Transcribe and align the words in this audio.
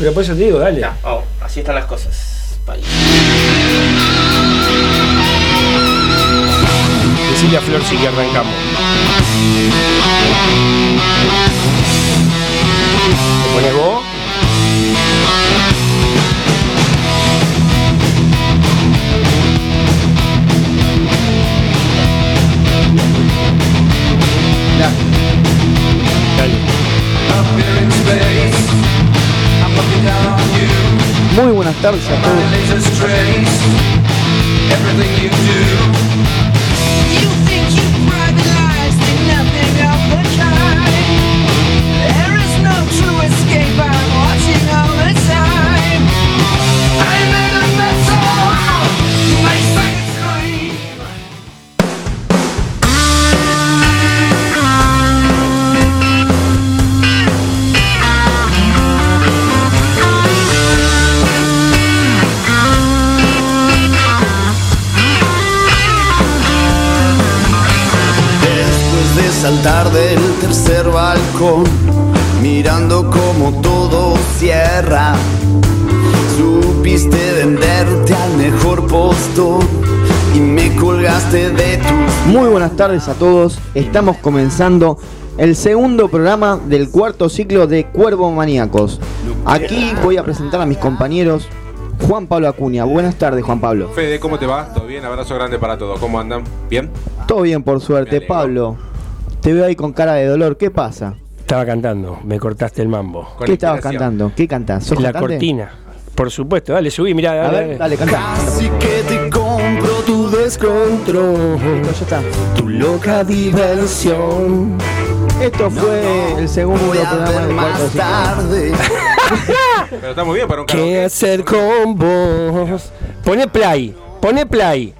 Pero 0.00 0.14
por 0.14 0.22
eso 0.22 0.32
te 0.32 0.44
digo, 0.44 0.58
dale. 0.58 0.80
Ya, 0.80 0.96
vamos, 1.02 1.24
así 1.42 1.60
están 1.60 1.74
las 1.74 1.84
cosas. 1.84 2.58
País. 2.64 2.86
Decirle 7.32 7.58
a 7.58 7.60
Flor 7.60 7.82
si 7.84 7.96
que 7.98 8.08
arrancamos. 8.08 8.54
¿Te 13.44 13.52
pones 13.52 13.74
vos? 13.74 14.02
Buenas 31.70 31.82
tardes 31.82 32.08
a 32.08 32.16
todos. 32.22 32.60
Tercer 70.80 70.92
balcón, 70.92 71.64
mirando 72.42 73.10
como 73.10 73.60
todo 73.60 74.16
cierra, 74.38 75.14
supiste 76.36 77.32
venderte 77.34 78.14
al 78.14 78.36
mejor 78.36 78.86
postor 78.86 79.62
y 80.34 80.40
me 80.40 80.74
colgaste 80.76 81.50
de 81.50 81.78
tus 81.78 82.26
Muy 82.32 82.48
buenas 82.48 82.76
tardes 82.76 83.08
a 83.08 83.14
todos. 83.14 83.58
Estamos 83.74 84.16
comenzando 84.18 84.98
el 85.36 85.54
segundo 85.54 86.08
programa 86.08 86.58
del 86.66 86.88
cuarto 86.90 87.28
ciclo 87.28 87.66
de 87.66 87.84
Cuervo 87.86 88.30
Maníacos. 88.30 89.00
Aquí 89.44 89.92
voy 90.02 90.16
a 90.16 90.24
presentar 90.24 90.60
a 90.62 90.66
mis 90.66 90.78
compañeros 90.78 91.46
Juan 92.08 92.26
Pablo 92.26 92.48
Acuña. 92.48 92.84
Buenas 92.84 93.16
tardes, 93.16 93.44
Juan 93.44 93.60
Pablo. 93.60 93.90
Fede, 93.90 94.18
¿cómo 94.18 94.38
te 94.38 94.46
va? 94.46 94.72
¿Todo 94.72 94.86
bien? 94.86 95.04
Abrazo 95.04 95.34
grande 95.34 95.58
para 95.58 95.76
todos. 95.76 96.00
¿Cómo 96.00 96.18
andan? 96.18 96.42
¿Bien? 96.70 96.90
Todo 97.26 97.42
bien, 97.42 97.62
por 97.62 97.80
suerte. 97.80 98.22
Pablo, 98.22 98.76
te 99.40 99.52
veo 99.52 99.64
ahí 99.66 99.76
con 99.76 99.92
cara 99.92 100.14
de 100.14 100.26
dolor. 100.26 100.56
¿Qué 100.56 100.70
pasa? 100.70 101.14
Estaba 101.38 101.66
cantando, 101.66 102.20
me 102.24 102.38
cortaste 102.38 102.80
el 102.82 102.88
mambo. 102.88 103.34
Con 103.36 103.46
¿Qué 103.46 103.54
estabas 103.54 103.80
cantando? 103.80 104.32
¿Qué 104.36 104.46
cantás? 104.46 104.84
¿Sos 104.84 104.98
La 105.00 105.12
cantante? 105.12 105.34
cortina. 105.34 105.70
Por 106.14 106.30
supuesto, 106.30 106.72
dale, 106.74 106.90
subí, 106.90 107.14
mirá, 107.14 107.32
A 107.32 107.34
dale. 107.50 107.66
ver, 107.68 107.78
dale, 107.78 107.96
canta. 107.96 108.34
Así 108.34 108.68
que 108.78 109.02
te 109.08 109.30
compro 109.30 109.94
tu 110.06 110.28
descontrol, 110.30 111.82
ya 111.82 111.90
está. 111.90 112.20
tu 112.56 112.68
loca 112.68 113.24
diversión. 113.24 114.76
Esto 115.40 115.70
fue 115.70 116.34
el 116.38 116.48
segundo 116.48 116.84
Voy 116.86 116.98
a 116.98 117.10
programa 117.10 117.48
más 117.54 117.90
tarde. 117.92 118.72
Pero 119.90 120.10
está 120.10 120.24
muy 120.24 120.34
bien 120.36 120.46
para 120.48 120.60
un 120.60 120.66
¿Qué 120.66 120.74
karaoke. 120.76 121.04
hacer 121.04 121.44
con 121.44 121.96
vos? 121.96 122.92
Pone 123.24 123.48
play, 123.48 123.96
pone 124.20 124.44
play. 124.44 124.94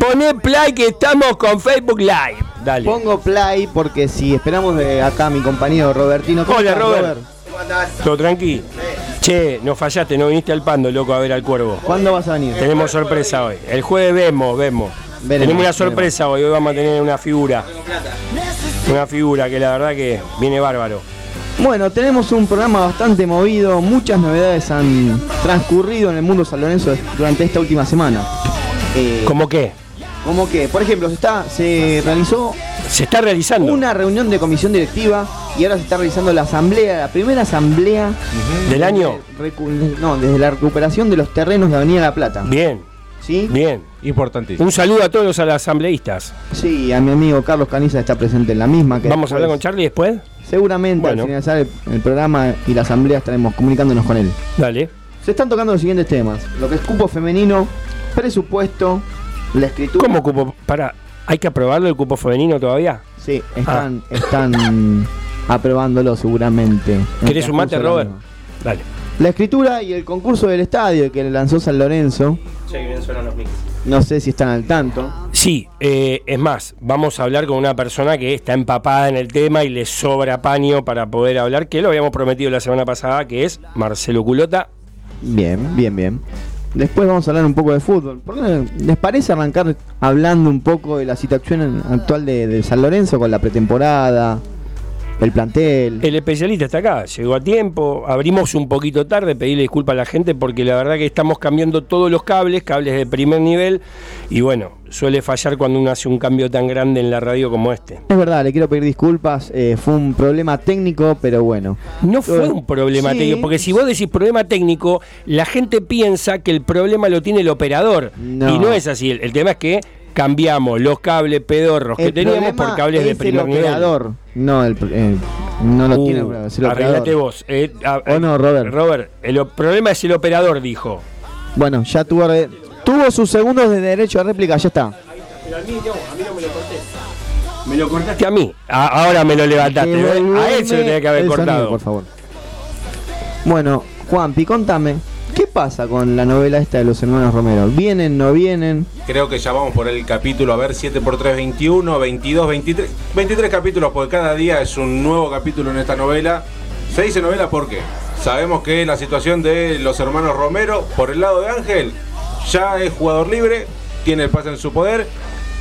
Pone 0.00 0.34
play 0.36 0.72
que 0.72 0.86
estamos 0.88 1.36
con 1.36 1.60
Facebook 1.60 2.00
Live. 2.00 2.38
Dale. 2.66 2.84
Pongo 2.84 3.20
play 3.20 3.68
porque 3.68 4.08
si 4.08 4.34
esperamos 4.34 4.76
de 4.76 5.00
acá 5.00 5.26
a 5.26 5.30
mi 5.30 5.40
compañero 5.40 5.92
Robertino. 5.92 6.44
¿Cómo 6.44 6.58
Hola, 6.58 6.72
estás, 6.72 6.84
Robert. 6.84 7.18
Todo 8.02 8.16
tranqui. 8.16 8.60
Che, 9.20 9.60
no 9.62 9.76
fallaste, 9.76 10.18
no 10.18 10.26
viniste 10.26 10.50
al 10.50 10.64
pando, 10.64 10.90
loco, 10.90 11.14
a 11.14 11.20
ver 11.20 11.32
al 11.32 11.44
cuervo. 11.44 11.78
¿Cuándo 11.84 12.12
vas 12.12 12.26
a 12.26 12.32
venir? 12.32 12.56
Tenemos 12.56 12.90
sorpresa 12.90 13.44
hoy. 13.44 13.54
El 13.68 13.82
jueves 13.82 14.12
vemos, 14.12 14.58
vemos. 14.58 14.90
Veremos, 15.22 15.46
Tenemos 15.46 15.62
una 15.62 15.72
sorpresa 15.72 16.28
hoy. 16.28 16.42
Hoy 16.42 16.50
vamos 16.50 16.72
a 16.72 16.74
tener 16.74 17.00
una 17.00 17.16
figura. 17.16 17.64
Una 18.90 19.06
figura 19.06 19.48
que 19.48 19.60
la 19.60 19.70
verdad 19.70 19.90
que 19.94 20.20
viene 20.40 20.58
bárbaro. 20.58 21.00
Bueno, 21.60 21.90
tenemos 21.92 22.32
un 22.32 22.48
programa 22.48 22.80
bastante 22.80 23.28
movido, 23.28 23.80
muchas 23.80 24.18
novedades 24.18 24.72
han 24.72 25.22
transcurrido 25.44 26.10
en 26.10 26.16
el 26.16 26.22
mundo 26.22 26.44
San 26.44 26.60
Lorenzo 26.60 26.96
durante 27.16 27.44
esta 27.44 27.60
última 27.60 27.86
semana. 27.86 28.26
Eh, 28.96 29.22
¿Cómo 29.24 29.48
qué? 29.48 29.85
Como 30.26 30.48
que, 30.48 30.68
por 30.68 30.82
ejemplo, 30.82 31.08
se, 31.08 31.14
está, 31.14 31.44
se 31.48 32.02
realizó 32.04 32.52
Se 32.88 33.04
está 33.04 33.20
realizando. 33.20 33.72
una 33.72 33.94
reunión 33.94 34.28
de 34.28 34.38
comisión 34.38 34.72
directiva 34.72 35.26
y 35.58 35.64
ahora 35.64 35.76
se 35.76 35.82
está 35.84 35.96
realizando 35.96 36.32
la 36.32 36.42
asamblea, 36.42 36.98
la 37.00 37.08
primera 37.08 37.42
asamblea 37.42 38.10
¿Del 38.68 38.82
año? 38.82 39.18
no, 40.00 40.16
desde 40.18 40.38
la 40.38 40.50
recuperación 40.50 41.08
de 41.08 41.16
los 41.16 41.32
terrenos 41.32 41.70
de 41.70 41.76
Avenida 41.76 42.00
La 42.02 42.14
Plata. 42.14 42.42
Bien, 42.42 42.80
¿Sí? 43.20 43.48
bien. 43.50 43.82
Importantísimo. 44.02 44.64
Un 44.66 44.72
saludo 44.72 45.02
a 45.02 45.08
todos 45.08 45.24
los 45.24 45.38
asambleístas. 45.38 46.32
Sí, 46.52 46.92
a 46.92 47.00
mi 47.00 47.10
amigo 47.12 47.42
Carlos 47.42 47.68
Caniza 47.68 47.98
está 48.00 48.14
presente 48.14 48.52
en 48.52 48.58
la 48.58 48.66
misma. 48.66 49.00
Que 49.00 49.08
¿Vamos 49.08 49.32
a 49.32 49.34
hablar 49.36 49.50
con 49.50 49.58
Charlie 49.58 49.84
después? 49.84 50.16
Seguramente 50.48 51.00
Bueno. 51.02 51.22
al 51.22 51.26
finalizar 51.28 51.56
el, 51.56 51.68
el 51.92 52.00
programa 52.00 52.54
y 52.66 52.74
la 52.74 52.82
asamblea 52.82 53.18
estaremos 53.18 53.54
comunicándonos 53.54 54.04
con 54.04 54.16
él. 54.16 54.30
Dale. 54.58 54.88
Se 55.24 55.32
están 55.32 55.48
tocando 55.48 55.72
los 55.72 55.80
siguientes 55.80 56.06
temas. 56.06 56.40
Lo 56.60 56.68
que 56.68 56.76
es 56.76 56.80
cupo 56.82 57.08
femenino, 57.08 57.66
presupuesto, 58.14 59.00
la 59.60 59.66
escritura. 59.68 60.06
¿Cómo 60.06 60.22
cupo? 60.22 60.54
Para, 60.66 60.94
¿hay 61.26 61.38
que 61.38 61.46
aprobarlo 61.46 61.88
el 61.88 61.96
cupo 61.96 62.16
femenino 62.16 62.60
todavía? 62.60 63.00
Sí, 63.18 63.42
están, 63.54 64.02
están 64.10 65.06
aprobándolo 65.48 66.16
seguramente. 66.16 66.98
¿Querés 67.24 67.48
la 67.48 67.78
Robert? 67.78 68.10
Dale. 68.62 68.80
La 69.18 69.30
escritura 69.30 69.82
y 69.82 69.94
el 69.94 70.04
concurso 70.04 70.46
del 70.46 70.60
estadio 70.60 71.10
que 71.10 71.24
lanzó 71.24 71.58
San 71.58 71.78
Lorenzo. 71.78 72.38
Que 72.70 72.86
bien 72.86 73.02
suenan 73.02 73.24
los 73.24 73.34
mix. 73.34 73.48
No 73.86 74.02
sé 74.02 74.20
si 74.20 74.30
están 74.30 74.48
al 74.48 74.64
tanto. 74.64 75.10
Sí, 75.32 75.68
eh, 75.80 76.20
es 76.26 76.38
más, 76.38 76.74
vamos 76.80 77.18
a 77.18 77.22
hablar 77.22 77.46
con 77.46 77.56
una 77.56 77.74
persona 77.76 78.18
que 78.18 78.34
está 78.34 78.52
empapada 78.52 79.08
en 79.08 79.16
el 79.16 79.28
tema 79.28 79.64
y 79.64 79.68
le 79.68 79.86
sobra 79.86 80.42
paño 80.42 80.84
para 80.84 81.06
poder 81.06 81.38
hablar, 81.38 81.68
que 81.68 81.80
lo 81.80 81.88
habíamos 81.88 82.10
prometido 82.10 82.50
la 82.50 82.60
semana 82.60 82.84
pasada, 82.84 83.26
que 83.26 83.44
es 83.44 83.60
Marcelo 83.74 84.24
Culota. 84.24 84.68
Bien, 85.22 85.76
bien, 85.76 85.96
bien. 85.96 86.20
Después 86.76 87.08
vamos 87.08 87.26
a 87.26 87.30
hablar 87.30 87.46
un 87.46 87.54
poco 87.54 87.72
de 87.72 87.80
fútbol. 87.80 88.20
¿Por 88.20 88.34
qué 88.34 88.64
les 88.84 88.98
parece 88.98 89.32
arrancar 89.32 89.74
hablando 89.98 90.50
un 90.50 90.60
poco 90.60 90.98
de 90.98 91.06
la 91.06 91.16
situación 91.16 91.82
actual 91.90 92.26
de, 92.26 92.46
de 92.46 92.62
San 92.62 92.82
Lorenzo 92.82 93.18
con 93.18 93.30
la 93.30 93.38
pretemporada, 93.38 94.38
el 95.20 95.32
plantel? 95.32 96.00
El 96.02 96.14
especialista 96.14 96.66
está 96.66 96.78
acá, 96.78 97.04
llegó 97.06 97.34
a 97.34 97.40
tiempo, 97.40 98.04
abrimos 98.06 98.54
un 98.54 98.68
poquito 98.68 99.06
tarde, 99.06 99.34
pedirle 99.34 99.62
disculpas 99.62 99.94
a 99.94 99.96
la 99.96 100.04
gente 100.04 100.34
porque 100.34 100.64
la 100.64 100.76
verdad 100.76 100.96
que 100.96 101.06
estamos 101.06 101.38
cambiando 101.38 101.82
todos 101.82 102.10
los 102.10 102.22
cables, 102.22 102.62
cables 102.62 102.94
de 102.94 103.06
primer 103.06 103.40
nivel, 103.40 103.80
y 104.30 104.42
bueno, 104.42 104.72
suele 104.90 105.22
fallar 105.22 105.56
cuando 105.56 105.80
uno 105.80 105.90
hace 105.90 106.08
un 106.08 106.18
cambio 106.18 106.50
tan 106.50 106.66
grande 106.68 107.00
en 107.00 107.10
la 107.10 107.18
radio 107.20 107.50
como 107.50 107.72
este. 107.72 108.00
Es 108.08 108.16
verdad, 108.16 108.44
le 108.44 108.52
quiero 108.52 108.68
pedir 108.68 108.84
disculpas. 108.84 109.50
eh, 109.54 109.76
fue 109.78 109.94
un 109.94 110.14
problema 110.14 110.58
técnico, 110.58 111.16
pero 111.20 111.42
bueno. 111.42 111.76
No 112.02 112.20
fue 112.22 112.48
un 112.48 112.64
problema 112.66 113.12
Sí. 113.12 113.18
técnico, 113.18 113.40
porque 113.40 113.58
si 113.58 113.72
vos 113.72 113.86
decís 113.86 114.08
problema 114.08 114.44
técnico, 114.44 115.00
la 115.24 115.44
gente 115.46 115.80
piensa 115.80 116.40
que 116.40 116.50
el 116.50 116.60
problema 116.62 117.08
lo 117.08 117.22
tiene 117.22 117.40
el 117.40 117.48
operador. 117.48 118.12
No. 118.18 118.54
Y 118.54 118.58
no 118.58 118.72
es 118.72 118.86
así. 118.86 119.10
El, 119.10 119.20
el 119.22 119.32
tema 119.32 119.52
es 119.52 119.56
que 119.56 119.80
cambiamos 120.16 120.80
los 120.80 120.98
cables 121.00 121.42
pedorros 121.42 121.98
que 121.98 122.06
El 122.06 122.14
teníamos 122.14 122.38
problema 122.54 122.66
por 122.68 122.76
cables 122.76 123.04
de 123.04 123.10
es 123.10 123.16
primer 123.18 123.42
el 123.42 123.46
nivel. 123.48 123.64
operador. 123.64 124.12
No, 124.34 124.64
el, 124.64 124.76
eh, 124.90 125.14
no 125.62 125.88
lo 125.88 125.96
Uh, 126.00 126.04
tiene 126.06 126.46
es 126.46 126.58
el 126.58 126.64
arreglate 126.64 126.98
operador. 127.00 127.20
vos. 127.22 127.44
Eh, 127.48 127.70
a- 127.84 128.00
¿O 128.06 128.18
no, 128.18 128.38
Robert? 128.38 128.72
Robert, 128.72 129.10
el 129.22 129.46
problema 129.48 129.90
es 129.90 130.02
el 130.04 130.12
operador, 130.12 130.62
dijo. 130.62 131.02
Bueno, 131.54 131.82
ya 131.84 132.02
tuvo, 132.04 132.26
tuvo 132.82 133.10
sus 133.10 133.28
segundos 133.30 133.68
de 133.68 133.78
derecho 133.80 134.18
a 134.20 134.22
réplica, 134.22 134.56
ya 134.56 134.68
está. 134.68 134.90
Pero 135.44 135.58
a 135.58 135.60
mí, 135.60 135.66
a 135.74 136.14
mí 136.14 136.22
no 136.26 136.34
me 136.34 136.40
lo 136.40 136.48
corté. 136.48 136.76
Me 137.66 137.76
lo 137.76 137.88
cortaste 137.90 138.26
a 138.26 138.30
mí. 138.30 138.54
A- 138.68 139.04
ahora 139.04 139.22
me 139.22 139.36
lo 139.36 139.44
levantaste. 139.46 139.94
A 139.94 140.50
él 140.56 140.66
se 140.66 140.76
lo 140.78 140.82
tenía 140.82 141.00
que 141.02 141.08
haber 141.08 141.20
El 141.24 141.30
sonido, 141.30 141.44
cortado. 141.46 141.68
por 141.68 141.80
favor. 141.80 142.02
Bueno, 143.44 143.82
Juanpi, 144.08 144.44
contame, 144.46 144.96
¿qué 145.36 145.46
pasa 145.46 145.86
con 145.86 146.16
la 146.16 146.24
novela 146.24 146.56
esta 146.58 146.78
de 146.78 146.84
los 146.84 147.02
hermanos 147.02 147.34
Romero? 147.34 147.68
¿Vienen, 147.68 148.16
no 148.16 148.32
vienen? 148.32 148.86
Creo 149.06 149.28
que 149.28 149.38
ya 149.38 149.52
vamos 149.52 149.74
por 149.74 149.86
el 149.86 150.06
capítulo, 150.06 150.54
a 150.54 150.56
ver, 150.56 150.74
7 150.74 151.02
por 151.02 151.18
3, 151.18 151.36
21, 151.36 151.98
22, 151.98 152.48
23. 152.48 152.90
23 153.14 153.50
capítulos, 153.50 153.92
porque 153.92 154.12
cada 154.12 154.34
día 154.34 154.62
es 154.62 154.78
un 154.78 155.02
nuevo 155.02 155.30
capítulo 155.30 155.70
en 155.70 155.76
esta 155.76 155.94
novela. 155.94 156.42
Se 156.94 157.02
dice 157.02 157.20
novela 157.20 157.50
porque 157.50 157.80
sabemos 158.18 158.62
que 158.62 158.86
la 158.86 158.96
situación 158.96 159.42
de 159.42 159.78
los 159.78 160.00
hermanos 160.00 160.34
Romero, 160.34 160.86
por 160.96 161.10
el 161.10 161.20
lado 161.20 161.42
de 161.42 161.50
Ángel, 161.50 161.92
ya 162.50 162.82
es 162.82 162.90
jugador 162.94 163.28
libre, 163.28 163.66
tiene 164.04 164.24
el 164.24 164.30
pase 164.30 164.48
en 164.48 164.56
su 164.56 164.72
poder, 164.72 165.06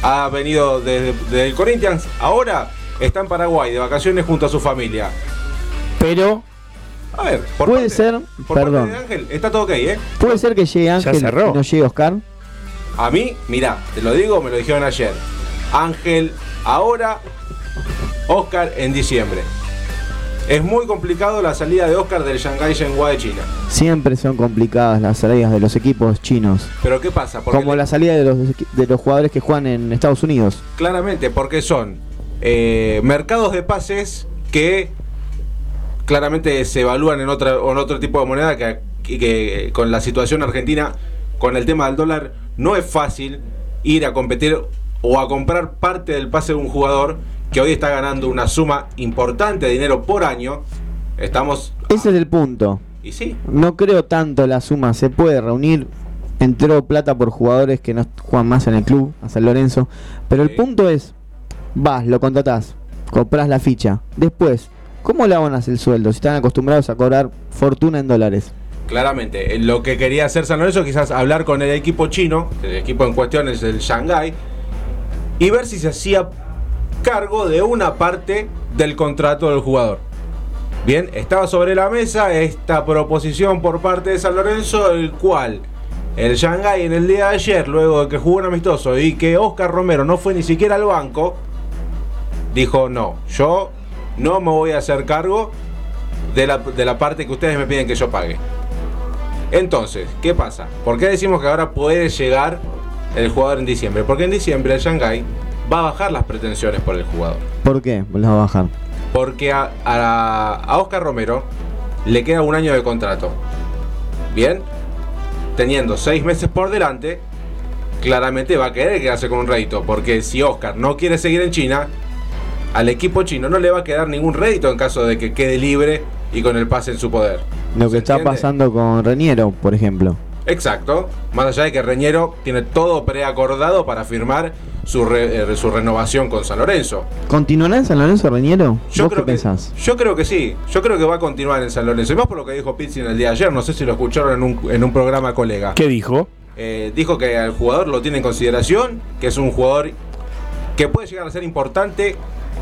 ha 0.01 0.30
venido 0.30 0.80
desde, 0.80 1.12
desde 1.25 1.48
el 1.48 1.54
Corinthians, 1.54 2.06
ahora 2.22 2.72
está 3.01 3.19
en 3.19 3.27
Paraguay 3.27 3.74
de 3.74 3.80
vacaciones 3.80 4.25
junto 4.25 4.45
a 4.45 4.50
su 4.50 4.62
familia. 4.62 5.10
Pero 6.00 6.44
A 7.17 7.23
ver, 7.23 7.39
por 7.57 7.69
Puede 7.69 7.81
parte- 7.83 7.95
ser, 7.95 8.19
por 8.47 8.57
parte 8.57 8.71
perdón. 8.71 8.91
de 8.91 8.97
Ángel, 8.97 9.27
está 9.29 9.51
todo 9.51 9.63
ok, 9.63 9.69
¿eh? 9.71 9.97
Puede 10.19 10.38
ser 10.38 10.56
que 10.56 10.65
llegue 10.65 10.89
Ángel 10.89 11.19
cerró. 11.19 11.50
y 11.50 11.53
no 11.53 11.62
llegue 11.62 11.83
Oscar. 11.83 12.13
A 12.97 13.12
mí, 13.12 13.35
mira, 13.47 13.77
te 13.94 14.01
lo 14.01 14.13
digo, 14.13 14.41
me 14.41 14.50
lo 14.51 14.57
dijeron 14.57 14.83
ayer. 14.83 15.12
Ángel 15.73 16.31
ahora, 16.63 17.19
Oscar 18.27 18.71
en 18.77 18.94
diciembre. 18.94 19.41
Es 20.47 20.63
muy 20.63 20.85
complicado 20.85 21.41
la 21.41 21.56
salida 21.56 21.88
de 21.88 21.95
Oscar 21.95 22.23
del 22.23 22.38
Shanghai 22.38 22.73
Shenhua 22.73 23.09
de 23.09 23.17
China. 23.17 23.41
Siempre 23.67 24.15
son 24.15 24.38
complicadas 24.38 25.01
las 25.01 25.17
salidas 25.17 25.51
de 25.51 25.59
los 25.59 25.75
equipos 25.75 26.21
chinos. 26.21 26.67
Pero 26.83 27.01
¿qué 27.01 27.09
pasa? 27.09 27.41
Porque 27.41 27.57
Como 27.59 27.75
la 27.75 27.88
salida 27.88 28.13
de 28.15 28.23
los, 28.23 28.38
de 28.73 28.88
los 28.88 29.01
jugadores 29.01 29.31
que 29.31 29.39
juegan 29.39 29.65
en 29.65 29.91
Estados 29.91 30.21
Unidos. 30.21 30.62
Claramente, 30.75 31.31
porque 31.31 31.63
son 31.63 31.97
eh, 32.41 33.01
mercados 33.03 33.53
de 33.53 33.63
pases 33.63 34.27
que 34.51 34.91
claramente 36.05 36.63
se 36.65 36.81
evalúan 36.81 37.19
en, 37.21 37.29
otra, 37.29 37.51
en 37.55 37.77
otro 37.77 37.99
tipo 37.99 38.19
de 38.19 38.25
moneda 38.25 38.57
que, 38.57 38.79
que- 39.03 39.69
con 39.73 39.91
la 39.91 40.01
situación 40.01 40.43
argentina, 40.43 40.93
con 41.39 41.57
el 41.57 41.65
tema 41.65 41.87
del 41.87 41.95
dólar, 41.95 42.33
no 42.57 42.75
es 42.75 42.85
fácil 42.85 43.39
ir 43.83 44.05
a 44.05 44.13
competir 44.13 44.57
o 45.01 45.19
a 45.19 45.27
comprar 45.27 45.73
parte 45.73 46.13
del 46.13 46.29
pase 46.29 46.53
de 46.53 46.59
un 46.59 46.69
jugador 46.69 47.17
que 47.51 47.61
hoy 47.61 47.71
está 47.71 47.89
ganando 47.89 48.27
una 48.27 48.47
suma 48.47 48.87
importante 48.97 49.65
de 49.67 49.71
dinero 49.73 50.03
por 50.03 50.23
año. 50.23 50.61
Estamos... 51.17 51.73
Ese 51.89 52.09
es 52.09 52.15
el 52.15 52.27
punto. 52.27 52.79
Y 53.03 53.11
sí, 53.11 53.35
No 53.47 53.75
creo 53.75 54.05
tanto 54.05 54.47
la 54.47 54.61
suma. 54.61 54.93
Se 54.93 55.09
puede 55.09 55.39
reunir. 55.41 55.87
Entró 56.39 56.83
plata 56.85 57.15
por 57.17 57.29
jugadores 57.29 57.79
que 57.79 57.93
no 57.93 58.05
juegan 58.23 58.47
más 58.47 58.67
en 58.67 58.73
el 58.73 58.83
club, 58.83 59.13
a 59.21 59.29
San 59.29 59.45
Lorenzo. 59.45 59.87
Pero 60.27 60.43
el 60.43 60.49
Sí. 60.49 60.55
punto 60.55 60.89
es, 60.89 61.13
vas, 61.75 62.05
lo 62.07 62.19
contratás, 62.19 62.75
compras 63.11 63.47
la 63.47 63.59
ficha. 63.59 64.01
Después, 64.17 64.69
¿cómo 65.05 65.27
le 65.27 65.35
abonas 65.35 65.67
el 65.67 65.77
sueldo 65.77 66.11
si 66.11 66.17
están 66.17 66.35
acostumbrados 66.35 66.89
a 66.89 66.95
cobrar 66.95 67.29
fortuna 67.51 67.99
en 67.99 68.07
dólares? 68.07 68.51
Claramente, 68.87 69.55
eh, 69.55 69.59
lo 69.59 69.83
que 69.83 69.97
quería 69.97 70.25
hacer 70.25 70.47
San 70.47 70.57
Lorenzo 70.57 70.83
quizás 70.83 71.11
hablar 71.11 71.45
con 71.45 71.61
el 71.61 71.69
equipo 71.69 72.07
chino, 72.07 72.49
el 72.63 72.75
equipo 72.75 73.05
en 73.05 73.13
cuestión 73.13 73.47
es 73.47 73.61
el 73.61 73.77
Shanghai, 73.77 74.33
y 75.37 75.49
ver 75.51 75.67
si 75.67 75.77
se 75.77 75.89
hacía 75.89 76.27
cargo 77.03 77.47
de 77.47 77.61
una 77.61 77.93
parte 77.93 78.49
del 78.75 78.95
contrato 78.95 79.51
del 79.51 79.59
jugador. 79.59 79.99
Bien, 80.87 81.11
estaba 81.13 81.45
sobre 81.45 81.75
la 81.75 81.89
mesa 81.89 82.33
esta 82.33 82.83
proposición 82.83 83.61
por 83.61 83.81
parte 83.81 84.09
de 84.09 84.19
San 84.19 84.35
Lorenzo, 84.35 84.91
el 84.91 85.11
cual 85.11 85.61
el 86.17 86.35
Shanghai 86.35 86.81
en 86.81 86.93
el 86.93 87.07
día 87.07 87.29
de 87.29 87.35
ayer, 87.35 87.67
luego 87.67 88.01
de 88.01 88.09
que 88.09 88.17
jugó 88.17 88.37
un 88.37 88.45
amistoso 88.45 88.97
y 88.97 89.13
que 89.13 89.37
Oscar 89.37 89.69
Romero 89.69 90.03
no 90.03 90.17
fue 90.17 90.33
ni 90.33 90.41
siquiera 90.41 90.75
al 90.75 90.85
banco, 90.85 91.35
dijo, 92.55 92.89
no, 92.89 93.17
yo 93.29 93.69
no 94.17 94.39
me 94.39 94.51
voy 94.51 94.71
a 94.71 94.77
hacer 94.77 95.06
cargo 95.06 95.51
de 96.33 96.47
la, 96.47 96.57
de 96.57 96.85
la 96.85 96.97
parte 96.97 97.25
que 97.25 97.31
ustedes 97.31 97.57
me 97.57 97.65
piden 97.65 97.88
que 97.88 97.95
yo 97.95 98.09
pague. 98.09 98.38
Entonces, 99.51 100.07
¿qué 100.21 100.33
pasa? 100.33 100.67
¿Por 100.83 100.97
qué 100.97 101.07
decimos 101.07 101.41
que 101.41 101.47
ahora 101.47 101.71
puede 101.71 102.09
llegar 102.09 102.59
el 103.15 103.29
jugador 103.29 103.59
en 103.59 103.65
diciembre? 103.65 104.03
Porque 104.03 104.25
en 104.25 104.31
diciembre 104.31 104.73
el 104.73 104.79
Shanghai 104.79 105.23
va 105.71 105.79
a 105.79 105.83
bajar 105.83 106.12
las 106.12 106.23
pretensiones 106.23 106.81
por 106.81 106.95
el 106.95 107.03
jugador. 107.03 107.38
¿Por 107.63 107.81
qué? 107.81 108.03
Las 108.13 108.31
va 108.31 108.35
a 108.35 108.41
bajar. 108.41 108.65
Porque 109.13 109.51
a, 109.53 109.71
a, 109.85 110.56
a 110.65 110.77
Oscar 110.79 111.03
Romero 111.03 111.44
le 112.06 112.23
queda 112.23 112.41
un 112.41 112.56
año 112.56 112.73
de 112.73 112.83
contrato. 112.83 113.31
Bien, 114.33 114.62
teniendo 115.56 115.95
seis 115.95 116.23
meses 116.23 116.50
por 116.50 116.69
delante, 116.69 117.21
claramente 118.01 118.57
va 118.57 118.65
a 118.65 118.73
querer 118.73 119.01
quedarse 119.01 119.29
con 119.29 119.39
un 119.39 119.47
rédito. 119.47 119.83
Porque 119.83 120.21
si 120.21 120.41
Oscar 120.41 120.75
no 120.75 120.97
quiere 120.97 121.17
seguir 121.17 121.41
en 121.41 121.51
China, 121.51 121.88
al 122.75 122.89
equipo 122.89 123.24
chino 123.24 123.50
no 123.50 123.57
le 123.57 123.72
va 123.72 123.80
a 123.80 123.83
quedar 123.83 124.07
ningún 124.07 124.33
rédito 124.33 124.69
en 124.69 124.77
caso 124.77 125.06
de 125.06 125.18
que 125.18 125.33
quede 125.33 125.57
libre 125.57 126.04
y 126.33 126.42
con 126.42 126.57
el 126.57 126.68
pase 126.68 126.92
en 126.92 127.00
su 127.00 127.10
poder. 127.10 127.39
Lo 127.77 127.86
¿Se 127.86 127.92
que 127.94 127.98
está 128.00 128.13
entiende? 128.13 128.31
pasando 128.31 128.72
con 128.74 129.04
Reniero, 129.04 129.51
por 129.51 129.74
ejemplo. 129.74 130.16
Exacto. 130.45 131.10
Más 131.33 131.48
allá 131.48 131.63
de 131.63 131.72
que 131.72 131.81
Reñero 131.81 132.36
tiene 132.44 132.62
todo 132.62 133.04
preacordado 133.06 133.86
para 133.86 134.04
firmar 134.04 134.54
su, 134.83 135.04
re- 135.04 135.42
eh, 135.51 135.56
su 135.56 135.72
renovación 135.72 136.30
con 136.30 136.45
San 136.45 136.60
Lorenzo. 136.60 137.04
¿Continuará 137.27 137.77
en 137.77 137.86
San 137.86 137.98
Lorenzo? 137.98 138.30
¿Vos 138.30 138.39
qué 138.42 138.94
creo 138.94 139.10
que, 139.10 139.24
pensás? 139.24 139.74
yo 139.83 139.98
creo 139.98 140.16
que 140.16 140.24
sí. 140.24 140.56
Yo 140.72 140.81
creo 140.83 141.00
que 141.00 141.04
va 141.06 141.16
a 141.16 141.19
continuar 141.19 141.63
en 141.63 141.72
San 141.72 141.86
Lorenzo. 141.88 142.13
Y 142.13 142.16
más 142.18 142.27
por 142.27 142.38
lo 142.38 142.45
que 142.45 142.51
dijo 142.51 142.77
Pizzi 142.77 143.00
en 143.00 143.07
el 143.07 143.18
día 143.18 143.30
de 143.30 143.33
ayer. 143.33 143.51
No 143.51 143.63
sé 143.63 143.74
si 143.74 143.86
lo 143.86 143.94
escucharon 143.94 144.33
en 144.33 144.44
un, 144.44 144.72
en 144.72 144.83
un 144.83 144.94
programa 144.94 145.33
colega. 145.33 145.74
¿Qué 145.74 145.88
dijo? 145.88 146.27
Eh, 146.57 146.92
dijo 146.95 147.18
que 147.18 147.38
al 147.38 147.51
jugador 147.51 147.88
lo 147.88 148.01
tiene 148.04 148.18
en 148.18 148.24
consideración. 148.24 149.01
Que 149.19 149.27
es 149.27 149.38
un 149.38 149.50
jugador 149.51 149.92
que 150.77 150.88
puede 150.89 151.07
llegar 151.07 151.25
a 151.25 151.31
ser 151.31 151.44
importante 151.44 152.16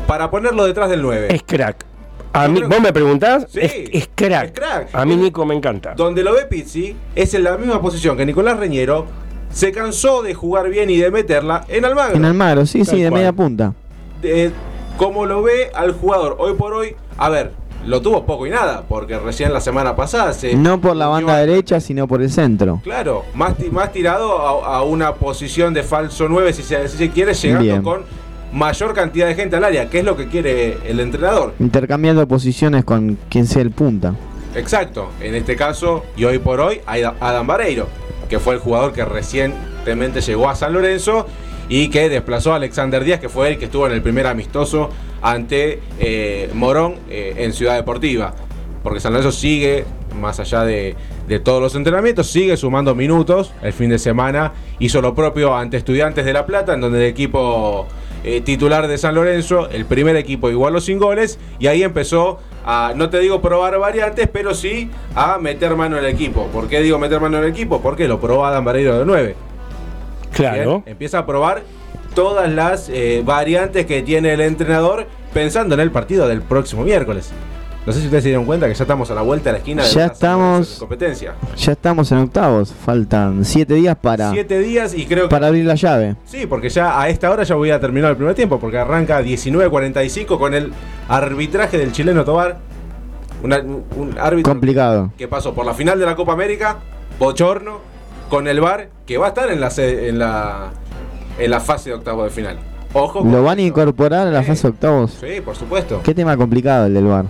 para 0.06 0.30
ponerlo 0.30 0.64
detrás 0.64 0.90
del 0.90 1.02
9. 1.02 1.28
Es 1.34 1.42
crack. 1.42 1.84
A 2.32 2.48
mí, 2.48 2.60
vos 2.62 2.80
me 2.80 2.92
preguntás, 2.92 3.46
Sí, 3.50 3.60
es, 3.62 3.72
es 3.92 4.08
crack. 4.14 4.46
es 4.46 4.52
crack. 4.52 4.88
A 4.94 5.04
mí 5.04 5.16
Nico 5.16 5.46
me 5.46 5.54
encanta. 5.54 5.94
Donde 5.94 6.22
lo 6.24 6.32
ve 6.34 6.46
Pizzi 6.46 6.96
es 7.14 7.32
en 7.34 7.44
la 7.44 7.56
misma 7.56 7.80
posición 7.80 8.16
que 8.16 8.26
Nicolás 8.26 8.58
Reñero. 8.58 9.06
Se 9.50 9.70
cansó 9.70 10.22
de 10.22 10.34
jugar 10.34 10.68
bien 10.68 10.90
y 10.90 10.96
de 10.96 11.12
meterla 11.12 11.64
en 11.68 11.84
Almagro. 11.84 12.16
En 12.16 12.24
Almagro, 12.24 12.66
sí, 12.66 12.78
Tal 12.78 12.86
sí, 12.96 13.02
de 13.02 13.08
cual. 13.08 13.20
media 13.20 13.32
punta. 13.32 13.72
de 14.20 14.50
cómo 14.96 15.26
lo 15.26 15.42
ve 15.44 15.70
al 15.74 15.92
jugador 15.92 16.34
hoy 16.40 16.54
por 16.54 16.72
hoy. 16.72 16.96
A 17.18 17.28
ver, 17.28 17.52
lo 17.86 18.02
tuvo 18.02 18.26
poco 18.26 18.48
y 18.48 18.50
nada, 18.50 18.82
porque 18.88 19.16
recién 19.16 19.52
la 19.52 19.60
semana 19.60 19.94
pasada 19.94 20.32
se. 20.32 20.56
No 20.56 20.80
por 20.80 20.96
la 20.96 21.06
banda 21.06 21.36
derecha, 21.36 21.78
sino 21.78 22.08
por 22.08 22.20
el 22.20 22.30
centro. 22.32 22.80
Claro, 22.82 23.22
más, 23.34 23.54
más 23.70 23.92
tirado 23.92 24.64
a, 24.64 24.78
a 24.78 24.82
una 24.82 25.14
posición 25.14 25.72
de 25.72 25.84
falso 25.84 26.28
9, 26.28 26.52
si 26.52 26.64
se, 26.64 26.88
si 26.88 26.96
se 26.96 27.10
quiere, 27.10 27.32
llegando 27.34 27.62
Bien. 27.62 27.82
con 27.82 28.02
mayor 28.54 28.94
cantidad 28.94 29.26
de 29.26 29.34
gente 29.34 29.56
al 29.56 29.64
área, 29.64 29.90
que 29.90 29.98
es 29.98 30.04
lo 30.04 30.16
que 30.16 30.28
quiere 30.28 30.78
el 30.86 31.00
entrenador. 31.00 31.54
Intercambiando 31.58 32.26
posiciones 32.26 32.84
con 32.84 33.18
quien 33.28 33.46
sea 33.46 33.62
el 33.62 33.72
punta. 33.72 34.14
Exacto, 34.54 35.10
en 35.20 35.34
este 35.34 35.56
caso, 35.56 36.04
y 36.16 36.24
hoy 36.24 36.38
por 36.38 36.60
hoy, 36.60 36.80
Adam 36.86 37.46
Vareiro, 37.46 37.88
que 38.28 38.38
fue 38.38 38.54
el 38.54 38.60
jugador 38.60 38.92
que 38.92 39.04
recientemente 39.04 40.20
llegó 40.20 40.48
a 40.48 40.54
San 40.54 40.72
Lorenzo 40.72 41.26
y 41.68 41.88
que 41.88 42.08
desplazó 42.08 42.52
a 42.52 42.56
Alexander 42.56 43.02
Díaz, 43.02 43.18
que 43.18 43.28
fue 43.28 43.48
el 43.48 43.58
que 43.58 43.64
estuvo 43.64 43.86
en 43.88 43.92
el 43.92 44.02
primer 44.02 44.28
amistoso 44.28 44.90
ante 45.20 45.80
eh, 45.98 46.48
Morón 46.54 46.96
eh, 47.10 47.34
en 47.38 47.52
Ciudad 47.52 47.74
Deportiva. 47.74 48.34
Porque 48.84 49.00
San 49.00 49.12
Lorenzo 49.12 49.32
sigue, 49.32 49.84
más 50.20 50.38
allá 50.38 50.62
de, 50.62 50.94
de 51.26 51.40
todos 51.40 51.60
los 51.60 51.74
entrenamientos, 51.74 52.28
sigue 52.28 52.56
sumando 52.56 52.94
minutos. 52.94 53.52
El 53.62 53.72
fin 53.72 53.90
de 53.90 53.98
semana 53.98 54.52
hizo 54.78 55.00
lo 55.00 55.14
propio 55.14 55.56
ante 55.56 55.78
Estudiantes 55.78 56.24
de 56.24 56.32
La 56.32 56.46
Plata, 56.46 56.74
en 56.74 56.82
donde 56.82 56.98
el 56.98 57.06
equipo 57.06 57.88
eh, 58.24 58.40
titular 58.40 58.88
de 58.88 58.98
San 58.98 59.14
Lorenzo, 59.14 59.68
el 59.68 59.84
primer 59.84 60.16
equipo 60.16 60.50
igualó 60.50 60.80
sin 60.80 60.98
goles, 60.98 61.38
y 61.58 61.66
ahí 61.66 61.82
empezó 61.82 62.38
a, 62.64 62.92
no 62.96 63.10
te 63.10 63.20
digo 63.20 63.42
probar 63.42 63.78
variantes, 63.78 64.28
pero 64.32 64.54
sí 64.54 64.90
a 65.14 65.38
meter 65.38 65.76
mano 65.76 65.98
en 65.98 66.04
el 66.04 66.10
equipo. 66.10 66.46
¿Por 66.46 66.68
qué 66.68 66.80
digo 66.80 66.98
meter 66.98 67.20
mano 67.20 67.38
en 67.38 67.44
el 67.44 67.50
equipo? 67.50 67.80
Porque 67.82 68.08
lo 68.08 68.20
probó 68.20 68.46
Adam 68.46 68.64
Barreiro 68.64 68.98
de 68.98 69.04
9. 69.04 69.34
Claro. 70.32 70.56
Bien, 70.56 70.82
Empieza 70.86 71.18
a 71.18 71.26
probar 71.26 71.62
todas 72.14 72.50
las 72.50 72.88
eh, 72.88 73.22
variantes 73.24 73.86
que 73.86 74.02
tiene 74.02 74.32
el 74.32 74.40
entrenador 74.40 75.06
pensando 75.32 75.74
en 75.74 75.80
el 75.80 75.90
partido 75.90 76.26
del 76.26 76.40
próximo 76.42 76.84
miércoles. 76.84 77.30
No 77.86 77.92
sé 77.92 77.98
si 78.00 78.06
ustedes 78.06 78.22
se 78.22 78.30
dieron 78.30 78.46
cuenta 78.46 78.66
que 78.66 78.72
ya 78.74 78.82
estamos 78.84 79.10
a 79.10 79.14
la 79.14 79.20
vuelta 79.20 79.50
de 79.50 79.52
la 79.52 79.58
esquina 79.58 79.82
de 79.82 79.90
Ya 79.90 80.06
estamos- 80.06 80.76
competencia. 80.78 81.34
Ya 81.56 81.72
estamos 81.72 82.10
en 82.12 82.18
octavos. 82.18 82.72
Faltan 82.72 83.44
siete 83.44 83.74
días 83.74 83.94
para, 84.00 84.30
Siete 84.30 84.58
días 84.60 84.94
y 84.94 85.04
creo 85.04 85.24
que 85.24 85.28
para 85.28 85.48
abrir 85.48 85.66
la 85.66 85.74
llave. 85.74 86.16
Sí, 86.24 86.46
porque 86.46 86.70
ya 86.70 86.98
a 86.98 87.10
esta 87.10 87.30
hora 87.30 87.42
ya 87.42 87.54
voy 87.56 87.70
a 87.70 87.80
terminar 87.80 88.10
el 88.12 88.16
primer 88.16 88.34
tiempo, 88.34 88.58
porque 88.58 88.78
arranca 88.78 89.20
19.45 89.20 90.38
con 90.38 90.54
el 90.54 90.72
arbitraje 91.08 91.76
del 91.76 91.92
chileno 91.92 92.24
Tobar. 92.24 92.56
Una- 93.42 93.58
un 93.60 94.14
árbitro 94.18 94.50
Complicado. 94.50 95.12
que 95.18 95.28
pasó 95.28 95.52
por 95.52 95.66
la 95.66 95.74
final 95.74 95.98
de 95.98 96.06
la 96.06 96.16
Copa 96.16 96.32
América, 96.32 96.78
Bochorno, 97.18 97.80
con 98.30 98.48
el 98.48 98.62
VAR, 98.62 98.88
que 99.04 99.18
va 99.18 99.26
a 99.26 99.28
estar 99.28 99.50
en 99.50 99.60
la, 99.60 99.70
en 99.76 100.18
la, 100.18 100.70
en 101.38 101.50
la 101.50 101.60
fase 101.60 101.90
de 101.90 101.96
octavo 101.96 102.24
de 102.24 102.30
final. 102.30 102.56
Ojo. 102.94 103.22
¿Lo 103.22 103.42
van 103.42 103.58
a 103.58 103.62
incorporar 103.62 104.28
a 104.28 104.30
la 104.30 104.40
Sí. 104.40 104.46
fase 104.48 104.62
de 104.62 104.68
octavos? 104.70 105.18
Sí, 105.20 105.42
por 105.44 105.54
supuesto. 105.56 106.00
Qué 106.02 106.14
tema 106.14 106.34
complicado 106.38 106.86
el 106.86 106.94
del 106.94 107.04
bar. 107.04 107.26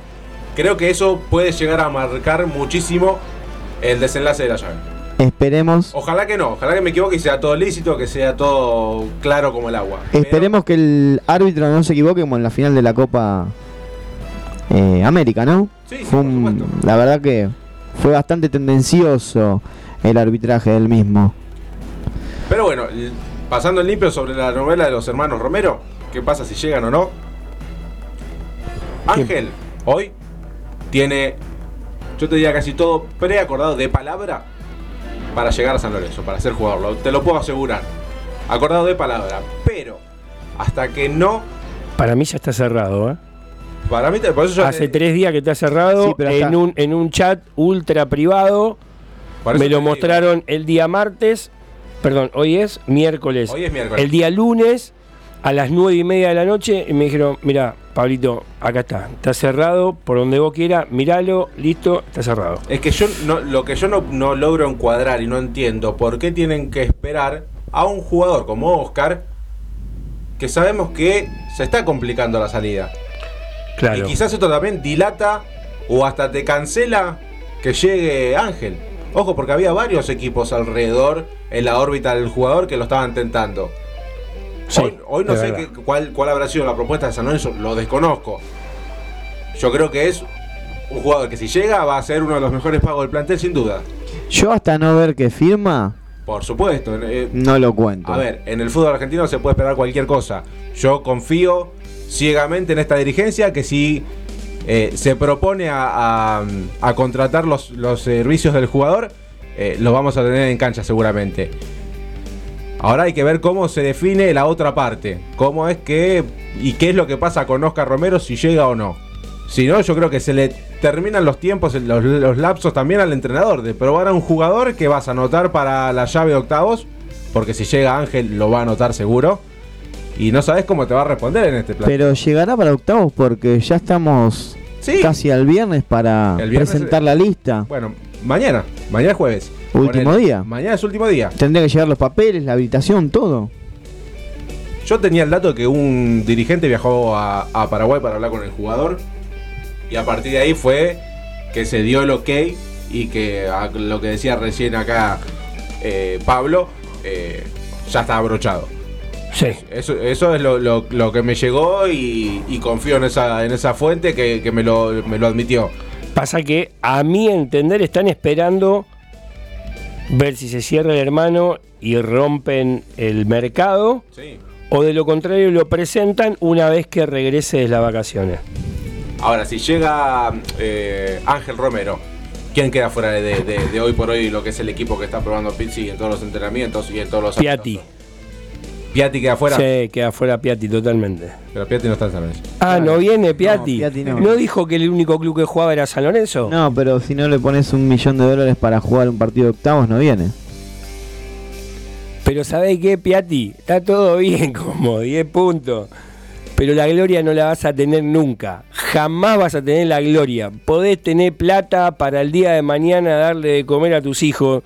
Creo 0.55 0.77
que 0.77 0.91
eso 0.91 1.21
puede 1.31 1.53
llegar 1.53 1.81
a 1.81 1.89
marcar 1.89 2.47
muchísimo 2.47 3.19
el 3.83 4.01
desenlace 4.01 4.45
de 4.45 4.49
la 4.51 4.57
llave. 4.57 4.75
Esperemos. 5.19 5.91
Ojalá 5.95 6.27
que 6.27 6.37
no, 6.37 6.51
ojalá 6.51 6.75
que 6.75 6.81
me 6.81 6.91
equivoque 6.91 7.17
y 7.17 7.19
sea 7.21 7.39
todo 7.41 7.55
lícito, 7.57 7.97
que 7.97 8.07
sea 8.07 8.37
todo 8.37 9.05
claro 9.23 9.53
como 9.53 9.69
el 9.69 9.75
agua. 9.77 10.01
Pero- 10.13 10.25
Esperemos 10.25 10.65
que 10.65 10.75
el 10.75 11.23
árbitro 11.27 11.69
no 11.71 11.83
se 11.85 11.93
equivoque 11.93 12.21
como 12.21 12.37
en 12.37 12.43
la 12.43 12.51
final 12.51 12.75
de 12.75 12.83
la 12.83 12.95
Copa 12.95 13.47
eh, 14.71 15.03
América, 15.05 15.45
¿no? 15.45 15.69
Sí, 15.89 15.99
sí, 15.99 16.05
por 16.11 16.21
un- 16.21 16.67
la 16.85 16.97
verdad 16.97 17.21
que 17.21 17.49
fue 18.03 18.11
bastante 18.13 18.49
tendencioso 18.49 19.61
el 20.03 20.17
arbitraje 20.19 20.71
del 20.71 20.89
mismo. 20.89 21.33
Pero 22.49 22.65
bueno, 22.65 22.85
pasando 23.49 23.81
en 23.83 23.87
limpio 23.87 24.11
sobre 24.11 24.35
la 24.35 24.51
novela 24.53 24.85
de 24.87 24.91
los 24.91 25.07
hermanos 25.07 25.39
Romero, 25.41 25.81
¿qué 26.13 26.23
pasa 26.23 26.45
si 26.45 26.55
llegan 26.55 26.85
o 26.85 26.91
no? 26.91 27.11
Ángel, 29.07 29.49
hoy 29.85 30.11
tiene, 30.99 31.35
yo 32.21 32.29
te 32.29 32.37
diría 32.37 32.53
casi 32.53 32.73
todo 32.73 33.07
preacordado 33.19 33.75
de 33.75 33.89
palabra 33.89 34.45
para 35.35 35.51
llegar 35.51 35.75
a 35.75 35.79
San 35.81 35.93
Lorenzo, 35.93 36.23
para 36.23 36.39
ser 36.39 36.53
jugador, 36.53 36.81
lo- 36.83 36.95
te 36.95 37.11
lo 37.11 37.21
puedo 37.25 37.37
asegurar. 37.37 37.83
Acordado 38.49 38.87
de 38.87 38.95
palabra, 38.95 39.41
pero 39.65 39.99
hasta 40.57 40.87
que 40.89 41.09
no, 41.09 41.43
Para 41.97 42.15
mí 42.15 42.25
ya 42.25 42.37
está 42.37 42.53
cerrado, 42.53 43.11
¿eh? 43.11 43.17
Para 43.91 44.13
mí, 44.13 44.21
te- 44.21 44.31
por 44.31 44.45
eso 44.45 44.55
yo- 44.55 44.67
Hace 44.67 44.87
tres 44.87 45.15
días 45.15 45.33
que 45.33 45.39
está 45.39 45.57
cerrado 45.57 46.07
Sí, 46.07 46.15
pero 46.17 46.31
en, 46.31 46.55
un, 46.55 46.73
en 46.77 46.95
un 46.95 47.11
chat 47.11 47.41
ultra 47.57 48.07
privado. 48.07 48.79
Me 49.45 49.55
lo 49.55 49.65
digo. 49.65 49.81
mostraron 49.81 50.45
el 50.47 50.65
día 50.65 50.87
martes. 50.87 51.51
Perdón, 52.03 52.31
hoy 52.35 52.57
es 52.57 52.81
miércoles. 52.87 53.51
Hoy 53.51 53.65
es 53.65 53.73
miércoles. 53.73 54.03
El 54.05 54.11
día 54.13 54.31
lunes 54.31 54.94
a 55.45 55.53
las 55.53 55.71
nueve 55.71 55.99
y 55.99 56.05
media 56.05 56.31
de 56.31 56.35
la 56.35 56.47
noche 56.47 56.87
y 56.89 56.95
me 56.95 57.05
dijeron, 57.05 57.37
mira, 57.43 57.75
Pablito, 57.93 58.45
acá 58.63 58.81
está, 58.81 59.11
está 59.13 59.35
cerrado, 59.35 59.95
por 59.95 60.17
donde 60.17 60.39
vos 60.39 60.55
quieras, 60.55 60.87
miralo, 60.91 61.51
listo, 61.59 62.03
está 62.07 62.23
cerrado. 62.23 62.61
Es 62.71 62.81
que 62.81 62.91
yo 62.91 63.07
no, 63.27 63.41
lo 63.41 63.63
que 63.63 63.77
yo 63.77 63.87
no, 63.87 64.03
no 64.11 64.35
logro 64.35 64.67
encuadrar 64.67 65.21
y 65.21 65.27
no 65.27 65.37
entiendo 65.37 65.99
por 65.99 66.19
qué 66.19 66.33
tienen 66.33 66.71
que 66.71 66.83
esperar 66.83 67.45
a 67.73 67.85
un 67.85 68.01
jugador 68.01 68.47
como 68.47 68.81
Oscar 68.81 69.25
que 70.39 70.49
sabemos 70.49 70.93
que 70.93 71.29
se 71.55 71.65
está 71.65 71.85
complicando 71.85 72.41
la 72.41 72.49
salida. 72.49 72.91
Claro. 73.77 73.99
Y 73.99 74.03
quizás 74.05 74.33
esto 74.33 74.49
también 74.49 74.81
dilata 74.81 75.43
o 75.91 76.07
hasta 76.07 76.33
te 76.33 76.43
cancela 76.43 77.19
que 77.63 77.75
llegue 77.75 78.35
Ángel. 78.35 78.79
Ojo, 79.13 79.37
porque 79.37 79.53
había 79.53 79.75
varios 79.75 80.09
equipos 80.09 80.55
alrededor 80.55 81.27
en 81.51 81.67
la 81.67 81.79
órbita 81.79 82.15
del 82.15 82.31
jugador 82.31 82.67
que 82.67 82.79
lo 82.79 82.85
estaban 82.85 83.13
tentando. 83.13 83.71
Sí, 84.69 84.81
hoy, 84.83 84.99
hoy 85.07 85.25
no 85.25 85.37
sé 85.37 85.53
qué- 85.55 85.69
cuál, 85.69 86.11
cuál 86.13 86.29
habrá 86.31 86.49
sido 86.49 86.65
la 86.65 86.75
propuesta 86.75 87.07
de 87.07 87.13
San 87.13 87.25
Lorenzo, 87.27 87.53
lo 87.59 87.75
desconozco. 87.75 88.41
Yo 89.59 89.71
creo 89.71 89.91
que 89.91 90.09
es 90.09 90.23
un 90.91 91.01
jugador 91.01 91.29
que 91.29 91.37
si 91.37 91.47
llega 91.49 91.85
va 91.85 91.99
a 91.99 92.03
ser 92.03 92.23
uno 92.23 92.35
de 92.35 92.41
los 92.41 92.53
mejores 92.53 92.81
pagos 92.81 93.03
del 93.03 93.11
plantel 93.11 93.39
sin 93.39 93.53
duda. 93.53 93.81
Yo 94.31 94.53
hasta 94.53 94.79
no 94.79 94.97
ver 94.97 95.15
que 95.15 95.31
firma, 95.31 95.95
Por 96.25 96.45
supuesto. 96.45 96.99
eh, 97.03 97.29
no 97.33 97.59
lo 97.59 97.73
cuento. 97.75 98.13
a 98.13 98.17
ver, 98.17 98.43
en 98.47 98.61
el 98.61 98.71
fútbol 98.71 98.95
argentino 98.95 99.27
se 99.27 99.39
puede 99.39 99.53
esperar 99.53 99.77
cualquier 99.77 100.07
cosa. 100.07 100.43
Yo 100.75 101.03
confío 101.03 101.73
ciegamente 102.09 102.73
en 102.73 102.79
esta 102.79 102.97
dirigencia 102.97 103.53
que 103.53 103.63
si 103.63 104.03
eh, 104.67 104.93
se 104.95 105.15
propone 105.15 105.69
a, 105.69 106.39
a- 106.39 106.45
a 106.81 106.95
contratar 106.95 107.45
los, 107.47 107.71
los 107.73 108.01
servicios 108.01 108.55
del 108.55 108.67
jugador, 108.67 109.13
eh, 109.59 109.77
los 109.79 109.93
vamos 109.93 110.17
a 110.17 110.23
tener 110.23 110.49
en 110.49 110.57
cancha 110.57 110.83
seguramente. 110.83 111.51
Ahora 112.85 113.05
hay 113.05 113.13
que 113.13 113.25
ver 113.25 113.41
cómo 113.41 113.69
se 113.69 113.83
define 113.83 114.33
la 114.35 114.47
otra 114.47 114.75
parte. 114.75 115.19
Cómo 115.37 115.69
es 115.69 115.79
que. 115.79 116.25
y 116.61 116.73
qué 116.75 116.91
es 116.91 116.95
lo 116.97 117.07
que 117.07 117.17
pasa 117.17 117.47
con 117.47 117.63
Oscar 117.65 117.89
Romero 117.89 118.19
si 118.19 118.37
llega 118.37 118.67
o 118.69 118.75
no. 118.75 118.97
Si 119.49 119.67
no, 119.67 119.81
yo 119.81 119.95
creo 119.95 120.11
que 120.11 120.21
se 120.21 120.33
le 120.33 120.49
terminan 120.81 121.25
los 121.25 121.39
tiempos, 121.39 121.75
los, 121.75 122.03
los 122.05 122.37
lapsos 122.39 122.73
también 122.73 123.01
al 123.01 123.13
entrenador. 123.13 123.63
De 123.63 123.75
probar 123.75 124.09
a 124.09 124.13
un 124.13 124.21
jugador 124.21 124.75
que 124.75 124.89
vas 124.89 125.09
a 125.09 125.13
anotar 125.13 125.53
para 125.53 125.93
la 125.93 126.05
llave 126.07 126.31
de 126.31 126.37
octavos. 126.37 126.87
Porque 127.33 127.53
si 127.55 127.65
llega 127.65 127.99
Ángel 127.99 128.39
lo 128.39 128.51
va 128.51 128.61
a 128.61 128.63
anotar 128.63 128.95
seguro. 128.95 129.41
Y 130.19 130.31
no 130.31 130.43
sabes 130.43 130.65
cómo 130.65 130.87
te 130.87 130.95
va 130.95 131.01
a 131.03 131.05
responder 131.05 131.49
en 131.49 131.55
este 131.57 131.75
plan. 131.75 131.89
Pero 131.89 132.13
llegará 132.15 132.57
para 132.57 132.73
octavos 132.73 133.13
porque 133.13 133.59
ya 133.61 133.77
estamos 133.77 134.57
Sí. 134.81 135.01
casi 135.03 135.31
al 135.31 135.45
viernes 135.47 135.83
para 135.83 136.37
viernes- 136.37 136.71
presentar 136.71 137.03
la 137.03 137.15
lista. 137.15 137.65
Bueno, 137.69 137.93
mañana. 138.25 138.63
Mañana 138.91 139.13
es 139.13 139.17
jueves. 139.17 139.51
Último 139.75 140.05
Ponele. 140.05 140.25
día. 140.25 140.43
Mañana 140.45 140.75
es 140.75 140.85
último 140.85 141.07
día. 141.09 141.29
Tendría 141.37 141.63
que 141.65 141.69
llegar 141.69 141.89
los 141.89 141.99
papeles, 141.99 142.43
la 142.45 142.53
habilitación, 142.55 143.11
todo. 143.11 143.51
Yo 144.87 145.01
tenía 145.01 145.23
el 145.25 145.31
dato 145.31 145.49
de 145.49 145.55
que 145.55 145.67
un 145.67 146.25
dirigente 146.27 146.69
viajó 146.69 147.17
a, 147.17 147.49
a 147.53 147.69
Paraguay 147.71 148.01
para 148.01 148.17
hablar 148.17 148.31
con 148.31 148.43
el 148.43 148.51
jugador. 148.51 148.99
Y 149.91 149.97
a 149.97 150.05
partir 150.05 150.33
de 150.33 150.39
ahí 150.39 150.55
fue 150.55 150.99
que 151.53 151.65
se 151.65 151.83
dio 151.83 152.03
el 152.03 152.11
ok 152.11 152.29
y 152.91 153.07
que 153.09 153.47
a 153.49 153.69
lo 153.71 154.01
que 154.01 154.09
decía 154.09 154.37
recién 154.37 154.75
acá 154.75 155.19
eh, 155.83 156.19
Pablo, 156.25 156.69
eh, 157.03 157.43
ya 157.91 158.01
está 158.03 158.17
abrochado. 158.17 158.69
Sí. 159.33 159.49
Eso, 159.71 159.95
eso 160.01 160.35
es 160.35 160.41
lo, 160.41 160.59
lo- 160.59 160.87
lo 160.91 161.11
que 161.13 161.23
me 161.23 161.35
llegó 161.35 161.89
y, 161.89 162.43
y 162.49 162.59
confío 162.59 162.97
en 162.97 163.05
esa, 163.05 163.45
en 163.45 163.53
esa 163.53 163.75
fuente 163.75 164.15
que, 164.15 164.41
que 164.43 164.53
me, 164.53 164.63
lo, 164.63 164.93
me 165.07 165.19
lo 165.19 165.27
admitió. 165.27 165.71
Pasa 166.15 166.43
que, 166.43 166.73
a 166.83 167.03
mi 167.03 167.29
entender, 167.29 167.83
están 167.83 168.07
esperando 168.07 168.87
ver 170.11 170.37
si 170.37 170.49
se 170.49 170.63
cierra 170.63 170.93
el 170.93 170.99
hermano 170.99 171.59
y 171.81 171.97
rompen 172.01 172.83
el 172.97 173.27
mercado, 173.27 174.05
Sí. 174.15 174.39
o 174.71 174.83
de 174.83 174.93
lo 174.93 175.05
contrario 175.05 175.51
lo 175.51 175.69
presentan 175.69 176.37
una 176.41 176.69
vez 176.71 176.87
que 176.87 177.07
regrese 177.07 177.59
de 177.59 177.69
las 177.69 177.81
vacaciones. 177.81 178.41
Ahora, 179.21 179.45
si 179.45 179.59
llega 179.59 180.33
eh, 180.59 181.21
Ángel 181.27 181.57
Romero, 181.57 181.99
¿quién 182.53 182.71
queda 182.71 182.91
fuera 182.91 183.11
de, 183.13 183.43
de- 183.43 183.69
de 183.69 183.81
hoy 183.81 183.93
por 183.93 184.11
hoy 184.11 184.29
lo 184.31 184.43
que 184.43 184.51
es 184.51 184.61
el 184.61 184.69
equipo 184.69 184.99
que 184.99 185.07
está 185.07 185.21
probando 185.21 185.53
Pizzi 185.53 185.89
en 185.91 185.97
todos 185.97 186.11
los 186.11 186.23
entrenamientos 186.23 186.91
y 186.91 187.01
en 187.01 187.09
todos 187.09 187.23
los 187.25 187.37
Piatti. 187.37 187.77
amistosos? 187.79 187.94
Piatti 188.95 189.21
queda 189.21 189.37
fuera. 189.37 189.57
Sí, 189.57 189.89
queda 189.89 190.13
fuera 190.13 190.39
Piatti 190.39 190.69
totalmente. 190.69 191.29
Pero 191.53 191.67
Piatti 191.67 191.89
no 191.89 191.95
está 191.95 192.07
en 192.07 192.13
San 192.13 192.21
Lorenzo. 192.23 192.43
Ah, 192.61 192.79
¿no 192.79 192.97
viene 192.97 193.35
Piatti? 193.35 193.79
Piatti 193.79 194.05
no. 194.05 194.21
no. 194.21 194.37
dijo 194.37 194.67
que 194.67 194.77
el 194.77 194.89
único 194.89 195.19
club 195.19 195.37
que 195.37 195.45
jugaba 195.45 195.73
era 195.73 195.85
San 195.85 196.05
Lorenzo? 196.05 196.49
No, 196.49 196.73
pero 196.73 197.01
si 197.01 197.17
no 197.17 197.29
le 197.29 197.41
pones 197.41 197.73
un 197.73 197.89
millón 197.89 198.19
de 198.19 198.25
dólares 198.25 198.57
para 198.57 198.81
jugar 198.81 199.09
un 199.09 199.19
partido 199.19 199.47
de 199.47 199.51
octavos, 199.51 199.89
no 199.89 199.99
viene. 199.99 200.29
Pero 202.25 202.45
¿sabés 202.45 202.79
qué, 202.79 202.97
Piatti? 202.97 203.53
Está 203.59 203.81
todo 203.81 204.19
bien, 204.19 204.53
como 204.55 205.01
10 205.01 205.27
puntos. 205.27 205.89
Pero 206.55 206.73
la 206.75 206.87
gloria 206.87 207.21
no 207.25 207.33
la 207.33 207.47
vas 207.47 207.65
a 207.65 207.73
tener 207.73 208.05
nunca. 208.05 208.63
Jamás 208.71 209.39
vas 209.39 209.57
a 209.57 209.63
tener 209.63 209.89
la 209.89 210.01
gloria. 210.01 210.53
Podés 210.65 211.03
tener 211.03 211.33
plata 211.33 211.91
para 211.97 212.21
el 212.21 212.31
día 212.31 212.53
de 212.53 212.63
mañana 212.63 213.17
darle 213.17 213.49
de 213.49 213.67
comer 213.67 213.95
a 213.95 214.01
tus 214.01 214.23
hijos, 214.23 214.63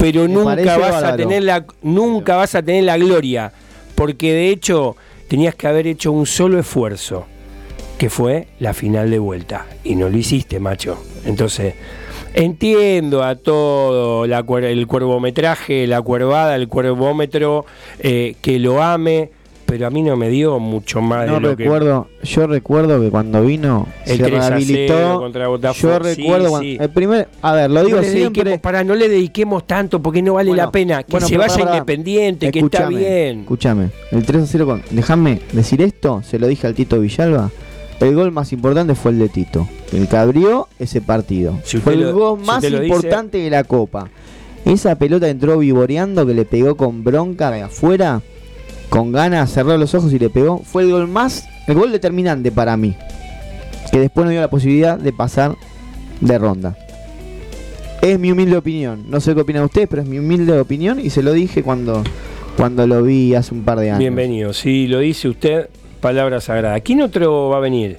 pero 0.00 0.22
Me 0.22 0.34
nunca 0.34 0.78
vas 0.78 1.02
a 1.02 1.16
tener 1.16 1.42
la 1.42 1.64
nunca 1.82 2.36
vas 2.36 2.54
a 2.54 2.62
tener 2.62 2.84
la 2.84 2.96
gloria, 2.96 3.52
porque 3.94 4.32
de 4.32 4.48
hecho 4.48 4.96
tenías 5.28 5.54
que 5.54 5.66
haber 5.68 5.86
hecho 5.86 6.10
un 6.10 6.26
solo 6.26 6.58
esfuerzo, 6.58 7.26
que 7.98 8.08
fue 8.08 8.48
la 8.58 8.72
final 8.72 9.10
de 9.10 9.18
vuelta 9.18 9.66
y 9.84 9.94
no 9.94 10.08
lo 10.08 10.16
hiciste, 10.16 10.58
macho. 10.58 10.98
Entonces, 11.24 11.74
Entiendo 12.32 13.24
a 13.24 13.34
todo 13.34 14.24
la 14.26 14.44
el 14.62 14.86
cuervometraje, 14.86 15.88
la 15.88 16.00
cuervada, 16.00 16.54
el 16.54 16.68
cuervómetro, 16.68 17.66
eh, 17.98 18.36
que 18.40 18.60
lo 18.60 18.80
ame, 18.82 19.30
pero 19.70 19.86
a 19.86 19.90
mí 19.90 20.02
no 20.02 20.16
me 20.16 20.28
dio 20.28 20.58
mucho 20.58 21.00
más 21.00 21.26
No 21.28 21.34
de 21.36 21.40
lo 21.40 21.56
que 21.56 21.62
recuerdo, 21.64 22.08
yo 22.22 22.46
recuerdo 22.46 23.00
que 23.00 23.08
cuando 23.10 23.42
vino 23.42 23.86
El 24.04 24.16
se 24.18 24.22
3 24.24 24.34
a 24.38 24.42
0 24.42 24.48
rehabilitó. 24.56 25.18
contra 25.20 25.48
Botafogo, 25.48 25.98
Yo 25.98 26.04
sí, 26.04 26.20
recuerdo 26.22 26.48
cuando, 26.50 26.68
sí. 26.68 26.78
el 26.80 26.90
primer, 26.90 27.28
a 27.40 27.52
ver, 27.54 27.70
lo 27.70 27.84
digo 27.84 27.98
no 27.98 28.04
siempre. 28.04 28.58
pará, 28.58 28.84
no 28.84 28.94
le 28.94 29.08
dediquemos 29.08 29.66
tanto 29.66 30.02
porque 30.02 30.20
no 30.22 30.34
vale 30.34 30.48
Bueno, 30.50 30.64
la 30.64 30.70
pena. 30.72 31.02
Que 31.04 31.12
bueno, 31.12 31.26
se 31.28 31.38
vaya 31.38 31.60
independiente, 31.62 32.50
que 32.50 32.58
está 32.58 32.88
bien. 32.88 33.40
Escúchame, 33.40 33.90
el 34.10 34.24
3 34.24 34.42
a 34.42 34.46
0 34.46 34.66
con. 34.66 34.82
Déjame 34.90 35.40
decir 35.52 35.80
esto, 35.82 36.22
se 36.28 36.38
lo 36.38 36.46
dije 36.48 36.66
al 36.66 36.74
Tito 36.74 36.98
Villalba. 37.00 37.50
El 38.00 38.14
gol 38.14 38.32
más 38.32 38.52
importante 38.52 38.94
fue 38.94 39.12
el 39.12 39.18
de 39.18 39.28
Tito, 39.28 39.68
el 39.92 40.08
que 40.08 40.16
abrió 40.16 40.68
ese 40.78 41.00
partido. 41.00 41.58
Si 41.64 41.76
fue 41.78 41.94
el 41.94 42.10
gol 42.12 42.40
más 42.40 42.62
dice- 42.62 42.74
importante 42.86 43.38
de 43.38 43.50
la 43.50 43.62
Copa. 43.64 44.08
Esa 44.64 44.94
pelota 44.96 45.28
entró 45.28 45.58
vivoreando 45.58 46.26
que 46.26 46.34
le 46.34 46.44
pegó 46.44 46.76
con 46.76 47.02
bronca 47.04 47.50
de 47.50 47.62
afuera, 47.62 48.20
con 48.90 49.12
ganas, 49.12 49.50
cerró 49.52 49.78
los 49.78 49.94
ojos 49.94 50.12
y 50.12 50.18
le 50.18 50.28
pegó. 50.28 50.58
Fue 50.58 50.82
el 50.82 50.90
gol 50.90 51.08
más, 51.08 51.48
el 51.66 51.74
gol 51.76 51.92
determinante 51.92 52.52
para 52.52 52.76
mí. 52.76 52.96
Que 53.90 54.00
después 54.00 54.24
nos 54.24 54.32
dio 54.32 54.40
la 54.40 54.50
posibilidad 54.50 54.98
de 54.98 55.12
pasar 55.12 55.54
de 56.20 56.38
ronda. 56.38 56.76
Es 58.02 58.18
mi 58.18 58.32
humilde 58.32 58.56
opinión. 58.56 59.04
No 59.08 59.20
sé 59.20 59.34
qué 59.34 59.40
opinan 59.40 59.64
ustedes, 59.64 59.88
pero 59.88 60.02
es 60.02 60.08
mi 60.08 60.18
humilde 60.18 60.58
opinión 60.58 61.00
y 61.00 61.10
se 61.10 61.22
lo 61.22 61.32
dije 61.32 61.62
cuando, 61.62 62.02
cuando 62.56 62.86
lo 62.86 63.02
vi 63.02 63.34
hace 63.34 63.54
un 63.54 63.64
par 63.64 63.78
de 63.78 63.90
años. 63.90 64.00
Bienvenido. 64.00 64.52
Si 64.52 64.88
lo 64.88 64.98
dice 64.98 65.28
usted, 65.28 65.70
palabra 66.00 66.40
sagrada. 66.40 66.80
¿Quién 66.80 67.02
otro 67.02 67.48
va 67.48 67.58
a 67.58 67.60
venir? 67.60 67.98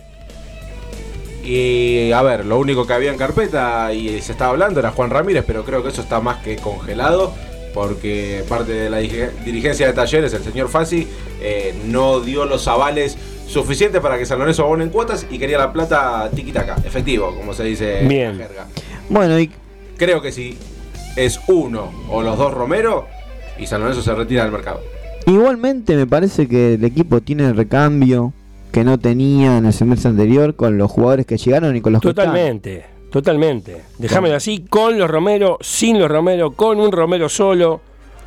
Y 1.43 2.11
a 2.11 2.21
ver, 2.21 2.45
lo 2.45 2.59
único 2.59 2.85
que 2.85 2.93
había 2.93 3.11
en 3.11 3.17
carpeta 3.17 3.93
y 3.93 4.21
se 4.21 4.33
estaba 4.33 4.51
hablando 4.51 4.79
era 4.79 4.91
Juan 4.91 5.09
Ramírez, 5.09 5.43
pero 5.47 5.63
creo 5.63 5.81
que 5.81 5.89
eso 5.89 6.01
está 6.01 6.19
más 6.19 6.43
que 6.43 6.57
congelado 6.57 7.33
porque 7.73 8.43
parte 8.49 8.71
de 8.73 8.89
la 8.89 8.99
dirige- 9.01 9.29
dirigencia 9.45 9.87
de 9.87 9.93
talleres, 9.93 10.33
el 10.33 10.43
señor 10.43 10.69
Fassi, 10.69 11.07
eh, 11.41 11.73
no 11.85 12.19
dio 12.19 12.45
los 12.45 12.67
avales 12.67 13.17
suficientes 13.47 14.01
para 14.01 14.17
que 14.17 14.25
San 14.25 14.39
Lorenzo 14.39 14.63
abone 14.63 14.83
en 14.85 14.89
cuotas 14.89 15.25
y 15.29 15.37
quería 15.37 15.57
la 15.57 15.73
plata 15.73 16.29
tiquitaca, 16.33 16.75
efectivo, 16.85 17.35
como 17.35 17.53
se 17.53 17.63
dice 17.63 18.05
Bien. 18.07 18.31
en 18.31 18.37
la 18.39 18.47
jerga. 18.47 18.67
Bueno, 19.09 19.39
y 19.39 19.51
Creo 19.97 20.21
que 20.21 20.31
si 20.31 20.57
es 21.15 21.39
uno 21.47 21.91
o 22.09 22.21
los 22.23 22.37
dos 22.37 22.53
Romero 22.53 23.05
y 23.59 23.67
San 23.67 23.81
Lorenzo 23.81 24.01
se 24.01 24.13
retira 24.15 24.43
del 24.43 24.51
mercado. 24.51 24.81
igualmente 25.27 25.95
me 25.95 26.07
parece 26.07 26.47
que 26.47 26.73
el 26.75 26.83
equipo 26.83 27.21
tiene 27.21 27.45
el 27.45 27.55
recambio 27.55 28.33
que 28.71 28.83
no 28.83 28.97
tenía 28.97 29.57
en 29.57 29.65
el 29.65 29.73
semestre 29.73 30.09
anterior 30.09 30.55
con 30.55 30.77
los 30.77 30.89
jugadores 30.89 31.25
que 31.25 31.37
llegaron 31.37 31.75
y 31.75 31.81
con 31.81 31.93
los 31.93 32.01
Totalmente, 32.01 32.85
totalmente. 33.11 33.83
Dejámelo 33.99 34.35
así, 34.35 34.65
con 34.67 34.97
los 34.97 35.09
Romero, 35.09 35.57
sin 35.61 35.99
los 35.99 36.09
Romero, 36.09 36.51
con 36.51 36.79
un 36.79 36.91
Romero 36.91 37.29
solo. 37.29 37.81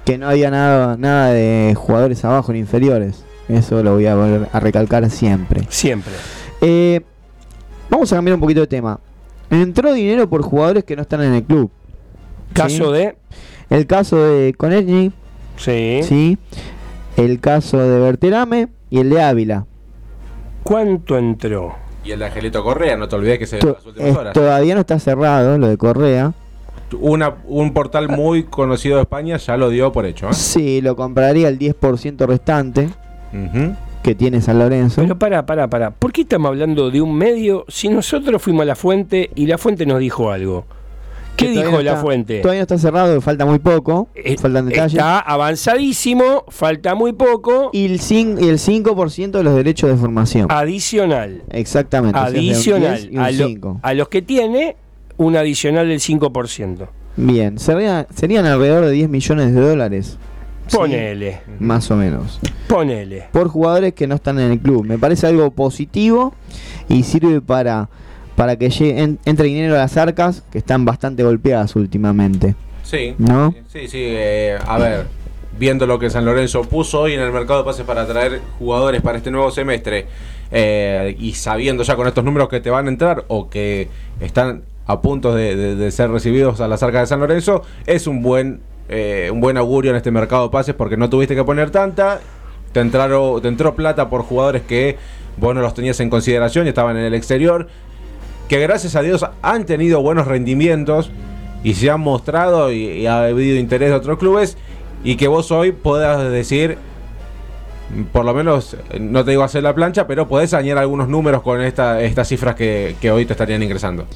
que 0.05 0.19
no 0.19 0.29
había 0.29 0.51
nada, 0.51 0.97
nada 0.99 1.31
de 1.33 1.75
jugadores 1.77 2.25
abajo 2.25 2.53
ni 2.53 2.59
inferiores. 2.61 3.25
Eso 3.49 3.83
lo 3.83 3.95
voy 3.95 4.07
a 4.07 4.15
volver 4.15 4.49
a 4.53 4.61
recalcar 4.61 5.09
siempre. 5.11 5.63
Siempre. 5.69 6.13
Eh, 6.61 7.01
vamos 7.91 8.13
a 8.13 8.17
cambiar 8.17 8.35
un 8.37 8.41
poquito 8.41 8.61
de 8.61 8.67
tema. 8.67 9.01
Entró 9.51 9.93
dinero 9.93 10.29
por 10.29 10.43
jugadores 10.43 10.85
que 10.85 10.95
no 10.97 11.03
están 11.03 11.23
en 11.23 11.35
el 11.35 11.43
club. 11.45 11.71
Caso 12.53 12.93
de. 12.93 13.17
El 13.71 13.87
caso 13.87 14.17
de 14.23 14.55
Konechny, 14.55 15.13
Sí. 15.57 16.01
sí. 16.03 16.39
El 17.17 17.41
caso 17.41 17.79
de 17.79 17.99
Berterame 18.01 18.69
y 18.91 18.99
el 19.01 19.11
de 19.11 19.23
Ávila. 19.23 19.67
¿Cuánto 20.63 21.17
entró? 21.19 21.75
Y 22.05 22.13
el 22.13 22.19
de 22.19 22.27
Angelito 22.27 22.63
Correa, 22.63 22.97
no 22.97 23.09
te 23.09 23.17
olvides 23.17 23.39
que 23.39 23.47
se 23.47 23.59
dio 23.59 23.73
las 23.73 23.87
últimas 23.87 24.17
horas. 24.17 24.33
todavía 24.35 24.75
no 24.75 24.81
está 24.81 24.99
cerrado 24.99 25.59
lo 25.59 25.69
de 25.69 25.77
Correa. 25.77 26.33
Una, 27.01 27.35
un 27.47 27.73
portal 27.73 28.09
muy 28.09 28.45
conocido 28.45 28.97
de 28.97 29.03
España 29.03 29.37
ya 29.39 29.57
lo 29.57 29.71
dio 29.71 29.91
por 29.91 30.07
hecho. 30.07 30.29
¿eh? 30.29 30.35
Sí, 30.35 30.81
lo 30.81 30.95
compraría 30.97 31.49
el 31.49 31.59
10% 31.59 32.27
restante 32.27 32.89
que 34.03 34.15
tiene 34.15 34.41
San 34.43 34.59
Lorenzo. 34.59 35.01
Pero 35.01 35.19
pará, 35.19 35.47
pará, 35.47 35.67
pará. 35.67 35.91
¿Por 35.91 36.13
qué 36.13 36.21
estamos 36.21 36.51
hablando 36.51 36.91
de 36.91 37.01
un 37.01 37.17
medio 37.17 37.65
si 37.69 37.89
nosotros 37.89 38.41
fuimos 38.43 38.63
a 38.63 38.67
la 38.67 38.77
fuente 38.77 39.31
y 39.35 39.47
la 39.47 39.57
fuente 39.57 39.87
nos 39.87 39.99
dijo 39.99 40.31
algo? 40.31 40.67
¿Qué 41.37 41.49
dijo 41.51 41.83
la 41.83 41.91
está- 41.93 42.03
fuente? 42.03 42.41
Todavía 42.41 42.61
no 42.61 42.63
está 42.63 42.79
cerrado, 42.79 43.21
falta 43.21 43.45
muy 43.45 43.59
poco. 43.59 44.09
Eh, 44.15 44.37
faltan 44.39 44.67
detalles. 44.69 44.93
Está 44.95 45.19
avanzadísimo, 45.21 46.45
falta 46.49 46.95
muy 46.95 47.13
poco. 47.13 47.71
Y 47.73 47.87
el, 47.87 48.01
cin- 48.01 48.39
y 48.41 48.49
el 48.49 48.59
5% 48.59 49.39
de 49.39 49.45
los 49.45 49.55
derechos 49.55 49.91
de 49.91 49.97
formación. 49.97 50.47
Adicional. 50.51 51.43
Exactamente. 51.51 52.19
o 52.19 52.23
sea, 52.23 52.29
es 52.29 52.35
de 52.35 52.39
un 52.39 52.45
10 52.45 52.57
Adicional. 52.57 53.09
un 53.13 53.19
A, 53.19 53.31
lo- 53.33 53.47
5. 53.49 53.81
a 53.83 53.95
los 53.95 54.09
que 54.09 54.23
tiene, 54.23 54.77
un 55.17 55.37
adicional 55.37 55.89
del 55.89 56.01
5%. 56.01 56.89
Bien, 57.17 57.59
sería- 57.59 58.07
serían 58.15 58.47
alrededor 58.47 58.85
de 58.87 58.91
10 58.93 59.09
millones 59.09 59.55
de 59.55 59.61
dólares. 59.61 60.19
Sí, 60.67 60.77
Ponele, 60.79 61.41
más 61.59 61.91
o 61.91 61.97
menos. 61.97 62.41
ponele. 62.69 63.27
Por 63.33 63.49
jugadores 63.49 63.93
que 63.93 64.07
no 64.07 64.15
están 64.15 64.39
en 64.41 64.51
el 64.53 64.59
club. 64.61 64.85
Me 64.87 64.99
parece 64.99 65.27
algo 65.27 65.51
positivo 65.51 66.33
y 66.89 67.03
sirve 67.03 67.41
para, 67.43 67.91
para 68.37 68.57
que 68.57 68.71
llegue, 68.71 69.01
en- 69.03 69.19
entre 69.25 69.47
dinero 69.47 69.75
a 69.75 69.79
las 69.79 69.97
arcas, 69.97 70.43
que 70.51 70.59
están 70.59 70.85
bastante 70.85 71.23
golpeadas 71.23 71.77
últimamente. 71.77 72.55
Sí. 72.83 73.15
¿No? 73.19 73.55
Sí, 73.73 73.89
sí. 73.89 73.99
eh, 74.03 74.59
a 74.67 74.79
ver, 74.79 75.07
viendo 75.59 75.87
lo 75.87 75.99
que 75.99 76.11
San 76.11 76.25
Lorenzo 76.25 76.63
puso 76.63 77.01
hoy 77.03 77.15
en 77.15 77.21
el 77.21 77.33
mercado 77.33 77.61
de 77.61 77.65
pases 77.65 77.85
para 77.87 78.07
traer 78.07 78.41
jugadores 78.59 79.01
para 79.03 79.19
este 79.19 79.31
nuevo 79.31 79.51
semestre 79.51 80.07
eh, 80.51 81.17
y 81.19 81.33
sabiendo 81.35 81.83
ya 81.85 81.97
con 81.97 82.07
estos 82.07 82.25
números 82.25 82.49
que 82.49 82.61
te 82.61 82.71
van 82.71 82.87
a 82.87 82.89
entrar 82.91 83.25
o 83.29 83.49
que 83.49 83.89
están 84.21 84.63
a 84.87 85.01
punto 85.01 85.35
de, 85.35 85.57
de- 85.57 85.77
de 85.77 85.91
ser 85.91 86.11
recibidos 86.11 86.61
a 86.61 86.69
las 86.69 86.83
arcas 86.83 87.03
de 87.03 87.07
San 87.07 87.21
Lorenzo, 87.21 87.63
es 87.87 88.07
un 88.07 88.23
buen, 88.23 88.61
eh, 88.89 89.31
un 89.33 89.41
buen 89.41 89.57
augurio 89.57 89.91
en 89.93 89.97
este 89.97 90.11
mercado 90.11 90.45
de 90.45 90.51
pases 90.51 90.75
porque 90.75 90.97
no 90.97 91.09
tuviste 91.09 91.35
que 91.35 91.45
poner 91.45 91.71
tanta. 91.71 92.21
Te, 92.73 92.81
entraron, 92.81 93.41
te 93.41 93.49
entró 93.49 93.75
plata 93.77 94.11
por 94.11 94.23
jugadores 94.23 94.63
que 94.63 94.97
vos 95.37 95.55
no 95.55 95.61
los 95.63 95.75
tenías 95.75 95.99
en 96.01 96.11
consideración 96.11 96.67
y 96.67 96.71
estaban 96.71 96.97
en 96.97 97.05
el 97.05 97.15
exterior. 97.15 97.69
Que 98.49 98.61
gracias 98.61 98.97
a 98.97 99.03
Dios 99.03 99.25
han 99.43 99.65
tenido 99.67 100.03
buenos 100.03 100.27
rendimientos 100.27 101.11
y 101.63 101.75
se 101.75 101.91
han 101.91 102.01
mostrado 102.01 102.71
y, 102.73 102.85
y 102.85 103.07
ha 103.07 103.25
habido 103.25 103.59
interés 103.59 103.91
de 103.91 103.95
otros 103.97 104.19
clubes 104.19 104.57
y 105.03 105.17
que 105.17 105.29
vos 105.29 105.51
hoy 105.51 105.73
puedas 105.73 106.31
decir, 106.31 106.79
por 108.13 108.25
lo 108.25 108.35
menos, 108.35 108.77
no 108.99 109.25
te 109.25 109.33
digo 109.33 109.43
hacer 109.43 109.63
la 109.63 109.75
plancha, 109.75 110.07
pero 110.07 110.27
podés 110.29 110.53
añadir 110.55 110.79
algunos 110.79 111.09
números 111.09 111.43
con 111.43 111.61
esta, 111.61 112.01
estas 112.03 112.29
cifras 112.29 112.55
que, 112.55 112.97
que 113.01 113.11
hoy 113.11 113.25
te 113.27 113.33
estarían 113.35 113.63
ingresando. 113.63 114.07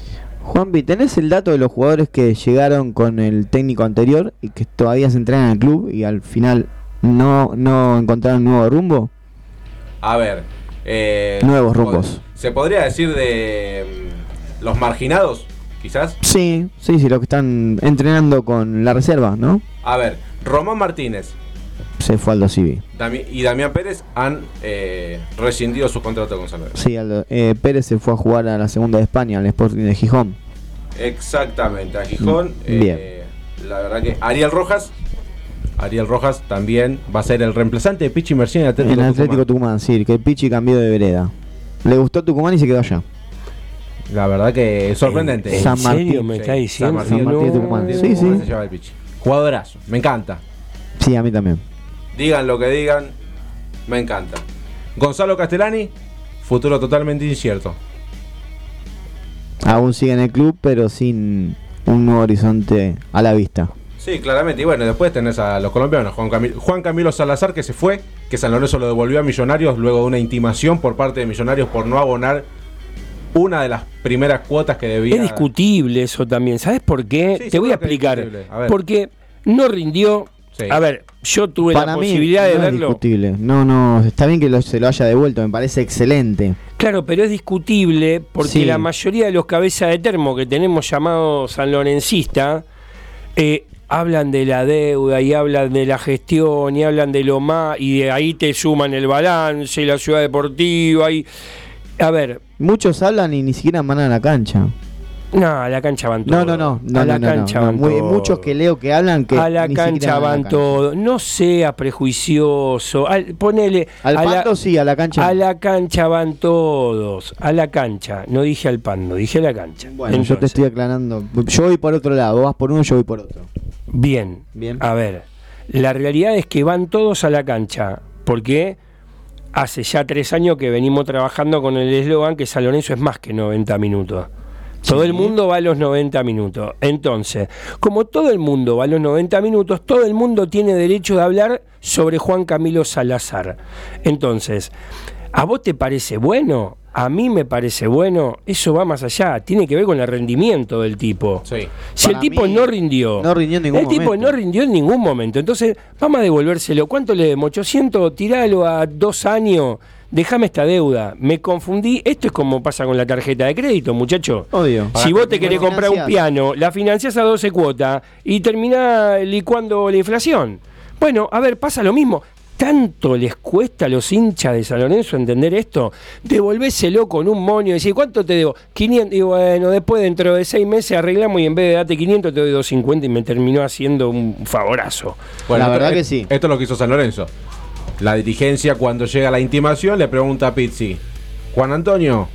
Juanpi, 0.43 0.81
¿tenés 0.83 1.17
el 1.17 1.29
dato 1.29 1.51
de 1.51 1.59
los 1.59 1.71
jugadores 1.71 2.09
que 2.09 2.33
llegaron 2.33 2.91
con 2.93 3.19
el 3.19 3.47
técnico 3.47 3.83
anterior 3.83 4.33
y 4.41 4.49
que 4.49 4.65
todavía 4.65 5.09
se 5.09 5.17
entrenan 5.17 5.45
en 5.45 5.51
el 5.51 5.59
club 5.59 5.89
y 5.91 6.03
al 6.03 6.21
final 6.21 6.65
no, 7.03 7.53
no 7.55 7.99
encontraron 7.99 8.43
nuevo 8.43 8.67
rumbo? 8.69 9.09
A 10.01 10.17
ver. 10.17 10.43
eh, 10.85 11.39
Nuevos 11.43 11.75
rumbos. 11.77 12.21
¿Se 12.39 12.51
podría 12.51 12.83
decir 12.85 13.13
de 13.13 13.85
mm, 14.61 14.63
los 14.63 14.77
marginados, 14.79 15.45
quizás? 15.81 16.15
Sí, 16.21 16.67
sí, 16.79 16.97
sí, 16.99 17.09
los 17.09 17.19
que 17.19 17.23
están 17.25 17.77
entrenando 17.81 18.43
con 18.45 18.85
la 18.85 18.93
reserva, 18.93 19.35
¿no? 19.37 19.61
A 19.83 19.97
ver, 19.97 20.15
Román 20.45 20.77
Martínez 20.77 21.31
Se 21.99 22.17
fue 22.17 22.31
Aldo 22.33 22.47
Civi. 22.47 22.81
Dami- 22.97 23.25
y 23.29 23.43
Damián 23.43 23.73
Pérez 23.73 24.03
han 24.15 24.41
eh, 24.63 25.19
rescindido 25.37 25.89
su 25.89 26.01
contrato 26.01 26.37
con 26.37 26.47
San. 26.47 26.61
Sí, 26.75 26.95
Aldo- 26.95 27.25
eh, 27.29 27.55
Pérez 27.61 27.85
se 27.87 27.99
fue 27.99 28.13
a 28.13 28.17
jugar 28.17 28.47
a 28.47 28.57
la 28.57 28.69
segunda 28.69 28.99
de 28.99 29.03
España, 29.03 29.39
al 29.39 29.45
Sporting 29.45 29.83
de 29.83 29.95
Gijón. 29.95 30.35
Exactamente, 30.97 31.97
a 31.97 32.05
Gijón. 32.05 32.53
Mm, 32.65 32.79
bien. 32.79 32.97
eh, 32.99 33.23
la 33.67 33.79
verdad 33.79 34.01
que 34.01 34.17
Ariel 34.21 34.51
Rojas. 34.51 34.91
Ariel 35.77 36.07
Rojas 36.07 36.41
también 36.47 36.99
va 37.13 37.19
a 37.21 37.23
ser 37.23 37.41
el 37.41 37.53
reemplazante 37.53 38.03
de 38.05 38.09
Pichi 38.09 38.35
Mercier 38.35 38.63
en 38.65 38.69
Atlético, 38.69 38.93
en 39.01 39.07
Atlético 39.07 39.45
Tucumán. 39.45 39.77
Tucumán, 39.77 39.79
sí, 39.79 40.05
que 40.05 40.13
el 40.13 40.19
Pichi 40.19 40.49
cambió 40.49 40.77
de 40.77 40.89
vereda. 40.89 41.29
Le 41.83 41.97
gustó 41.97 42.23
Tucumán 42.23 42.53
y 42.53 42.59
se 42.59 42.67
quedó 42.67 42.79
allá. 42.79 43.01
La 44.13 44.27
verdad 44.27 44.53
que 44.53 44.91
es 44.91 44.97
sorprendente. 44.97 45.55
¿En 45.57 45.63
San 45.63 45.81
Martín. 45.81 46.25
me 46.25 46.35
Sí, 46.35 46.41
está 46.41 46.53
diciendo? 46.53 47.03
San 47.03 47.23
Martín 47.23 47.43
de 47.45 47.51
Tucumán. 47.51 47.81
Martín 47.85 47.99
Sí, 48.01 48.07
de 48.09 48.15
Tucumán 48.15 48.33
sí. 48.35 48.39
se 48.41 48.45
lleva 48.47 48.63
el 48.63 48.69
Pichi. 48.69 48.91
Jugadorazo, 49.19 49.79
me 49.87 49.97
encanta. 49.97 50.39
Sí, 50.99 51.15
a 51.15 51.23
mí 51.23 51.31
también. 51.31 51.59
Digan 52.17 52.47
lo 52.47 52.57
que 52.57 52.67
digan, 52.69 53.07
me 53.87 53.99
encanta. 53.99 54.37
Gonzalo 54.97 55.37
Castellani, 55.37 55.89
futuro 56.41 56.79
totalmente 56.79 57.25
incierto. 57.25 57.73
Aún 59.65 59.93
sigue 59.93 60.13
en 60.13 60.19
el 60.19 60.31
club, 60.31 60.57
pero 60.59 60.89
sin 60.89 61.55
un 61.85 62.05
nuevo 62.05 62.21
horizonte 62.21 62.95
a 63.11 63.21
la 63.21 63.33
vista. 63.33 63.69
Sí, 64.11 64.19
claramente. 64.19 64.61
Y 64.61 64.65
bueno, 64.65 64.85
después 64.85 65.11
tenés 65.13 65.37
a 65.39 65.59
los 65.59 65.71
colombianos. 65.71 66.13
Juan, 66.13 66.29
Camil- 66.29 66.55
Juan 66.55 66.81
Camilo 66.81 67.11
Salazar, 67.11 67.53
que 67.53 67.63
se 67.63 67.73
fue, 67.73 68.01
que 68.29 68.37
San 68.37 68.51
Lorenzo 68.51 68.79
lo 68.79 68.87
devolvió 68.87 69.19
a 69.19 69.23
Millonarios 69.23 69.77
luego 69.77 69.99
de 69.99 70.05
una 70.05 70.19
intimación 70.19 70.79
por 70.79 70.95
parte 70.95 71.19
de 71.19 71.25
Millonarios 71.25 71.67
por 71.69 71.85
no 71.85 71.97
abonar 71.99 72.43
una 73.35 73.61
de 73.61 73.69
las 73.69 73.83
primeras 74.01 74.41
cuotas 74.47 74.77
que 74.77 74.87
debía. 74.87 75.15
Es 75.15 75.21
discutible 75.21 76.01
eso 76.03 76.25
también. 76.25 76.57
¿Sabes 76.59 76.79
por 76.81 77.05
qué? 77.05 77.37
Sí, 77.43 77.49
Te 77.51 77.59
voy 77.59 77.69
a 77.71 77.75
explicar. 77.75 78.17
discutible. 78.17 78.45
A 78.49 78.59
ver. 78.59 78.67
Porque 78.69 79.09
no 79.45 79.67
rindió. 79.67 80.25
Sí. 80.57 80.65
A 80.69 80.79
ver, 80.79 81.05
yo 81.23 81.47
tuve 81.49 81.73
Para 81.73 81.85
la 81.85 81.97
mí 81.97 82.07
posibilidad 82.07 82.43
de 82.45 82.49
no 82.49 82.55
es 82.55 82.61
verlo. 82.63 82.87
discutible. 82.87 83.35
No, 83.39 83.63
no, 83.63 84.01
está 84.05 84.25
bien 84.25 84.39
que 84.41 84.49
lo- 84.49 84.61
se 84.61 84.79
lo 84.79 84.87
haya 84.89 85.05
devuelto, 85.05 85.41
me 85.41 85.49
parece 85.49 85.79
excelente. 85.81 86.55
Claro, 86.75 87.05
pero 87.05 87.23
es 87.23 87.29
discutible 87.29 88.21
porque 88.31 88.51
Sí. 88.51 88.65
la 88.65 88.77
mayoría 88.77 89.27
de 89.27 89.31
los 89.31 89.45
cabezas 89.45 89.89
de 89.89 89.99
termo 89.99 90.35
que 90.35 90.45
tenemos 90.45 90.89
llamados 90.89 91.51
sanlorencista 91.53 92.63
eh, 93.37 93.63
hablan 93.89 94.31
de 94.31 94.45
la 94.45 94.65
deuda 94.65 95.19
y 95.21 95.33
hablan 95.33 95.73
de 95.73 95.85
la 95.85 95.97
gestión 95.97 96.75
y 96.75 96.83
hablan 96.83 97.11
de 97.11 97.23
lo 97.23 97.39
más 97.39 97.77
y 97.79 97.99
de 97.99 98.11
ahí 98.11 98.35
te 98.35 98.53
suman 98.53 98.93
el 98.93 99.07
balance 99.07 99.85
la 99.85 99.97
ciudad 99.97 100.21
deportiva 100.21 101.11
y 101.11 101.25
a 101.97 102.11
ver, 102.11 102.41
Muchos 102.59 103.01
hablan 103.01 103.33
y 103.33 103.41
ni 103.41 103.53
siquiera 103.53 103.81
van 103.81 103.99
a 103.99 104.09
la 104.09 104.19
cancha. 104.19 104.67
No, 105.31 105.47
a 105.61 105.69
la 105.69 105.81
cancha 105.81 106.09
van 106.09 106.25
todos. 106.25 106.45
no, 106.45 106.57
no, 106.57 106.79
no, 106.83 106.99
a 106.99 107.05
la 107.05 107.19
cancha 107.19 107.59
van 107.59 107.79
todos. 107.79 108.01
muchos 108.01 108.39
que 108.39 108.55
leo 108.55 108.79
que 108.79 108.93
hablan 108.93 109.25
que 109.25 109.37
a 109.37 109.49
la 109.49 109.67
cancha 109.67 110.17
van 110.19 110.47
todos. 110.49 110.95
No 110.95 111.19
sea 111.19 111.75
prejuicioso. 111.75 113.07
Al- 113.07 113.35
ponele. 113.35 113.87
Al 114.03 114.17
a 114.17 114.23
la- 114.25 114.33
pando 114.43 114.55
sí, 114.55 114.77
a 114.77 114.83
la 114.83 114.95
cancha. 114.95 115.27
A 115.27 115.33
la 115.33 115.59
cancha 115.59 116.07
van 116.07 116.35
todos. 116.35 117.33
A 117.39 117.51
la 117.51 117.67
cancha. 117.67 118.23
No 118.27 118.41
dije 118.41 118.67
al 118.69 118.79
pando, 118.79 119.15
dije 119.15 119.37
a 119.39 119.41
la 119.41 119.53
cancha. 119.53 119.89
Bueno, 119.93 120.15
yo 120.17 120.21
te 120.23 120.33
Entonces, 120.33 120.49
estoy 120.51 120.65
aclarando. 120.65 121.23
Yo 121.45 121.63
voy 121.63 121.77
por 121.77 121.93
otro 121.93 122.13
lado, 122.15 122.35
vos 122.37 122.45
vas 122.45 122.55
por 122.55 122.71
uno, 122.71 122.81
yo 122.81 122.95
voy 122.95 123.03
por 123.03 123.19
otro. 123.19 123.41
Bien. 123.87 124.43
Bien. 124.53 124.77
A 124.81 124.93
ver. 124.93 125.23
La 125.67 125.93
realidad 125.93 126.35
es 126.35 126.47
que 126.47 126.63
van 126.63 126.87
todos 126.87 127.23
a 127.23 127.29
la 127.29 127.43
cancha. 127.43 128.01
Porque 128.23 128.77
hace 129.53 129.83
ya 129.83 130.05
tres 130.05 130.33
años 130.33 130.57
que 130.57 130.69
venimos 130.69 131.05
trabajando 131.05 131.61
con 131.61 131.77
el 131.77 131.93
eslogan 131.93 132.35
que 132.35 132.45
San 132.45 132.63
Lorenzo 132.63 132.93
es 132.93 132.99
más 132.99 133.19
que 133.19 133.33
90 133.33 133.77
minutos. 133.77 134.27
Todo 134.87 135.03
el 135.03 135.13
mundo 135.13 135.47
va 135.47 135.57
a 135.57 135.61
los 135.61 135.77
90 135.77 136.23
minutos. 136.23 136.73
Entonces, 136.81 137.47
como 137.79 138.05
todo 138.05 138.31
el 138.31 138.39
mundo 138.39 138.77
va 138.77 138.85
a 138.85 138.87
los 138.87 138.99
90 138.99 139.41
minutos, 139.41 139.81
todo 139.85 140.05
el 140.05 140.13
mundo 140.13 140.47
tiene 140.47 140.73
derecho 140.73 141.15
de 141.15 141.21
hablar 141.21 141.61
sobre 141.79 142.17
Juan 142.17 142.45
Camilo 142.45 142.83
Salazar. 142.85 143.57
Entonces, 144.03 144.71
¿a 145.31 145.45
vos 145.45 145.61
te 145.61 145.73
parece 145.73 146.17
bueno? 146.17 146.77
A 146.91 147.07
mí 147.07 147.29
me 147.29 147.45
parece 147.45 147.85
bueno. 147.87 148.37
Eso 148.47 148.73
va 148.73 148.83
más 148.83 149.03
allá. 149.03 149.39
Tiene 149.41 149.67
que 149.67 149.75
ver 149.75 149.85
con 149.85 149.99
el 149.99 150.07
rendimiento 150.07 150.81
del 150.81 150.97
tipo. 150.97 151.41
Sí. 151.45 151.67
Si 151.93 152.07
Para 152.07 152.17
el 152.17 152.21
tipo 152.21 152.41
mí, 152.43 152.53
no 152.53 152.65
rindió. 152.65 153.21
no 153.23 153.33
rindió 153.35 153.57
en 153.57 153.63
ningún 153.63 153.79
El 153.81 153.87
tipo 153.87 154.03
momento. 154.05 154.25
no 154.25 154.31
rindió 154.35 154.63
en 154.63 154.71
ningún 154.71 154.99
momento. 154.99 155.37
Entonces, 155.39 155.77
vamos 155.99 156.19
a 156.19 156.23
devolvérselo. 156.23 156.87
¿Cuánto 156.87 157.13
le 157.13 157.25
demos? 157.27 157.47
800, 157.49 158.15
tiralo 158.15 158.65
a 158.65 158.87
dos 158.87 159.25
años. 159.27 159.77
Déjame 160.11 160.47
esta 160.47 160.65
deuda. 160.65 161.15
Me 161.19 161.39
confundí. 161.39 162.01
Esto 162.03 162.27
es 162.27 162.33
como 162.33 162.63
pasa 162.63 162.85
con 162.85 162.97
la 162.97 163.05
tarjeta 163.05 163.45
de 163.45 163.53
crédito, 163.55 163.93
muchacho. 163.93 164.47
Obvio. 164.51 164.89
Si 164.95 165.13
vos 165.13 165.29
te 165.29 165.37
¿Cómo 165.37 165.49
querés 165.49 165.59
comprar 165.59 165.89
un 165.91 166.05
piano, 166.05 166.55
la 166.55 166.71
financiás 166.71 167.15
a 167.17 167.21
12 167.23 167.51
cuotas 167.51 168.01
y 168.23 168.39
terminás 168.39 169.21
licuando 169.23 169.89
la 169.91 169.97
inflación. 169.97 170.59
Bueno, 170.99 171.29
a 171.31 171.39
ver, 171.39 171.59
pasa 171.59 171.83
lo 171.83 171.93
mismo. 171.93 172.23
¿Tanto 172.57 173.15
les 173.15 173.37
cuesta 173.37 173.85
a 173.85 173.87
los 173.87 174.11
hinchas 174.11 174.53
de 174.53 174.65
San 174.65 174.81
Lorenzo 174.81 175.15
entender 175.15 175.53
esto? 175.53 175.93
Devolvéselo 176.23 177.07
con 177.07 177.29
un 177.29 177.41
monio 177.41 177.71
y 177.71 177.73
decir, 177.75 177.93
¿cuánto 177.93 178.25
te 178.25 178.33
debo? 178.33 178.53
500. 178.73 179.13
Y 179.15 179.21
bueno, 179.21 179.69
después 179.69 180.01
dentro 180.01 180.35
de 180.35 180.43
seis 180.43 180.67
meses 180.67 180.97
arreglamos 180.97 181.39
y 181.39 181.45
en 181.45 181.55
vez 181.55 181.69
de 181.69 181.73
darte 181.75 181.95
500 181.95 182.33
te 182.33 182.39
doy 182.41 182.51
250 182.51 183.05
y 183.05 183.09
me 183.09 183.23
terminó 183.23 183.63
haciendo 183.63 184.09
un 184.09 184.35
favorazo. 184.43 185.15
Bueno, 185.47 185.63
La 185.67 185.71
esto- 185.73 185.79
verdad 185.83 185.93
que 185.95 186.03
sí. 186.03 186.25
Esto 186.29 186.47
es 186.47 186.49
lo 186.49 186.57
que 186.57 186.65
hizo 186.65 186.75
San 186.75 186.89
Lorenzo. 186.89 187.27
La 187.99 188.15
dirigencia, 188.15 188.75
cuando 188.75 189.05
llega 189.05 189.29
la 189.31 189.39
intimación, 189.39 189.99
le 189.99 190.07
pregunta 190.07 190.47
a 190.47 190.55
Pizzi: 190.55 190.97
Juan 191.53 191.71
Antonio, 191.73 192.27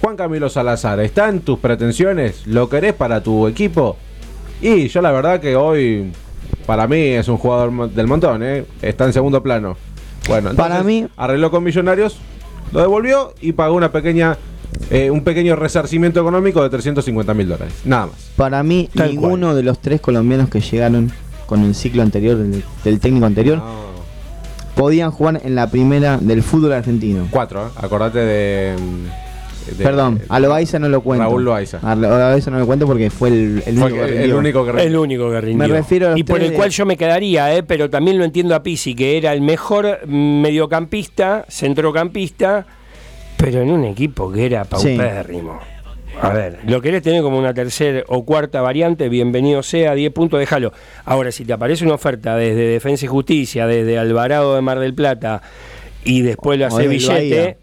Juan 0.00 0.16
Camilo 0.16 0.48
Salazar, 0.48 1.00
¿está 1.00 1.28
en 1.28 1.40
tus 1.40 1.58
pretensiones? 1.58 2.46
¿Lo 2.46 2.68
querés 2.68 2.94
para 2.94 3.22
tu 3.22 3.46
equipo? 3.48 3.96
Y 4.62 4.88
yo, 4.88 5.02
la 5.02 5.10
verdad, 5.12 5.40
que 5.40 5.56
hoy, 5.56 6.12
para 6.66 6.86
mí, 6.86 6.96
es 6.98 7.28
un 7.28 7.36
jugador 7.38 7.90
del 7.90 8.06
montón, 8.06 8.42
¿eh? 8.42 8.64
Está 8.82 9.04
en 9.06 9.12
segundo 9.12 9.42
plano. 9.42 9.76
Bueno, 10.28 10.50
Para 10.54 10.76
entonces, 10.78 10.84
mí- 11.02 11.08
arregló 11.16 11.50
con 11.50 11.64
Millonarios, 11.64 12.18
lo 12.72 12.80
devolvió 12.80 13.34
y 13.40 13.52
pagó 13.52 13.74
una 13.74 13.90
pequeña 13.90 14.36
eh, 14.90 15.10
un 15.10 15.22
pequeño 15.24 15.56
resarcimiento 15.56 16.20
económico 16.20 16.62
de 16.62 16.68
350 16.70 17.34
mil 17.34 17.48
dólares. 17.48 17.72
Nada 17.84 18.06
más. 18.06 18.30
Para 18.36 18.62
mí, 18.62 18.88
Tal 18.94 19.10
ninguno 19.10 19.54
de 19.54 19.62
los 19.62 19.80
tres 19.80 20.00
colombianos 20.00 20.50
que 20.50 20.60
llegaron 20.60 21.10
con 21.46 21.64
el 21.64 21.74
ciclo 21.74 22.02
anterior, 22.02 22.36
del, 22.36 22.62
del 22.84 23.00
técnico 23.00 23.24
anterior, 23.26 23.58
No. 23.58 23.87
Podían 24.78 25.10
jugar 25.10 25.40
en 25.44 25.54
la 25.54 25.68
primera 25.70 26.18
del 26.18 26.42
fútbol 26.42 26.72
argentino. 26.72 27.26
Cuatro, 27.30 27.66
¿eh? 27.66 27.70
acordate 27.76 28.20
de. 28.20 28.76
mm, 28.78 29.76
de- 29.76 29.84
Perdón, 29.84 30.22
a 30.28 30.40
Loaiza 30.40 30.78
no 30.78 30.88
lo 30.88 31.00
cuento. 31.02 31.24
Raúl 31.24 31.44
Loaiza. 31.44 31.78
A 31.82 31.94
Loaiza 31.94 32.50
no 32.50 32.58
lo 32.60 32.66
cuento 32.66 32.86
porque 32.86 33.10
fue 33.10 33.28
el, 33.28 33.62
el 33.66 33.76
Fue 33.76 33.86
único 33.92 33.96
que 34.06 34.10
el, 34.12 34.18
rindió. 34.18 34.38
único 34.38 34.64
que 34.64 34.82
El 34.82 34.96
único 34.96 35.30
que 35.30 35.40
rindió. 35.40 35.68
Me 35.68 35.74
refiero 35.74 36.12
a 36.14 36.18
y 36.18 36.22
por 36.22 36.40
el 36.40 36.50
de- 36.50 36.56
cual 36.56 36.70
yo 36.70 36.86
me 36.86 36.96
quedaría, 36.96 37.54
¿eh? 37.54 37.62
pero 37.64 37.90
también 37.90 38.16
lo 38.18 38.24
entiendo 38.24 38.54
a 38.54 38.62
Pisi, 38.62 38.94
que 38.94 39.18
era 39.18 39.32
el 39.34 39.40
mejor 39.42 40.06
mediocampista, 40.06 41.44
centrocampista, 41.48 42.64
pero 43.36 43.60
en 43.60 43.70
un 43.70 43.84
equipo 43.84 44.30
que 44.32 44.46
era 44.46 44.64
paupérrimo. 44.64 45.58
A 46.20 46.30
ver, 46.30 46.58
lo 46.66 46.80
querés 46.80 47.02
tener 47.02 47.22
como 47.22 47.38
una 47.38 47.54
tercera 47.54 48.02
o 48.08 48.24
cuarta 48.24 48.60
variante, 48.60 49.08
bienvenido 49.08 49.62
sea, 49.62 49.94
10 49.94 50.12
puntos, 50.12 50.40
déjalo. 50.40 50.72
Ahora, 51.04 51.30
si 51.30 51.44
te 51.44 51.52
aparece 51.52 51.84
una 51.84 51.94
oferta 51.94 52.34
desde 52.36 52.66
Defensa 52.66 53.04
y 53.04 53.08
Justicia, 53.08 53.66
desde 53.66 53.98
Alvarado 53.98 54.54
de 54.56 54.60
Mar 54.60 54.80
del 54.80 54.94
Plata, 54.94 55.42
y 56.04 56.22
después 56.22 56.58
lo 56.58 56.66
hace 56.66 56.88
billete, 56.88 57.58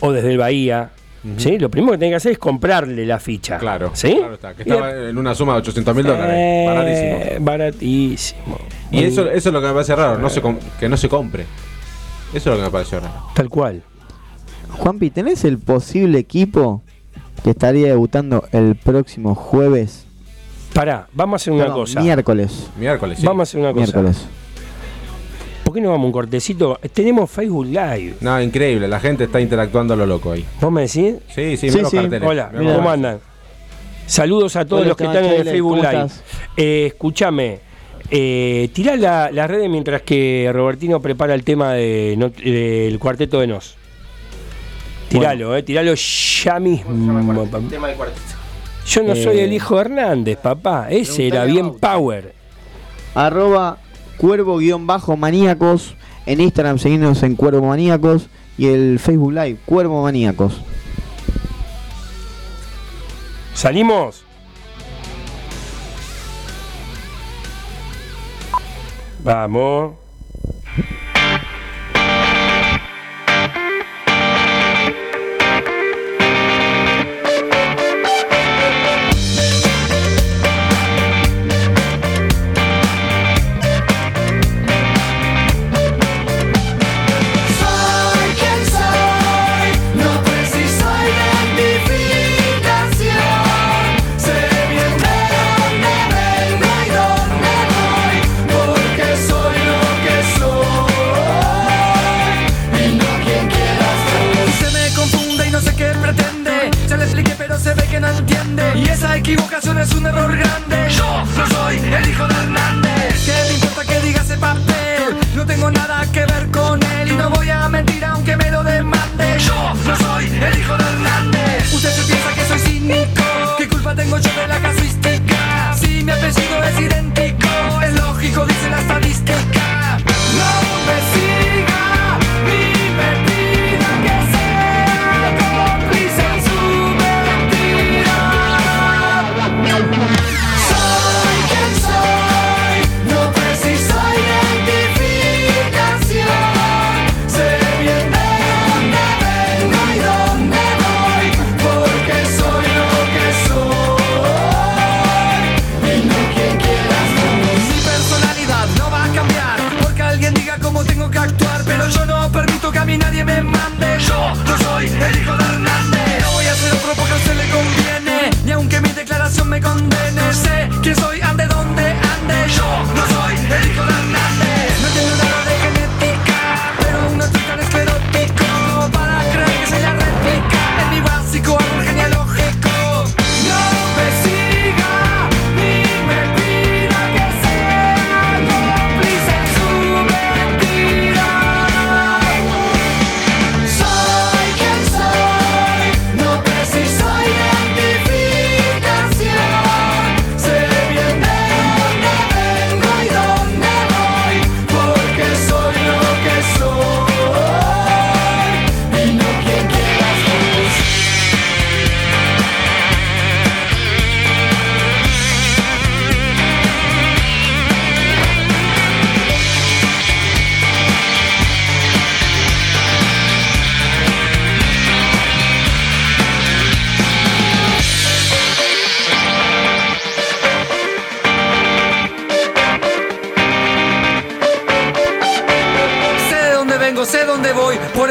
o 0.00 0.12
desde 0.12 0.30
el 0.32 0.38
Bahía, 0.38 0.90
¿sí? 1.36 1.58
lo 1.58 1.70
primero 1.70 1.92
que 1.92 1.98
tenés 1.98 2.12
que 2.12 2.16
hacer 2.16 2.32
es 2.32 2.38
comprarle 2.38 3.04
la 3.04 3.20
ficha. 3.20 3.58
Claro, 3.58 3.90
¿sí? 3.92 4.14
claro 4.16 4.34
está, 4.34 4.54
que 4.54 4.62
Y 4.66 4.70
estaba 4.70 4.92
en 4.92 5.18
una 5.18 5.34
suma 5.34 5.52
de 5.54 5.58
800 5.58 5.94
mil 5.94 6.06
dólares. 6.06 6.34
eh, 6.38 6.64
Baratísimo. 6.66 7.44
Baratísimo. 7.44 8.58
Y 8.92 9.04
eso, 9.04 9.30
eso 9.30 9.48
es 9.50 9.52
lo 9.52 9.60
que 9.60 9.66
me 9.66 9.72
parece 9.74 9.94
raro, 9.94 10.18
no 10.18 10.30
se 10.30 10.40
com- 10.40 10.58
que 10.78 10.88
no 10.88 10.96
se 10.96 11.08
compre. 11.10 11.44
Eso 12.32 12.36
es 12.38 12.46
lo 12.46 12.56
que 12.56 12.62
me 12.62 12.70
pareció 12.70 12.98
raro. 13.00 13.26
Tal 13.34 13.50
cual. 13.50 13.82
Juanpi, 14.70 15.10
¿tenés 15.10 15.44
el 15.44 15.58
posible 15.58 16.18
equipo 16.18 16.82
que 17.42 17.50
estaría 17.50 17.86
debutando 17.88 18.44
el 18.52 18.76
próximo 18.76 19.34
jueves? 19.34 20.06
Pará, 20.74 21.08
vamos 21.12 21.34
a 21.34 21.36
hacer 21.42 21.52
una 21.52 21.72
cosa. 21.72 22.00
Miércoles. 22.00 22.68
Miércoles, 22.78 23.18
sí. 23.18 23.26
Vamos 23.26 23.40
a 23.40 23.42
hacer 23.50 23.60
una 23.60 23.72
cosa. 23.72 23.82
Miércoles. 23.84 24.26
¿Por 25.64 25.74
qué 25.74 25.80
no 25.80 25.90
vamos 25.90 26.04
a 26.04 26.06
un 26.06 26.12
cortecito? 26.12 26.78
Tenemos 26.92 27.30
Facebook 27.30 27.66
Live. 27.66 28.14
No, 28.20 28.40
increíble, 28.40 28.88
la 28.88 28.98
gente 29.00 29.24
está 29.24 29.40
interactuando 29.40 29.94
a 29.94 29.96
lo 29.96 30.06
loco 30.06 30.32
ahí. 30.32 30.44
¿Vos 30.60 30.72
me 30.72 30.82
decís? 30.82 31.14
Sí, 31.34 31.56
sí, 31.56 31.70
Sí, 31.70 31.80
sí. 31.88 31.96
carteles. 31.96 32.28
Hola, 32.28 32.50
Mirá. 32.52 32.74
¿cómo 32.76 32.90
andan? 32.90 33.20
Saludos 34.06 34.56
a 34.56 34.64
todos 34.64 34.80
Hola, 34.82 34.88
los 34.88 34.96
que 34.96 35.04
están 35.04 35.24
en 35.24 35.32
el 35.32 35.44
Facebook 35.44 35.78
¿cómo 35.78 35.90
Live. 35.92 36.08
Eh, 36.56 36.86
escúchame, 36.86 37.60
eh, 38.10 38.68
tirá 38.72 38.96
la- 38.96 39.30
las 39.30 39.48
redes 39.48 39.70
mientras 39.70 40.02
que 40.02 40.50
Robertino 40.52 41.00
prepara 41.00 41.34
el 41.34 41.44
tema 41.44 41.74
de, 41.74 42.16
no- 42.18 42.30
del 42.30 42.98
cuarteto 42.98 43.38
de 43.38 43.46
Nos. 43.46 43.76
Tiralo, 45.10 45.56
eh, 45.56 45.62
tiralo 45.64 45.92
ya 45.94 46.60
mismo. 46.60 47.44
Tema 47.68 47.88
cuarteto. 47.94 48.20
Yo 48.86 49.02
no 49.02 49.14
soy 49.14 49.38
Eh, 49.38 49.44
el 49.44 49.52
hijo 49.52 49.74
de 49.74 49.80
Hernández, 49.82 50.38
papá. 50.38 50.88
Ese 50.88 51.26
era 51.26 51.44
bien 51.44 51.74
power. 51.74 52.32
Arroba 53.14 53.78
cuervo-maníacos. 54.16 55.96
En 56.26 56.40
Instagram 56.40 56.78
seguimos 56.78 57.22
en 57.24 57.34
Cuervo 57.34 57.66
Maníacos. 57.66 58.28
Y 58.56 58.66
el 58.68 58.98
Facebook 58.98 59.32
Live, 59.32 59.58
Cuervo 59.66 60.02
Maníacos. 60.02 60.60
¿Salimos? 63.54 64.22
Vamos. 69.24 69.99
Demande. 119.46 119.46
Yo 119.46 119.74
no 119.86 119.96
soy 119.96 121.29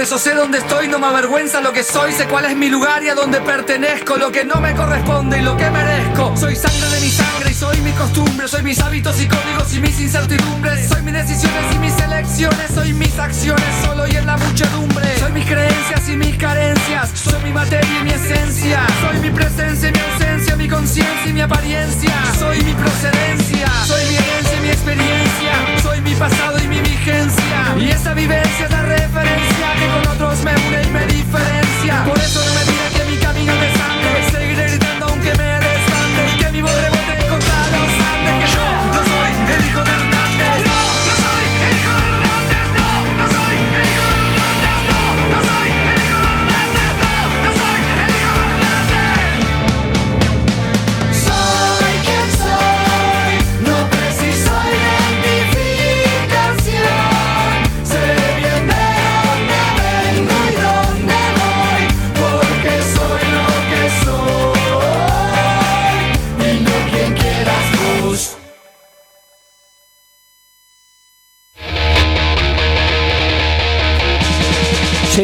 eso 0.09 0.17
sé 0.17 0.33
dónde 0.33 0.57
estoy, 0.57 0.87
no 0.87 0.97
me 0.97 1.05
avergüenza 1.05 1.61
lo 1.61 1.71
que 1.71 1.83
soy, 1.83 2.11
sé 2.13 2.27
cuál 2.27 2.45
es 2.45 2.57
mi 2.57 2.67
lugar 2.67 3.03
y 3.03 3.09
a 3.09 3.13
dónde 3.13 3.41
pertenezco, 3.41 4.17
lo 4.17 4.31
que 4.31 4.43
no 4.43 4.59
me 4.59 4.73
corresponde 4.73 5.37
y 5.37 5.43
lo 5.43 5.55
que 5.55 5.69
merezco. 5.69 6.35
Soy 6.35 6.55
sangre 6.55 6.87
de 6.89 6.99
mi 6.99 7.09
sangre 7.11 7.51
y 7.51 7.53
soy 7.53 7.77
mi 7.81 7.91
costumbre. 7.91 8.47
Soy 8.47 8.63
mis 8.63 8.79
hábitos 8.79 9.21
y 9.21 9.27
códigos 9.27 9.71
y 9.75 9.79
mis 9.79 9.99
incertidumbres. 9.99 10.89
Soy 10.89 11.03
mis 11.03 11.13
decisiones 11.13 11.75
y 11.75 11.77
mis 11.77 11.99
elecciones. 11.99 12.71
Soy 12.73 12.93
mis 12.93 13.19
acciones 13.19 13.67
solo 13.85 14.07
y 14.07 14.15
en 14.15 14.25
la 14.25 14.37
muchedumbre. 14.37 15.19
Soy 15.19 15.31
mis 15.31 15.45
creencias 15.45 16.09
y 16.09 16.17
mis 16.17 16.37
carencias. 16.37 17.11
Soy 17.13 17.43
mi 17.43 17.51
materia 17.51 17.99
y 18.01 18.03
mi 18.03 18.09
esencia. 18.09 18.87
Soy 19.01 19.19
mi 19.19 19.29
presencia 19.29 19.89
y 19.89 19.91
mi 19.91 19.99
ausencia. 19.99 20.18
Mi 20.39 20.67
conciencia 20.67 21.29
y 21.29 21.33
mi 21.33 21.41
apariencia. 21.41 22.11
Soy 22.37 22.63
mi 22.63 22.73
procedencia. 22.73 23.67
Soy 23.85 24.05
mi 24.09 24.15
herencia 24.15 24.57
y 24.57 24.61
mi 24.61 24.69
experiencia. 24.69 25.81
Soy 25.83 26.01
mi 26.01 26.15
pasado 26.15 26.57
y 26.63 26.67
mi 26.67 26.79
vigencia. 26.79 27.75
Y 27.77 27.89
esa 27.89 28.13
vivencia 28.13 28.65
es 28.65 28.71
la 28.71 28.81
referencia 28.83 29.73
que 29.79 29.87
con 29.87 30.15
otros 30.15 30.43
me 30.43 30.51
une 30.51 30.83
y 30.83 30.91
me 30.91 31.05
diferencia. 31.07 32.03
Por 32.05 32.17
eso 32.17 32.39
no 32.45 32.53
me 32.53 32.68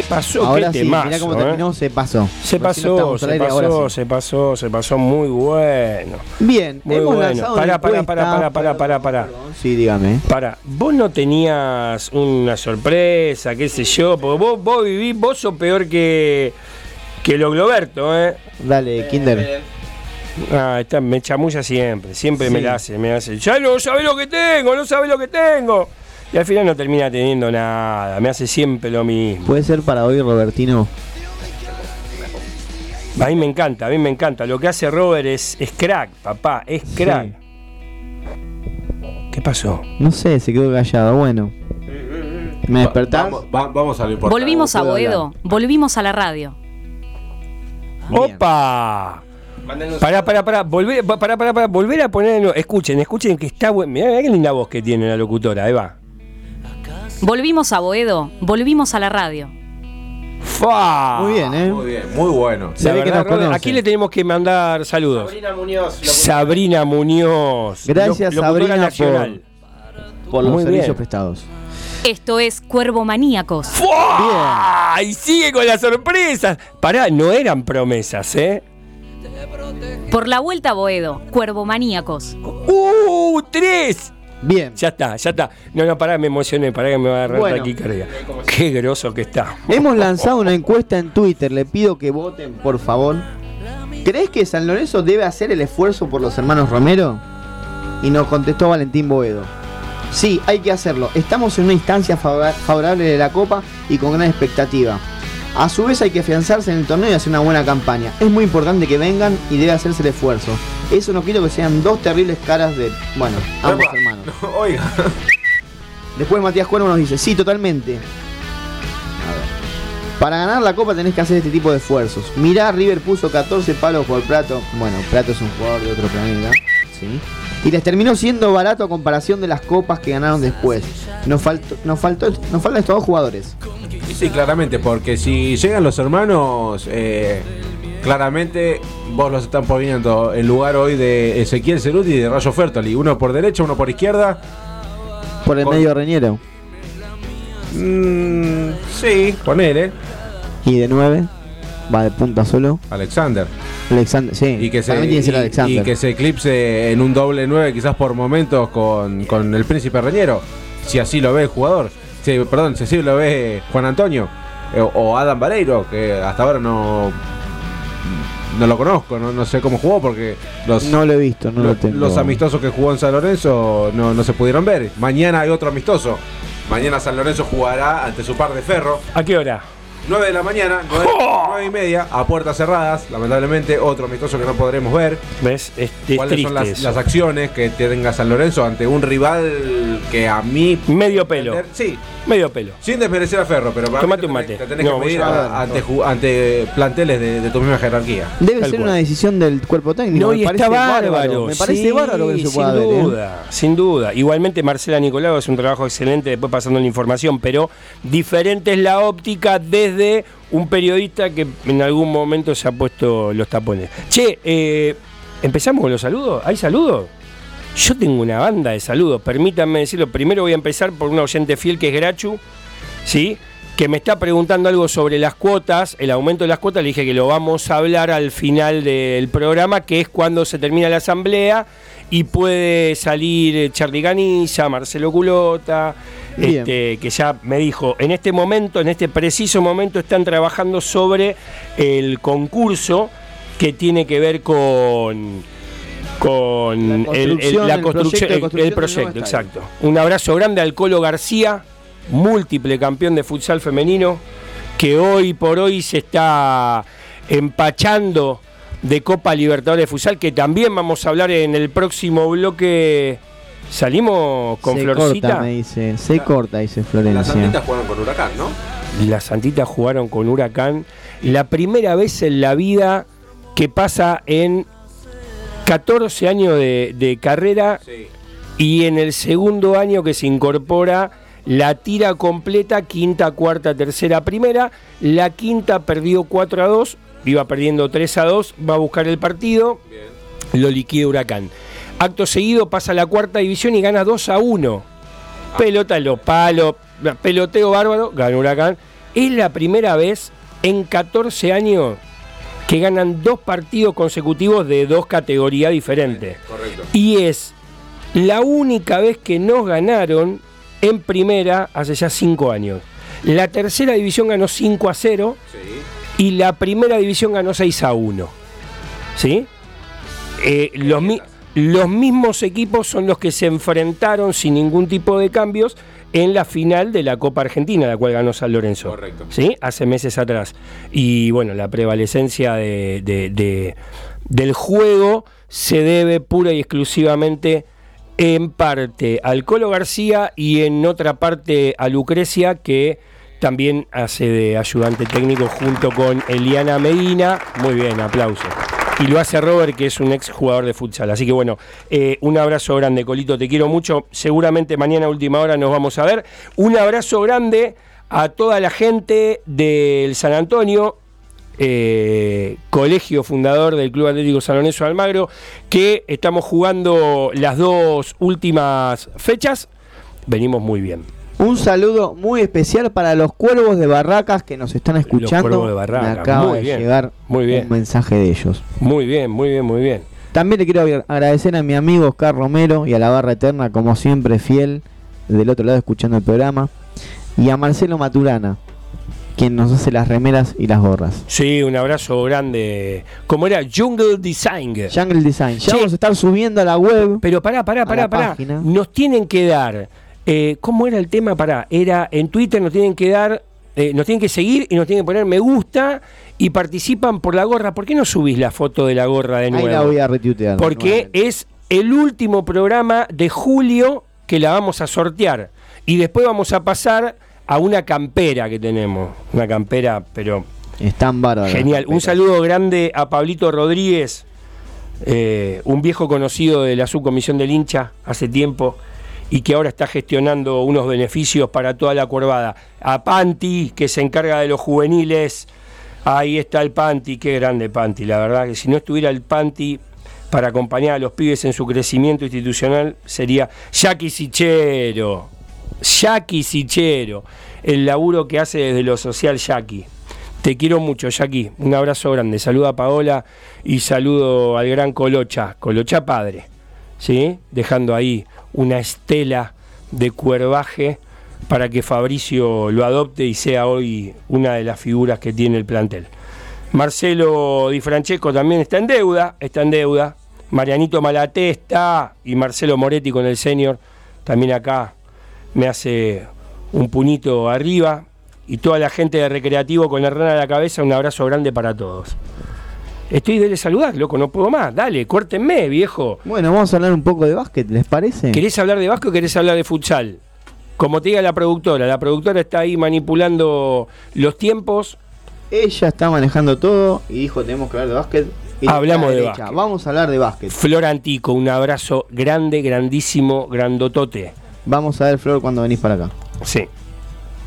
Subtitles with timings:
[0.06, 1.44] pasó, Ahora qué sí, mirá temazo, cómo ¿eh?
[1.44, 2.30] terminó, se pasó.
[2.44, 3.96] Se pasó, se pasó, sí.
[3.96, 6.18] se pasó, se pasó muy bueno.
[6.40, 7.30] Bien, Muy hemos bueno.
[7.30, 8.16] lanzado Pará, una pará, encuesta.
[8.16, 9.24] pará, pará, pará, pará.
[9.26, 10.20] Perdón, Sí, dígame.
[10.28, 15.56] Para, vos no tenías una sorpresa, qué sé yo, porque vos, vos vivís, vos sos
[15.56, 16.54] peor que,
[17.24, 18.36] que lo Globerto, ¿eh?
[18.60, 19.62] Dale, Kinder.
[20.52, 23.38] Ah, está, me chamulla siempre, siempre me la hace, me hace.
[23.40, 25.88] Ya no sabés lo que tengo, no sabés lo que tengo.
[26.36, 29.46] Y al final no termina teniendo nada, me hace siempre lo mismo.
[29.46, 30.86] ¿Puede ser para hoy, Robertino?
[33.22, 34.46] A mí me encanta, a mí me encanta.
[34.46, 37.36] Lo que hace Robert es, es crack, papá, es crack.
[39.32, 39.82] ¿Qué pasó?
[40.00, 41.16] No sé, se quedó callado.
[41.16, 41.54] Bueno.
[42.68, 43.24] ¿Me despertás?
[43.32, 44.42] Vamos, va- vamos a lo importante.
[44.44, 46.54] Volvimos a Boedo, volvimos a la radio.
[48.10, 48.34] Bien.
[48.36, 49.24] ¡Opa!
[50.02, 52.52] Pará, pará, pará, volver, pa- pará, pará, pará, volver a poner.
[52.58, 53.94] Escuchen, escuchen que está bueno.
[53.94, 55.96] Mirá, mirá qué linda voz que tiene la locutora, ahí va.
[57.22, 59.50] Volvimos a Boedo, volvimos a la radio.
[60.42, 61.20] ¡Fa!
[61.22, 61.72] Muy bien, ¿eh?
[61.72, 62.72] Muy bien, muy bueno.
[62.76, 63.56] Se La ve que verdad, nos Robert, conoce.
[63.58, 65.26] aquí le tenemos que mandar saludos.
[65.32, 66.00] Sabrina Muñoz.
[66.06, 67.84] lo- Sabrina Muñoz.
[67.88, 69.42] Gracias, lo- Sabrina, nacional.
[70.30, 70.96] Por los Muy servicios bien.
[70.98, 71.46] prestados.
[72.04, 73.68] Esto es Cuervo Maníacos.
[73.68, 74.96] ¡Fua!
[75.04, 76.58] Y sigue con las sorpresas.
[76.80, 78.62] Pará, no eran promesas, ¿eh?
[80.12, 82.36] Por la vuelta a Boedo, Cuervo Maníacos.
[82.68, 83.42] ¡Uh!
[83.50, 84.12] ¡Tres!
[84.42, 84.74] Bien.
[84.76, 85.50] Ya está, ya está.
[85.74, 87.58] No, no, pará, me emocioné, pará que me va a agarrar Bueno.
[87.58, 88.08] taquicardia.
[88.46, 89.56] Qué groso que está.
[89.68, 91.52] Hemos lanzado una encuesta en Twitter.
[91.52, 93.16] Le pido que voten, por favor.
[94.04, 97.20] ¿Crees que San Lorenzo debe hacer el esfuerzo por los hermanos Romero?
[98.04, 99.42] Y nos contestó Valentín Boedo.
[100.12, 101.10] Sí, hay que hacerlo.
[101.16, 105.00] Estamos en una instancia favora- favorable de la Copa y con gran expectativa.
[105.58, 108.14] A su vez hay que afianzarse en el torneo y hacer una buena campaña.
[108.20, 110.52] Es muy importante que vengan y debe hacerse el esfuerzo.
[110.92, 114.26] Eso no quiero que sean dos terribles caras de, bueno, ambos hermanos.
[114.58, 114.84] Oiga,
[116.18, 118.00] Después Matías Cuervo nos dice, sí, totalmente.
[120.20, 122.32] Para ganar la copa tenés que hacer este tipo de esfuerzos.
[122.38, 124.62] Mirá, River puso 14 palos por Prato.
[124.78, 126.52] Bueno, Prato es un jugador de otro planeta.
[127.00, 127.20] ¿sí?
[127.66, 130.84] Y les terminó siendo barato a comparación de las copas que ganaron después.
[131.26, 133.58] Nos faltó, nos faltó, nos faltan estos dos jugadores.
[134.16, 137.42] Sí, claramente, porque si llegan los hermanos, eh,
[138.04, 138.80] claramente
[139.14, 142.94] vos los están poniendo en lugar hoy de Ezequiel Ceruti y de Rayo Fertoli.
[142.94, 144.40] Uno por derecha, uno por izquierda.
[145.44, 146.38] Por el Con- medio Reñero.
[147.74, 149.92] Mm, sí, ponele.
[150.66, 151.26] Y de 9.
[151.94, 152.80] Va de punta solo.
[152.90, 153.48] Alexander.
[153.92, 154.58] Alexander, sí.
[154.60, 155.82] Y que, se, Para mí tiene que ser y- Alexander.
[155.82, 160.02] y que se eclipse en un doble 9 quizás por momentos con, con el príncipe
[160.02, 160.42] Reñero.
[160.86, 161.90] Si así lo ve el jugador.
[162.24, 164.28] Sí, perdón, si así lo ve Juan Antonio.
[164.76, 167.12] eh, o Adam Vareiro, que hasta ahora no...
[168.60, 171.62] No lo conozco, no, no sé cómo jugó porque los, No lo he visto, no
[171.62, 171.98] lo, lo- tengo.
[171.98, 174.92] los amistosos que jugó en San Lorenzo no, no se pudieron ver.
[174.98, 176.18] Mañana hay otro amistoso.
[176.70, 179.00] Mañana San Lorenzo jugará ante su par de ferro.
[179.14, 179.62] ¿A qué hora?
[180.08, 183.10] 9 de la mañana, 9, y media, a puertas cerradas.
[183.10, 185.18] Lamentablemente, otro amistoso que no podremos ver.
[185.42, 185.72] ¿Ves?
[185.78, 190.28] Es, es ¿Cuáles son las, las acciones que tenga San Lorenzo ante un rival que
[190.28, 190.78] a mí.
[190.88, 191.56] Medio pelo.
[191.74, 192.74] Sí, Medio pelo.
[192.82, 194.56] sin desmerecer a Ferro, pero para Tomate te un mate.
[194.58, 195.28] Te tenés No, que medir a
[195.62, 198.28] a- ver, ante, ante planteles de, de tu misma jerarquía.
[198.40, 198.90] Debe Tal ser cual.
[198.90, 200.26] una decisión del cuerpo técnico.
[200.28, 201.46] No, me y parece está bárbaro.
[201.48, 202.84] Me parece sí, bárbaro que se sin pueda ver.
[202.84, 203.02] ¿eh?
[203.02, 204.14] duda, sin duda.
[204.14, 207.70] Igualmente Marcela Nicolau es un trabajo excelente después pasando la información, pero
[208.04, 209.95] diferente es la óptica desde
[210.52, 213.90] un periodista que en algún momento se ha puesto los tapones.
[214.10, 214.96] Che, eh,
[215.42, 216.44] ¿empezamos con los saludos?
[216.46, 217.08] ¿Hay saludos?
[217.76, 220.08] Yo tengo una banda de saludos, permítanme decirlo.
[220.08, 222.40] Primero voy a empezar por un oyente fiel que es Grachu,
[223.04, 223.38] ¿sí?
[223.76, 227.04] Que me está preguntando algo sobre las cuotas, el aumento de las cuotas, le dije
[227.06, 230.98] que lo vamos a hablar al final del programa, que es cuando se termina la
[230.98, 231.66] asamblea
[232.10, 235.94] y puede salir Charlie Ganiza, Marcelo Culota,
[236.38, 241.36] este, que ya me dijo, en este momento, en este preciso momento, están trabajando sobre
[241.78, 243.10] el concurso
[243.58, 245.44] que tiene que ver con
[246.20, 248.58] con La el- el- construcción, la el construcción, proyecto
[249.02, 249.62] el- el exacto.
[249.82, 251.64] Un abrazo grande al Colo García,
[252.10, 254.18] múltiple campeón de futsal femenino,
[254.78, 256.84] que hoy por hoy se está
[257.30, 258.42] empachando
[258.82, 263.18] de Copa Libertadores de Futsal, que también vamos a hablar en el próximo bloque.
[263.72, 265.28] Salimos con se Florcita.
[265.30, 265.98] corta, me dice.
[265.98, 267.34] Se corta, dice Las Florencia.
[267.34, 268.50] santitas jugaron con Huracán, ¿no?
[269.08, 270.86] Las Santitas jugaron con Huracán.
[271.24, 273.08] La primera vez en la vida
[273.56, 274.68] que pasa en
[275.66, 278.08] 14 años de, de carrera Sí.
[278.60, 281.10] y en el segundo año que se incorpora
[281.46, 284.72] la tira completa, quinta, cuarta, tercera, primera.
[285.02, 289.18] La quinta perdió 4 a 2, iba perdiendo 3 a 2, va a buscar el
[289.18, 290.62] partido, Bien.
[290.62, 291.50] lo liquida Huracán.
[292.00, 294.84] Acto seguido pasa a la cuarta división y gana 2 a 1.
[295.58, 296.76] Pelota en los palos,
[297.22, 298.78] peloteo bárbaro, gana Huracán.
[299.14, 300.32] Es la primera vez
[300.64, 301.98] en 14 años
[302.68, 306.38] que ganan dos partidos consecutivos de dos categorías diferentes.
[306.48, 306.84] Correcto.
[306.94, 307.54] Y es
[308.16, 310.42] la única vez que nos ganaron
[310.82, 312.82] en primera hace ya cinco años.
[313.24, 316.24] La tercera división ganó 5 a 0 Sí.
[316.26, 318.30] y la primera división ganó 6 a 1.
[319.16, 319.48] ¿Sí?
[320.44, 321.22] Eh, los, mi-
[321.56, 325.76] los mismos equipos son los que se enfrentaron sin ningún tipo de cambios
[326.14, 328.90] en la final de la Copa Argentina, la cual ganó San Lorenzo.
[328.90, 329.26] Correcto.
[329.30, 329.56] ¿Sí?
[329.62, 330.54] Hace meses atrás.
[330.92, 333.76] Y bueno, la prevalecencia de- de- de-
[334.30, 337.66] del juego se debe pura y exclusivamente
[338.18, 343.00] en parte al Colo García y en otra parte a Lucrecia, que
[343.40, 347.40] también hace de ayudante técnico junto con Eliana Medina.
[347.62, 348.48] Muy bien, aplauso.
[349.00, 351.12] Y lo hace Robert, que es un ex jugador de futsal.
[351.12, 351.58] Así que bueno,
[351.90, 354.08] eh, un abrazo grande, Colito, te quiero mucho.
[354.12, 356.24] Seguramente mañana a última hora nos vamos a ver.
[356.56, 357.76] Un abrazo grande
[358.10, 360.98] a toda la gente del San Antonio,
[361.58, 365.30] eh, colegio fundador del Club Atlético San Lorenzo de Almagro,
[365.70, 369.70] que estamos jugando las dos últimas fechas.
[370.28, 371.02] Venimos muy bien.
[371.38, 375.68] Un saludo muy especial para los cuervos de Barracas que nos están escuchando.
[375.68, 377.64] de Barracas, Me acaba muy de bien, llegar muy bien.
[377.64, 378.64] un mensaje de ellos.
[378.80, 380.02] Muy bien, muy bien, muy bien.
[380.32, 383.70] También le quiero agra- agradecer a mi amigo Oscar Romero y a la Barra Eterna,
[383.72, 384.82] como siempre, fiel
[385.28, 386.70] del otro lado escuchando el programa.
[387.38, 388.58] Y a Marcelo Maturana,
[389.36, 391.24] quien nos hace las remeras y las gorras.
[391.28, 393.04] Sí, un abrazo grande.
[393.28, 394.74] Como era Jungle Design.
[394.94, 395.58] Jungle Design.
[395.60, 395.72] Ya Sí.
[395.78, 397.20] vamos a estar subiendo a la web.
[397.22, 398.30] Pero pará, pará, pará, pará.
[398.30, 398.62] página.
[398.64, 399.90] Nos tienen que dar.
[400.26, 401.36] eh, ¿Cómo era el tema?
[401.36, 401.68] Pará.
[401.70, 403.44] Era en Twitter, nos tienen que dar.
[403.78, 406.02] eh, nos tienen que seguir y nos tienen que poner me gusta
[406.38, 407.74] y participan por la gorra.
[407.76, 409.68] ¿Por qué no subís la foto de la gorra de Ahí nuevo?
[409.68, 410.56] la voy a retuitear.
[410.58, 411.28] Porque nuevamente.
[411.28, 415.50] es el último programa de julio que la vamos a sortear.
[415.86, 419.10] Y después vamos a pasar a una campera que tenemos.
[419.34, 420.46] Una campera, pero
[420.80, 421.52] Están bárbaros.
[421.52, 421.86] Genial.
[421.88, 424.26] Un saludo grande a Pablito Rodríguez,
[425.06, 428.78] eh, un viejo conocido de la subcomisión del hincha hace tiempo
[429.30, 432.56] y que ahora está gestionando unos beneficios para toda la curvada.
[432.82, 435.48] A Panti, que se encarga de los juveniles.
[436.04, 438.06] Ahí está el Panti, qué grande Panti.
[438.06, 439.80] La verdad que si no estuviera el Panti
[440.30, 445.30] para acompañar a los pibes en su crecimiento institucional, sería Jackie Sichero.
[445.82, 447.24] Jackie Sichero.
[447.64, 449.86] El laburo que hace desde lo social Jackie.
[450.42, 451.52] Te quiero mucho, Jackie.
[451.58, 452.38] Un abrazo grande.
[452.38, 453.26] Saluda a Paola
[453.64, 456.46] y saludo al gran Colocha, Colocha padre.
[457.00, 457.40] ¿Sí?
[457.52, 459.54] Dejando ahí una estela
[459.92, 461.00] de cuervaje
[461.48, 465.66] para que Fabricio lo adopte y sea hoy una de las figuras que tiene el
[465.66, 466.08] plantel.
[466.72, 470.16] Marcelo Di Francesco también está en deuda, está en deuda.
[470.52, 473.80] Marianito Malaté está y Marcelo Moretti con el senior
[474.24, 474.94] también acá
[475.56, 476.28] me hace
[476.72, 478.04] un puñito arriba
[478.48, 481.52] y toda la gente de Recreativo con la rana a la cabeza, un abrazo grande
[481.52, 482.16] para todos.
[483.10, 484.74] Estoy de saludar, loco, no puedo más.
[484.76, 486.20] Dale, cuértenme, viejo.
[486.26, 488.32] Bueno, vamos a hablar un poco de básquet, ¿les parece?
[488.32, 490.20] ¿Querés hablar de Vasco o querés hablar de futsal?
[490.76, 494.98] Como te diga la productora, la productora está ahí manipulando los tiempos.
[495.52, 498.28] Ella está manejando todo y dijo tenemos que hablar de básquet.
[498.60, 499.52] Y Hablamos de básquet.
[499.54, 500.52] Vamos a hablar de básquet.
[500.52, 504.34] Flor Antico, un abrazo grande, grandísimo, grandotote.
[504.66, 506.10] Vamos a ver, Flor, cuando venís para acá.
[506.44, 506.68] Sí.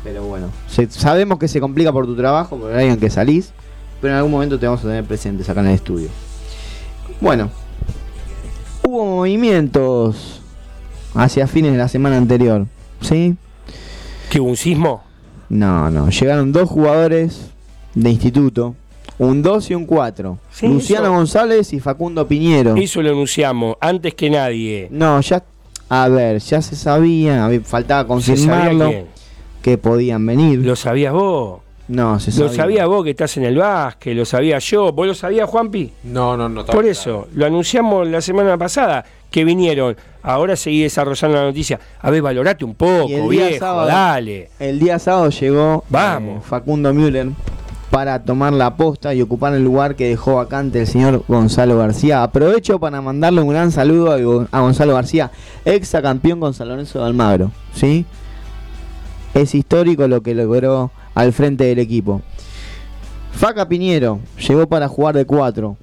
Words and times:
Pero 0.03 0.23
bueno, 0.23 0.47
se- 0.67 0.89
sabemos 0.89 1.37
que 1.39 1.47
se 1.47 1.59
complica 1.59 1.91
por 1.91 2.05
tu 2.05 2.15
trabajo, 2.15 2.57
por 2.57 2.71
el 2.71 2.79
en 2.91 2.97
que 2.97 3.09
salís, 3.09 3.51
pero 4.01 4.13
en 4.13 4.17
algún 4.17 4.31
momento 4.31 4.57
te 4.57 4.65
vamos 4.65 4.81
a 4.81 4.87
tener 4.87 5.03
presentes 5.03 5.49
acá 5.49 5.59
en 5.61 5.67
el 5.67 5.75
estudio. 5.75 6.07
Bueno, 7.19 7.49
hubo 8.83 9.05
movimientos 9.05 10.41
hacia 11.13 11.47
fines 11.47 11.71
de 11.73 11.77
la 11.77 11.87
semana 11.89 12.17
anterior, 12.17 12.65
¿sí? 13.01 13.35
¿Qué 14.29 14.39
hubo 14.39 14.49
un 14.49 14.57
sismo? 14.57 15.03
No, 15.49 15.89
no. 15.89 16.09
Llegaron 16.09 16.51
dos 16.51 16.69
jugadores 16.69 17.49
de 17.95 18.09
instituto. 18.09 18.75
Un 19.17 19.41
2 19.41 19.71
y 19.71 19.75
un 19.75 19.85
4. 19.85 20.37
Sí, 20.49 20.67
Luciano 20.67 21.07
eso- 21.07 21.13
González 21.13 21.73
y 21.73 21.81
Facundo 21.81 22.25
Piñero. 22.25 22.75
Eso 22.77 23.01
lo 23.01 23.09
anunciamos 23.09 23.75
antes 23.81 24.13
que 24.13 24.29
nadie. 24.29 24.87
No, 24.91 25.19
ya. 25.19 25.43
A 25.89 26.07
ver, 26.07 26.39
ya 26.39 26.61
se 26.61 26.75
sabía. 26.75 27.49
faltaba 27.63 28.03
¿Se 28.21 28.35
sabía 28.37 28.67
confirmarlo. 28.67 28.91
Que 29.61 29.77
podían 29.77 30.25
venir. 30.25 30.59
¿Lo 30.59 30.75
sabías 30.75 31.13
vos? 31.13 31.61
no, 31.87 32.19
se 32.19 32.29
Lo 32.31 32.47
sabía. 32.47 32.53
sabías 32.53 32.87
vos 32.87 33.03
que 33.03 33.09
estás 33.09 33.35
en 33.37 33.45
el 33.45 33.57
básquet, 33.57 34.15
lo 34.15 34.23
sabía 34.23 34.59
yo. 34.59 34.91
¿Vos 34.93 35.07
lo 35.07 35.15
sabías, 35.15 35.49
Juanpi? 35.49 35.91
No, 36.03 36.37
no, 36.37 36.47
no. 36.47 36.63
Por 36.63 36.75
claro. 36.75 36.87
eso, 36.87 37.27
lo 37.33 37.45
anunciamos 37.47 38.07
la 38.07 38.21
semana 38.21 38.57
pasada, 38.59 39.03
que 39.31 39.43
vinieron. 39.43 39.97
Ahora 40.21 40.55
seguí 40.55 40.83
desarrollando 40.83 41.37
la 41.37 41.43
noticia. 41.45 41.79
A 42.01 42.11
ver, 42.11 42.21
valorate 42.21 42.63
un 42.63 42.75
poco, 42.75 43.09
Y 43.09 43.13
el 43.15 43.29
día 43.29 43.47
viejo, 43.47 43.65
sábado- 43.65 43.87
dale. 43.87 44.49
El 44.59 44.79
día 44.79 44.99
sábado 44.99 45.29
llegó 45.31 45.83
Vamos. 45.89 46.37
eh, 46.37 46.47
Facundo 46.47 46.93
Müller 46.93 47.29
para 47.89 48.23
tomar 48.23 48.53
la 48.53 48.75
posta 48.75 49.13
y 49.15 49.21
ocupar 49.21 49.53
el 49.55 49.63
lugar 49.63 49.95
que 49.95 50.09
dejó 50.09 50.35
vacante 50.35 50.81
el 50.81 50.87
señor 50.87 51.23
Gonzalo 51.27 51.77
García. 51.77 52.21
Aprovecho 52.23 52.79
para 52.79 53.01
mandarle 53.01 53.41
un 53.41 53.49
gran 53.49 53.71
saludo 53.71 54.11
a, 54.11 54.19
Go- 54.21 54.47
a 54.51 54.59
Gonzalo 54.61 54.93
García, 54.93 55.31
ex 55.65 55.91
campeón 56.01 56.39
con 56.39 56.53
San 56.53 56.67
Lorenzo 56.69 56.99
de 56.99 57.05
Almagro. 57.05 57.51
¿sí? 57.73 58.05
Es 59.33 59.55
histórico 59.55 60.07
lo 60.07 60.21
que 60.21 60.35
logró 60.35 60.91
al 61.15 61.33
frente 61.33 61.63
del 61.65 61.79
equipo. 61.79 62.21
Faca 63.31 63.67
Piñero 63.67 64.19
llegó 64.47 64.67
para 64.67 64.87
jugar 64.87 65.15
de 65.15 65.25
cuatro. 65.25 65.77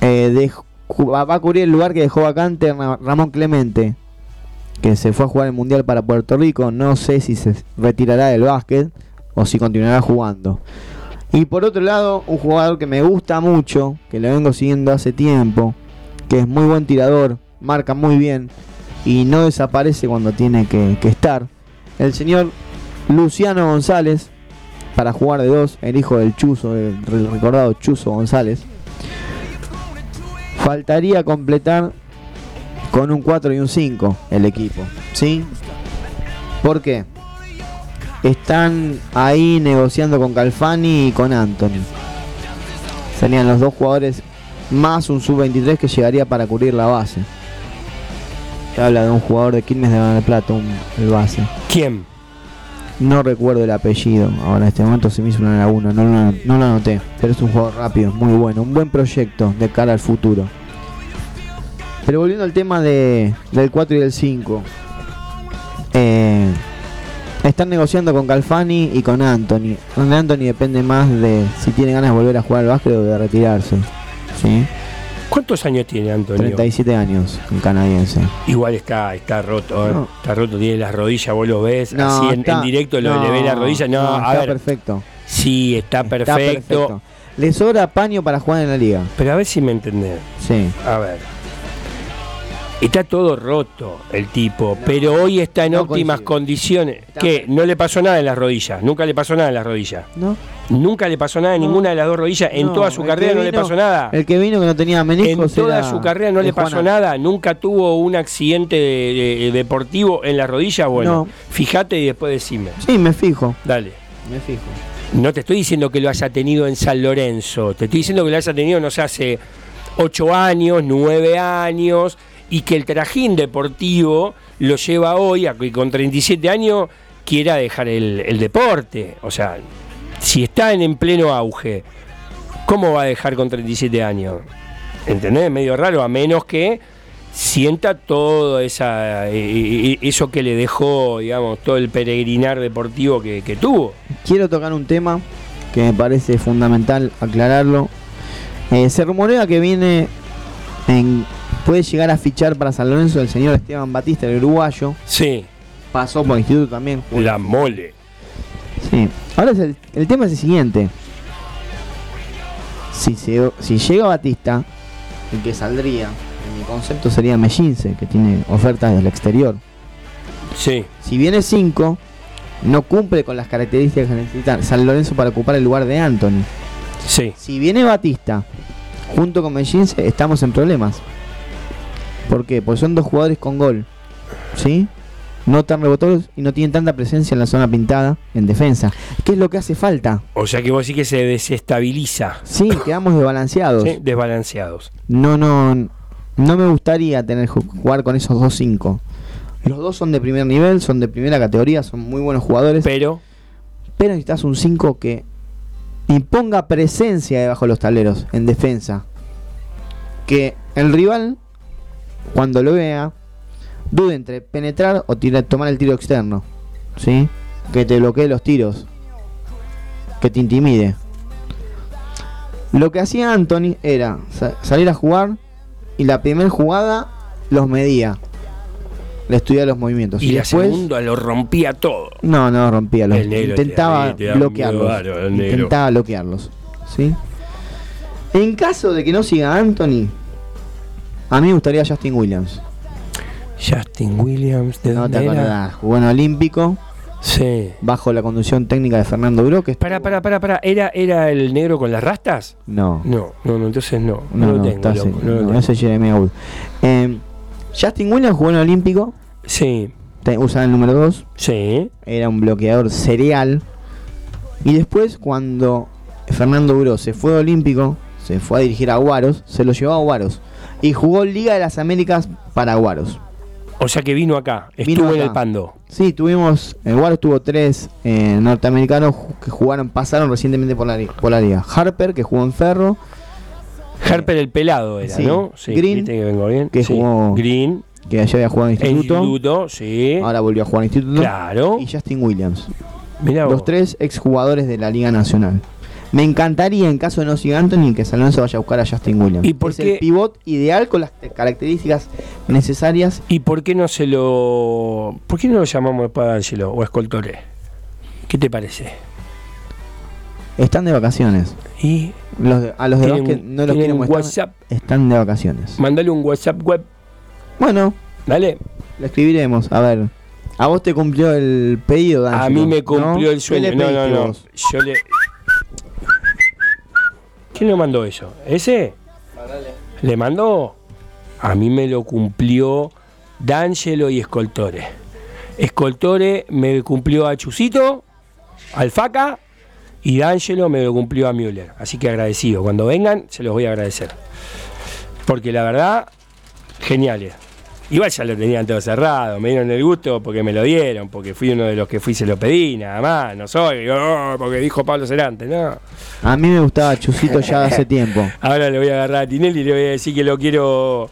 Eh, 0.00 0.30
de- 0.32 0.50
ju- 0.88 1.12
va 1.12 1.34
a 1.34 1.40
cubrir 1.40 1.64
el 1.64 1.70
lugar 1.72 1.94
que 1.94 2.00
dejó 2.00 2.22
vacante 2.22 2.72
Ra- 2.72 2.98
Ramón 3.02 3.30
Clemente, 3.30 3.96
que 4.80 4.94
se 4.94 5.12
fue 5.12 5.24
a 5.24 5.28
jugar 5.28 5.46
el 5.48 5.52
Mundial 5.52 5.84
para 5.84 6.02
Puerto 6.02 6.36
Rico. 6.36 6.70
No 6.70 6.94
sé 6.94 7.20
si 7.20 7.34
se 7.34 7.56
retirará 7.76 8.28
del 8.28 8.42
básquet 8.42 8.90
o 9.34 9.44
si 9.46 9.58
continuará 9.58 10.00
jugando. 10.00 10.60
Y 11.32 11.44
por 11.44 11.64
otro 11.64 11.82
lado, 11.82 12.24
un 12.26 12.38
jugador 12.38 12.78
que 12.78 12.86
me 12.86 13.02
gusta 13.02 13.40
mucho, 13.40 13.98
que 14.10 14.18
lo 14.18 14.28
vengo 14.30 14.52
siguiendo 14.52 14.92
hace 14.92 15.12
tiempo, 15.12 15.74
que 16.28 16.40
es 16.40 16.48
muy 16.48 16.64
buen 16.64 16.86
tirador, 16.86 17.38
marca 17.60 17.94
muy 17.94 18.16
bien 18.18 18.48
y 19.04 19.24
no 19.24 19.44
desaparece 19.44 20.08
cuando 20.08 20.32
tiene 20.32 20.66
que, 20.66 20.96
que 21.00 21.08
estar. 21.08 21.46
El 21.98 22.14
señor 22.14 22.50
Luciano 23.08 23.66
González, 23.66 24.30
para 24.96 25.12
jugar 25.12 25.42
de 25.42 25.48
dos, 25.48 25.78
el 25.82 25.96
hijo 25.96 26.16
del 26.18 26.34
Chuzo, 26.34 26.74
el 26.76 27.00
re- 27.04 27.28
recordado 27.30 27.74
Chuzo 27.74 28.10
González. 28.12 28.62
Faltaría 30.64 31.22
completar 31.24 31.92
con 32.90 33.10
un 33.10 33.22
4 33.22 33.52
y 33.54 33.58
un 33.60 33.68
5 33.68 34.16
el 34.30 34.44
equipo, 34.44 34.82
¿sí? 35.12 35.44
¿Por 36.62 36.80
qué? 36.80 37.04
Están 38.22 38.98
ahí 39.14 39.60
negociando 39.60 40.18
con 40.18 40.34
Calfani 40.34 41.08
y 41.08 41.12
con 41.12 41.32
Anthony. 41.32 41.80
Serían 43.18 43.46
los 43.48 43.60
dos 43.60 43.74
jugadores 43.74 44.22
más 44.70 45.08
un 45.10 45.20
sub-23 45.20 45.76
que 45.78 45.88
llegaría 45.88 46.24
para 46.24 46.46
cubrir 46.46 46.74
la 46.74 46.86
base. 46.86 47.20
Se 48.74 48.82
habla 48.82 49.04
de 49.04 49.10
un 49.10 49.20
jugador 49.20 49.54
de 49.54 49.62
Quilmes 49.62 49.90
de 49.90 49.98
Mar 49.98 50.14
del 50.14 50.22
Plata, 50.24 50.52
un, 50.52 50.66
el 50.98 51.08
base. 51.10 51.42
¿Quién? 51.72 52.04
No 53.00 53.22
recuerdo 53.22 53.62
el 53.62 53.70
apellido, 53.70 54.28
ahora 54.44 54.62
en 54.62 54.68
este 54.68 54.82
momento 54.82 55.08
se 55.08 55.22
me 55.22 55.28
hizo 55.28 55.38
una 55.38 55.56
laguna, 55.58 55.92
no, 55.92 56.02
lo- 56.02 56.32
no 56.44 56.58
lo 56.58 56.64
anoté, 56.64 57.00
pero 57.20 57.32
es 57.32 57.40
un 57.40 57.52
jugador 57.52 57.76
rápido, 57.76 58.10
muy 58.12 58.32
bueno, 58.36 58.62
un 58.62 58.74
buen 58.74 58.90
proyecto 58.90 59.54
de 59.58 59.68
cara 59.68 59.92
al 59.92 60.00
futuro. 60.00 60.44
Pero 62.04 62.18
volviendo 62.18 62.42
al 62.44 62.52
tema 62.52 62.80
de, 62.80 63.34
del 63.52 63.70
4 63.70 63.96
y 63.96 64.00
del 64.00 64.12
5, 64.12 64.62
eh, 65.94 66.48
están 67.48 67.68
negociando 67.68 68.12
con 68.12 68.26
Calfani 68.26 68.90
y 68.94 69.02
con 69.02 69.22
Anthony. 69.22 69.76
Con 69.94 70.12
Anthony 70.12 70.38
depende 70.44 70.82
más 70.82 71.08
de 71.08 71.44
si 71.60 71.70
tiene 71.72 71.92
ganas 71.92 72.10
de 72.10 72.16
volver 72.16 72.36
a 72.36 72.42
jugar 72.42 72.62
al 72.64 72.68
básquet 72.68 72.92
o 72.94 73.02
de 73.02 73.18
retirarse. 73.18 73.76
¿sí? 74.40 74.66
¿Cuántos 75.28 75.64
años 75.66 75.86
tiene 75.86 76.10
Antonio? 76.12 76.42
37 76.42 76.94
años, 76.96 77.38
el 77.52 77.60
canadiense. 77.60 78.20
Igual 78.46 78.74
está, 78.74 79.14
está 79.14 79.42
roto, 79.42 79.86
¿eh? 79.88 79.92
No. 79.92 80.08
está 80.22 80.34
roto, 80.34 80.58
tiene 80.58 80.78
las 80.78 80.94
rodillas, 80.94 81.34
vos 81.34 81.46
lo 81.46 81.62
ves, 81.62 81.92
No, 81.92 82.06
así 82.06 82.28
en, 82.32 82.40
está- 82.40 82.52
en 82.54 82.62
directo 82.62 83.00
lo, 83.00 83.14
no, 83.14 83.24
le 83.24 83.30
ves 83.30 83.44
la 83.44 83.54
rodilla, 83.54 83.88
no, 83.88 84.14
a 84.14 84.18
está 84.18 84.38
ver, 84.40 84.48
perfecto. 84.48 85.02
sí, 85.26 85.76
está 85.76 86.00
Está 86.00 86.08
perfecto, 86.08 87.02
Le 87.36 87.52
sobra 87.52 87.86
paño 87.88 88.22
para 88.22 88.40
jugar 88.40 88.62
en 88.62 88.68
la 88.70 88.76
liga. 88.78 89.02
pero 89.18 89.32
a 89.32 89.36
ver 89.36 89.44
si 89.44 89.60
me 89.60 89.72
entendés, 89.72 90.18
Sí. 90.46 90.66
a 90.86 90.98
ver, 90.98 91.18
está 92.80 93.02
todo 93.04 93.34
roto 93.36 93.98
el 94.12 94.28
tipo, 94.28 94.78
pero 94.86 95.14
hoy 95.14 95.40
está 95.40 95.66
en 95.66 95.72
no 95.72 95.80
óptimas 95.82 96.20
coincido. 96.20 96.24
condiciones, 96.24 97.04
que 97.18 97.38
bien. 97.44 97.54
no 97.56 97.66
le 97.66 97.76
pasó 97.76 98.00
nada 98.02 98.18
en 98.20 98.24
las 98.24 98.38
rodillas, 98.38 98.82
nunca 98.82 99.04
le 99.04 99.14
pasó 99.14 99.34
nada 99.34 99.48
en 99.48 99.54
las 99.56 99.64
rodillas, 99.64 100.04
¿No? 100.16 100.36
nunca 100.70 101.08
le 101.08 101.18
pasó 101.18 101.40
nada 101.40 101.56
en 101.56 101.62
No. 101.62 101.66
ninguna 101.68 101.90
de 101.90 101.96
las 101.96 102.06
dos 102.06 102.16
rodillas, 102.16 102.50
en 102.52 102.72
toda 102.72 102.90
su 102.90 103.02
carrera 103.04 103.34
no 103.34 103.42
le 103.42 103.52
pasó 103.52 103.74
nada. 103.74 104.10
El 104.12 104.24
que 104.24 104.38
vino 104.38 104.60
que 104.60 104.66
no 104.66 104.76
tenía 104.76 105.02
meniscos 105.02 105.56
En 105.56 105.64
toda 105.64 105.82
su 105.90 106.00
carrera 106.00 106.30
no 106.30 106.40
le 106.42 106.52
pasó 106.52 106.82
nada, 106.82 107.18
nunca 107.18 107.54
tuvo 107.56 107.98
un 107.98 108.14
accidente 108.14 108.76
de- 108.76 109.38
de- 109.40 109.52
deportivo 109.52 110.24
en 110.24 110.36
la 110.36 110.46
rodilla. 110.46 110.86
Bueno, 110.86 111.12
No. 111.26 111.28
fíjate 111.50 111.98
y 111.98 112.06
después 112.06 112.32
decime. 112.32 112.70
Sí, 112.86 112.96
me 112.98 113.12
fijo, 113.12 113.56
Dale. 113.64 113.92
me 114.30 114.38
fijo. 114.40 114.62
No 115.14 115.32
te 115.32 115.40
estoy 115.40 115.56
diciendo 115.56 115.90
que 115.90 116.00
lo 116.00 116.10
haya 116.10 116.28
tenido 116.30 116.66
en 116.66 116.76
San 116.76 117.02
Lorenzo, 117.02 117.74
te 117.74 117.86
estoy 117.86 118.00
diciendo 118.00 118.24
que 118.24 118.30
lo 118.30 118.36
haya 118.36 118.52
tenido, 118.54 118.78
no 118.78 118.90
sé, 118.90 119.00
hace 119.02 119.38
8 119.96 120.34
años, 120.34 120.82
9 120.84 121.38
años, 121.38 122.18
y 122.50 122.62
que 122.62 122.76
el 122.76 122.84
trajín 122.84 123.36
deportivo 123.36 124.34
lo 124.58 124.76
lleva 124.76 125.16
hoy 125.16 125.46
a 125.46 125.54
que 125.54 125.70
con 125.70 125.90
37 125.90 126.48
años 126.48 126.88
quiera 127.24 127.56
dejar 127.56 127.88
el, 127.88 128.38
deporte. 128.38 129.16
O 129.22 129.30
sea, 129.30 129.58
si 130.20 130.44
está 130.44 130.72
en, 130.72 130.82
en 130.82 130.96
pleno 130.96 131.34
auge, 131.34 131.84
¿cómo 132.66 132.92
va 132.92 133.02
a 133.02 133.06
dejar 133.06 133.34
con 133.36 133.48
37 133.48 134.02
años? 134.02 134.40
¿Entendés? 135.06 135.50
Medio 135.50 135.76
raro, 135.76 136.02
a 136.02 136.08
menos 136.08 136.44
que 136.44 136.80
sienta 137.32 137.94
todo 137.94 138.60
esa, 138.60 139.28
eh, 139.28 139.92
eh, 139.92 139.98
eso 140.02 140.30
que 140.30 140.42
le 140.42 140.54
dejó, 140.56 141.18
digamos, 141.20 141.58
todo 141.60 141.76
el 141.76 141.88
peregrinar 141.88 142.58
deportivo 142.58 143.20
que, 143.22 143.42
que 143.42 143.56
tuvo. 143.56 143.94
Quiero 144.26 144.48
tocar 144.48 144.72
un 144.72 144.86
tema 144.86 145.20
que 145.72 145.82
me 145.82 145.92
parece 145.92 146.38
fundamental 146.38 147.12
aclararlo. 147.20 147.88
Eh, 148.70 148.90
se 148.90 149.04
rumorea 149.04 149.46
que 149.46 149.60
viene 149.60 150.08
en, 150.88 151.24
puede 151.66 151.82
llegar 151.82 152.10
a 152.10 152.16
fichar 152.16 152.56
para 152.56 152.72
San 152.72 152.88
Lorenzo 152.90 153.20
el 153.20 153.28
señor 153.28 153.54
Esteban 153.54 153.92
Batista, 153.92 154.26
el 154.26 154.36
uruguayo. 154.38 154.94
Sí, 155.06 155.44
Pasó 155.92 156.22
por 156.22 156.32
el 156.36 156.40
instituto 156.40 156.68
también. 156.68 157.02
la 157.12 157.38
mole. 157.38 157.94
Sí. 158.90 159.08
Ahora 159.36 159.52
es 159.52 159.58
el, 159.58 159.76
el 159.94 160.06
tema 160.06 160.26
es 160.26 160.32
el 160.32 160.38
siguiente. 160.38 160.88
Si, 162.92 163.14
se- 163.14 163.50
si 163.60 163.78
llega 163.78 164.06
Batista, 164.06 164.64
el 165.32 165.42
que 165.42 165.54
saldría, 165.54 166.08
en 166.08 166.58
mi 166.58 166.64
concepto 166.64 167.10
sería 167.10 167.36
Mellince, 167.36 167.94
que 167.98 168.06
tiene 168.06 168.42
ofertas 168.48 168.94
del 168.94 169.06
exterior. 169.06 169.56
Sí, 170.56 170.84
Si 171.02 171.16
viene 171.18 171.40
5, 171.42 171.98
no 172.62 172.82
cumple 172.82 173.22
con 173.24 173.36
las 173.36 173.46
características 173.46 174.08
que 174.08 174.14
necesita 174.14 174.62
San 174.62 174.84
Lorenzo 174.84 175.14
para 175.14 175.30
ocupar 175.30 175.54
el 175.54 175.64
lugar 175.64 175.84
de 175.84 175.98
Anthony. 175.98 176.42
sí. 177.06 177.32
Si 177.36 177.58
viene 177.58 177.84
Batista 177.84 178.44
junto 179.14 179.42
con 179.42 179.52
Mellince, 179.54 180.06
estamos 180.06 180.42
en 180.42 180.52
problemas. 180.52 180.96
¿Por 182.28 182.44
qué? 182.44 182.62
Porque 182.62 182.80
son 182.80 182.94
dos 182.94 183.06
jugadores 183.06 183.38
con 183.38 183.58
gol. 183.58 183.84
¿Sí? 184.56 184.86
No 185.46 185.64
tan 185.64 185.80
rebotados 185.80 186.28
y 186.36 186.42
no 186.42 186.52
tienen 186.52 186.72
tanta 186.72 186.92
presencia 186.92 187.34
en 187.34 187.38
la 187.38 187.46
zona 187.46 187.66
pintada 187.68 188.18
en 188.34 188.46
defensa. 188.46 188.92
¿Qué 189.24 189.32
es 189.32 189.38
lo 189.38 189.48
que 189.48 189.56
hace 189.56 189.74
falta? 189.74 190.22
O 190.34 190.46
sea 190.46 190.60
que 190.62 190.70
vos 190.70 190.84
sí 190.86 190.92
que 190.94 191.06
se 191.06 191.24
desestabiliza. 191.24 192.36
Sí, 192.44 192.68
quedamos 192.84 193.14
desbalanceados. 193.14 193.84
¿sí? 193.84 193.98
Desbalanceados. 194.02 194.92
No, 195.06 195.38
no, 195.38 195.74
no 195.74 196.56
me 196.56 196.68
gustaría 196.68 197.24
tener 197.24 197.48
ju- 197.48 197.66
jugar 197.66 198.02
con 198.02 198.14
esos 198.16 198.38
dos 198.38 198.54
cinco. 198.56 199.00
Los 199.64 199.78
dos 199.78 199.96
son 199.96 200.12
de 200.12 200.20
primer 200.20 200.44
nivel, 200.46 200.82
son 200.82 201.00
de 201.00 201.08
primera 201.08 201.38
categoría, 201.38 201.82
son 201.82 202.00
muy 202.00 202.20
buenos 202.20 202.44
jugadores. 202.44 202.84
Pero, 202.84 203.20
Pero 203.96 204.10
necesitas 204.10 204.44
un 204.44 204.54
5 204.54 204.98
que 204.98 205.24
imponga 206.08 206.68
presencia 206.68 207.40
debajo 207.40 207.64
de 207.64 207.68
los 207.70 207.78
tableros 207.78 208.26
en 208.32 208.44
defensa. 208.46 209.04
Que 210.26 210.54
el 210.74 210.92
rival, 210.92 211.38
cuando 212.34 212.62
lo 212.62 212.72
vea, 212.74 213.12
dude 213.90 214.14
entre 214.14 214.40
penetrar 214.40 215.04
o 215.06 215.16
tirar- 215.16 215.42
tomar 215.44 215.68
el 215.68 215.78
tiro 215.78 215.94
externo. 215.94 216.44
¿Sí? 216.96 217.28
Que 217.72 217.84
te 217.84 217.98
bloquee 217.98 218.28
los 218.28 218.42
tiros. 218.42 218.86
Que 220.20 220.30
te 220.30 220.40
intimide. 220.40 220.94
Lo 222.72 222.90
que 222.92 223.00
hacía 223.00 223.32
Anthony 223.32 223.76
era 223.82 224.18
sa- 224.30 224.54
salir 224.62 224.88
a 224.88 224.94
jugar 224.94 225.36
y 225.96 226.04
la 226.04 226.20
primera 226.22 226.50
jugada 226.50 227.08
los 227.50 227.66
medía. 227.68 228.18
Le 229.28 229.36
estudiaba 229.36 229.66
los 229.66 229.78
movimientos. 229.78 230.22
y 230.22 230.32
la 230.32 230.40
después, 230.40 230.68
segunda 230.70 231.00
lo 231.00 231.14
rompía 231.16 231.72
todo. 231.74 232.10
no, 232.22 232.50
no 232.50 232.70
rompía 232.70 233.06
los. 233.06 233.18
Te- 233.18 233.44
Intentaba 233.44 234.16
te 234.16 234.32
bloquearlos. 234.32 235.02
Intentaba 235.30 235.90
bloquearlos. 235.90 236.50
¿Sí? 236.96 237.14
En 238.32 238.54
caso 238.56 238.92
de 238.92 239.04
que 239.04 239.12
no 239.12 239.22
siga 239.22 239.54
Anthony, 239.56 240.08
a 241.30 241.40
mí 241.40 241.48
me 241.48 241.52
gustaría 241.54 241.84
Justin 241.84 242.14
Williams. 242.14 242.60
Justin 243.58 244.20
Williams, 244.20 244.80
¿de 244.82 244.94
No 244.94 245.08
te 245.10 245.24
dónde 245.24 245.40
era? 245.42 245.72
Jugó 245.80 245.96
en 245.96 246.04
Olímpico. 246.04 246.76
Sí. 247.20 247.72
bajo 247.80 248.12
la 248.12 248.22
conducción 248.22 248.68
técnica 248.68 248.96
de 248.96 249.02
Fernando 249.04 249.44
Bro, 249.44 249.64
que 249.64 249.74
Para, 249.74 249.98
para, 249.98 250.22
para, 250.22 250.38
para. 250.38 250.60
¿Era, 250.62 250.88
¿Era 250.94 251.32
el 251.32 251.52
negro 251.52 251.76
con 251.76 251.90
las 251.90 252.02
rastas? 252.02 252.56
No, 252.68 253.00
No, 253.04 253.32
no, 253.42 253.58
no, 253.58 253.66
entonces 253.66 254.00
no. 254.00 254.22
No, 254.32 254.46
no, 254.46 254.52
lo 254.58 254.62
tengo, 254.62 254.88
loco, 254.90 255.08
no 255.24 255.30
lo 255.32 255.34
No, 255.42 255.46
tengo. 255.48 255.58
ese 255.58 255.72
es 255.72 255.80
Jeremy 255.80 256.12
Gould. 256.12 256.30
Eh, 256.82 257.18
Justin 257.78 258.12
Williams 258.12 258.36
jugó 258.36 258.50
en 258.50 258.56
Olímpico, 258.56 259.14
Sí, 259.44 259.90
usaba 260.38 260.64
el 260.64 260.70
número 260.70 260.92
2, 260.94 261.26
sí. 261.34 261.90
era 262.06 262.28
un 262.28 262.40
bloqueador 262.40 262.88
serial. 262.90 263.62
Y 264.64 264.74
después, 264.74 265.18
cuando 265.18 265.88
Fernando 266.28 266.78
Bro 266.78 266.98
se 266.98 267.14
fue 267.14 267.32
de 267.32 267.38
Olímpico, 267.38 267.96
se 268.24 268.38
fue 268.38 268.60
a 268.60 268.62
dirigir 268.62 268.92
a 268.92 268.96
Guaros, 268.96 269.42
se 269.46 269.64
lo 269.64 269.72
llevó 269.72 269.92
a 269.94 269.98
Guaros. 269.98 270.40
Y 270.82 270.92
jugó 270.92 271.24
Liga 271.24 271.54
de 271.54 271.60
las 271.60 271.78
Américas 271.78 272.28
para 272.54 272.74
Guaros. 272.76 273.20
O 273.80 273.86
sea 273.88 274.02
que 274.02 274.12
vino 274.14 274.36
acá, 274.36 274.70
Vino 274.76 274.90
estuvo 275.02 275.14
en 275.14 275.22
el 275.22 275.30
Pando. 275.32 275.74
Sí, 275.88 276.12
tuvimos, 276.12 276.76
el 276.84 276.96
Guaros 276.96 277.20
tuvo 277.20 277.40
tres 277.40 277.88
eh, 278.04 278.36
norteamericanos 278.40 279.14
que 279.42 279.50
jugaron, 279.50 279.88
pasaron 279.88 280.28
recientemente 280.30 280.74
por 280.74 280.86
la, 280.86 280.98
por 281.20 281.30
la 281.30 281.40
liga. 281.40 281.64
Harper, 281.74 282.12
que 282.12 282.22
jugó 282.24 282.42
en 282.42 282.52
Ferro, 282.52 282.96
Harper 284.08 284.36
el 284.36 284.48
pelado 284.48 285.00
era, 285.00 285.14
Sí. 285.14 285.24
¿no? 285.24 285.52
Green, 285.66 285.96
viste 285.98 286.12
que 286.12 286.24
vengo 286.24 286.46
bien. 286.46 286.68
que 286.70 286.82
Sí. 286.84 286.92
jugó- 286.94 287.34
Green, 287.34 287.84
que 288.08 288.20
allá 288.20 288.32
había 288.34 288.48
jugado 288.48 288.70
en 288.70 288.76
en 288.80 288.86
instituto, 288.96 289.14
instituto, 289.24 289.68
sí. 289.68 290.18
ahora 290.22 290.40
volvió 290.40 290.62
a 290.62 290.66
jugar 290.66 290.82
en 290.82 290.86
instituto. 290.86 291.20
Claro. 291.20 291.76
Y 291.80 291.86
Justin 291.86 292.22
Williams. 292.22 292.66
Mirá 293.22 293.44
vos. 293.44 293.52
Los 293.52 293.64
tres 293.64 293.96
exjugadores 294.00 294.66
de 294.66 294.78
la 294.78 294.90
Liga 294.90 295.10
Nacional. 295.12 295.60
Me 296.10 296.22
encantaría, 296.22 296.88
en 296.88 296.96
caso 296.98 297.20
de 297.20 297.26
no 297.26 297.36
siga 297.36 297.58
Anthony, 297.58 297.92
que 297.94 298.04
San 298.04 298.20
Lorenzo 298.20 298.40
vaya 298.40 298.56
a 298.56 298.60
buscar 298.60 298.80
a 298.80 298.86
Justin 298.86 299.20
Williams. 299.20 299.46
¿Y 299.46 299.52
por 299.54 299.72
es 299.72 299.76
qué? 299.76 299.92
el 299.94 299.98
pivot 299.98 300.38
ideal 300.46 300.88
con 300.88 301.02
las 301.02 301.12
te- 301.12 301.28
características 301.30 302.08
necesarias. 302.48 303.22
¿Y 303.28 303.40
por 303.40 303.62
qué 303.62 303.74
no 303.74 303.88
se 303.88 304.06
lo. 304.06 305.18
¿Por 305.26 305.38
qué 305.38 305.48
no 305.48 305.58
lo 305.58 305.64
llamamos 305.64 306.02
después 306.02 306.26
a 306.26 306.30
D'Angelo 306.32 306.70
o 306.72 306.80
a 306.80 306.84
Escoltore? 306.84 307.40
¿Qué 308.26 308.38
te 308.38 308.48
parece? 308.48 308.90
Están 310.56 310.84
de 310.86 310.92
vacaciones. 310.92 311.54
Y 311.82 312.12
Los 312.40 312.62
de- 312.62 312.74
a 312.78 312.88
los 312.88 313.00
de 313.00 313.06
Tienen- 313.06 313.24
básquet 313.24 313.42
no 313.44 313.66
los 313.66 313.76
un 313.76 313.98
mostrar. 313.98 314.10
WhatsApp. 314.22 314.54
Están 314.70 315.08
de 315.08 315.18
vacaciones. 315.18 315.78
mandale 315.78 316.10
un 316.10 316.24
WhatsApp 316.24 316.62
web. 316.62 316.84
Bueno, 317.58 317.92
Dale. 318.26 318.58
lo 318.98 319.06
escribiremos. 319.06 319.70
A 319.72 319.80
ver. 319.80 320.08
A 320.56 320.66
vos 320.66 320.82
te 320.82 320.92
cumplió 320.94 321.32
el 321.34 321.80
pedido, 321.86 322.26
A 322.26 322.30
D'Angelo, 322.30 322.60
mí 322.60 322.66
me 322.66 322.78
¿no? 322.78 322.84
cumplió 322.84 323.30
el 323.30 323.36
¿Qué 323.36 323.40
sueño. 323.40 323.74
No, 323.76 323.90
no, 323.90 324.08
no. 324.08 324.32
Yo 324.72 324.80
le. 324.80 324.94
¿Quién 327.58 327.70
le 327.70 327.76
mandó 327.76 328.04
eso? 328.04 328.32
¿Ese? 328.46 328.94
¿Le 330.02 330.16
mandó? 330.16 330.76
A 331.40 331.56
mí 331.56 331.70
me 331.70 331.88
lo 331.88 332.04
cumplió 332.04 332.92
D'Angelo 333.40 334.10
y 334.10 334.20
Escoltore. 334.20 334.86
Escoltore 335.58 336.46
me 336.50 336.84
cumplió 336.84 337.26
a 337.26 337.36
Chusito, 337.36 338.04
al 338.74 338.92
Faca, 338.92 339.40
y 340.04 340.18
D'Angelo 340.18 340.68
me 340.68 340.84
lo 340.84 340.92
cumplió 340.92 341.26
a 341.26 341.32
Müller. 341.32 341.72
Así 341.78 341.98
que 341.98 342.08
agradecido. 342.08 342.62
Cuando 342.62 342.86
vengan, 342.86 343.26
se 343.28 343.42
los 343.42 343.52
voy 343.52 343.66
a 343.66 343.70
agradecer. 343.70 344.10
Porque 345.26 345.50
la 345.50 345.64
verdad, 345.64 346.08
geniales. 346.78 347.34
Igual 347.90 348.10
ya 348.10 348.24
lo 348.24 348.36
tenían 348.36 348.66
todo 348.66 348.80
cerrado, 348.82 349.40
me 349.40 349.48
dieron 349.48 349.70
el 349.70 349.82
gusto 349.82 350.22
porque 350.22 350.42
me 350.42 350.52
lo 350.52 350.62
dieron, 350.62 351.08
porque 351.08 351.32
fui 351.32 351.50
uno 351.50 351.64
de 351.64 351.74
los 351.74 351.88
que 351.88 352.00
fui 352.00 352.10
y 352.12 352.14
se 352.14 352.26
lo 352.26 352.36
pedí, 352.36 352.76
nada 352.76 353.00
más, 353.00 353.36
no 353.36 353.48
soy, 353.48 353.88
oh, 353.88 354.34
porque 354.36 354.58
dijo 354.58 354.84
Pablo 354.84 355.06
Cerante, 355.06 355.46
no. 355.46 355.78
A 356.22 356.36
mí 356.36 356.48
me 356.48 356.60
gustaba 356.60 356.98
Chusito 356.98 357.40
ya 357.40 357.64
hace 357.64 357.84
tiempo. 357.86 358.30
Ahora 358.42 358.68
le 358.68 358.78
voy 358.78 358.88
a 358.88 358.94
agarrar 358.94 359.22
a 359.22 359.26
Tinelli 359.26 359.60
y 359.60 359.64
le 359.64 359.72
voy 359.72 359.80
a 359.80 359.90
decir 359.90 360.14
que 360.14 360.22
lo 360.22 360.36
quiero. 360.36 361.10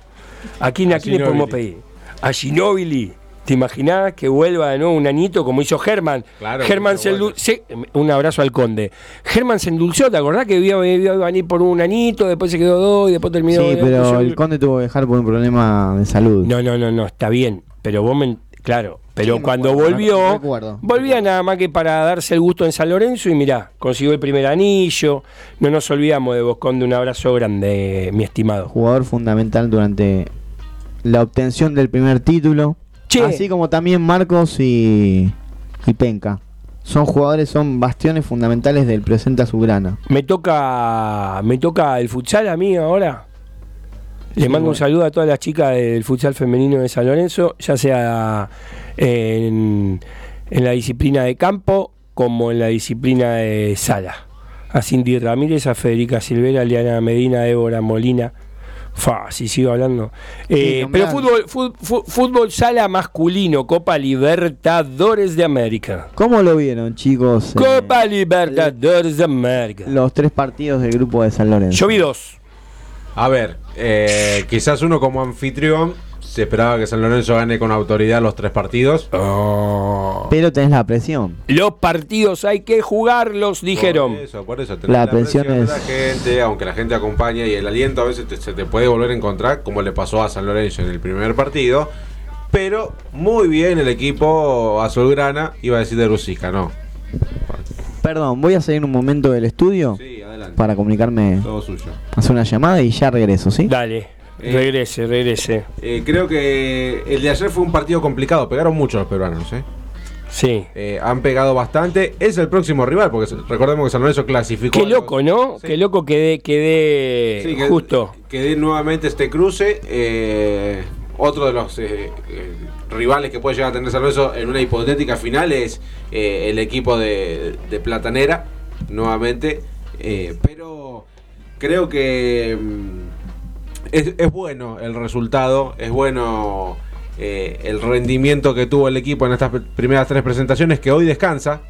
¿A 0.60 0.70
quién, 0.70 0.92
a 0.92 0.96
A 0.96 1.00
quién 1.00 1.16
le 1.16 1.24
podemos 1.24 1.48
pedir? 1.48 1.78
A 2.20 2.32
Ginóbili. 2.32 3.12
¿Te 3.47 3.55
imaginás 3.55 4.12
que 4.14 4.28
vuelva 4.28 4.70
de 4.70 4.78
nuevo 4.78 4.92
un 4.94 5.07
anito 5.07 5.44
como 5.44 5.62
hizo 5.62 5.78
Germán? 5.78 6.24
Claro, 6.38 6.64
Germán 6.64 6.99
se 6.99 7.11
bueno. 7.12 7.30
se- 7.36 7.62
Un 7.94 8.11
abrazo 8.11 8.42
al 8.42 8.51
conde. 8.53 8.90
Germán 9.24 9.59
se 9.61 9.70
endulzó, 9.70 10.11
¿te 10.11 10.16
acordás 10.16 10.47
que 10.47 10.59
vio, 10.59 10.80
vio 10.80 10.94
iba 10.97 11.12
a 11.14 11.16
venir 11.26 11.47
por 11.47 11.62
un 11.62 11.80
anito, 11.80 12.26
después 12.26 12.51
se 12.51 12.59
quedó 12.59 12.78
dos 12.78 13.09
y 13.09 13.12
después 13.12 13.32
terminó. 13.32 13.62
Sí, 13.62 13.68
después 13.68 13.90
pero 13.92 14.12
yo- 14.12 14.20
el 14.20 14.34
conde 14.34 14.59
tuvo 14.59 14.76
que 14.78 14.82
dejar 14.82 15.07
por 15.07 15.18
un 15.20 15.24
problema 15.26 15.94
de 15.97 16.05
salud. 16.05 16.44
No, 16.44 16.61
no, 16.62 16.76
no, 16.76 16.90
no, 16.90 17.07
está 17.07 17.28
bien. 17.28 17.62
Pero 17.82 18.03
vos 18.03 18.16
me. 18.16 18.36
Claro, 18.62 18.99
pero 19.14 19.34
Sí, 19.34 19.38
me 19.38 19.42
cuando 19.44 19.70
acuerdo, 19.70 19.90
volvió, 19.92 20.32
recuerdo. 20.32 20.78
volvía 20.82 21.20
nada 21.20 21.40
más 21.44 21.57
que 21.57 21.68
para 21.68 22.05
darse 22.05 22.34
el 22.34 22.40
gusto 22.40 22.64
en 22.64 22.72
San 22.72 22.88
Lorenzo 22.90 23.28
y 23.30 23.34
mirá, 23.36 23.70
consiguió 23.78 24.12
el 24.12 24.18
primer 24.18 24.44
anillo. 24.44 25.22
No 25.61 25.70
nos 25.70 25.88
olvidamos 25.92 26.34
de 26.34 26.42
vos, 26.42 26.57
Conde, 26.59 26.84
un 26.84 26.92
abrazo 26.92 27.32
grande, 27.34 28.11
mi 28.12 28.24
estimado. 28.24 28.68
Jugador 28.68 29.05
fundamental 29.05 29.70
durante 29.70 30.26
la 31.05 31.22
obtención 31.22 31.76
del 31.76 31.88
primer 31.90 32.18
título. 32.18 32.76
Che. 33.09 33.22
Así 33.22 33.48
como 33.48 33.68
también 33.68 34.02
Marcos 34.02 34.59
y, 34.61 35.32
y 35.86 35.94
Penca. 35.94 36.40
Son 36.82 37.04
jugadores, 37.04 37.48
son 37.48 37.80
bastiones 37.80 38.24
fundamentales 38.24 38.86
del 38.86 39.02
presente 39.02 39.42
azulgrana. 39.42 39.98
Me 40.09 40.22
toca, 40.22 41.40
me 41.42 41.59
toca 41.59 41.98
el 41.98 42.09
futsal 42.09 42.48
a 42.48 42.57
mí 42.57 42.76
ahora. 42.76 43.26
Le 44.36 44.48
mando 44.48 44.68
un 44.68 44.76
saludo 44.76 45.04
a 45.04 45.11
todas 45.11 45.28
las 45.28 45.38
chicas 45.38 45.74
del 45.74 46.04
futsal 46.04 46.34
femenino 46.34 46.78
de 46.78 46.88
San 46.88 47.07
Lorenzo, 47.07 47.57
ya 47.59 47.76
sea 47.76 48.50
en, 48.96 49.98
en 50.50 50.64
la 50.64 50.72
disciplina 50.72 51.24
de 51.24 51.36
campo 51.36 51.92
como 52.14 52.52
en 52.52 52.59
la 52.59 52.66
disciplina 52.66 53.36
de 53.36 53.74
sala. 53.76 54.14
A 54.68 54.82
Cindy 54.82 55.18
Ramírez, 55.18 55.66
a 55.66 55.74
Federica 55.74 56.20
Silvera, 56.20 56.61
a 56.61 56.64
Liana 56.64 57.00
Medina, 57.00 57.40
a 57.40 57.42
Débora 57.44 57.80
Molina. 57.80 58.34
Fa, 58.99 59.30
si 59.30 59.47
sigo 59.47 59.72
hablando. 59.72 60.11
Eh, 60.49 60.80
Sí, 60.84 60.88
pero 60.90 61.09
fútbol 62.07 62.51
sala 62.51 62.88
masculino, 62.88 63.66
Copa 63.66 63.99
Libertadores 63.99 65.36
de 65.36 65.44
América. 65.44 66.09
¿Cómo 66.14 66.42
lo 66.42 66.57
vieron, 66.57 66.94
chicos? 66.94 67.51
eh, 67.55 67.59
Copa 67.59 68.07
Libertadores 68.07 69.18
de 69.18 69.24
América. 69.24 69.84
los 69.86 70.12
tres 70.14 70.30
partidos 70.32 70.80
del 70.80 70.92
grupo 70.92 71.22
de 71.22 71.30
San 71.30 71.51
Lorenzo. 71.51 71.76
Yo 71.76 71.86
vi 71.88 71.99
dos. 71.99 72.38
A 73.14 73.28
ver, 73.28 73.59
eh, 73.76 74.44
quizás 74.49 74.80
uno 74.82 74.99
como 74.99 75.22
anfitrión 75.22 75.92
se 76.37 76.43
esperaba 76.43 76.78
que 76.78 76.87
San 76.87 77.01
Lorenzo 77.01 77.34
gane 77.34 77.59
con 77.59 77.72
autoridad 77.72 78.20
los 78.20 78.34
tres 78.34 78.51
partidos. 78.51 79.09
Pero 80.30 80.53
tenés 80.53 80.70
la 80.70 80.84
presión. 80.84 81.34
Los 81.49 81.72
partidos 81.80 82.45
hay 82.45 82.61
que 82.61 82.82
jugarlos, 82.82 83.62
dijeron. 83.62 84.14
Por 84.16 84.22
eso, 84.22 84.45
por 84.45 84.61
eso. 84.61 84.76
tenés 84.76 84.95
La 84.97 85.11
presión 85.11 85.51
es- 85.51 85.68
la 85.70 85.78
gente, 85.78 86.43
aunque 86.43 86.66
la 86.66 86.74
gente 86.74 86.95
acompaña 86.95 87.47
y 87.47 87.55
el 87.55 87.66
aliento 87.66 88.03
a 88.03 88.05
veces 88.05 88.26
te- 88.28 88.37
se 88.37 88.53
te 88.53 88.66
puede 88.66 88.87
volver 88.87 89.11
a 89.12 89.14
encontrar, 89.14 89.62
como 89.62 89.80
le 89.80 89.93
pasó 89.93 90.22
a 90.22 90.28
San 90.28 90.45
Lorenzo 90.45 90.82
en 90.82 90.91
el 90.91 91.01
primer 91.01 91.34
partido. 91.34 91.89
Pero 92.51 92.93
muy 93.12 93.49
bien 93.49 93.78
el 93.78 93.89
equipo 93.89 94.82
azulgrana, 94.82 95.53
iba 95.62 95.76
a 95.76 95.80
decir 95.80 95.97
de 95.97 96.07
Rusica, 96.07 96.53
¿no? 96.53 96.70
Perdón, 98.03 98.41
voy 98.43 98.55
a 98.55 98.61
salir 98.61 98.84
un 98.84 98.93
momento 98.93 99.30
del 99.32 99.45
estudio 99.47 99.97
Sí, 99.99 100.22
adelante. 100.22 100.55
para 100.57 100.76
comunicarme, 100.76 101.41
Todo 101.43 101.61
suyo. 101.62 101.87
hacer 102.14 102.30
una 102.32 102.45
llamada 102.45 102.80
y 102.82 102.91
ya 102.91 103.11
regreso, 103.11 103.51
¿sí? 103.51 103.66
Dale, 103.68 104.09
Eh. 104.43 104.53
regrese, 104.53 105.07
regrese. 105.07 105.64
Eh, 105.80 106.03
creo 106.05 106.28
que 106.28 107.03
el 107.07 107.22
de 107.22 107.30
ayer 107.30 107.49
fue 107.51 107.62
un 107.64 107.72
partido 107.72 108.01
complicado, 108.01 108.49
pegaron 108.49 108.74
mucho 108.76 108.99
los 108.99 109.07
peruanos, 109.07 109.53
¿eh? 109.53 109.64
Sí. 110.28 110.66
Eh, 110.74 110.99
han 111.03 111.22
pegado 111.22 111.55
bastante. 111.55 112.14
Es 112.20 112.37
el 112.37 112.49
próximo 112.49 112.84
rival, 112.84 113.11
porque 113.11 113.34
recordemos 113.49 113.87
que 113.87 113.91
San 113.91 114.01
Lorenzo 114.03 114.26
clasificó. 114.26 114.78
Qué 114.78 114.84
loco, 114.87 115.22
¿no? 115.22 115.59
Sí. 115.61 115.68
Qué 115.68 115.76
loco 115.76 116.05
quedé, 116.05 116.41
quedé 116.41 117.43
Sí, 117.45 117.55
que- 117.57 117.68
justo. 117.68 118.12
Que 118.28 118.41
dé 118.43 118.57
nuevamente 118.57 119.07
este 119.07 119.30
cruce. 119.30 119.80
eh, 119.89 120.82
otro 121.18 121.47
de 121.47 121.53
los 121.55 121.78
eh, 121.78 122.11
rivales 122.91 123.30
que 123.30 123.41
puede 123.41 123.57
llegar 123.57 123.70
a 123.70 123.72
tener 123.72 123.91
San 123.91 124.03
Lorenzo 124.03 124.34
en 124.34 124.51
una 124.51 124.61
hipotética 124.61 125.16
final 125.16 125.51
es 125.53 125.80
el 126.11 126.59
equipo 126.59 126.99
de, 126.99 127.55
de 127.70 127.80
Platanera, 127.80 128.45
nuevamente. 128.91 129.61
pero 130.43 131.07
creo 131.59 131.89
que 131.89 132.59
mm, 132.61 133.15
es, 133.93 134.14
bueno 134.32 134.78
el 134.80 134.95
resultado, 134.95 135.74
es 135.78 135.91
bueno 135.91 136.76
eh, 137.18 137.59
el 137.64 137.80
rendimiento 137.80 138.55
que 138.55 138.66
tuvo 138.66 138.89
el 138.89 138.97
equipo 138.97 139.26
en 139.26 139.32
estas 139.32 139.53
pr- 139.53 139.64
primeras 139.74 140.09
tres 140.09 140.22
presentaciones, 140.22 140.80
que 140.80 140.93
hoy 140.93 141.05
descansa. 141.05 141.62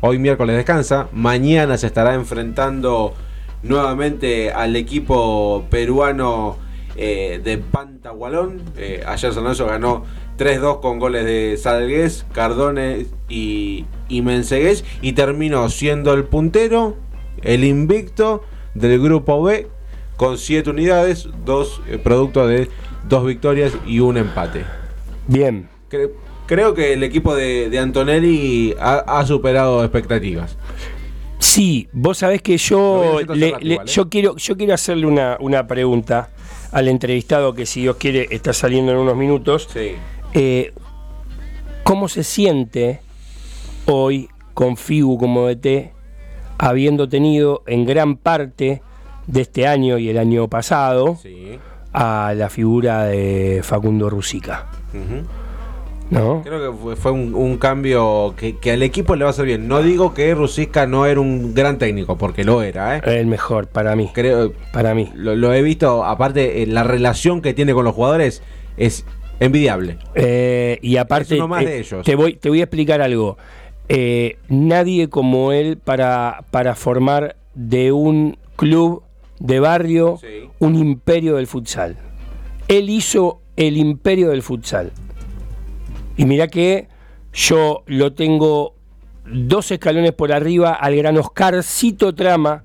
Hoy 0.00 0.18
miércoles 0.18 0.56
descansa. 0.56 1.08
Mañana 1.12 1.78
se 1.78 1.86
estará 1.86 2.14
enfrentando 2.14 3.14
nuevamente 3.62 4.50
al 4.50 4.74
equipo 4.76 5.64
peruano 5.70 6.56
eh, 6.96 7.40
de 7.42 7.58
Pantagualón. 7.58 8.62
Eh, 8.76 9.02
ayer 9.06 9.32
San 9.32 9.44
Lorenzo 9.44 9.66
ganó 9.66 10.04
3-2 10.38 10.80
con 10.80 10.98
goles 10.98 11.24
de 11.24 11.56
Salgués, 11.56 12.26
Cardones 12.32 13.06
y, 13.28 13.84
y. 14.08 14.22
Y 15.02 15.12
terminó 15.12 15.68
siendo 15.68 16.12
el 16.14 16.24
puntero, 16.24 16.96
el 17.42 17.62
invicto 17.64 18.42
del 18.74 19.00
grupo 19.00 19.42
B 19.42 19.68
con 20.16 20.38
7 20.38 20.70
unidades, 20.70 21.28
dos 21.44 21.80
eh, 21.88 21.98
producto 21.98 22.46
de 22.46 22.68
dos 23.08 23.24
victorias 23.26 23.72
y 23.86 24.00
un 24.00 24.16
empate. 24.16 24.64
Bien. 25.26 25.68
Cre- 25.90 26.10
creo 26.46 26.74
que 26.74 26.92
el 26.92 27.02
equipo 27.02 27.34
de, 27.34 27.68
de 27.70 27.78
Antonelli 27.78 28.74
ha, 28.80 28.98
ha 29.18 29.26
superado 29.26 29.82
expectativas. 29.82 30.56
Sí, 31.38 31.88
vos 31.92 32.18
sabés 32.18 32.40
que 32.40 32.56
yo 32.56 33.20
le- 33.28 33.36
le- 33.36 33.48
igual, 33.48 33.88
¿eh? 33.88 33.90
yo 33.90 34.08
quiero 34.08 34.36
yo 34.36 34.56
quiero 34.56 34.74
hacerle 34.74 35.06
una, 35.06 35.36
una 35.40 35.66
pregunta 35.66 36.30
al 36.70 36.86
entrevistado 36.88 37.52
que 37.54 37.66
si 37.66 37.82
Dios 37.82 37.96
quiere 37.96 38.28
está 38.30 38.52
saliendo 38.52 38.92
en 38.92 38.98
unos 38.98 39.16
minutos. 39.16 39.68
Sí. 39.72 39.92
Eh, 40.34 40.72
¿Cómo 41.82 42.08
se 42.08 42.22
siente 42.22 43.00
hoy 43.86 44.28
con 44.54 44.76
Figu 44.76 45.18
como 45.18 45.46
DT, 45.48 45.90
habiendo 46.58 47.08
tenido 47.08 47.62
en 47.66 47.84
gran 47.86 48.16
parte 48.16 48.82
de 49.26 49.40
este 49.42 49.66
año 49.66 49.98
y 49.98 50.08
el 50.08 50.18
año 50.18 50.48
pasado 50.48 51.16
Sí. 51.22 51.58
a 51.92 52.34
la 52.36 52.48
figura 52.48 53.04
de 53.04 53.60
Facundo 53.62 54.10
Rusica. 54.10 54.66
¿No? 56.10 56.42
Creo 56.44 56.88
que 56.90 56.96
fue, 56.96 57.10
un, 57.10 57.34
un 57.34 57.56
cambio 57.56 58.34
que, 58.36 58.58
que 58.58 58.72
al 58.72 58.82
equipo 58.82 59.16
le 59.16 59.24
va 59.24 59.30
a 59.30 59.32
hacer 59.32 59.46
bien. 59.46 59.66
No 59.66 59.82
digo 59.82 60.12
que 60.12 60.34
Rusiska 60.34 60.86
no 60.86 61.06
era 61.06 61.18
un 61.20 61.54
gran 61.54 61.78
técnico, 61.78 62.18
porque 62.18 62.44
lo 62.44 62.62
era, 62.62 62.98
¿eh? 62.98 63.02
El 63.06 63.26
mejor 63.26 63.66
para 63.68 63.96
mí. 63.96 64.10
Creo, 64.12 64.52
Para 64.74 64.94
mí. 64.94 65.10
lo, 65.14 65.34
lo 65.36 65.54
he 65.54 65.62
visto, 65.62 66.04
aparte, 66.04 66.62
eh, 66.62 66.66
la 66.66 66.82
relación 66.84 67.40
que 67.40 67.54
tiene 67.54 67.72
con 67.72 67.84
los 67.86 67.94
jugadores 67.94 68.42
es 68.76 69.06
envidiable. 69.40 69.96
Eh, 70.14 70.78
y 70.82 70.98
aparte, 70.98 71.34
Es 71.34 71.40
uno 71.40 71.48
más 71.48 71.62
eh, 71.62 71.66
de 71.66 71.78
ellos. 71.78 72.04
Te, 72.04 72.14
voy, 72.14 72.34
te 72.34 72.50
voy 72.50 72.60
a 72.60 72.64
explicar 72.64 73.00
algo. 73.00 73.38
Nadie 74.48 75.08
como 75.08 75.52
él 75.52 75.78
para, 75.78 76.44
para 76.50 76.74
formar 76.74 77.36
de 77.54 77.90
un 77.92 78.36
club 78.56 79.02
de 79.42 79.58
barrio 79.58 80.18
Sí. 80.20 80.48
un 80.60 80.76
imperio 80.76 81.34
del 81.36 81.48
futsal. 81.48 81.96
Él 82.68 82.88
hizo 82.88 83.40
el 83.56 83.76
imperio 83.76 84.30
del 84.30 84.42
futsal. 84.42 84.92
Y 86.16 86.24
mira 86.26 86.46
que 86.46 86.86
yo 87.32 87.82
lo 87.86 88.12
tengo 88.12 88.74
dos 89.26 89.70
escalones 89.72 90.12
por 90.12 90.32
arriba 90.32 90.72
al 90.72 90.94
gran 90.96 91.16
Oscarcito 91.18 92.14
Trama, 92.14 92.62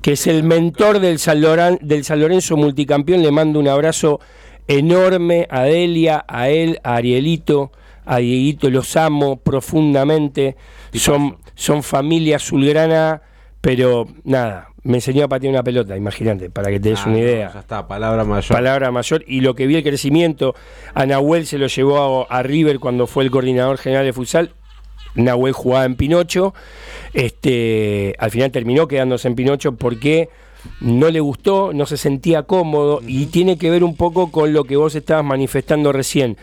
que 0.00 0.12
es 0.12 0.26
el 0.26 0.42
mentor 0.44 0.98
del 1.00 1.18
San, 1.18 1.40
Loran- 1.42 1.78
del 1.80 2.04
San 2.04 2.20
Lorenzo 2.20 2.56
multicampeón. 2.56 3.22
Le 3.22 3.30
mando 3.30 3.58
un 3.60 3.68
abrazo 3.68 4.20
enorme 4.66 5.46
a 5.50 5.62
Delia, 5.62 6.24
a 6.26 6.48
él, 6.48 6.78
a 6.84 6.96
Arielito, 6.96 7.70
a 8.06 8.16
Dieguito, 8.18 8.70
los 8.70 8.96
amo 8.96 9.36
profundamente. 9.36 10.56
Son, 10.94 11.36
son 11.54 11.82
familia 11.82 12.36
azulgrana, 12.36 13.20
pero 13.60 14.06
nada, 14.24 14.68
me 14.84 14.98
enseñó 14.98 15.24
a 15.24 15.28
patear 15.28 15.50
una 15.52 15.62
pelota, 15.62 15.96
imagínate, 15.96 16.50
para 16.50 16.68
que 16.70 16.78
te 16.78 16.90
des 16.90 17.00
Ah, 17.00 17.04
una 17.08 17.16
no, 17.16 17.18
idea 17.24 17.50
ya 17.52 17.60
está, 17.60 17.88
palabra 17.88 18.24
mayor. 18.24 18.54
palabra 18.56 18.90
mayor 18.90 19.24
y 19.26 19.40
lo 19.40 19.54
que 19.54 19.66
vi 19.66 19.76
el 19.76 19.82
crecimiento 19.82 20.54
a 20.94 21.06
Nahuel 21.06 21.46
se 21.46 21.58
lo 21.58 21.66
llevó 21.66 22.26
a, 22.30 22.38
a 22.38 22.42
River 22.42 22.78
cuando 22.78 23.06
fue 23.06 23.24
el 23.24 23.30
coordinador 23.30 23.78
general 23.78 24.04
de 24.04 24.12
futsal 24.12 24.52
Nahuel 25.14 25.52
jugaba 25.52 25.84
en 25.86 25.96
Pinocho 25.96 26.52
este 27.14 28.14
al 28.18 28.30
final 28.30 28.50
terminó 28.50 28.86
quedándose 28.88 29.28
en 29.28 29.34
Pinocho 29.36 29.72
porque 29.76 30.28
no 30.80 31.10
le 31.10 31.20
gustó, 31.20 31.72
no 31.74 31.84
se 31.86 31.96
sentía 31.96 32.42
cómodo 32.44 33.00
y 33.06 33.26
tiene 33.26 33.58
que 33.58 33.70
ver 33.70 33.84
un 33.84 33.96
poco 33.96 34.30
con 34.32 34.52
lo 34.52 34.64
que 34.64 34.76
vos 34.76 34.94
estabas 34.94 35.22
manifestando 35.24 35.92
recién. 35.92 36.38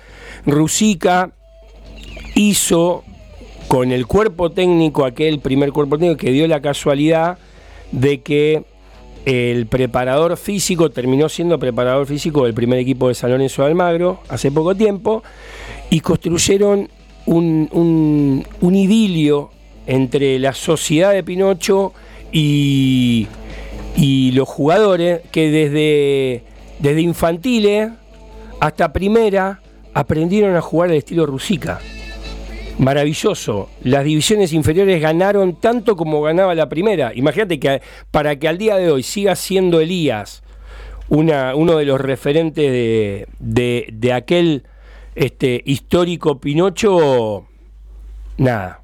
Rusica 0.46 1.32
hizo 2.36 3.04
con 3.68 3.92
el 3.92 4.06
cuerpo 4.06 4.52
técnico, 4.52 5.06
aquel 5.06 5.40
primer 5.40 5.72
cuerpo 5.72 5.98
técnico 5.98 6.18
que 6.18 6.32
dio 6.32 6.48
la 6.48 6.62
casualidad 6.62 7.40
de 7.92 8.22
que 8.22 8.64
el 9.26 9.68
preparador 9.68 10.36
físico 10.38 10.90
terminó 10.90 11.30
siendo 11.30 11.60
preparador 11.60 12.08
físico 12.08 12.46
del 12.46 12.54
primer 12.54 12.80
equipo 12.80 13.08
de 13.08 13.14
San 13.16 13.30
Lorenzo 13.32 13.62
de 13.62 13.68
Almagro 13.70 14.20
hace 14.30 14.52
poco 14.52 14.74
tiempo 14.76 15.22
y 15.90 16.00
construyeron 16.00 16.90
un, 17.26 17.70
un- 18.62 18.76
idilio 18.76 19.52
entre 19.86 20.40
la 20.40 20.54
sociedad 20.54 21.12
de 21.14 21.24
Pinocho 21.24 21.94
y, 22.32 23.28
y 23.96 24.32
los 24.32 24.48
jugadores 24.48 25.22
que 25.32 25.52
desde, 25.52 26.44
desde 26.80 27.02
infantiles 27.02 27.92
hasta 28.60 28.92
primera 28.94 29.60
aprendieron 29.94 30.56
a 30.56 30.62
jugar 30.62 30.90
al 30.90 30.96
estilo 30.96 31.26
Rusica. 31.26 31.80
Maravilloso. 32.82 33.70
Las 33.84 34.04
divisiones 34.04 34.54
inferiores 34.54 35.00
ganaron 35.00 35.60
tanto 35.60 35.96
como 35.96 36.20
ganaba 36.24 36.56
la 36.56 36.68
primera. 36.68 37.12
Imagínate 37.14 37.60
que 37.60 37.80
para 38.10 38.38
que 38.38 38.48
al 38.48 38.58
día 38.58 38.76
de 38.78 38.90
hoy 38.90 39.04
siga 39.04 39.36
siendo 39.36 39.80
Elías 39.80 40.42
una, 41.08 41.54
uno 41.54 41.78
de 41.78 41.86
los 41.86 42.02
referentes 42.02 42.72
de, 42.72 43.28
de- 43.92 44.14
aquel 44.14 44.64
este, 45.14 45.62
histórico 45.64 46.40
Pinocho, 46.40 47.46
nada. 48.38 48.82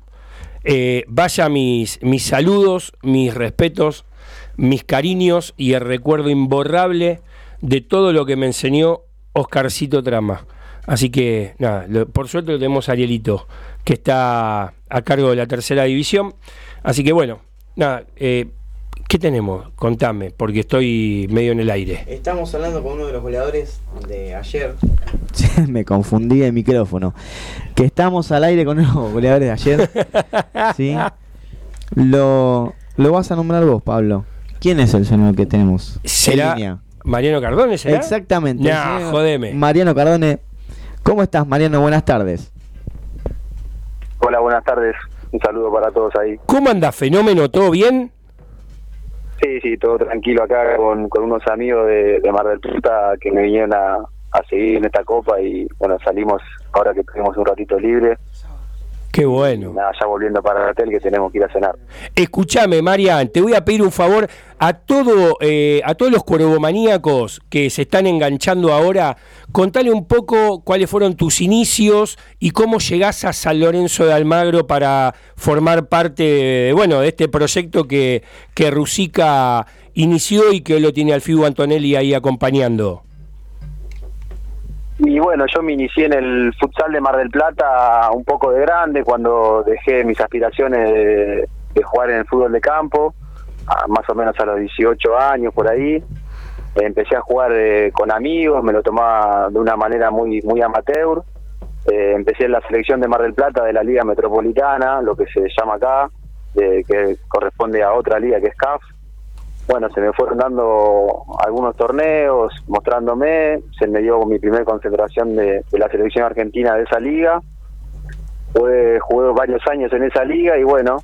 Eh, 0.64 1.04
vaya 1.08 1.50
mis, 1.50 1.98
mis 2.04 2.22
saludos, 2.22 2.94
mis 3.02 3.34
respetos, 3.34 4.06
mis 4.58 4.84
cariños 4.84 5.56
y 5.58 5.74
el 5.74 5.82
recuerdo 5.82 6.30
imborrable 6.30 7.22
de 7.62 7.82
todo 7.82 8.14
lo 8.14 8.28
que 8.28 8.36
me 8.36 8.46
enseñó 8.46 9.00
Oscarcito 9.34 10.04
Trama. 10.04 10.46
Así 10.86 11.10
que, 11.10 11.56
nada, 11.58 11.86
por 12.06 12.30
suerte 12.30 12.52
lo 12.54 12.60
tenemos 12.60 12.88
a 12.88 12.94
Arielito, 12.94 13.46
que 13.88 13.94
está 13.94 14.74
a 14.90 15.02
cargo 15.02 15.30
de 15.30 15.38
la 15.38 15.48
tercera 15.48 15.86
división. 15.86 16.36
Así 16.84 17.06
que, 17.06 17.14
bueno, 17.14 17.40
nada, 17.78 18.04
eh, 18.18 18.50
¿qué 19.08 19.18
tenemos? 19.18 19.70
Contame, 19.78 20.32
porque 20.32 20.60
estoy 20.60 21.26
medio 21.32 21.54
en 21.54 21.62
el 21.62 21.70
aire. 21.70 22.04
Estamos 22.08 22.54
hablando 22.54 22.84
con 22.84 22.96
uno 22.96 23.06
de 23.06 23.14
los 23.14 23.22
goleadores 23.22 23.80
de 24.06 24.36
ayer. 24.36 24.76
Me 25.70 25.86
confundí 25.86 26.40
de 26.40 26.52
micrófono. 26.52 27.16
Que 27.76 27.86
estamos 27.86 28.30
al 28.34 28.44
aire 28.44 28.66
con 28.66 28.76
los 28.76 28.94
goleadores 28.94 29.48
de 29.48 29.52
ayer. 29.54 29.90
¿Sí? 30.76 30.94
Lo, 31.96 32.74
lo 32.98 33.12
vas 33.14 33.32
a 33.32 33.38
nombrar 33.38 33.64
vos, 33.64 33.82
Pablo. 33.82 34.26
¿Quién 34.60 34.82
es 34.82 34.94
el 34.96 35.06
señor 35.06 35.34
que 35.34 35.46
tenemos? 35.46 36.02
en 36.04 36.10
¿Será? 36.10 36.82
Mariano 37.06 37.40
Cardone? 37.40 37.78
¿será? 37.78 37.96
Exactamente. 37.96 38.64
el 38.64 38.70
Nah, 38.70 39.12
jodeme. 39.12 39.54
Mariano 39.54 39.96
Cardone. 39.96 40.40
¿Cómo 41.04 41.24
estás, 41.24 41.48
Mariano? 41.48 41.80
Buenas 41.80 42.04
tardes. 42.04 42.52
Hola, 44.20 44.40
buenas 44.40 44.64
tardes. 44.64 44.96
Un 45.32 45.40
saludo 45.40 45.72
para 45.72 45.92
todos 45.92 46.16
ahí. 46.16 46.38
¿Cómo 46.46 46.70
anda, 46.70 46.92
fenómeno? 46.92 47.50
¿Todo 47.50 47.72
bien? 47.72 48.12
Sí, 49.42 49.60
sí, 49.62 49.78
todo 49.78 49.98
tranquilo 49.98 50.44
acá 50.44 50.76
con, 50.78 51.08
con 51.10 51.24
unos 51.24 51.46
amigos 51.48 51.88
de, 51.88 52.20
de 52.22 52.32
Mar 52.32 52.48
del 52.48 52.60
Plata 52.60 53.14
que 53.22 53.32
me 53.32 53.44
vinieron 53.44 53.74
a, 53.74 53.98
a 54.32 54.44
seguir 54.50 54.78
en 54.78 54.86
esta 54.86 55.04
copa 55.04 55.40
y 55.40 55.68
bueno, 55.78 55.98
salimos 56.04 56.42
ahora 56.74 56.94
que 56.94 57.04
tenemos 57.04 57.38
un 57.38 57.46
ratito 57.46 57.80
libre. 57.80 58.18
Qué 59.18 59.26
bueno. 59.26 59.74
Nada, 59.74 59.94
ya 60.00 60.06
volviendo 60.06 60.44
para 60.44 60.64
el 60.64 60.70
hotel 60.70 60.92
que 60.92 61.00
tenemos 61.00 61.32
que 61.32 61.40
ir 61.40 61.44
a 61.44 61.52
cenar. 61.52 61.76
Escúchame, 62.14 62.84
Marian, 62.84 63.30
te 63.30 63.42
voy 63.42 63.56
a 63.56 63.66
pedir 63.66 63.82
un 63.82 63.92
favor 63.92 64.28
a 64.60 64.74
todo, 64.74 65.38
eh, 65.42 65.82
a 65.84 65.96
todos 65.96 66.12
los 66.12 66.24
cuervomaníacos 66.24 67.42
que 67.50 67.72
se 67.72 67.82
están 67.82 68.06
enganchando 68.06 68.72
ahora, 68.72 69.18
contale 69.52 69.90
un 69.90 70.06
poco 70.06 70.62
cuáles 70.64 70.88
fueron 70.88 71.16
tus 71.16 71.42
inicios 71.42 72.20
y 72.38 72.52
cómo 72.52 72.78
llegás 72.78 73.26
a 73.26 73.34
San 73.34 73.60
Lorenzo 73.60 74.06
de 74.06 74.14
Almagro 74.14 74.68
para 74.68 75.16
formar 75.36 75.88
parte, 75.88 76.22
de, 76.22 76.74
bueno, 76.74 77.00
de 77.00 77.08
este 77.08 77.28
proyecto 77.28 77.88
que, 77.88 78.22
que 78.54 78.70
Rusica 78.70 79.66
inició 79.96 80.52
y 80.52 80.62
que 80.62 80.76
hoy 80.76 80.82
lo 80.82 80.94
tiene 80.94 81.14
al 81.14 81.22
FIU 81.22 81.44
Antonelli 81.44 81.96
ahí 81.96 82.14
acompañando. 82.14 83.07
Y 85.00 85.20
bueno, 85.20 85.46
yo 85.54 85.62
me 85.62 85.74
inicié 85.74 86.06
en 86.06 86.14
el 86.14 86.54
futsal 86.60 86.92
de 86.92 87.00
Mar 87.02 87.18
del 87.18 87.30
Plata 87.30 88.10
un 88.12 88.24
poco 88.24 88.52
de 88.52 88.62
grande 88.62 89.04
cuando 89.04 89.64
dejé 89.64 90.04
mis 90.04 90.20
aspiraciones 90.20 90.92
de, 90.92 91.84
jugar 91.84 92.10
en 92.10 92.18
el 92.20 92.26
fútbol 92.26 92.52
de 92.52 92.60
campo, 92.60 93.14
a- 93.68 93.86
más 93.88 94.10
o 94.10 94.16
menos 94.16 94.36
a 94.40 94.46
los 94.46 94.60
18 94.60 95.16
años 95.20 95.54
por 95.54 95.70
ahí. 95.70 96.04
Empecé 96.76 97.16
a 97.16 97.22
jugar 97.22 97.52
eh, 97.54 97.92
con 97.94 98.12
amigos, 98.12 98.64
me 98.64 98.74
lo 98.74 98.82
tomaba 98.82 99.50
de 99.50 99.60
una 99.60 99.76
manera 99.76 100.10
muy 100.10 100.42
muy 100.42 100.62
amateur. 100.62 101.22
Eh, 101.92 102.14
empecé 102.16 102.46
en 102.46 102.52
la 102.54 102.62
selección 102.62 103.00
de 103.00 103.08
Mar 103.08 103.22
del 103.22 103.34
Plata 103.36 103.64
de 103.64 103.74
la 103.74 103.84
Liga 103.84 104.04
Metropolitana, 104.04 105.02
lo 105.02 105.16
que 105.16 105.26
se 105.28 105.48
llama 105.58 105.76
acá, 105.76 106.10
de- 106.56 106.84
que 106.88 107.18
corresponde 107.28 107.84
a 107.84 107.94
otra 107.94 108.20
liga 108.20 108.40
que 108.42 108.48
es 108.48 108.56
CAF 108.56 108.82
bueno, 109.68 109.90
se 109.90 110.00
me 110.00 110.14
fueron 110.14 110.38
dando 110.38 111.26
algunos 111.46 111.76
torneos, 111.76 112.54
mostrándome, 112.68 113.60
se 113.78 113.88
me 113.88 114.02
dio 114.02 114.26
mi 114.26 114.40
primer 114.40 114.64
concentración 114.64 115.36
de, 115.36 115.64
de 115.70 115.80
la 115.80 115.90
selección 115.90 116.26
argentina 116.26 116.76
de 116.76 116.84
esa 116.84 117.00
liga, 117.00 117.42
jugué, 118.54 119.00
jugué 119.00 119.32
varios 119.34 119.62
años 119.68 119.92
en 119.92 120.04
esa 120.04 120.24
liga 120.24 120.58
y 120.58 120.64
bueno, 120.64 120.98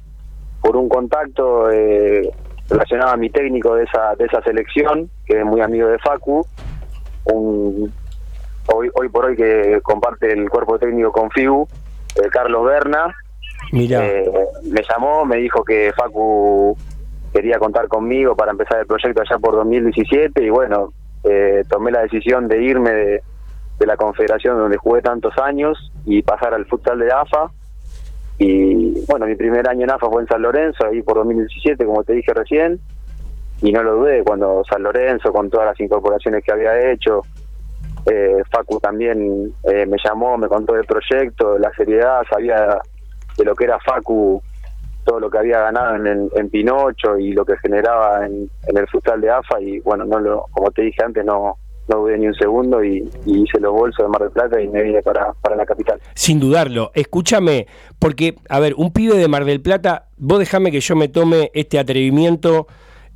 por 0.61 0.77
un 0.77 0.87
contacto 0.87 1.69
eh, 1.71 2.31
relacionado 2.69 3.11
a 3.11 3.17
mi 3.17 3.29
técnico 3.29 3.75
de 3.75 3.83
esa, 3.83 4.15
de 4.15 4.25
esa 4.25 4.41
selección, 4.43 5.09
que 5.25 5.39
es 5.39 5.45
muy 5.45 5.59
amigo 5.59 5.89
de 5.89 5.99
Facu, 5.99 6.45
un, 7.25 7.91
hoy, 8.73 8.89
hoy 8.93 9.09
por 9.09 9.25
hoy 9.25 9.35
que 9.35 9.79
comparte 9.83 10.31
el 10.31 10.49
cuerpo 10.49 10.79
técnico 10.79 11.11
con 11.11 11.29
FIU, 11.31 11.67
eh, 12.15 12.29
Carlos 12.31 12.65
Berna, 12.65 13.13
Mira, 13.71 14.05
eh, 14.05 14.29
me 14.63 14.81
llamó, 14.87 15.25
me 15.25 15.37
dijo 15.37 15.63
que 15.63 15.91
Facu 15.95 16.77
quería 17.33 17.57
contar 17.57 17.87
conmigo 17.87 18.35
para 18.35 18.51
empezar 18.51 18.79
el 18.79 18.85
proyecto 18.85 19.21
allá 19.21 19.39
por 19.39 19.55
2017 19.55 20.43
y 20.43 20.49
bueno, 20.49 20.93
eh, 21.23 21.63
tomé 21.67 21.91
la 21.91 22.01
decisión 22.01 22.47
de 22.47 22.61
irme 22.61 22.91
de, 22.91 23.23
la 23.79 23.97
confederación 23.97 24.57
donde 24.57 24.77
jugué 24.77 25.01
tantos 25.01 25.37
años 25.37 25.91
y 26.05 26.21
pasar 26.21 26.53
al 26.53 26.65
futsal 26.67 26.99
de 26.99 27.11
AFA. 27.11 27.51
Y 28.37 29.05
bueno, 29.07 29.25
mi 29.25 29.35
primer 29.35 29.67
año 29.67 29.83
en 29.83 29.91
AFA 29.91 30.07
fue 30.07 30.21
en 30.21 30.27
San 30.29 30.41
Lorenzo, 30.41 30.85
ahí 30.85 31.01
por 31.01 31.17
2017, 31.17 31.83
como 31.85 32.01
te 32.03 32.13
dije 32.13 32.33
recién, 32.33 32.79
y 33.61 33.73
no 33.73 33.83
lo 33.83 33.95
dudé 33.95 34.23
cuando 34.23 34.63
San 34.69 34.83
Lorenzo, 34.83 35.33
con 35.33 35.49
todas 35.49 35.65
las 35.65 35.79
incorporaciones 35.81 36.45
que 36.45 36.53
había 36.53 36.91
hecho, 36.91 37.23
eh, 38.05 38.41
Facu 38.49 38.79
también 38.79 39.53
eh, 39.63 39.85
me 39.85 39.97
llamó, 40.03 40.37
me 40.37 40.47
contó 40.47 40.73
del 40.73 40.85
proyecto, 40.85 41.57
la 41.57 41.71
seriedad, 41.73 42.21
sabía 42.29 42.77
de 43.37 43.43
lo 43.43 43.53
que 43.53 43.65
era 43.65 43.79
Facu, 43.79 44.41
todo 45.03 45.19
lo 45.19 45.29
que 45.29 45.37
había 45.37 45.59
ganado 45.59 45.95
en, 45.95 46.49
Pinocho 46.49 47.17
y 47.17 47.31
lo 47.31 47.45
que 47.45 47.57
generaba 47.57 48.25
en, 48.25 48.49
el 48.67 48.87
futsal 48.87 49.21
de 49.21 49.29
AFA 49.29 49.61
y 49.61 49.79
bueno, 49.79 50.05
no 50.05 50.19
lo, 50.19 50.45
como 50.51 50.71
te 50.71 50.83
dije 50.83 51.03
antes, 51.03 51.25
no, 51.25 51.57
no 51.87 51.97
dudé 51.97 52.17
ni 52.17 52.27
un 52.27 52.35
segundo 52.35 52.83
y, 52.83 53.09
y 53.25 53.43
hice 53.43 53.59
los 53.59 53.73
bolsos 53.73 54.05
de 54.05 54.09
Mar 54.09 54.21
del 54.21 54.31
Plata 54.31 54.61
y 54.61 54.67
me 54.67 54.83
vine 54.83 55.01
para, 55.01 55.33
para 55.33 55.55
la 55.55 55.65
capital. 55.65 55.99
Sin 56.13 56.39
dudarlo. 56.39 56.91
Escúchame, 56.93 57.67
porque, 57.99 58.35
a 58.49 58.59
ver, 58.59 58.73
un 58.77 58.91
pibe 58.91 59.17
de 59.17 59.27
Mar 59.27 59.45
del 59.45 59.61
Plata, 59.61 60.07
vos 60.17 60.39
dejame 60.39 60.71
que 60.71 60.79
yo 60.79 60.95
me 60.95 61.07
tome 61.07 61.51
este 61.53 61.79
atrevimiento. 61.79 62.67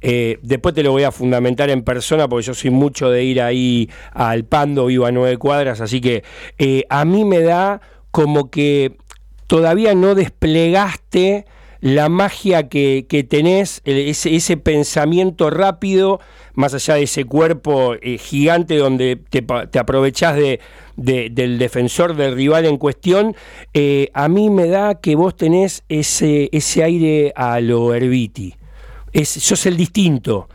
eh, 0.01 0.38
después 0.41 0.75
te 0.75 0.83
lo 0.83 0.91
voy 0.91 1.03
a 1.03 1.11
fundamentar 1.11 1.69
en 1.69 1.83
persona 1.83 2.27
porque 2.27 2.45
yo 2.45 2.53
soy 2.53 2.69
mucho 2.69 3.09
de 3.09 3.23
ir 3.23 3.41
ahí 3.41 3.89
al 4.13 4.45
Pando, 4.45 4.85
vivo 4.88 5.05
a 5.05 5.11
nueve 5.11 5.38
cuadras, 5.38 5.81
así 5.81 6.01
que 6.01 6.23
eh, 6.57 6.83
a 6.89 7.03
mí 7.05 7.25
me 7.25 7.41
da 7.41 7.81
como 8.11 8.49
que 8.51 8.97
todavía 9.47 9.95
no 9.95 10.13
desplegaste 10.13 11.45
la 11.80 12.09
magia 12.09 12.69
que, 12.69 13.05
que 13.07 13.23
tenés, 13.23 13.82
ese, 13.86 14.36
ese 14.36 14.57
pensamiento 14.57 15.49
rápido, 15.49 16.19
más 16.53 16.73
allá 16.73 16.95
de 16.95 17.03
ese 17.03 17.25
cuerpo 17.25 17.93
eh, 18.01 18.17
gigante 18.17 18.78
donde 18.78 19.15
te, 19.30 19.41
te 19.43 19.80
aprovechás 19.80 20.36
de, 20.36 20.59
de- 20.95 21.30
del 21.30 21.59
defensor, 21.59 22.15
del 22.15 22.36
rival 22.36 22.65
en 22.65 22.78
cuestión, 22.78 23.36
eh, 23.73 24.09
a 24.13 24.28
mí 24.28 24.49
me 24.49 24.67
da 24.67 24.95
que 24.95 25.15
vos 25.15 25.36
tenés 25.36 25.84
ese, 25.88 26.49
ese 26.51 26.84
aire 26.84 27.32
a 27.36 27.59
lo 27.59 27.93
Herbiti. 27.93 28.55
Es, 29.13 29.30
sos 29.30 29.65
el 29.65 29.78
distinto. 29.78 30.49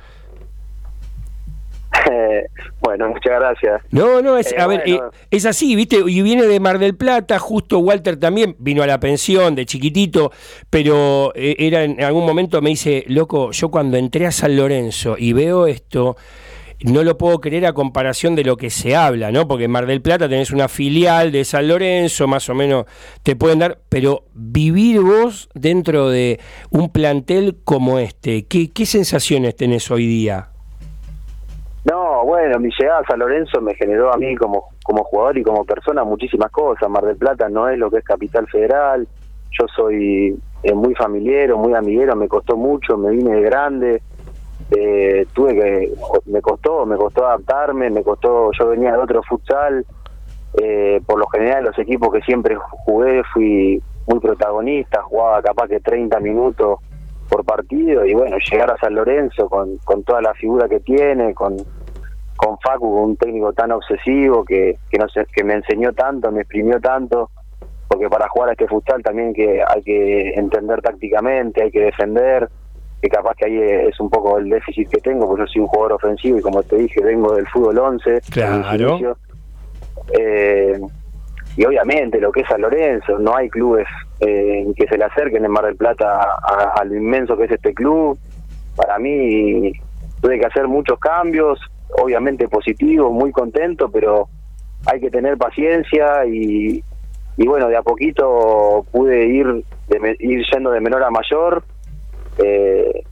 bueno, 2.80 3.08
muchas 3.08 3.38
gracias. 3.38 3.82
No, 3.90 4.22
no, 4.22 4.38
es, 4.38 4.52
Eh, 4.52 4.56
a 4.58 4.66
ver, 4.66 4.82
eh, 4.86 5.00
es 5.30 5.46
así, 5.46 5.76
¿viste? 5.76 5.98
Y 6.06 6.22
viene 6.22 6.44
de 6.44 6.60
Mar 6.60 6.78
del 6.78 6.96
Plata, 6.96 7.38
justo 7.38 7.78
Walter 7.78 8.18
también 8.18 8.56
vino 8.58 8.82
a 8.82 8.86
la 8.86 9.00
pensión 9.00 9.54
de 9.54 9.66
chiquitito, 9.66 10.32
pero 10.70 11.32
eh, 11.34 11.56
era 11.58 11.84
en 11.84 12.02
algún 12.02 12.24
momento 12.24 12.60
me 12.62 12.70
dice, 12.70 13.04
loco, 13.08 13.50
yo 13.52 13.70
cuando 13.70 13.96
entré 13.96 14.26
a 14.26 14.32
San 14.32 14.56
Lorenzo 14.56 15.16
y 15.18 15.32
veo 15.32 15.66
esto, 15.66 16.16
no 16.84 17.04
lo 17.04 17.16
puedo 17.16 17.40
creer 17.40 17.66
a 17.66 17.74
comparación 17.74 18.34
de 18.34 18.44
lo 18.44 18.56
que 18.56 18.70
se 18.70 18.96
habla, 18.96 19.30
¿no? 19.30 19.46
Porque 19.46 19.64
en 19.64 19.70
Mar 19.70 19.86
del 19.86 20.02
Plata 20.02 20.28
tenés 20.28 20.50
una 20.50 20.68
filial 20.68 21.30
de 21.30 21.44
San 21.44 21.68
Lorenzo, 21.68 22.26
más 22.26 22.48
o 22.48 22.54
menos 22.54 22.86
te 23.22 23.36
pueden 23.36 23.60
dar, 23.60 23.78
pero 23.88 24.24
vivir 24.34 25.00
vos 25.00 25.48
dentro 25.54 26.10
de 26.10 26.40
un 26.70 26.90
plantel 26.90 27.58
como 27.64 27.98
este, 27.98 28.46
¿qué, 28.46 28.70
qué 28.70 28.86
sensaciones 28.86 29.54
tenés 29.54 29.90
hoy 29.90 30.06
día? 30.06 30.51
No, 32.22 32.28
bueno, 32.28 32.58
mi 32.60 32.70
llegada 32.78 33.00
a 33.00 33.06
San 33.06 33.18
Lorenzo 33.18 33.60
me 33.60 33.74
generó 33.74 34.14
a 34.14 34.16
mí 34.16 34.36
como, 34.36 34.68
como 34.84 35.02
jugador 35.02 35.38
y 35.38 35.42
como 35.42 35.64
persona 35.64 36.04
muchísimas 36.04 36.52
cosas. 36.52 36.88
Mar 36.88 37.04
del 37.04 37.16
Plata 37.16 37.48
no 37.48 37.68
es 37.68 37.76
lo 37.76 37.90
que 37.90 37.98
es 37.98 38.04
Capital 38.04 38.46
Federal. 38.46 39.08
Yo 39.50 39.66
soy 39.74 40.38
eh, 40.62 40.72
muy 40.72 40.94
familiero, 40.94 41.58
muy 41.58 41.74
amiguero, 41.74 42.14
me 42.14 42.28
costó 42.28 42.56
mucho, 42.56 42.96
me 42.96 43.10
vine 43.10 43.34
de 43.34 43.40
grande. 43.40 44.02
Eh, 44.70 45.26
tuve 45.34 45.54
que, 45.54 45.92
me 46.26 46.40
costó, 46.40 46.86
me 46.86 46.96
costó 46.96 47.26
adaptarme, 47.26 47.90
me 47.90 48.04
costó, 48.04 48.50
yo 48.52 48.68
venía 48.68 48.92
de 48.92 48.98
otro 48.98 49.20
futsal. 49.24 49.84
Eh, 50.62 51.00
por 51.04 51.18
lo 51.18 51.26
general, 51.26 51.64
los 51.64 51.78
equipos 51.78 52.12
que 52.12 52.20
siempre 52.20 52.56
jugué 52.84 53.22
fui 53.32 53.82
muy 54.06 54.20
protagonista, 54.20 55.02
jugaba 55.02 55.42
capaz 55.42 55.66
que 55.66 55.80
30 55.80 56.20
minutos 56.20 56.78
por 57.28 57.44
partido 57.44 58.04
y 58.04 58.14
bueno, 58.14 58.36
llegar 58.38 58.70
a 58.70 58.76
San 58.76 58.94
Lorenzo 58.94 59.48
con, 59.48 59.78
con 59.78 60.04
toda 60.04 60.20
la 60.20 60.34
figura 60.34 60.68
que 60.68 60.80
tiene, 60.80 61.32
con, 61.34 61.56
con 62.42 62.58
Facu, 62.58 62.86
un 62.86 63.16
técnico 63.16 63.52
tan 63.52 63.70
obsesivo 63.70 64.44
que, 64.44 64.76
que, 64.90 64.98
no 64.98 65.08
sé, 65.08 65.26
que 65.32 65.44
me 65.44 65.54
enseñó 65.54 65.92
tanto, 65.92 66.32
me 66.32 66.40
exprimió 66.40 66.80
tanto, 66.80 67.30
porque 67.86 68.08
para 68.08 68.28
jugar 68.28 68.48
a 68.48 68.52
este 68.52 68.66
futsal 68.66 69.00
también 69.00 69.32
que 69.32 69.62
hay 69.64 69.82
que 69.82 70.30
entender 70.30 70.82
tácticamente, 70.82 71.62
hay 71.62 71.70
que 71.70 71.80
defender, 71.80 72.48
que 73.00 73.08
capaz 73.08 73.36
que 73.36 73.46
ahí 73.46 73.58
es 73.88 74.00
un 74.00 74.10
poco 74.10 74.38
el 74.38 74.50
déficit 74.50 74.88
que 74.88 75.00
tengo, 75.00 75.26
porque 75.28 75.42
yo 75.42 75.46
soy 75.46 75.62
un 75.62 75.68
jugador 75.68 75.92
ofensivo 75.92 76.38
y 76.38 76.42
como 76.42 76.64
te 76.64 76.76
dije, 76.78 77.00
vengo 77.00 77.32
del 77.34 77.46
fútbol 77.46 77.78
11. 77.78 78.20
Claro. 78.30 79.16
Eh, 80.18 80.80
y 81.56 81.64
obviamente 81.64 82.20
lo 82.20 82.32
que 82.32 82.40
es 82.40 82.48
San 82.48 82.62
Lorenzo, 82.62 83.20
no 83.20 83.36
hay 83.36 83.48
clubes 83.50 83.86
eh, 84.18 84.66
que 84.74 84.88
se 84.88 84.98
le 84.98 85.04
acerquen 85.04 85.44
en 85.44 85.50
Mar 85.52 85.66
del 85.66 85.76
Plata 85.76 86.18
a, 86.18 86.72
a 86.76 86.84
lo 86.84 86.96
inmenso 86.96 87.36
que 87.36 87.44
es 87.44 87.52
este 87.52 87.72
club. 87.72 88.18
Para 88.74 88.98
mí 88.98 89.72
tuve 90.20 90.40
que 90.40 90.46
hacer 90.46 90.66
muchos 90.66 90.98
cambios, 90.98 91.60
obviamente 91.98 92.48
positivos, 92.48 93.12
muy 93.12 93.32
contento, 93.32 93.90
pero 93.90 94.28
hay 94.86 95.00
que 95.00 95.10
tener 95.10 95.36
paciencia 95.36 96.24
y, 96.26 96.82
bueno, 97.36 97.68
de 97.68 97.76
a 97.76 97.82
poquito 97.82 98.84
pude 98.90 99.26
ir, 99.26 99.64
ir 100.18 100.44
yendo 100.52 100.70
de 100.70 100.80
menor 100.80 101.02
a 101.02 101.10
mayor 101.10 101.64
eh, 102.38 103.02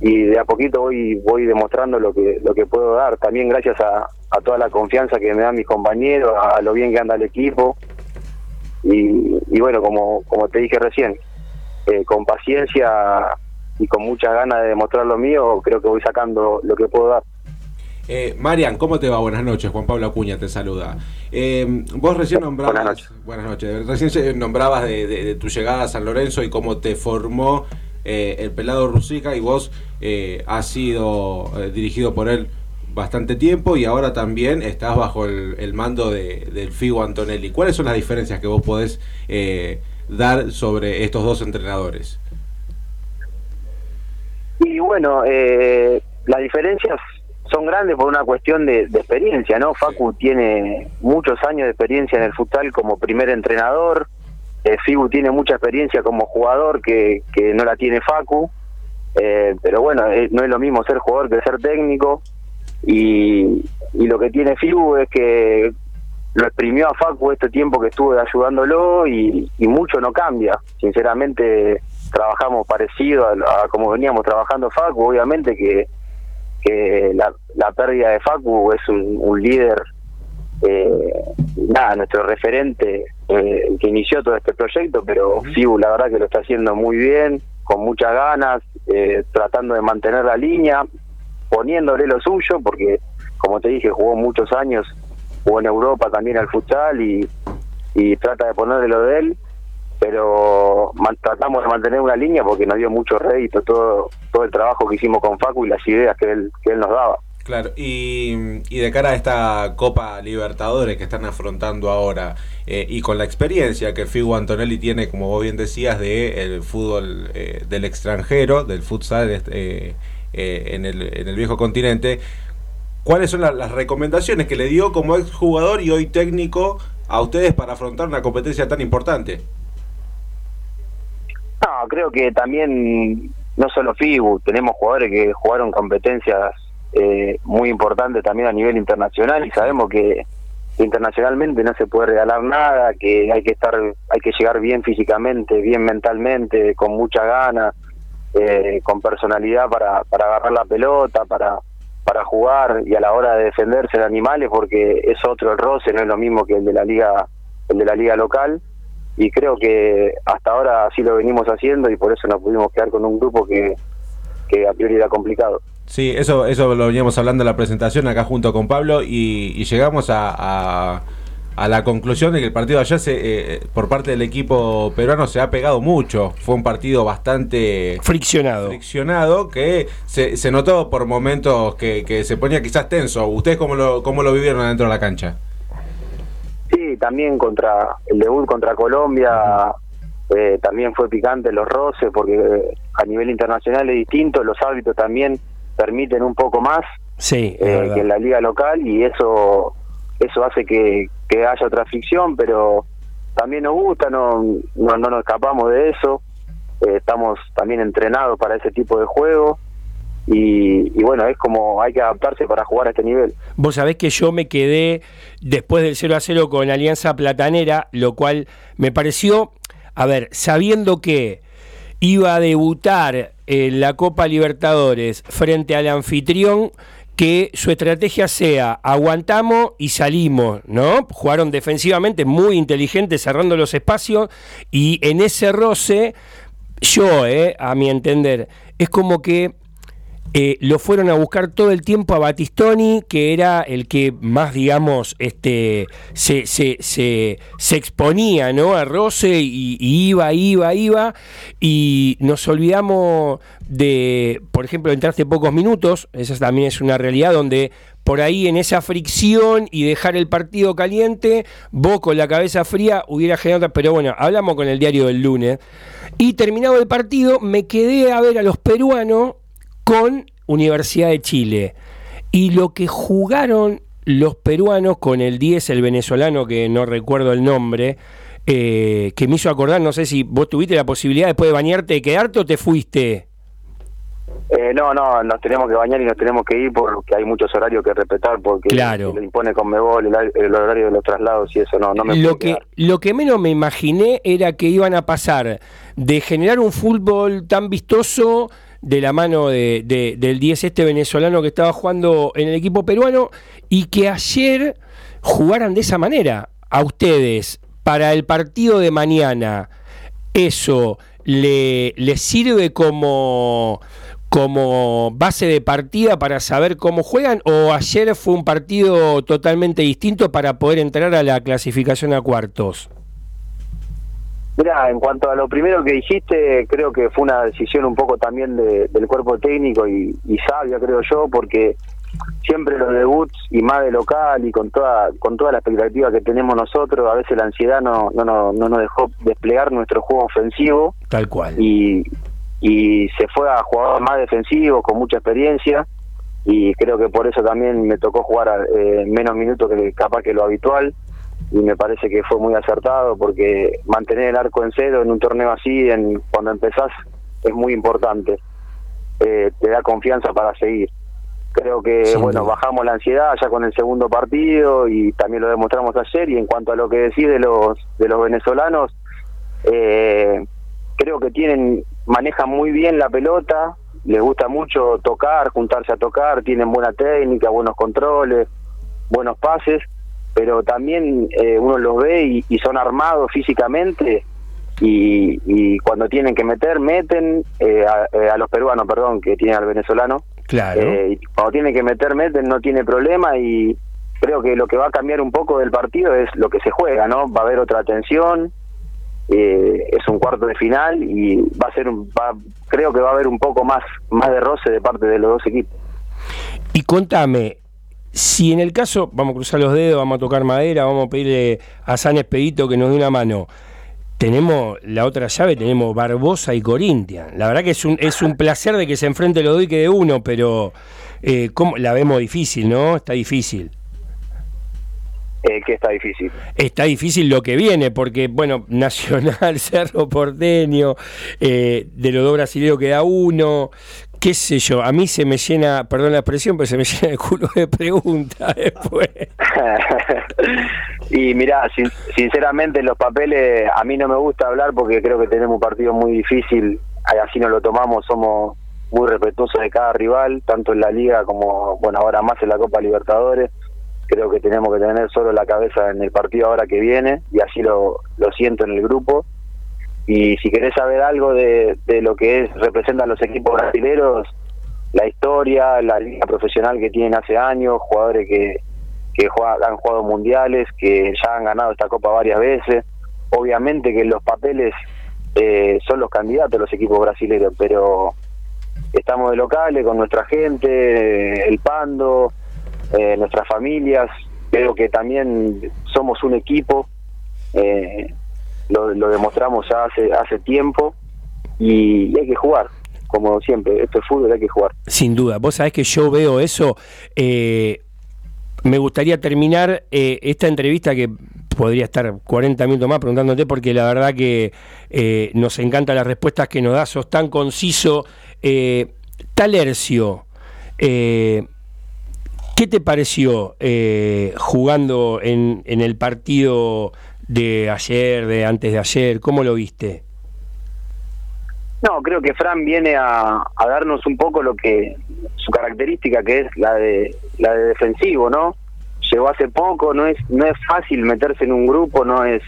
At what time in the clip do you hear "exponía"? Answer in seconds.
247.76-248.52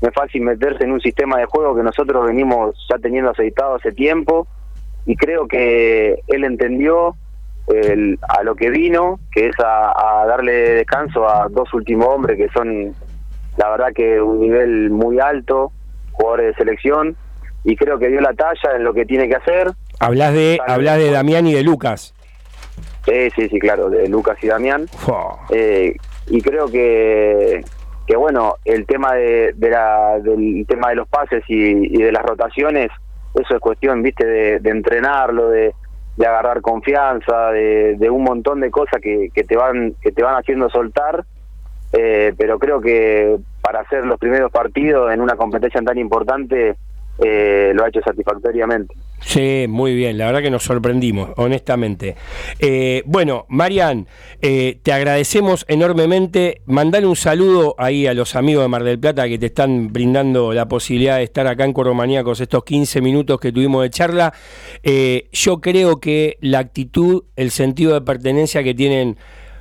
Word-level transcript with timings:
no 0.00 0.08
es 0.08 0.14
fácil 0.14 0.42
meterse 0.42 0.84
en 0.84 0.92
un 0.92 1.00
sistema 1.00 1.38
de 1.38 1.44
juego 1.44 1.76
que 1.76 1.82
nosotros 1.82 2.26
venimos 2.26 2.74
ya 2.90 2.98
teniendo 2.98 3.30
aceitado 3.30 3.76
hace 3.76 3.92
tiempo 3.92 4.46
y 5.06 5.16
creo 5.16 5.46
que 5.46 6.18
él 6.28 6.44
entendió 6.44 7.14
el- 7.68 8.18
a 8.28 8.42
lo 8.42 8.54
que 8.56 8.70
vino, 8.70 9.20
que 9.32 9.46
es 9.48 9.54
a, 9.60 10.22
a 10.22 10.26
darle 10.26 10.52
descanso 10.52 11.28
a 11.28 11.48
dos 11.48 11.72
últimos 11.74 12.08
hombres 12.08 12.36
que 12.38 12.48
son 12.48 12.94
la 13.56 13.70
verdad 13.70 13.92
que 13.94 14.20
un 14.20 14.40
nivel 14.40 14.90
muy 14.90 15.20
alto, 15.20 15.72
jugadores 16.12 16.48
de 16.48 16.54
selección 16.54 17.16
y 17.64 17.76
creo 17.76 17.98
que 17.98 18.08
dio 18.08 18.20
la 18.20 18.34
talla 18.34 18.76
en 18.76 18.84
lo 18.84 18.92
que 18.92 19.04
tiene 19.06 19.28
que 19.28 19.36
hacer. 19.36 19.72
Hablas 20.00 20.34
de, 20.34 20.58
hablas 20.66 20.98
de 20.98 21.10
Damián 21.10 21.46
y 21.46 21.54
de 21.54 21.62
Lucas. 21.62 22.14
Sí, 23.04 23.30
sí, 23.36 23.48
sí, 23.48 23.58
claro, 23.58 23.90
de 23.90 24.08
Lucas 24.08 24.36
y 24.42 24.48
Damián. 24.48 24.86
Eh, 25.50 25.94
y 26.26 26.40
creo 26.40 26.66
que, 26.68 27.62
que 28.06 28.16
bueno, 28.16 28.56
el 28.64 28.86
tema 28.86 29.14
de, 29.14 29.52
de 29.54 29.70
la, 29.70 30.18
del 30.20 30.64
tema 30.66 30.90
de 30.90 30.96
los 30.96 31.08
pases 31.08 31.44
y, 31.48 31.96
y 31.96 32.02
de 32.02 32.12
las 32.12 32.22
rotaciones, 32.22 32.90
eso 33.34 33.54
es 33.54 33.60
cuestión, 33.60 34.02
viste, 34.02 34.26
de, 34.26 34.58
de 34.60 34.70
entrenarlo, 34.70 35.48
de, 35.48 35.74
de 36.16 36.26
agarrar 36.26 36.60
confianza, 36.60 37.50
de, 37.50 37.96
de 37.96 38.10
un 38.10 38.24
montón 38.24 38.60
de 38.60 38.70
cosas 38.70 39.00
que, 39.02 39.28
que 39.34 39.44
te 39.44 39.56
van 39.56 39.94
que 40.00 40.12
te 40.12 40.22
van 40.22 40.36
haciendo 40.36 40.70
soltar. 40.70 41.24
Eh, 41.96 42.34
pero 42.36 42.58
creo 42.58 42.80
que 42.80 43.36
para 43.60 43.80
hacer 43.80 44.04
los 44.04 44.18
primeros 44.18 44.50
partidos 44.50 45.12
en 45.12 45.20
una 45.20 45.36
competencia 45.36 45.80
tan 45.80 45.96
importante 45.96 46.74
eh, 47.22 47.70
lo 47.72 47.84
ha 47.84 47.88
hecho 47.88 48.00
satisfactoriamente. 48.04 48.92
Sí, 49.20 49.66
muy 49.68 49.94
bien, 49.94 50.18
la 50.18 50.26
verdad 50.26 50.42
que 50.42 50.50
nos 50.50 50.64
sorprendimos, 50.64 51.30
honestamente. 51.36 52.16
Eh, 52.58 53.04
bueno, 53.06 53.46
Marian, 53.48 54.08
te 54.40 54.92
agradecemos 54.92 55.64
enormemente. 55.68 56.62
Mandale 56.66 57.06
un 57.06 57.14
saludo 57.14 57.76
ahí 57.78 58.08
a 58.08 58.12
los 58.12 58.34
amigos 58.34 58.64
de 58.64 58.68
Mar 58.68 58.82
del 58.82 58.98
Plata 58.98 59.28
que 59.28 59.38
te 59.38 59.46
están 59.46 59.92
brindando 59.92 60.52
la 60.52 60.66
posibilidad 60.66 61.18
de 61.18 61.22
estar 61.22 61.46
acá 61.46 61.64
en 61.64 61.72
Corromaníacos 61.72 62.40
estos 62.40 62.64
15 62.64 63.00
minutos 63.00 63.38
que 63.38 63.52
tuvimos 63.52 63.82
de 63.84 63.90
charla. 63.90 64.34
Yo 65.32 65.60
creo 65.60 66.00
que 66.00 66.36
la 66.40 66.58
actitud, 66.58 67.22
el 67.36 67.52
sentido 67.52 67.94
de 67.94 68.00
pertenencia 68.00 68.64
que 68.64 68.74
tienen 68.74 69.16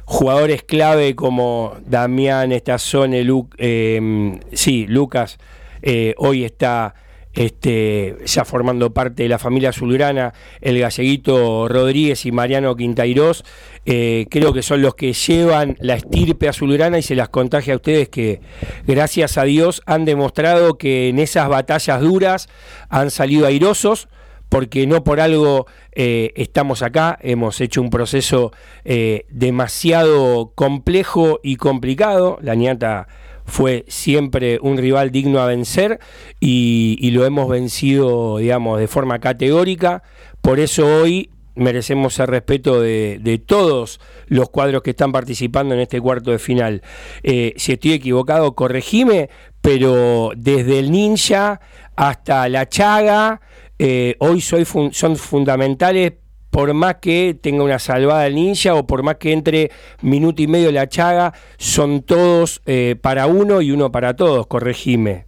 jugadores 0.05 0.63
clave 0.63 1.15
como 1.15 1.75
Damián, 1.85 2.51
Estazone, 2.51 3.23
Lu- 3.23 3.49
eh, 3.57 4.39
sí, 4.53 4.85
Lucas, 4.87 5.37
eh, 5.81 6.13
hoy 6.17 6.43
está 6.43 6.95
este, 7.33 8.15
ya 8.25 8.45
formando 8.45 8.93
parte 8.93 9.23
de 9.23 9.29
la 9.29 9.39
familia 9.39 9.69
azulgrana, 9.69 10.33
el 10.61 10.79
galleguito 10.79 11.67
Rodríguez 11.67 12.27
y 12.27 12.31
Mariano 12.31 12.75
Quintairós, 12.75 13.43
eh, 13.85 14.27
creo 14.29 14.53
que 14.53 14.61
son 14.61 14.83
los 14.83 14.93
que 14.93 15.13
llevan 15.13 15.75
la 15.79 15.95
estirpe 15.95 16.47
azulgrana 16.47 16.99
y 16.99 17.01
se 17.01 17.15
las 17.15 17.29
contagia 17.29 17.73
a 17.73 17.77
ustedes 17.77 18.09
que, 18.09 18.39
gracias 18.85 19.39
a 19.39 19.45
Dios, 19.45 19.81
han 19.87 20.05
demostrado 20.05 20.77
que 20.77 21.09
en 21.09 21.17
esas 21.17 21.49
batallas 21.49 22.01
duras 22.01 22.49
han 22.89 23.09
salido 23.09 23.47
airosos 23.47 24.09
porque 24.53 24.85
no 24.85 25.03
por 25.03 25.19
algo 25.19 25.65
eh, 25.93 26.31
estamos 26.35 26.83
acá, 26.83 27.17
hemos 27.23 27.59
hecho 27.59 27.81
un 27.81 27.89
proceso 27.89 28.51
eh, 28.85 29.25
demasiado 29.31 30.51
complejo 30.53 31.39
y 31.41 31.55
complicado, 31.55 32.37
la 32.39 32.53
ñata 32.53 33.07
fue 33.45 33.83
siempre 33.87 34.59
un 34.61 34.77
rival 34.77 35.09
digno 35.09 35.39
a 35.39 35.47
vencer 35.47 35.99
y, 36.39 37.09
lo 37.13 37.25
hemos 37.25 37.49
vencido, 37.49 38.37
digamos, 38.37 38.77
de 38.77 38.87
forma 38.87 39.17
categórica, 39.17 40.03
por 40.41 40.59
eso 40.59 40.85
hoy 40.85 41.31
merecemos 41.55 42.19
el 42.19 42.27
respeto 42.27 42.79
de, 42.79 43.17
de 43.23 43.39
todos 43.39 43.99
los 44.27 44.51
cuadros 44.51 44.83
que 44.83 44.91
están 44.91 45.11
participando 45.11 45.73
en 45.73 45.81
este 45.81 45.99
cuarto 45.99 46.29
de 46.29 46.37
final. 46.37 46.83
Eh, 47.23 47.55
si 47.57 47.71
estoy 47.73 47.93
equivocado, 47.93 48.53
corregime, 48.53 49.31
pero 49.61 50.31
desde 50.35 50.77
el 50.77 50.91
ninja 50.91 51.59
hasta 51.95 52.47
la 52.49 52.67
chaga, 52.69 53.41
eh, 53.79 54.15
hoy 54.19 54.41
soy 54.41 54.65
fun- 54.65 54.93
son 54.93 55.15
fundamentales 55.15 56.13
por 56.49 56.71
más 56.73 56.95
que 56.95 57.35
tenga 57.41 57.63
una 57.63 57.79
salvada 57.79 58.27
el 58.27 58.35
ninja 58.35 58.75
o 58.75 58.85
por 58.85 59.01
más 59.01 59.15
que 59.15 59.33
entre 59.33 59.71
minuto 60.03 60.41
y 60.43 60.47
medio 60.47 60.71
la 60.71 60.87
chaga, 60.87 61.33
son 61.57 62.03
todos 62.03 62.61
eh, 62.67 62.95
para 63.01 63.25
uno 63.25 63.61
y 63.61 63.71
uno 63.71 63.91
para 63.91 64.15
todos, 64.15 64.45
corregime. 64.45 65.25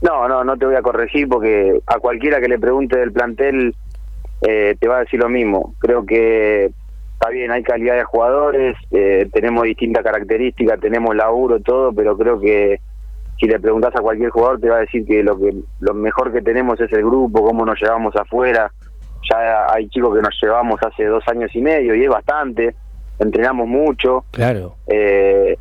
No, 0.00 0.28
no, 0.28 0.44
no 0.44 0.56
te 0.56 0.64
voy 0.64 0.76
a 0.76 0.82
corregir 0.82 1.28
porque 1.28 1.80
a 1.86 1.98
cualquiera 1.98 2.40
que 2.40 2.46
le 2.46 2.58
pregunte 2.60 2.96
del 2.96 3.10
plantel 3.12 3.74
eh, 4.42 4.76
te 4.78 4.86
va 4.86 4.98
a 4.98 5.00
decir 5.00 5.18
lo 5.18 5.28
mismo. 5.28 5.74
Creo 5.80 6.06
que 6.06 6.70
está 7.14 7.30
bien, 7.30 7.50
hay 7.50 7.64
calidad 7.64 7.96
de 7.96 8.04
jugadores, 8.04 8.76
eh, 8.92 9.28
tenemos 9.32 9.64
distintas 9.64 10.04
características, 10.04 10.78
tenemos 10.78 11.16
laburo, 11.16 11.58
todo, 11.58 11.92
pero 11.92 12.16
creo 12.16 12.38
que 12.38 12.78
si 13.38 13.46
le 13.46 13.58
preguntas 13.60 13.94
a 13.94 14.00
cualquier 14.00 14.30
jugador 14.30 14.60
te 14.60 14.68
va 14.68 14.76
a 14.76 14.80
decir 14.80 15.04
que 15.06 15.22
lo 15.22 15.38
que 15.38 15.54
lo 15.80 15.94
mejor 15.94 16.32
que 16.32 16.42
tenemos 16.42 16.80
es 16.80 16.92
el 16.92 17.04
grupo, 17.04 17.42
cómo 17.44 17.64
nos 17.64 17.80
llevamos 17.80 18.14
afuera. 18.16 18.70
Ya 19.30 19.66
hay 19.72 19.88
chicos 19.88 20.14
que 20.16 20.22
nos 20.22 20.36
llevamos 20.42 20.80
hace 20.82 21.04
dos 21.04 21.22
años 21.28 21.54
y 21.54 21.60
medio 21.60 21.94
y 21.94 22.04
es 22.04 22.08
bastante, 22.10 22.74
entrenamos 23.18 23.66
mucho 23.68 24.24
Claro. 24.32 24.74
eh, 24.86 25.56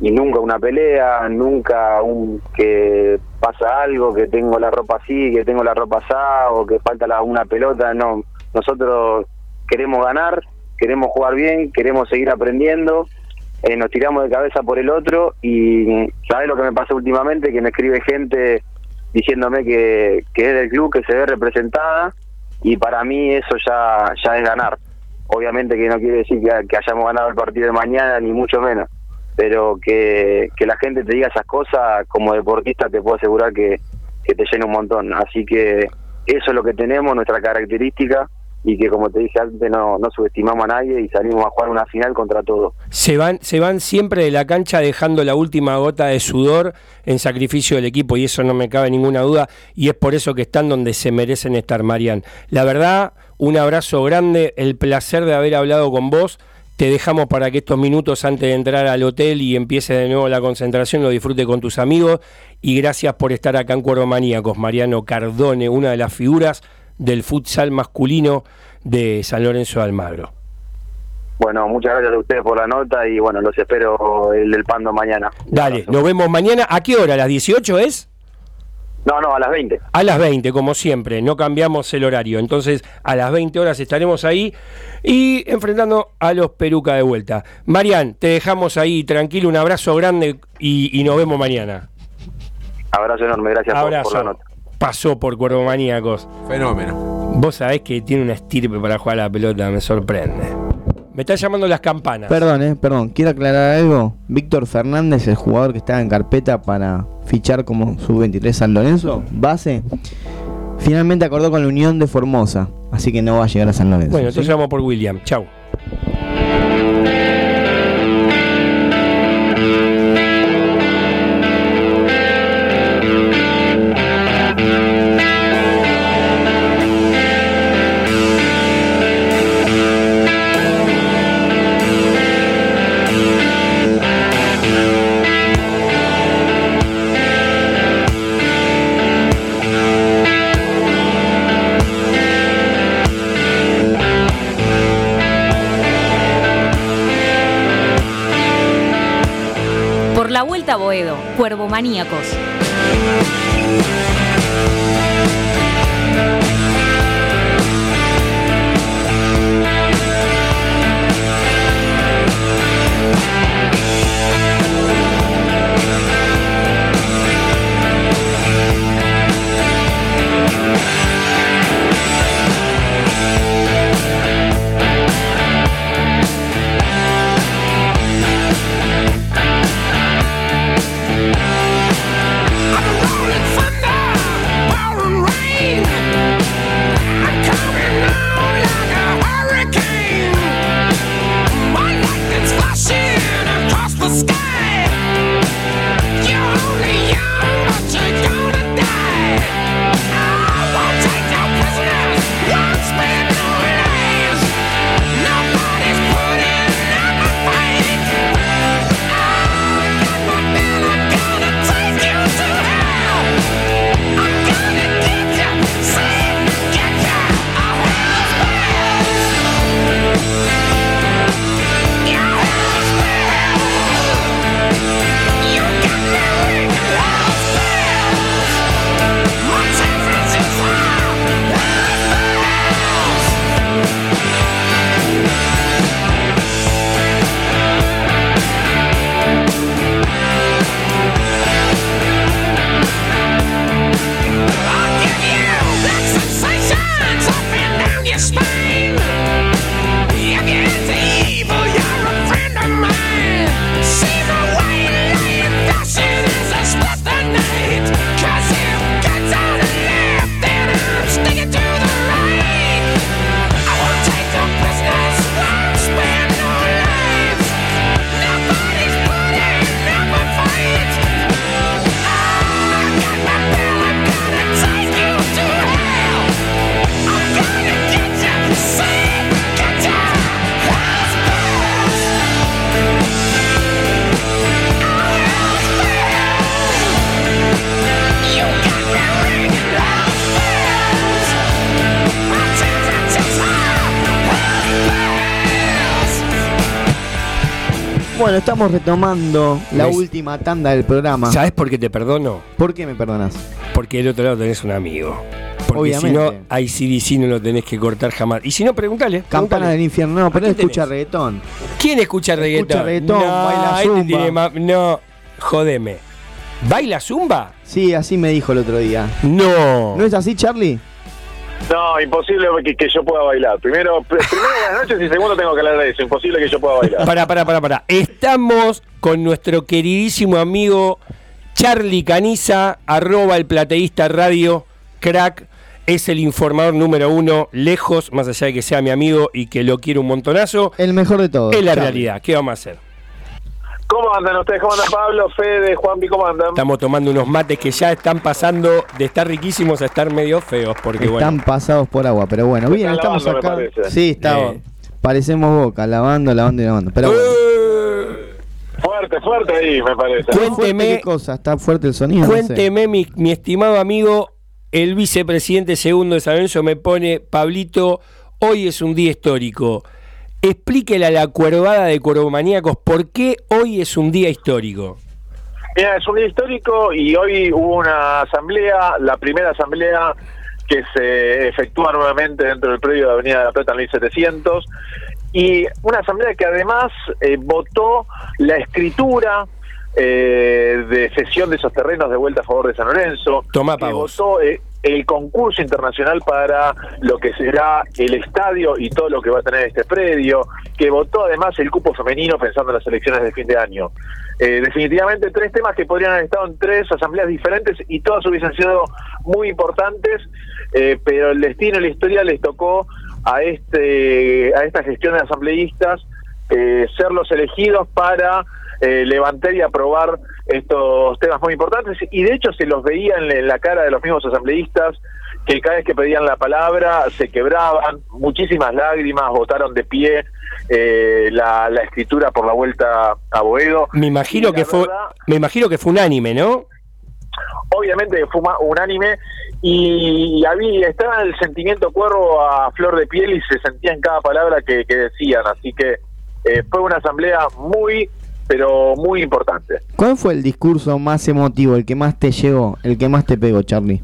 y 0.00 0.10
nunca 0.10 0.40
una 0.40 0.58
pelea, 0.58 1.28
nunca 1.28 2.02
un 2.02 2.42
que 2.54 3.20
pasa 3.38 3.82
algo, 3.82 4.12
que 4.12 4.26
tengo 4.26 4.58
la 4.58 4.70
ropa 4.70 4.96
así, 5.02 5.32
que 5.32 5.44
tengo 5.44 5.62
la 5.62 5.74
ropa 5.74 5.98
así, 5.98 6.12
o 6.50 6.66
que 6.66 6.80
falta 6.80 7.06
la- 7.06 7.22
una 7.22 7.44
pelota, 7.44 7.94
no. 7.94 8.24
Nosotros 8.52 9.26
queremos 9.68 10.04
ganar, 10.04 10.42
queremos 10.76 11.10
jugar 11.12 11.34
bien, 11.36 11.70
queremos 11.70 12.08
seguir 12.08 12.30
aprendiendo, 12.30 13.06
eh, 13.62 13.76
nos 13.76 13.90
tiramos 13.90 14.24
de 14.24 14.30
cabeza 14.30 14.62
por 14.62 14.78
el 14.78 14.90
otro 14.90 15.34
y 15.40 16.08
¿sabes 16.28 16.48
lo 16.48 16.56
que 16.56 16.62
me 16.62 16.72
pasa 16.72 16.94
últimamente? 16.94 17.52
Que 17.52 17.60
me 17.60 17.68
escribe 17.68 18.00
gente 18.00 18.62
diciéndome 19.12 19.64
que, 19.64 20.24
que 20.34 20.48
es 20.48 20.54
del 20.54 20.68
club, 20.68 20.92
que 20.92 21.02
se 21.04 21.14
ve 21.14 21.26
representada 21.26 22.12
y 22.62 22.76
para 22.76 23.04
mí 23.04 23.34
eso 23.34 23.56
ya, 23.66 24.12
ya 24.24 24.36
es 24.36 24.48
ganar. 24.48 24.78
Obviamente 25.28 25.76
que 25.76 25.88
no 25.88 25.98
quiere 25.98 26.18
decir 26.18 26.40
que, 26.40 26.66
que 26.66 26.76
hayamos 26.76 27.06
ganado 27.06 27.28
el 27.28 27.34
partido 27.34 27.66
de 27.66 27.72
mañana, 27.72 28.20
ni 28.20 28.32
mucho 28.32 28.60
menos, 28.60 28.88
pero 29.36 29.78
que, 29.80 30.48
que 30.56 30.66
la 30.66 30.76
gente 30.76 31.04
te 31.04 31.14
diga 31.14 31.28
esas 31.28 31.46
cosas, 31.46 32.06
como 32.08 32.34
deportista 32.34 32.88
te 32.88 33.00
puedo 33.00 33.16
asegurar 33.16 33.52
que, 33.52 33.76
que 34.24 34.34
te 34.34 34.44
llena 34.50 34.66
un 34.66 34.72
montón. 34.72 35.12
Así 35.14 35.44
que 35.44 35.86
eso 36.26 36.44
es 36.46 36.52
lo 36.52 36.62
que 36.62 36.74
tenemos, 36.74 37.14
nuestra 37.14 37.40
característica, 37.40 38.28
y 38.64 38.78
que 38.78 38.88
como 38.88 39.10
te 39.10 39.20
dije 39.20 39.40
antes 39.40 39.70
no, 39.70 39.98
no 39.98 40.10
subestimamos 40.10 40.64
a 40.64 40.68
nadie 40.68 41.00
y 41.00 41.08
salimos 41.08 41.44
a 41.44 41.50
jugar 41.50 41.70
una 41.70 41.84
final 41.86 42.14
contra 42.14 42.42
todos. 42.42 42.74
Se 42.90 43.16
van, 43.16 43.38
se 43.42 43.60
van 43.60 43.80
siempre 43.80 44.24
de 44.24 44.30
la 44.30 44.46
cancha 44.46 44.80
dejando 44.80 45.24
la 45.24 45.34
última 45.34 45.76
gota 45.76 46.06
de 46.06 46.20
sudor 46.20 46.74
en 47.04 47.18
sacrificio 47.18 47.76
del 47.76 47.86
equipo 47.86 48.16
y 48.16 48.24
eso 48.24 48.44
no 48.44 48.54
me 48.54 48.68
cabe 48.68 48.90
ninguna 48.90 49.20
duda 49.20 49.48
y 49.74 49.88
es 49.88 49.94
por 49.94 50.14
eso 50.14 50.34
que 50.34 50.42
están 50.42 50.68
donde 50.68 50.94
se 50.94 51.10
merecen 51.10 51.56
estar, 51.56 51.82
Marian. 51.82 52.22
La 52.50 52.64
verdad, 52.64 53.14
un 53.38 53.56
abrazo 53.56 54.02
grande, 54.04 54.54
el 54.56 54.76
placer 54.76 55.24
de 55.24 55.34
haber 55.34 55.54
hablado 55.54 55.90
con 55.90 56.10
vos. 56.10 56.38
Te 56.76 56.90
dejamos 56.90 57.26
para 57.26 57.50
que 57.50 57.58
estos 57.58 57.78
minutos 57.78 58.24
antes 58.24 58.48
de 58.48 58.54
entrar 58.54 58.86
al 58.86 59.02
hotel 59.02 59.42
y 59.42 59.56
empiece 59.56 59.94
de 59.94 60.08
nuevo 60.08 60.28
la 60.28 60.40
concentración 60.40 61.02
lo 61.02 61.10
disfrute 61.10 61.44
con 61.44 61.60
tus 61.60 61.78
amigos 61.78 62.20
y 62.60 62.80
gracias 62.80 63.14
por 63.14 63.30
estar 63.32 63.56
acá 63.56 63.74
en 63.74 63.82
Cuervo 63.82 64.06
Maníacos, 64.06 64.56
Mariano 64.56 65.04
Cardone, 65.04 65.68
una 65.68 65.90
de 65.90 65.96
las 65.98 66.12
figuras 66.12 66.62
del 66.98 67.22
futsal 67.22 67.70
masculino 67.70 68.44
de 68.84 69.22
San 69.22 69.44
Lorenzo 69.44 69.80
de 69.80 69.84
Almagro. 69.86 70.32
Bueno, 71.38 71.66
muchas 71.66 71.92
gracias 71.92 72.14
a 72.14 72.18
ustedes 72.18 72.42
por 72.42 72.56
la 72.56 72.66
nota 72.66 73.06
y 73.08 73.18
bueno, 73.18 73.40
los 73.40 73.56
espero 73.58 74.32
el 74.32 74.50
del 74.50 74.64
Pando 74.64 74.92
mañana. 74.92 75.30
Dale, 75.46 75.84
nos 75.88 76.04
vemos 76.04 76.28
mañana. 76.30 76.66
¿A 76.68 76.80
qué 76.82 76.96
hora? 76.96 77.14
¿A 77.14 77.16
las 77.16 77.28
18 77.28 77.78
es? 77.80 78.08
No, 79.04 79.20
no, 79.20 79.34
a 79.34 79.40
las 79.40 79.50
20. 79.50 79.80
A 79.92 80.02
las 80.04 80.18
20, 80.18 80.52
como 80.52 80.74
siempre, 80.74 81.20
no 81.22 81.36
cambiamos 81.36 81.92
el 81.94 82.04
horario. 82.04 82.38
Entonces, 82.38 82.84
a 83.02 83.16
las 83.16 83.32
20 83.32 83.58
horas 83.58 83.80
estaremos 83.80 84.24
ahí 84.24 84.54
y 85.02 85.42
enfrentando 85.50 86.10
a 86.20 86.32
los 86.34 86.50
Peruca 86.50 86.94
de 86.94 87.02
vuelta. 87.02 87.42
Marian, 87.66 88.14
te 88.14 88.28
dejamos 88.28 88.76
ahí 88.76 89.02
tranquilo, 89.02 89.48
un 89.48 89.56
abrazo 89.56 89.96
grande 89.96 90.38
y, 90.60 90.96
y 90.98 91.02
nos 91.02 91.16
vemos 91.16 91.36
mañana. 91.36 91.88
Abrazo 92.92 93.24
enorme, 93.24 93.50
gracias 93.50 93.82
por 93.82 94.14
la 94.14 94.22
nota. 94.22 94.44
Pasó 94.82 95.16
por 95.16 95.38
Cuervo 95.38 95.62
Maníacos. 95.62 96.26
Fenómeno. 96.48 96.96
Vos 97.36 97.54
sabés 97.54 97.82
que 97.82 98.00
tiene 98.00 98.24
una 98.24 98.32
estirpe 98.32 98.80
para 98.80 98.98
jugar 98.98 99.20
a 99.20 99.22
la 99.22 99.30
pelota, 99.30 99.70
me 99.70 99.80
sorprende. 99.80 100.42
Me 101.14 101.22
están 101.22 101.36
llamando 101.36 101.68
las 101.68 101.78
campanas. 101.78 102.28
Perdón, 102.28 102.64
eh, 102.64 102.74
perdón, 102.74 103.10
quiero 103.10 103.30
aclarar 103.30 103.78
algo. 103.78 104.16
Víctor 104.26 104.66
Fernández, 104.66 105.28
el 105.28 105.36
jugador 105.36 105.70
que 105.70 105.78
estaba 105.78 106.00
en 106.00 106.08
carpeta 106.08 106.62
para 106.62 107.06
fichar 107.26 107.64
como 107.64 107.96
sub-23 107.96 108.52
San 108.52 108.74
Lorenzo, 108.74 109.22
base, 109.30 109.84
finalmente 110.78 111.24
acordó 111.24 111.52
con 111.52 111.62
la 111.62 111.68
Unión 111.68 112.00
de 112.00 112.08
Formosa, 112.08 112.68
así 112.90 113.12
que 113.12 113.22
no 113.22 113.38
va 113.38 113.44
a 113.44 113.46
llegar 113.46 113.68
a 113.68 113.72
San 113.72 113.88
Lorenzo. 113.88 114.10
Bueno, 114.10 114.30
entonces 114.30 114.46
¿sí? 114.46 114.52
vamos 114.52 114.66
por 114.66 114.80
William. 114.80 115.20
Chau. 115.22 115.46
Cuervo 151.72 153.31
Bueno, 298.32 298.38
estamos 298.46 298.72
retomando 298.72 299.60
la 299.72 299.84
¿Ves? 299.88 299.94
última 299.94 300.38
tanda 300.38 300.70
del 300.70 300.84
programa. 300.84 301.30
¿Sabes 301.30 301.52
por 301.52 301.68
qué 301.68 301.76
te 301.76 301.90
perdono? 301.90 302.40
¿Por 302.56 302.72
qué 302.72 302.86
me 302.86 302.94
perdonas? 302.94 303.34
Porque 303.74 303.98
del 303.98 304.08
otro 304.08 304.24
lado 304.24 304.38
tenés 304.38 304.64
un 304.64 304.70
amigo. 304.70 305.22
Porque 305.66 305.92
si 305.92 305.98
Obviamente. 306.06 306.40
no, 306.48 306.58
ICDC 306.58 307.10
no 307.18 307.26
lo 307.26 307.42
tenés 307.42 307.62
que 307.66 307.78
cortar 307.78 308.10
jamás. 308.10 308.40
Y 308.42 308.50
si 308.50 308.64
no, 308.64 308.72
preguntale. 308.72 309.22
Campana 309.28 309.68
del 309.68 309.82
infierno, 309.82 310.18
no, 310.18 310.30
pero 310.30 310.46
¿A 310.46 310.48
él 310.48 310.54
escucha 310.56 310.84
tenés? 310.84 310.88
reggaetón. 310.88 311.42
¿Quién 311.78 311.98
escucha 311.98 312.34
reggaetón? 312.34 312.68
Escucha 312.70 312.82
reggaetón, 312.84 313.20
no, 313.20 313.44
baila 313.44 313.80
zumba. 313.82 314.50
tiene 314.50 314.60
no, 314.72 315.00
jodeme. 315.38 315.96
¿Baila 316.70 317.00
zumba? 317.00 317.52
Sí, 317.62 317.92
así 317.92 318.16
me 318.16 318.30
dijo 318.30 318.52
el 318.52 318.58
otro 318.60 318.78
día. 318.78 319.10
No. 319.24 319.94
¿No 319.98 320.04
es 320.06 320.14
así, 320.14 320.34
Charlie? 320.34 320.78
No, 321.70 322.00
imposible 322.00 322.48
que, 322.64 322.74
que 322.74 322.88
yo 322.92 323.02
pueda 323.04 323.22
bailar. 323.24 323.58
Primero, 323.60 324.00
pr- 324.00 324.18
primero 324.30 324.48
buenas 324.62 324.82
noches 324.88 325.00
y 325.00 325.08
segundo 325.08 325.36
tengo 325.36 325.54
que 325.54 325.60
hablar 325.60 325.78
de 325.78 325.90
eso. 325.90 326.02
Imposible 326.02 326.38
que 326.38 326.48
yo 326.48 326.60
pueda 326.60 326.78
bailar. 326.78 327.06
Para, 327.06 327.26
para, 327.26 327.44
para, 327.44 327.60
para. 327.60 327.84
Estamos 327.88 328.82
con 329.00 329.22
nuestro 329.24 329.64
queridísimo 329.66 330.36
amigo 330.36 330.98
Charlie 331.54 332.04
Caniza, 332.04 332.78
arroba 332.86 333.36
el 333.36 333.46
plateísta 333.46 334.08
radio, 334.08 334.66
crack. 335.00 335.46
es 335.86 336.08
el 336.08 336.18
informador 336.18 336.74
número 336.74 337.10
uno, 337.10 337.48
lejos, 337.52 338.12
más 338.12 338.28
allá 338.28 338.46
de 338.48 338.54
que 338.54 338.62
sea 338.62 338.80
mi 338.82 338.90
amigo 338.90 339.30
y 339.34 339.46
que 339.46 339.62
lo 339.62 339.78
quiero 339.78 340.00
un 340.00 340.06
montonazo. 340.08 340.72
El 340.78 340.92
mejor 340.94 341.20
de 341.20 341.28
todos. 341.28 341.54
Es 341.54 341.62
la 341.62 341.74
Charlie. 341.74 341.82
realidad. 341.90 342.22
¿Qué 342.22 342.34
vamos 342.34 342.50
a 342.50 342.54
hacer? 342.54 342.78
¿Cómo 343.92 344.14
andan 344.16 344.36
ustedes? 344.38 344.60
¿Cómo 344.60 344.72
andan 344.72 344.88
Pablo, 344.90 345.28
Fede, 345.36 345.74
Juanpi? 345.76 346.08
¿Cómo 346.08 346.26
andan? 346.26 346.48
Estamos 346.48 346.78
tomando 346.78 347.10
unos 347.10 347.26
mates 347.28 347.58
que 347.58 347.70
ya 347.70 347.92
están 347.92 348.20
pasando 348.20 348.84
de 348.96 349.04
estar 349.04 349.26
riquísimos 349.28 349.82
a 349.82 349.84
estar 349.84 350.10
medio 350.12 350.40
feos, 350.40 350.74
porque 350.82 351.04
Están 351.04 351.36
bueno. 351.36 351.42
pasados 351.44 351.88
por 351.88 352.06
agua, 352.06 352.26
pero 352.26 352.46
bueno, 352.46 352.70
bien, 352.70 352.90
Están 352.92 353.16
estamos 353.16 353.24
lavando, 353.24 353.68
acá. 353.80 353.90
Sí, 353.90 354.10
está. 354.10 354.38
Eh. 354.40 354.60
Parecemos 355.02 355.64
boca, 355.66 355.86
lavando, 355.86 356.32
lavando 356.34 356.62
y 356.62 356.64
lavando. 356.64 356.90
Pero 356.94 357.08
bueno. 357.08 357.22
Fuerte, 358.80 359.20
fuerte 359.20 359.52
ahí, 359.54 359.82
me 359.82 359.94
parece. 359.94 360.20
¿Está 360.20 360.32
fuerte 360.32 360.54
Cuénteme- 360.74 360.96
qué 360.96 361.00
cosa? 361.02 361.34
¿Está 361.34 361.58
fuerte 361.58 361.86
el 361.88 361.94
sonido? 361.94 362.20
No 362.26 362.32
sé. 362.32 362.32
Cuénteme, 362.46 362.88
mi, 362.88 363.06
mi 363.16 363.30
estimado 363.30 363.78
amigo, 363.78 364.30
el 364.70 364.94
vicepresidente 364.94 365.76
segundo 365.76 366.14
de 366.14 366.20
San 366.20 366.34
Lorenzo 366.34 366.62
me 366.62 366.76
pone, 366.76 367.20
Pablito, 367.20 368.00
hoy 368.38 368.68
es 368.68 368.80
un 368.80 368.94
día 368.94 369.10
histórico. 369.10 369.82
Explíquele 370.44 371.06
a 371.06 371.10
la 371.12 371.28
cuervada 371.28 371.84
de 371.84 372.00
cuervomaníacos 372.00 372.76
por 372.76 373.12
qué 373.12 373.36
hoy 373.48 373.80
es 373.80 373.96
un 373.96 374.10
día 374.10 374.28
histórico. 374.28 374.98
Mira, 375.76 375.96
es 375.96 376.08
un 376.08 376.16
día 376.16 376.26
histórico 376.26 376.92
y 376.92 377.14
hoy 377.14 377.52
hubo 377.52 377.76
una 377.76 378.22
asamblea, 378.22 378.98
la 378.98 379.16
primera 379.16 379.50
asamblea 379.50 380.12
que 380.68 380.82
se 380.94 381.48
efectúa 381.48 381.92
nuevamente 381.92 382.44
dentro 382.44 382.72
del 382.72 382.80
predio 382.80 383.06
de 383.06 383.12
Avenida 383.12 383.38
de 383.38 383.44
la 383.44 383.52
Plata 383.52 383.72
en 383.72 383.78
1700 383.78 384.66
y 385.32 385.64
una 385.82 386.00
asamblea 386.00 386.34
que 386.34 386.44
además 386.44 386.90
eh, 387.20 387.36
votó 387.38 388.06
la 388.38 388.56
escritura 388.56 389.46
eh, 389.96 390.84
de 390.88 391.10
cesión 391.14 391.50
de 391.50 391.56
esos 391.56 391.72
terrenos 391.72 392.10
de 392.10 392.16
vuelta 392.16 392.40
a 392.40 392.44
favor 392.44 392.68
de 392.68 392.74
San 392.74 392.86
Lorenzo, 392.86 393.44
Toma 393.52 393.76
que 393.76 393.92
votó 393.92 394.40
eh, 394.40 394.60
el 394.82 395.06
concurso 395.06 395.62
internacional 395.62 396.20
para 396.26 396.74
lo 397.00 397.18
que 397.18 397.32
será 397.34 397.84
el 397.96 398.14
estadio 398.14 398.74
y 398.76 398.90
todo 398.90 399.08
lo 399.08 399.22
que 399.22 399.30
va 399.30 399.38
a 399.38 399.42
tener 399.42 399.68
este 399.68 399.84
predio, 399.84 400.42
que 400.76 400.90
votó 400.90 401.24
además 401.24 401.56
el 401.58 401.70
cupo 401.70 401.94
femenino 401.94 402.38
pensando 402.38 402.72
en 402.72 402.78
las 402.78 402.86
elecciones 402.86 403.22
de 403.22 403.32
fin 403.32 403.46
de 403.46 403.56
año. 403.56 403.92
Eh, 404.38 404.60
definitivamente 404.60 405.30
tres 405.30 405.52
temas 405.52 405.76
que 405.76 405.86
podrían 405.86 406.12
haber 406.12 406.24
estado 406.24 406.46
en 406.46 406.58
tres 406.58 406.90
asambleas 406.90 407.28
diferentes 407.28 407.76
y 407.86 408.00
todas 408.00 408.26
hubiesen 408.26 408.52
sido 408.54 408.82
muy 409.20 409.50
importantes, 409.50 410.20
eh, 410.72 410.98
pero 411.04 411.30
el 411.30 411.40
destino 411.40 411.78
y 411.78 411.82
la 411.82 411.88
historia 411.88 412.24
les 412.24 412.40
tocó 412.40 412.86
a 413.24 413.40
este 413.42 414.52
a 414.56 414.64
esta 414.64 414.82
gestión 414.82 415.14
de 415.14 415.20
asambleístas 415.20 416.00
eh, 416.50 416.86
ser 416.96 417.12
los 417.12 417.30
elegidos 417.30 417.86
para 417.94 418.44
eh, 418.82 419.04
levantar 419.06 419.54
y 419.54 419.62
aprobar 419.62 420.18
estos 420.46 421.18
temas 421.18 421.40
muy 421.40 421.54
importantes 421.54 421.96
y 422.10 422.24
de 422.24 422.34
hecho 422.34 422.52
se 422.52 422.66
los 422.66 422.82
veía 422.82 423.16
en, 423.16 423.30
en 423.30 423.46
la 423.46 423.58
cara 423.58 423.84
de 423.84 423.90
los 423.90 424.02
mismos 424.02 424.24
asambleístas 424.26 424.98
que 425.46 425.60
cada 425.60 425.76
vez 425.76 425.84
que 425.84 425.94
pedían 425.94 426.26
la 426.26 426.36
palabra 426.36 427.04
se 427.16 427.28
quebraban, 427.28 428.00
muchísimas 428.10 428.74
lágrimas, 428.74 429.30
votaron 429.30 429.72
de 429.72 429.84
pie 429.84 430.24
eh, 430.68 431.28
la, 431.32 431.70
la 431.70 431.82
escritura 431.82 432.30
por 432.30 432.46
la 432.46 432.52
vuelta 432.52 433.16
a 433.30 433.40
Boedo. 433.42 433.88
Me 433.92 434.06
imagino 434.06 434.52
que 434.52 434.64
fue, 434.64 434.86
me 435.26 435.36
imagino 435.36 435.68
que 435.68 435.78
fue 435.78 435.92
unánime, 435.92 436.34
¿no? 436.34 436.66
obviamente 437.74 438.24
fue 438.26 438.42
unánime 438.60 439.18
y 439.62 440.44
había 440.44 440.88
estaba 440.88 441.22
el 441.22 441.34
sentimiento 441.38 441.90
cuervo 441.90 442.42
a 442.42 442.70
flor 442.72 442.98
de 442.98 443.06
piel 443.06 443.32
y 443.32 443.40
se 443.42 443.58
sentía 443.60 443.92
en 443.92 444.00
cada 444.00 444.20
palabra 444.20 444.60
que, 444.60 444.84
que 444.84 444.96
decían 444.96 445.42
así 445.46 445.72
que 445.72 445.96
eh, 446.44 446.62
fue 446.70 446.80
una 446.80 446.96
asamblea 446.96 447.46
muy 447.56 448.10
pero 448.48 448.94
muy 448.96 449.22
importante 449.22 449.80
¿Cuál 449.96 450.16
fue 450.16 450.34
el 450.34 450.42
discurso 450.42 450.98
más 450.98 451.26
emotivo, 451.28 451.76
el 451.76 451.84
que 451.86 451.94
más 451.94 452.18
te 452.18 452.30
llegó, 452.32 452.76
el 452.82 452.98
que 452.98 453.08
más 453.08 453.24
te 453.24 453.36
pegó, 453.38 453.62
Charlie? 453.62 454.02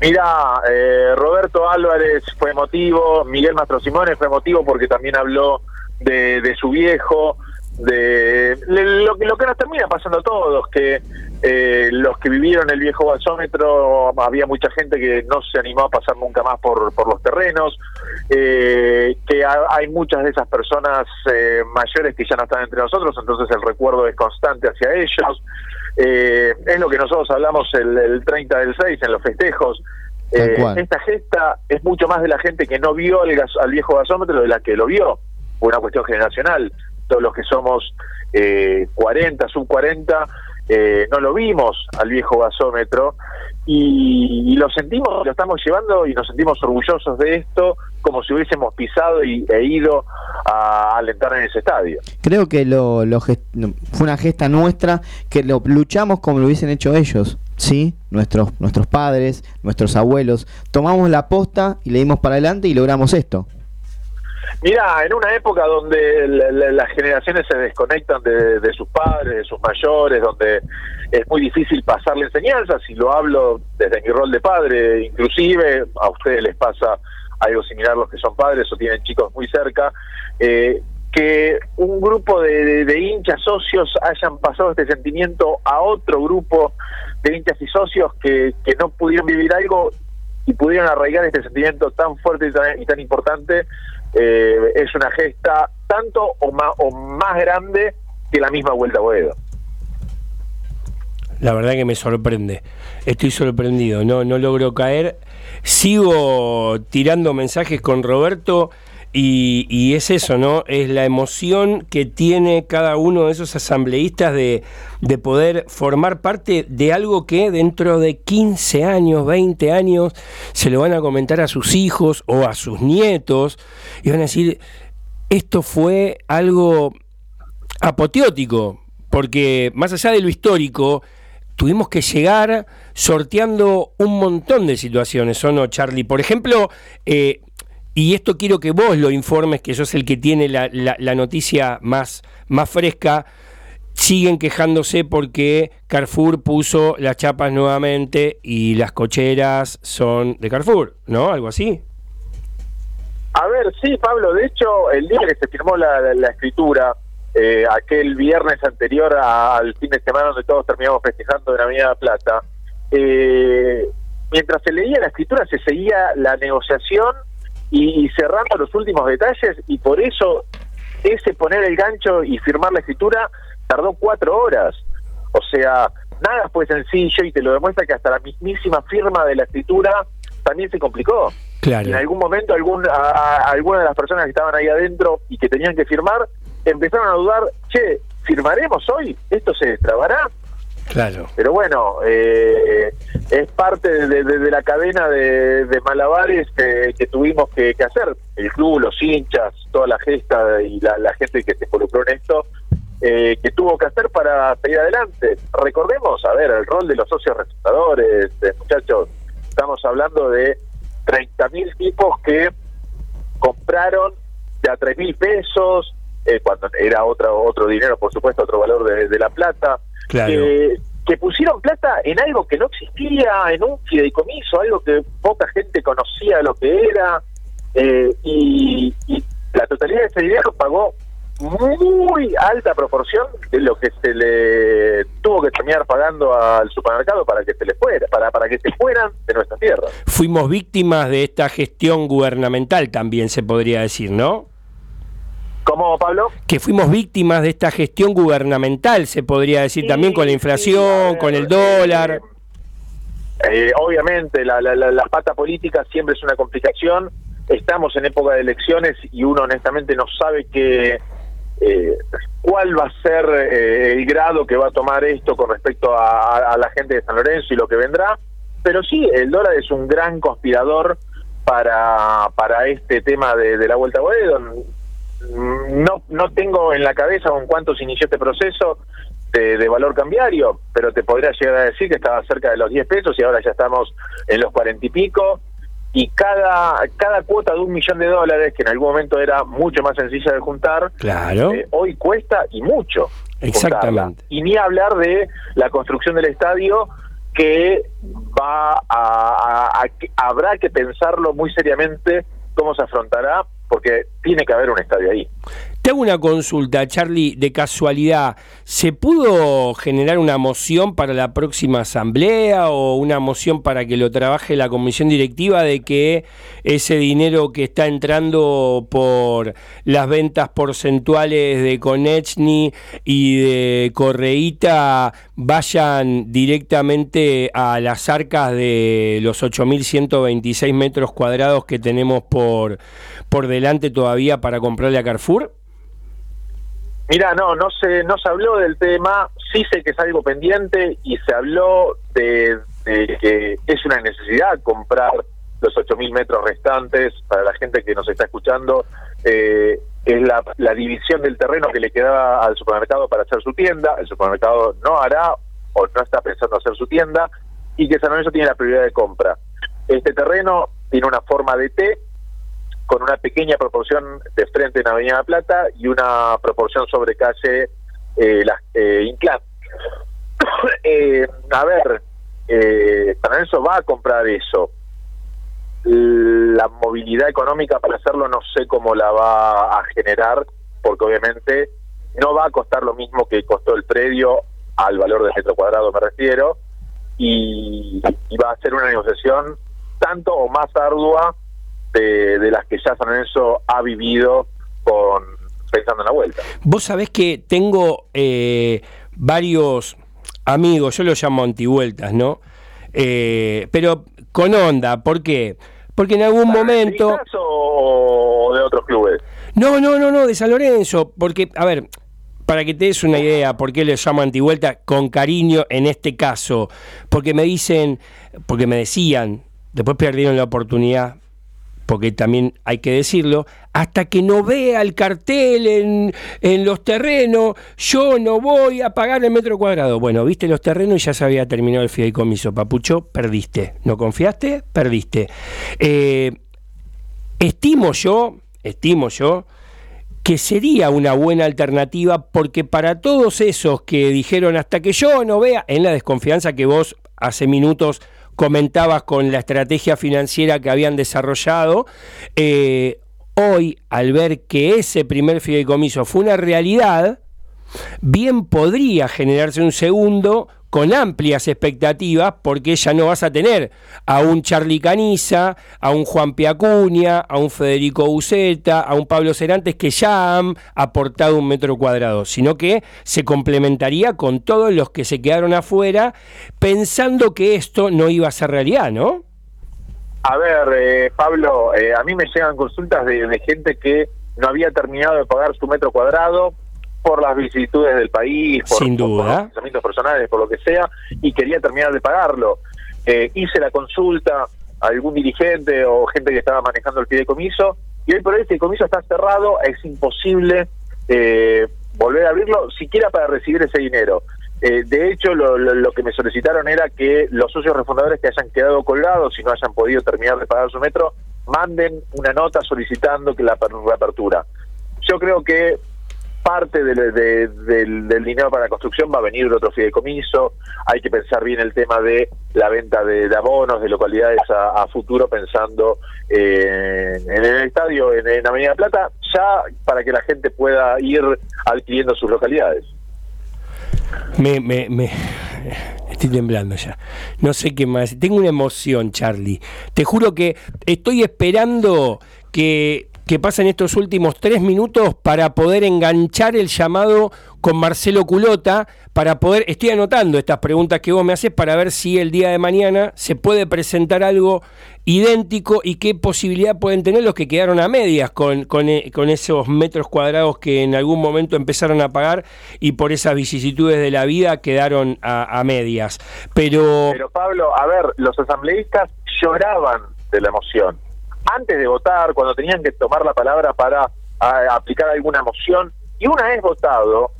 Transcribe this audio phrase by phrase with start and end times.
[0.00, 0.24] Mira,
[0.70, 5.60] eh, Roberto Álvarez fue emotivo, Miguel Mastro Simone fue emotivo porque también habló
[5.98, 7.36] de, de su viejo,
[7.78, 11.02] de le- lo, que- lo que nos termina pasando a todos, que
[11.42, 15.88] eh, los que vivieron el viejo gasómetro, había mucha gente que no se animó a
[15.88, 17.78] pasar nunca más por, por los terrenos,
[18.28, 22.80] eh, que ha- hay muchas de esas personas eh, mayores que ya no están entre
[22.80, 25.42] nosotros, entonces el recuerdo es constante hacia ellos.
[25.96, 29.82] Eh, es lo que nosotros hablamos el, el 30 del 6 en los festejos.
[30.32, 33.70] Eh, esta gesta es mucho más de la gente que no vio al, gas- al
[33.72, 35.18] viejo gasómetro de la que lo vio.
[35.58, 36.72] Fue una cuestión generacional.
[37.08, 37.92] Todos los que somos
[38.32, 40.28] eh, 40, sub 40,
[40.72, 43.16] eh, no lo vimos al viejo gasómetro
[43.66, 48.72] y, lo sentimos, lo estamos llevando y nos sentimos orgullosos de esto, como si hubiésemos
[48.74, 50.04] pisado y, e ido
[50.44, 52.00] a alentar en ese estadio.
[52.20, 53.36] Creo que lo, lo fue
[54.00, 57.94] una gesta nuestra que lo luchamos como lo hubiesen hecho ellos, ¿sí?
[58.10, 60.46] Nuestros, nuestros padres, nuestros abuelos.
[60.70, 63.48] Tomamos la posta y le dimos para adelante y logramos esto.
[64.62, 69.44] Mira, en una época donde la- la- las generaciones se desconectan de, sus padres, de
[69.44, 70.62] sus mayores, donde
[71.10, 76.08] es muy difícil pasarle enseñanzas, y lo hablo desde mi rol de padre, inclusive a
[76.10, 76.98] ustedes les pasa
[77.40, 79.92] algo similar los que son padres o tienen chicos muy cerca,
[80.38, 86.22] eh, que un grupo de, de- de hinchas socios hayan pasado este sentimiento a otro
[86.22, 86.74] grupo
[87.24, 89.90] de hinchas y socios que, que no pudieron vivir algo
[90.46, 93.66] y pudieron arraigar este sentimiento tan fuerte y tan, y tan importante,
[94.14, 97.94] eh, es una gesta tanto o más, o más grande
[98.30, 99.36] que la misma Vuelta a Boedo.
[101.40, 102.62] La verdad que me sorprende.
[103.06, 105.18] Estoy sorprendido, no, no logro caer.
[105.62, 108.70] Sigo tirando mensajes con Roberto
[109.12, 110.62] y, es eso, ¿no?
[110.68, 114.62] Es la emoción que tiene cada uno de esos asambleístas de,
[115.00, 120.12] de poder formar parte de algo que dentro de 15 años, 20 años,
[120.52, 123.58] se lo van a comentar a sus hijos o a sus nietos
[124.04, 124.60] y van a decir,
[125.28, 126.94] esto fue algo
[127.80, 128.80] apoteótico,
[129.10, 131.02] porque más allá de lo histórico,
[131.56, 136.04] tuvimos que llegar sorteando un montón de situaciones, ¿o no, Charlie?
[136.04, 136.70] Por ejemplo,
[137.04, 137.42] eh,
[137.94, 141.78] y esto quiero que vos lo informes, que sos el que tiene la, la- noticia
[141.82, 143.26] más, más fresca,
[143.94, 151.30] siguen quejándose porque Carrefour puso las chapas nuevamente y las cocheras son de Carrefour, ¿no?
[151.32, 151.82] Algo así.
[153.32, 156.94] A ver, sí, Pablo, de hecho, el día que se firmó la, la- escritura,
[157.34, 161.94] eh, aquel viernes anterior al fin de semana donde todos terminamos festejando en la Avenida
[161.94, 162.42] Plata,
[162.90, 163.86] eh,
[164.32, 167.14] mientras se leía la escritura se seguía la negociación
[167.70, 170.44] y, cerrando los últimos detalles y por eso
[171.04, 173.30] ese poner el gancho y firmar la escritura
[173.66, 174.74] tardó cuatro horas.
[175.32, 175.88] O sea,
[176.20, 180.04] nada fue sencillo y te lo demuestra que hasta la mismísima firma de la escritura
[180.42, 181.32] también se complicó.
[181.60, 181.86] Claro.
[181.88, 185.20] Y en algún momento algún, a, a- algunas de las personas que estaban ahí adentro
[185.28, 186.26] y que tenían que firmar
[186.64, 189.16] empezaron a dudar, che, ¿firmaremos hoy?
[189.30, 190.28] ¿Esto se destrabará?
[190.90, 191.26] Claro.
[191.36, 192.92] Pero bueno, eh,
[193.30, 198.16] es parte de, la cadena de, malabares que, tuvimos que, hacer.
[198.34, 202.46] El club, los hinchas, toda la gesta y la, gente que se involucró en esto,
[203.00, 205.36] eh, que tuvo que hacer para seguir adelante.
[205.62, 209.08] Recordemos, a ver, el rol de los socios registradores, eh, muchachos,
[209.48, 210.58] estamos hablando de
[211.06, 212.50] 30.000 tipos que
[213.38, 214.12] compraron
[214.60, 215.94] de a 3 mil pesos,
[216.26, 219.80] eh, cuando era otro, otro dinero, por supuesto, otro valor de la plata,
[220.10, 220.32] Claro.
[220.32, 220.76] que,
[221.06, 225.82] que pusieron plata en algo que no existía, en un fideicomiso, algo que poca gente
[225.82, 227.22] conocía lo que era,
[227.74, 229.24] eh, y, y
[229.54, 230.94] la totalidad de ese dinero pagó
[231.40, 237.44] muy alta proporción de lo que se le tuvo que terminar pagando al supermercado para
[237.44, 239.88] que se le fuera, para, para que se fueran de nuestra tierra.
[240.06, 244.46] Fuimos víctimas de esta gestión gubernamental también se podría decir, ¿no?
[245.64, 246.28] ¿Cómo, Pablo?
[246.46, 251.34] Que fuimos víctimas de esta gestión gubernamental, se podría decir también con la inflación, con
[251.34, 252.20] el dólar.
[253.50, 257.10] Eh, obviamente, la, la, la, la pata política siempre es una complicación.
[257.48, 260.98] Estamos en época de elecciones y uno honestamente no sabe qué,
[261.60, 261.98] eh,
[262.42, 266.56] cuál va a ser eh, el grado que va a tomar esto con respecto a
[266.58, 268.18] la gente de San Lorenzo y lo que vendrá.
[268.62, 270.98] Pero sí, el dólar es un gran conspirador
[271.44, 274.38] para, para este tema de, de la vuelta a Boedo.
[275.28, 278.78] Mm, No, no tengo en la cabeza con cuántos inició este proceso
[279.32, 282.70] de, de valor cambiario, pero te podría llegar a decir que estaba cerca de los
[282.70, 283.92] 10 pesos y ahora ya estamos
[284.26, 285.40] en los 40 y pico.
[285.92, 289.82] Y cada, cada cuota de un millón de dólares, que en algún momento era mucho
[289.82, 291.52] más sencilla de juntar, Claro.
[291.52, 293.08] eh, hoy cuesta y mucho.
[293.40, 293.86] Exactamente.
[293.86, 294.12] juntarla.
[294.28, 296.88] Y ni hablar de la construcción del estadio
[297.34, 297.82] que
[298.40, 299.84] va a, a-
[300.16, 302.24] habrá que pensarlo muy seriamente
[302.54, 305.28] cómo se afrontará porque tiene que haber un estadio ahí.
[305.82, 308.36] Te hago una consulta, Charlie, de casualidad.
[308.64, 314.10] ¿Se pudo generar una moción para la próxima asamblea o una moción para que lo
[314.10, 316.26] trabaje la comisión directiva de que
[316.64, 319.54] ese dinero que está entrando por
[319.84, 322.74] las ventas porcentuales de Conechny
[323.06, 332.22] y de Correíta vayan directamente a las arcas de los 8.126 metros cuadrados que tenemos
[332.24, 332.78] por,
[333.30, 335.54] por delante todavía para comprarle a Carrefour?
[337.10, 340.96] Mira, no, no se, no se habló del tema, sí sé que es algo pendiente
[341.02, 345.10] y se habló de, de que es una necesidad comprar
[345.60, 348.86] los 8.000 metros restantes para la gente que nos está escuchando.
[349.24, 353.52] eh, es la, la división del terreno que le quedaba al supermercado para hacer su
[353.52, 353.96] tienda.
[353.98, 355.34] El supermercado no hará
[355.74, 357.28] o no está pensando hacer su tienda
[357.76, 359.36] y que San Lorenzo tiene la prioridad de compra.
[359.88, 361.98] Este terreno tiene una forma de T
[362.90, 367.70] con una pequeña proporción de frente en Avenida La Plata y una proporción sobre calle
[368.16, 369.38] eh, la, eh, Inclán.
[370.82, 372.02] Eh, a ver,
[372.48, 374.70] eh, San Lorenzo va a comprar eso.
[375.84, 380.44] La movilidad económica para hacerlo no sé cómo la va a generar,
[380.82, 381.70] porque obviamente
[382.20, 384.40] no va a costar lo mismo que costó el predio
[384.76, 386.58] al valor del metro cuadrado, me refiero,
[387.16, 389.56] y va a ser una negociación
[390.00, 391.36] tanto o más ardua
[391.92, 394.46] de, de las que ya San Lorenzo ha vivido
[394.84, 395.22] con
[395.70, 396.42] pensando en la vuelta.
[396.62, 398.82] Vos sabés que tengo eh,
[399.14, 399.96] varios
[400.44, 402.40] amigos, yo los llamo antivueltas, ¿no?
[402.92, 405.56] Eh, pero con onda, ¿por qué?
[405.94, 407.10] Porque en algún momento...
[407.10, 409.22] ¿Quizás o de otros clubes?
[409.54, 411.88] No, no, no, no, de San Lorenzo, porque, a ver,
[412.46, 416.16] para que te des una idea por qué les llamo antivuelta, con cariño en este
[416.16, 416.68] caso,
[417.08, 418.00] porque me dicen,
[418.46, 419.42] porque me decían,
[419.72, 421.16] después perdieron la oportunidad,
[421.90, 427.56] porque también hay que decirlo, hasta que no vea el cartel en, en los terrenos,
[427.76, 429.98] yo no voy a pagar el metro cuadrado.
[429.98, 432.54] Bueno, viste los terrenos y ya se había terminado el fideicomiso.
[432.54, 433.74] Papucho, perdiste.
[433.82, 434.62] ¿No confiaste?
[434.72, 435.30] Perdiste.
[435.80, 436.30] Eh,
[437.40, 439.46] estimo yo, estimo yo,
[440.22, 445.40] que sería una buena alternativa porque para todos esos que dijeron hasta que yo no
[445.40, 448.00] vea, en la desconfianza que vos hace minutos
[448.40, 451.84] comentabas con la estrategia financiera que habían desarrollado,
[452.36, 452.98] eh,
[453.34, 457.18] hoy al ver que ese primer fideicomiso fue una realidad,
[458.00, 463.72] bien podría generarse un segundo con amplias expectativas, porque ya no vas a tener
[464.06, 469.34] a un Charlie Caniza, a un Juan Piacuña, a un Federico Buceta, a un Pablo
[469.34, 474.90] Cerantes, que ya han aportado un metro cuadrado, sino que se complementaría con todos los
[474.90, 476.14] que se quedaron afuera,
[476.60, 479.24] pensando que esto no iba a ser realidad, ¿no?
[480.22, 484.48] A ver, eh, Pablo, eh, a mí me llegan consultas de, de gente que no
[484.48, 486.54] había terminado de pagar su metro cuadrado
[487.02, 490.88] por las vicisitudes del país, por, Sin por los pensamientos personales, por lo que sea,
[491.10, 492.58] y quería terminar de pagarlo.
[493.06, 494.44] Eh, hice la consulta
[494.80, 498.46] a algún dirigente o gente que estaba manejando el fideicomiso, y hoy por hoy el
[498.46, 500.68] fideicomiso está cerrado, es imposible
[501.08, 501.66] eh,
[501.96, 504.22] volver a abrirlo, siquiera para recibir ese dinero.
[504.62, 508.28] Eh, de hecho, lo, lo- lo que me solicitaron era que los socios refundadores que
[508.28, 511.14] hayan quedado colgados y no hayan podido terminar de pagar su metro,
[511.46, 514.44] manden una nota solicitando que la aper- reapertura.
[515.10, 515.78] Yo creo que
[516.42, 520.54] parte del, de- del, dinero para la construcción va a venir de otro fideicomiso.
[520.86, 524.88] Hay que pensar bien el tema de la venta de, abonos de localidades a, a
[524.88, 525.98] futuro, pensando
[526.28, 531.22] eh, en el estadio, en, en Avenida Plata, ya para que la gente pueda ir
[531.66, 532.84] adquiriendo sus localidades.
[534.38, 535.10] Me, me, me-
[536.10, 536.98] Estoy temblando ya.
[537.40, 538.18] No sé qué más.
[538.18, 539.60] Tengo una emoción, Charlie.
[539.94, 542.18] Te juro que estoy esperando
[542.52, 547.30] que, que pasen estos últimos tres minutos para poder enganchar el llamado
[547.60, 549.64] con Marcelo Culota, para poder...
[549.68, 553.12] Estoy anotando estas preguntas que vos me haces para ver si el día de mañana
[553.14, 554.64] se puede presentar algo
[555.04, 559.68] idéntico y qué posibilidad pueden tener los que quedaron a medias con, con, eh, esos
[559.68, 562.44] metros cuadrados que en algún momento empezaron a pagar
[562.80, 566.18] y por esas vicisitudes de la vida quedaron a, a medias.
[566.52, 569.08] Pero, Pero Pablo, a ver, los asambleístas
[569.40, 570.02] lloraban
[570.32, 571.09] de la emoción.
[571.56, 574.10] Antes de votar, cuando tenían que tomar la palabra para
[574.70, 577.30] aplicar alguna moción, y una vez votado,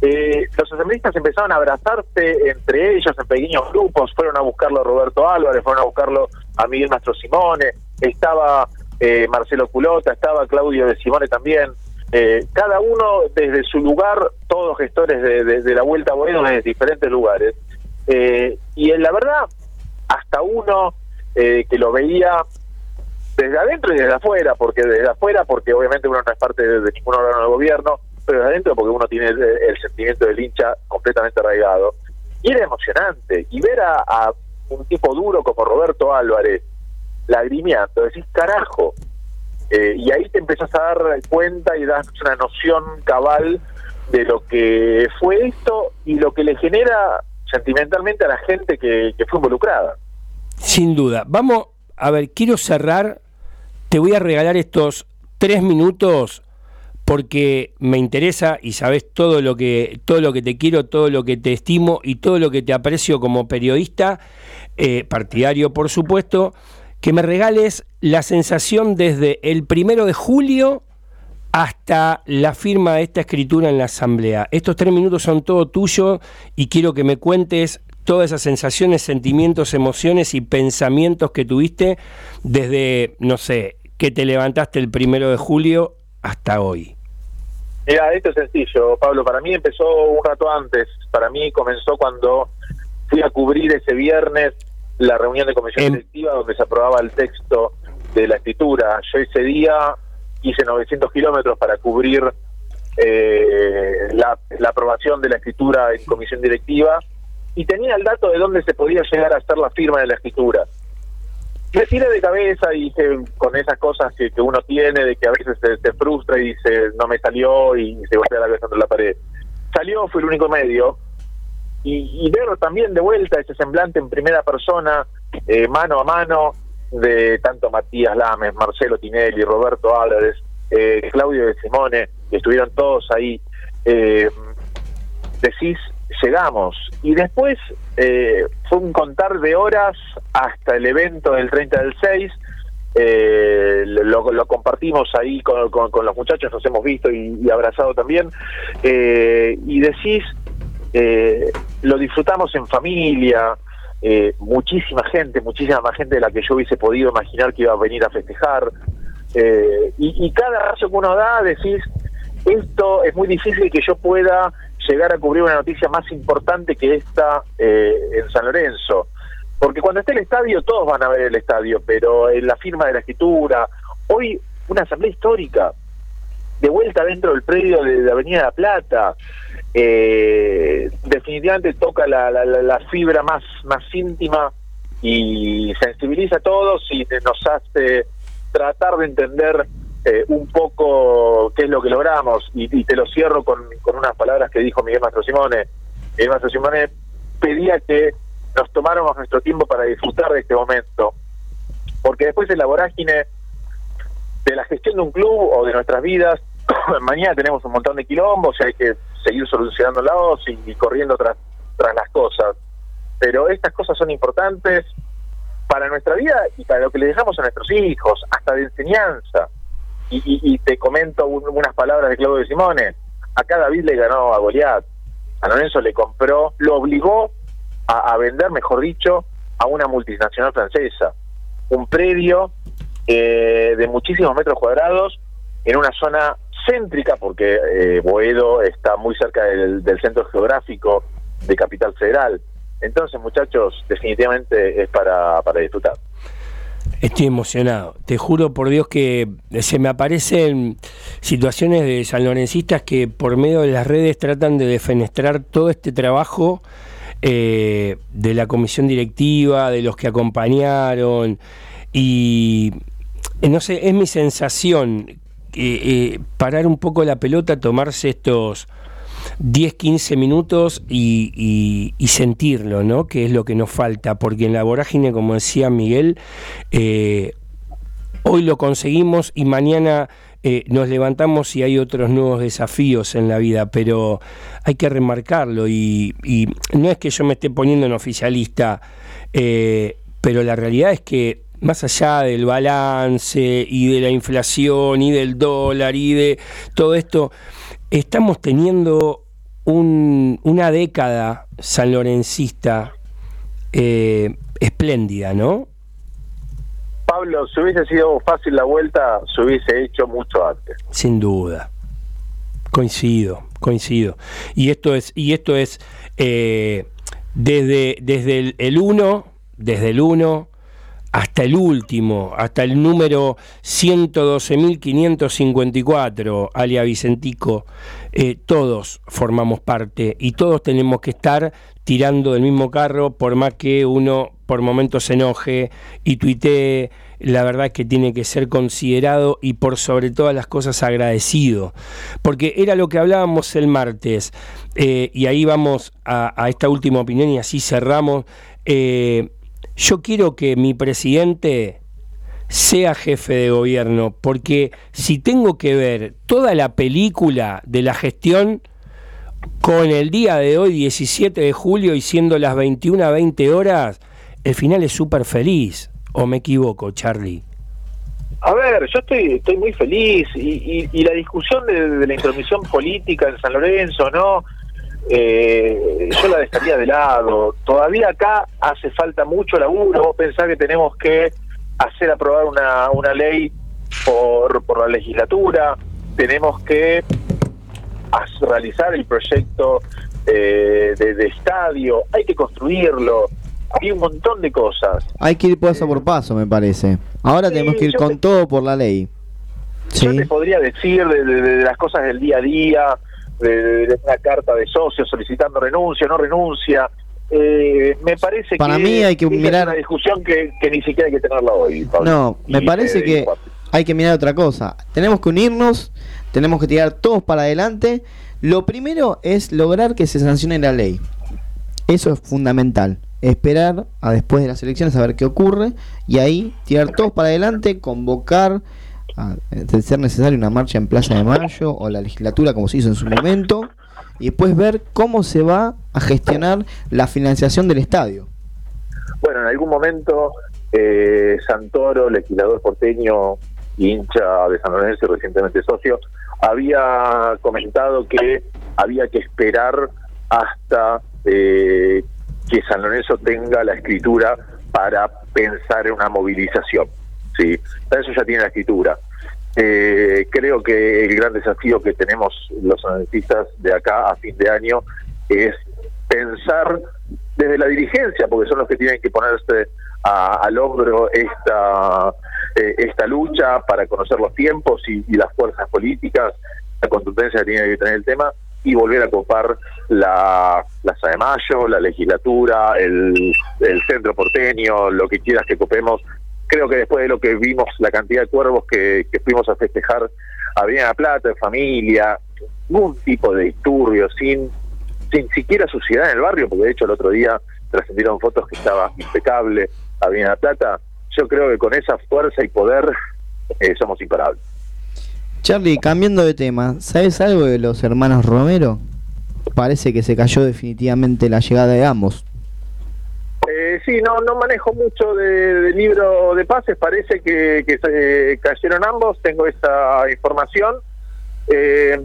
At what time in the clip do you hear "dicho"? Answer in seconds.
228.80-229.24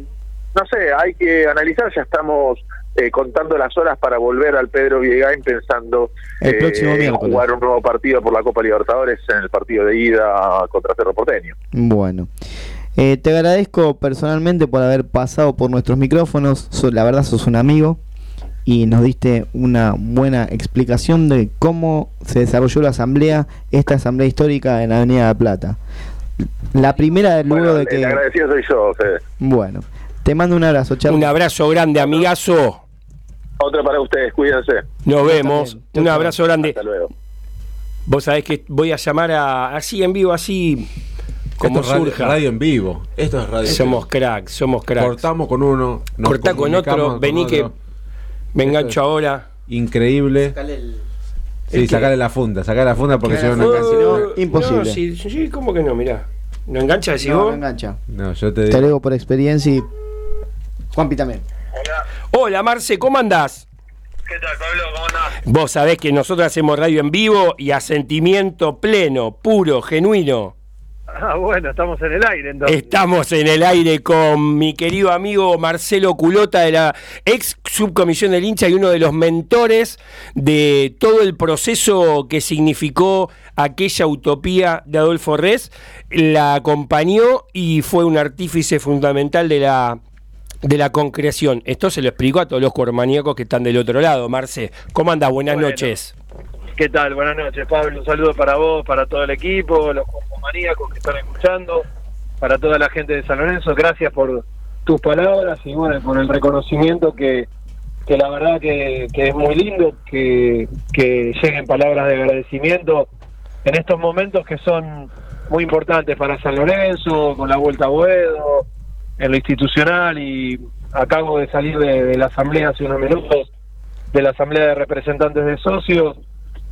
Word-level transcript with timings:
no 0.55 0.65
sé, 0.65 0.91
hay 0.97 1.13
que 1.13 1.47
analizar, 1.47 1.93
ya 1.95 2.01
estamos 2.01 2.59
eh, 2.95 3.11
contando 3.11 3.55
las 3.57 3.77
horas 3.77 3.97
para 3.99 4.17
volver 4.17 4.55
al 4.55 4.69
Pedro 4.69 4.99
Viegain 5.01 5.43
pensando 5.43 6.09
El 6.41 6.57
próximo 6.57 6.93
en 6.93 6.99
miércoles. 6.99 7.31
jugar 7.33 7.51
un 7.51 7.59
nuevo 7.59 7.81
partido 7.81 8.21
por 8.21 8.33
la 8.33 8.41
Copa 8.41 8.63
Libertadores 8.63 9.19
en 9.29 9.37
el 9.37 9.49
partido 9.51 9.85
de 9.85 9.95
ida 9.95 10.65
contra 10.69 10.95
Cerro 10.95 11.13
Porteño. 11.13 11.53
Bueno, 11.71 12.27
eh, 12.95 13.17
te 13.17 13.29
agradezco 13.37 13.99
personalmente 13.99 14.65
por 14.65 14.81
haber 14.81 15.05
pasado 15.07 15.55
por 15.55 15.69
nuestros 15.69 15.99
micrófonos. 15.99 16.67
La 16.91 17.03
verdad, 17.03 17.21
sos 17.21 17.45
un 17.45 17.55
amigo 17.55 17.99
y 18.69 18.85
nos 18.85 19.01
diste 19.01 19.45
una 19.53 19.95
buena 19.97 20.43
explicación 20.43 21.29
de 21.29 21.49
cómo 21.57 22.09
se 22.25 22.39
desarrolló 22.39 22.81
la 22.81 22.89
asamblea, 22.89 23.47
esta 23.71 23.93
asamblea 23.95 24.27
histórica 24.27 24.83
en 24.83 24.89
la 24.89 24.97
Avenida 24.97 25.21
de 25.21 25.27
la 25.27 25.33
Plata. 25.37 25.77
La 26.73 26.93
primera, 26.93 27.41
luego 27.43 27.63
Bueno, 27.63 27.73
de 27.75 27.81
el 27.83 27.87
que. 27.87 28.05
agradecido 28.05 28.49
soy 28.49 28.61
yo, 28.69 28.93
Fede. 28.95 29.19
Bueno, 29.39 29.79
te 30.23 30.35
mando 30.35 30.57
un 30.57 30.65
abrazo, 30.65 30.97
Charlie. 30.97 31.17
Un 31.17 31.23
abrazo 31.23 31.69
grande, 31.69 32.01
amigazo. 32.01 32.81
Otra 33.59 33.81
para 33.83 34.01
ustedes, 34.01 34.33
cuídense. 34.33 34.73
Nos 35.05 35.25
vemos. 35.25 35.77
Un 35.93 36.07
abrazo 36.09 36.43
grande. 36.43 36.69
Hasta 36.69 36.83
luego. 36.83 37.07
Vos 38.05 38.25
sabés 38.25 38.43
que 38.43 38.65
voy 38.67 38.91
a 38.91 38.97
llamar 38.97 39.31
a 39.31 39.77
así 39.77 40.03
en 40.03 40.11
vivo, 40.11 40.33
así 40.33 40.89
como 41.57 41.79
Esto 41.79 41.89
es 41.93 41.97
radio, 41.99 42.05
surja. 42.11 42.27
radio 42.27 42.49
en 42.49 42.59
vivo. 42.59 43.03
Esto 43.15 43.39
es 43.41 43.49
radio. 43.49 43.67
en 43.69 43.73
Somos 43.73 43.99
vivo. 44.01 44.09
cracks, 44.09 44.51
somos 44.51 44.83
cracks. 44.83 45.07
Cortamos 45.07 45.47
con 45.47 45.63
uno. 45.63 46.01
Cortá 46.21 46.53
con 46.53 46.75
otro, 46.75 47.07
con 47.11 47.19
vení 47.21 47.47
que. 47.47 47.65
Me 48.57 48.63
engancho 48.63 49.01
ahora. 49.01 49.47
Increíble. 49.67 50.53
Sí, 51.69 51.77
¿El 51.77 51.81
qué? 51.83 51.87
sacale 51.87 52.17
la 52.17 52.29
funda, 52.29 52.63
sacale 52.63 52.85
la 52.85 52.95
funda 52.95 53.19
porque 53.19 53.37
si 53.37 53.45
no, 53.45 53.55
no 53.55 53.65
engancha. 53.75 53.97
no, 54.35 54.41
imposible. 54.41 54.77
No, 54.79 54.85
sí, 54.85 55.15
sí, 55.15 55.49
¿cómo 55.49 55.73
que 55.73 55.83
no? 55.83 55.95
Mirá. 55.95 56.25
¿No 56.65 56.79
engancha 56.81 57.13
decís 57.13 57.27
No, 57.29 57.37
vos? 57.39 57.47
no 57.51 57.55
engancha. 57.55 57.95
No, 58.07 58.33
yo 58.33 58.53
te 58.53 58.61
Te 58.61 58.67
digo. 58.67 58.79
lo 58.81 58.87
digo 58.87 59.01
por 59.01 59.13
experiencia 59.13 59.73
y. 59.73 59.83
Juanpi 60.95 61.15
también. 61.15 61.41
Hola 62.31 62.61
Marce, 62.63 62.97
¿cómo 62.99 63.17
andás? 63.17 63.67
¿Qué 64.27 64.35
tal, 64.39 64.57
Pablo? 64.57 64.83
¿Cómo 64.93 65.05
andás? 65.05 65.41
Vos 65.45 65.71
sabés 65.71 65.97
que 65.97 66.11
nosotros 66.11 66.45
hacemos 66.47 66.77
radio 66.77 66.99
en 66.99 67.11
vivo 67.11 67.55
y 67.57 67.71
a 67.71 67.79
sentimiento 67.79 68.79
pleno, 68.79 69.37
puro, 69.41 69.81
genuino. 69.81 70.56
Ah, 71.07 71.35
bueno, 71.35 71.69
estamos 71.69 71.99
en 72.01 72.11
el 72.13 72.25
aire 72.27 72.49
entonces. 72.51 72.77
Estamos 72.77 73.31
en 73.31 73.47
el 73.47 73.63
aire 73.63 73.99
con 74.03 74.57
mi 74.57 74.73
querido 74.73 75.11
amigo 75.11 75.57
Marcelo 75.57 76.15
Culota 76.15 76.61
de 76.61 76.71
la 76.73 76.95
ex 77.25 77.57
subcomisión 77.65 78.31
del 78.31 78.43
hincha 78.43 78.67
y 78.67 78.73
uno 78.73 78.89
de 78.89 78.99
los 78.99 79.13
mentores 79.13 79.99
de 80.35 80.95
todo 80.99 81.21
el 81.21 81.35
proceso 81.35 82.27
que 82.29 82.41
significó 82.41 83.31
aquella 83.55 84.05
utopía 84.05 84.83
de 84.85 84.97
Adolfo 84.99 85.37
Res. 85.37 85.71
La 86.09 86.55
acompañó 86.55 87.45
y 87.53 87.81
fue 87.81 88.03
un 88.03 88.17
artífice 88.17 88.79
fundamental 88.79 89.49
de 89.49 89.59
la 89.61 89.99
de 90.61 90.77
la 90.77 90.91
concreción. 90.91 91.61
Esto 91.65 91.89
se 91.91 92.01
lo 92.01 92.09
explico 92.09 92.39
a 92.39 92.47
todos 92.47 92.61
los 92.61 92.73
cuermaníacos 92.73 93.35
que 93.35 93.43
están 93.43 93.63
del 93.63 93.77
otro 93.77 94.01
lado. 94.01 94.27
Marce, 94.27 94.71
¿cómo 94.91 95.11
andas? 95.11 95.29
Buenas 95.31 95.55
Bueno. 95.55 95.69
noches. 95.69 96.15
¿Qué 96.77 96.89
tal? 96.89 97.15
Buenas 97.15 97.35
noches, 97.35 97.65
Pablo. 97.65 98.01
Un 98.01 98.05
saludo 98.05 98.35
para 98.35 98.55
vos, 98.55 98.85
para 98.85 99.07
todo 99.07 99.23
el 99.23 99.31
equipo, 99.31 99.91
los 99.91 100.05
maníacos 100.39 100.91
que 100.91 100.99
están 100.99 101.17
escuchando, 101.17 101.81
para 102.39 102.59
toda 102.59 102.77
la 102.77 102.87
gente 102.91 103.15
de 103.15 103.23
San 103.23 103.39
Lorenzo. 103.39 103.73
Gracias 103.73 104.13
por 104.13 104.45
tus 104.83 105.01
palabras 105.01 105.59
y 105.65 105.73
bueno, 105.73 105.99
por 106.01 106.19
el 106.19 106.27
reconocimiento 106.27 107.15
que, 107.15 107.47
que 108.05 108.15
la 108.15 108.29
verdad 108.29 108.61
que, 108.61 109.07
es 109.11 109.33
muy 109.33 109.55
lindo 109.55 109.95
que, 110.05 110.69
que 110.93 111.33
lleguen 111.41 111.65
palabras 111.65 112.09
de 112.09 112.13
agradecimiento 112.13 113.07
en 113.65 113.75
estos 113.75 113.99
momentos 113.99 114.45
que 114.45 114.59
son 114.59 115.09
muy 115.49 115.63
importantes 115.63 116.15
para 116.15 116.39
San 116.43 116.57
Lorenzo, 116.57 117.35
con 117.35 117.49
la 117.49 117.57
vuelta 117.57 117.85
a 117.85 117.89
Boedo, 117.89 118.67
en 119.17 119.31
lo 119.31 119.35
institucional 119.35 120.19
y 120.19 120.59
acabo 120.93 121.39
de 121.39 121.49
salir 121.49 121.79
de 121.79 122.15
la 122.15 122.27
asamblea 122.27 122.69
hace 122.69 122.83
unos 122.83 122.99
minutos, 122.99 123.51
de 124.13 124.21
la 124.21 124.29
asamblea 124.29 124.67
de 124.67 124.75
representantes 124.75 125.43
de 125.43 125.57
socios, 125.57 126.17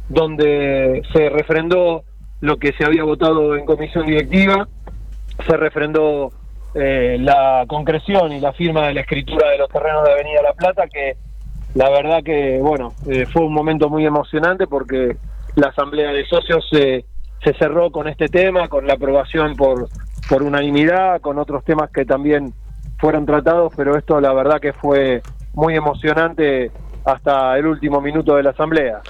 donde 0.09 1.01
se 1.13 1.29
refrendó 1.29 2.03
lo 2.41 2.57
que 2.57 2.73
se 2.73 2.85
había 2.85 3.03
votado 3.03 3.55
en 3.55 3.65
comisión 3.65 4.05
directiva, 4.05 4.67
se 5.47 5.57
refrendó 5.57 6.31
eh, 6.73 7.17
la 7.19 7.65
concreción 7.67 8.31
y 8.31 8.39
la 8.39 8.53
firma 8.53 8.87
de 8.87 8.93
la 8.93 9.01
escritura 9.01 9.49
de 9.49 9.57
los 9.57 9.69
terrenos 9.69 10.03
de 10.03 10.11
Avenida 10.11 10.41
La 10.41 10.53
Plata, 10.53 10.87
que 10.87 11.15
la 11.73 11.89
verdad 11.89 12.23
que, 12.23 12.59
bueno, 12.61 12.93
eh, 13.07 13.25
fue 13.25 13.43
un 13.43 13.53
momento 13.53 13.89
muy 13.89 14.05
emocionante 14.05 14.67
porque 14.67 15.17
la 15.55 15.67
asamblea 15.67 16.11
de 16.11 16.25
socios 16.25 16.67
se, 16.69 17.05
se 17.43 17.53
cerró 17.53 17.91
con 17.91 18.07
este 18.07 18.27
tema, 18.27 18.67
con 18.67 18.87
la 18.87 18.93
aprobación 18.93 19.55
por, 19.55 19.87
por 20.29 20.43
unanimidad, 20.43 21.21
con 21.21 21.39
otros 21.39 21.63
temas 21.63 21.89
que 21.91 22.05
también 22.05 22.53
fueron 22.97 23.25
tratados, 23.25 23.73
pero 23.75 23.97
esto 23.97 24.19
la 24.19 24.33
verdad 24.33 24.59
que 24.59 24.73
fue 24.73 25.21
muy 25.53 25.75
emocionante 25.75 26.71
hasta 27.05 27.57
el 27.57 27.67
último 27.67 28.01
minuto 28.01 28.35
de 28.35 28.43
la 28.43 28.49
asamblea. 28.49 29.01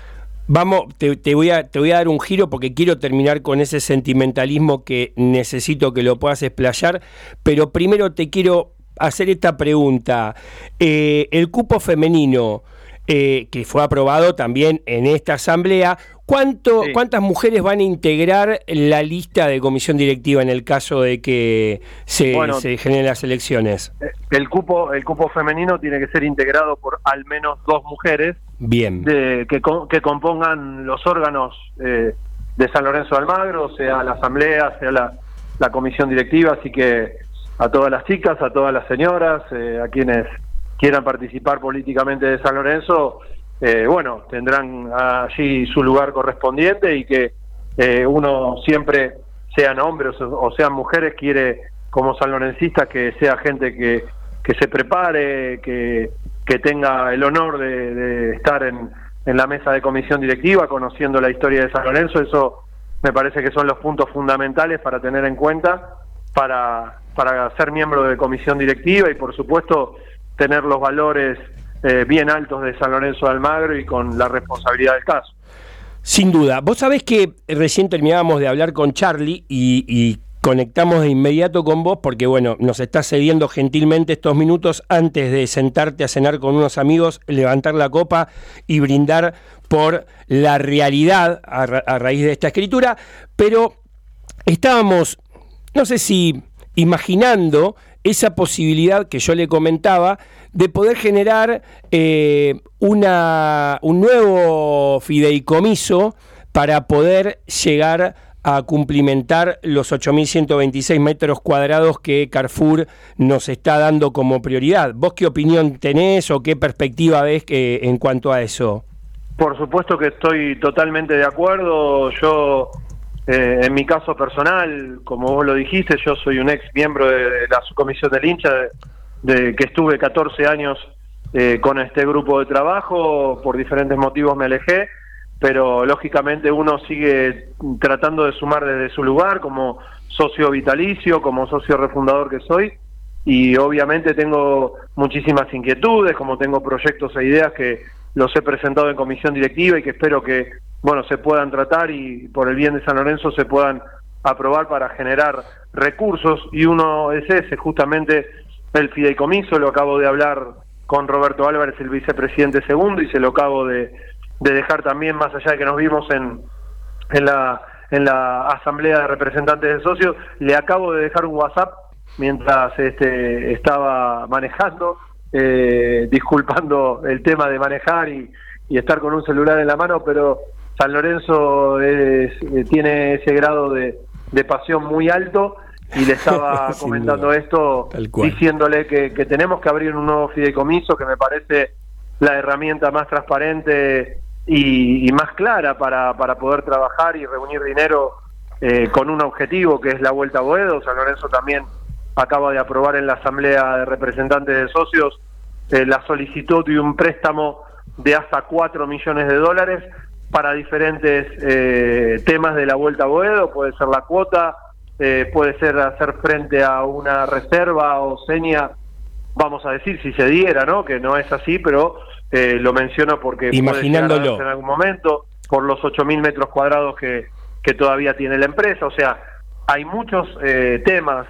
Vamos, 0.47 0.85
te, 0.97 1.15
te 1.15 1.33
voy 1.33 1.49
a, 1.49 1.63
te 1.63 1.79
voy 1.79 1.91
a 1.91 1.95
dar 1.95 2.07
un 2.07 2.19
giro 2.19 2.49
porque 2.49 2.73
quiero 2.73 2.99
terminar 2.99 3.41
con 3.41 3.61
ese 3.61 3.79
sentimentalismo 3.79 4.83
que 4.83 5.11
necesito 5.15 5.91
que 5.93 6.03
lo 6.03 6.17
puedas 6.19 6.43
explayar, 6.43 7.01
pero 7.41 7.71
primero 7.71 8.13
te 8.13 8.29
quiero 8.29 8.73
hacer 8.99 9.29
esta 9.29 9.57
pregunta. 9.57 10.35
Eh, 10.79 11.27
el 11.31 11.49
cupo 11.49 11.79
femenino, 11.79 12.63
eh, 13.07 13.47
que 13.51 13.65
fue 13.65 13.83
aprobado 13.83 14.35
también 14.35 14.81
en 14.85 15.07
esta 15.07 15.33
asamblea, 15.33 15.97
¿cuánto, 16.27 16.83
Sí. 16.83 16.91
¿cuántas 16.93 17.21
mujeres 17.21 17.61
van 17.63 17.79
a 17.79 17.83
integrar 17.83 18.59
la 18.67 19.01
lista 19.03 19.47
de 19.47 19.59
comisión 19.59 19.97
directiva 19.97 20.43
en 20.43 20.49
el 20.49 20.63
caso 20.63 21.01
de 21.01 21.21
que 21.21 21.81
se, 22.05 22.33
Bueno. 22.35 22.59
se 22.61 22.77
generen 22.77 23.07
las 23.07 23.23
elecciones? 23.23 23.91
Eh, 23.99 24.05
El 24.29 24.47
cupo, 24.49 24.93
el 24.93 25.03
cupo 25.03 25.27
femenino 25.29 25.79
tiene 25.79 25.99
que 25.99 26.07
ser 26.07 26.23
integrado 26.23 26.77
por 26.77 26.99
al 27.03 27.25
menos 27.25 27.57
dos 27.67 27.83
mujeres 27.83 28.35
Bien. 28.59 29.03
que, 29.03 29.61
co- 29.61 29.87
que 29.87 30.01
compongan 30.01 30.85
los 30.85 31.05
órganos 31.05 31.55
eh, 31.79 32.15
de 32.55 32.69
San 32.69 32.85
Lorenzo 32.85 33.15
de 33.15 33.21
Almagro, 33.21 33.69
sea 33.75 34.03
la 34.03 34.13
asamblea, 34.13 34.77
sea 34.79 34.91
la, 34.91 35.69
comisión 35.71 36.09
directiva, 36.09 36.57
así 36.59 36.71
que 36.71 37.17
a 37.57 37.69
todas 37.69 37.91
las 37.91 38.05
chicas, 38.05 38.41
a 38.41 38.49
todas 38.51 38.73
las 38.73 38.87
señoras, 38.87 39.43
eh, 39.51 39.81
a 39.83 39.87
quienes 39.89 40.25
quieran 40.77 41.03
participar 41.03 41.59
políticamente 41.59 42.25
de 42.25 42.39
San 42.39 42.55
Lorenzo, 42.55 43.19
eh, 43.61 43.85
bueno, 43.87 44.23
tendrán 44.29 44.89
allí 44.93 45.65
su 45.67 45.81
lugar 45.81 46.11
correspondiente 46.11 46.95
y 46.95 47.05
que 47.05 47.33
uno 48.07 48.55
siempre, 48.65 49.15
sean 49.53 49.79
hombres 49.79 50.15
o, 50.21 50.49
sean 50.55 50.71
mujeres, 50.71 51.13
quiere 51.17 51.61
como 51.89 52.15
sanlorencista 52.15 52.85
que 52.87 53.13
sea 53.19 53.35
gente 53.37 53.75
que 53.75 54.53
se 54.57 54.67
prepare, 54.69 55.59
que, 55.61 56.09
que 56.45 56.59
tenga 56.59 57.13
el 57.13 57.23
honor 57.23 57.57
de, 57.57 58.35
estar 58.35 58.63
en, 58.63 58.91
en 59.25 59.37
la 59.37 59.47
mesa 59.47 59.71
de 59.71 59.81
comisión 59.81 60.21
directiva, 60.21 60.67
conociendo 60.67 61.19
la 61.19 61.29
historia 61.29 61.65
de 61.65 61.71
San 61.71 61.83
Lorenzo, 61.83 62.21
eso 62.21 62.63
me 63.01 63.11
parece 63.11 63.41
que 63.43 63.51
son 63.51 63.67
los 63.67 63.77
puntos 63.79 64.09
fundamentales 64.11 64.79
para 64.79 64.99
tener 64.99 65.25
en 65.25 65.35
cuenta 65.35 65.95
para, 66.33 66.99
para 67.15 67.55
ser 67.55 67.71
miembro 67.71 68.03
de 68.03 68.17
comisión 68.17 68.57
directiva 68.57 69.09
y 69.09 69.15
por 69.15 69.35
supuesto 69.35 69.95
tener 70.37 70.63
los 70.63 70.79
valores 70.79 71.39
eh, 71.83 72.05
bien 72.07 72.29
altos 72.29 72.61
de 72.63 72.77
San 72.77 72.91
Lorenzo 72.91 73.25
de 73.25 73.31
Almagro 73.31 73.77
y 73.77 73.85
con 73.85 74.17
la 74.17 74.27
responsabilidad 74.27 74.93
del 74.93 75.03
caso. 75.03 75.33
Sin 76.01 76.31
duda. 76.31 76.61
Vos 76.61 76.79
sabés 76.79 77.03
que 77.03 77.33
recién 77.47 77.89
terminábamos 77.89 78.39
de 78.39 78.47
hablar 78.47 78.73
con 78.73 78.93
Charlie 78.93 79.45
y 79.47 80.19
conectamos 80.45 81.01
de 81.01 81.09
inmediato 81.09 81.63
con 81.63 81.81
vos 81.81 81.97
porque, 82.03 82.27
bueno, 82.27 82.55
nos 82.59 82.79
estás 82.79 83.07
cediendo 83.07 83.47
gentilmente 83.47 84.13
estos 84.13 84.35
minutos 84.35 84.83
antes 84.89 85.31
de 85.31 85.47
sentarte 85.47 86.03
a 86.03 86.07
cenar 86.07 86.37
con 86.37 86.53
unos 86.53 86.77
amigos, 86.77 87.19
levantar 87.25 87.73
la 87.73 87.89
copa 87.89 88.27
y 88.67 88.79
brindar 88.79 89.33
por 89.67 90.05
la 90.27 90.59
realidad 90.59 91.41
a, 91.45 91.65
ra- 91.65 91.83
a 91.87 91.97
raíz 91.97 92.21
de 92.21 92.31
esta 92.33 92.45
escritura. 92.49 92.95
Pero 93.35 93.81
estábamos, 94.45 95.17
no 95.73 95.83
sé 95.83 95.97
si 95.97 96.43
imaginando 96.75 97.75
esa 98.03 98.35
posibilidad 98.35 99.07
que 99.09 99.17
yo 99.17 99.33
le 99.33 99.47
comentaba 99.47 100.19
de 100.53 100.69
poder 100.69 100.95
generar 100.95 101.63
eh, 101.89 102.53
una, 102.77 103.79
un 103.81 103.99
nuevo 103.99 104.99
fideicomiso 104.99 106.15
para 106.51 106.85
poder 106.85 107.41
llegar 107.63 108.15
a 108.47 108.61
cumplimentar 108.61 109.57
los 109.63 109.91
8.126 109.91 110.99
metros 110.99 111.41
cuadrados 111.41 111.99
que 111.99 112.29
Carrefour 112.29 112.85
nos 113.17 113.49
está 113.49 113.79
dando 113.79 114.13
como 114.13 114.41
prioridad. 114.41 114.93
¿Vos 114.93 115.13
qué 115.15 115.25
opinión 115.25 115.79
tenés 115.79 116.29
o 116.29 116.43
qué 116.43 116.55
perspectiva 116.55 117.23
ves 117.23 117.43
que, 117.43 117.79
en 117.83 117.97
cuanto 117.97 118.31
a 118.31 118.43
eso? 118.43 118.85
Por 119.35 119.57
supuesto 119.57 119.97
que 119.97 120.09
estoy 120.09 120.59
totalmente 120.59 121.15
de 121.15 121.25
acuerdo. 121.25 122.11
Yo 122.21 122.69
Eh, 123.27 123.61
en 123.63 123.73
mi 123.73 123.85
caso 123.87 124.15
personal, 124.15 124.99
como 125.03 125.33
vos 125.33 125.43
lo 125.43 125.55
dijiste, 125.55 125.97
yo 126.05 126.15
soy 126.15 126.37
un 126.37 126.49
ex 126.49 126.63
miembro 126.75 127.09
de 127.09 127.47
la 127.49 127.59
subcomisión 127.67 128.11
del 128.11 128.23
hincha, 128.23 128.53
de, 128.53 128.69
de 129.23 129.55
que 129.55 129.65
estuve 129.65 129.97
14 129.97 130.45
años 130.45 130.77
eh, 131.33 131.59
con 131.59 131.79
este 131.79 132.05
grupo 132.05 132.39
de 132.39 132.45
trabajo, 132.45 133.41
por 133.43 133.57
diferentes 133.57 133.97
motivos 133.97 134.37
me 134.37 134.45
alejé, 134.45 134.87
pero 135.39 135.85
lógicamente 135.85 136.51
uno 136.51 136.79
sigue 136.87 137.49
tratando 137.79 138.25
de 138.25 138.31
sumar 138.33 138.65
desde 138.65 138.93
su 138.93 139.03
lugar 139.03 139.39
como 139.39 139.79
socio 140.07 140.49
vitalicio, 140.49 141.21
como 141.21 141.47
socio 141.47 141.77
refundador 141.77 142.29
que 142.29 142.39
soy, 142.39 142.73
y 143.25 143.57
obviamente 143.57 144.13
tengo 144.13 144.75
muchísimas 144.95 145.51
inquietudes, 145.53 146.15
como 146.15 146.37
tengo 146.37 146.61
proyectos 146.61 147.15
e 147.17 147.25
ideas 147.25 147.53
que 147.53 147.83
los 148.13 148.33
he 148.35 148.41
presentado 148.41 148.89
en 148.89 148.95
comisión 148.95 149.33
directiva 149.33 149.79
y 149.79 149.83
que 149.83 149.89
espero 149.89 150.21
que 150.21 150.51
bueno 150.81 151.03
se 151.05 151.17
puedan 151.17 151.51
tratar 151.51 151.89
y 151.91 152.27
por 152.29 152.47
el 152.47 152.55
bien 152.55 152.75
de 152.75 152.85
San 152.85 152.95
Lorenzo 152.95 153.31
se 153.31 153.45
puedan 153.45 153.81
aprobar 154.23 154.67
para 154.67 154.89
generar 154.89 155.43
recursos. 155.73 156.39
Y 156.51 156.65
uno 156.65 157.11
es 157.11 157.29
ese 157.29 157.57
justamente 157.57 158.27
el 158.73 158.89
fideicomiso 158.89 159.57
lo 159.57 159.69
acabo 159.69 159.97
de 159.97 160.07
hablar 160.07 160.47
con 160.85 161.07
Roberto 161.07 161.47
Álvarez 161.47 161.75
el 161.79 161.89
vicepresidente 161.89 162.61
segundo 162.67 163.01
y 163.01 163.09
se 163.09 163.19
lo 163.19 163.29
acabo 163.29 163.65
de, 163.65 163.91
de 164.39 164.53
dejar 164.53 164.83
también 164.83 165.15
más 165.15 165.33
allá 165.33 165.51
de 165.51 165.57
que 165.57 165.65
nos 165.65 165.77
vimos 165.77 166.05
en 166.11 166.41
en 167.11 167.25
la 167.25 167.61
en 167.91 168.03
la 168.03 168.47
asamblea 168.47 168.99
de 169.01 169.07
representantes 169.07 169.77
de 169.77 169.83
socios 169.83 170.15
le 170.39 170.55
acabo 170.55 170.91
de 170.93 171.03
dejar 171.03 171.25
un 171.25 171.35
WhatsApp 171.35 171.71
mientras 172.17 172.77
este 172.79 173.53
estaba 173.53 174.25
manejando 174.27 174.97
eh, 175.31 176.07
disculpando 176.11 177.01
el 177.05 177.21
tema 177.23 177.47
de 177.49 177.59
manejar 177.59 178.09
y, 178.09 178.31
y 178.69 178.77
estar 178.77 178.99
con 178.99 179.13
un 179.13 179.23
celular 179.23 179.59
en 179.59 179.67
la 179.67 179.75
mano, 179.75 180.03
pero 180.03 180.39
San 180.77 180.91
Lorenzo 180.93 181.79
es- 181.81 182.41
eh, 182.41 182.63
tiene 182.69 183.15
ese 183.15 183.33
grado 183.33 183.69
de, 183.69 183.99
de 184.31 184.43
pasión 184.43 184.83
muy 184.85 185.09
alto 185.09 185.57
y 185.95 186.05
le 186.05 186.13
estaba 186.13 186.71
comentando 186.79 187.27
duda. 187.27 187.37
esto 187.37 187.89
diciéndole 188.31 188.87
que, 188.87 189.13
que 189.13 189.25
tenemos 189.25 189.61
que 189.61 189.69
abrir 189.69 189.95
un 189.95 190.05
nuevo 190.07 190.29
fideicomiso 190.29 190.97
que 190.97 191.05
me 191.05 191.17
parece 191.17 191.71
la 192.19 192.33
herramienta 192.37 192.89
más 192.91 193.07
transparente 193.07 194.19
y, 194.45 195.07
y 195.07 195.11
más 195.11 195.31
clara 195.33 195.77
para, 195.77 196.15
para 196.15 196.35
poder 196.35 196.63
trabajar 196.63 197.15
y 197.15 197.25
reunir 197.25 197.61
dinero 197.63 198.13
eh, 198.61 198.89
con 198.91 199.09
un 199.09 199.21
objetivo 199.21 199.79
que 199.81 199.89
es 199.89 200.01
la 200.01 200.11
vuelta 200.11 200.39
a 200.39 200.43
Boedo. 200.43 200.81
San 200.81 200.95
Lorenzo 200.95 201.27
también 201.29 201.63
acaba 202.15 202.51
de 202.51 202.59
aprobar 202.59 202.95
en 202.95 203.07
la 203.07 203.13
Asamblea 203.13 203.77
de 203.77 203.85
Representantes 203.85 204.55
de 204.55 204.67
Socios 204.69 205.19
eh, 205.71 205.85
la 205.85 206.05
solicitud 206.05 206.63
de 206.65 206.79
un 206.79 206.95
préstamo 206.95 207.61
de 207.97 208.15
hasta 208.15 208.43
4 208.43 208.87
millones 208.87 209.27
de 209.27 209.35
dólares 209.35 209.83
para 210.31 210.53
diferentes 210.53 211.27
eh, 211.41 212.21
temas 212.25 212.55
de 212.55 212.65
la 212.65 212.75
vuelta 212.75 213.05
a 213.05 213.07
Boedo, 213.07 213.51
puede 213.51 213.73
ser 213.73 213.87
la 213.87 214.01
cuota, 214.01 214.55
eh, 214.99 215.29
puede 215.33 215.57
ser 215.59 215.77
hacer 215.79 216.13
frente 216.21 216.63
a 216.63 216.83
una 216.83 217.25
reserva 217.25 217.99
o 217.99 218.17
seña, 218.25 218.71
vamos 219.33 219.65
a 219.65 219.71
decir, 219.71 220.01
si 220.01 220.13
se 220.13 220.25
diera, 220.25 220.65
¿no? 220.65 220.83
Que 220.83 220.99
no 220.99 221.17
es 221.17 221.31
así, 221.31 221.59
pero 221.59 221.99
eh, 222.35 222.57
lo 222.59 222.73
menciono 222.73 223.19
porque 223.19 223.47
a 223.47 223.55
Imaginándolo. 223.55 224.35
en 224.41 224.47
algún 224.47 224.65
momento, 224.65 225.25
por 225.47 225.63
los 225.63 225.79
8.000 225.79 226.21
metros 226.21 226.49
cuadrados 226.49 226.95
que, 226.95 227.27
que 227.63 227.73
todavía 227.73 228.15
tiene 228.17 228.37
la 228.37 228.45
empresa, 228.45 228.85
o 228.85 228.91
sea, 228.91 229.21
hay 229.67 229.85
muchos 229.85 230.27
eh, 230.43 230.81
temas 230.85 231.27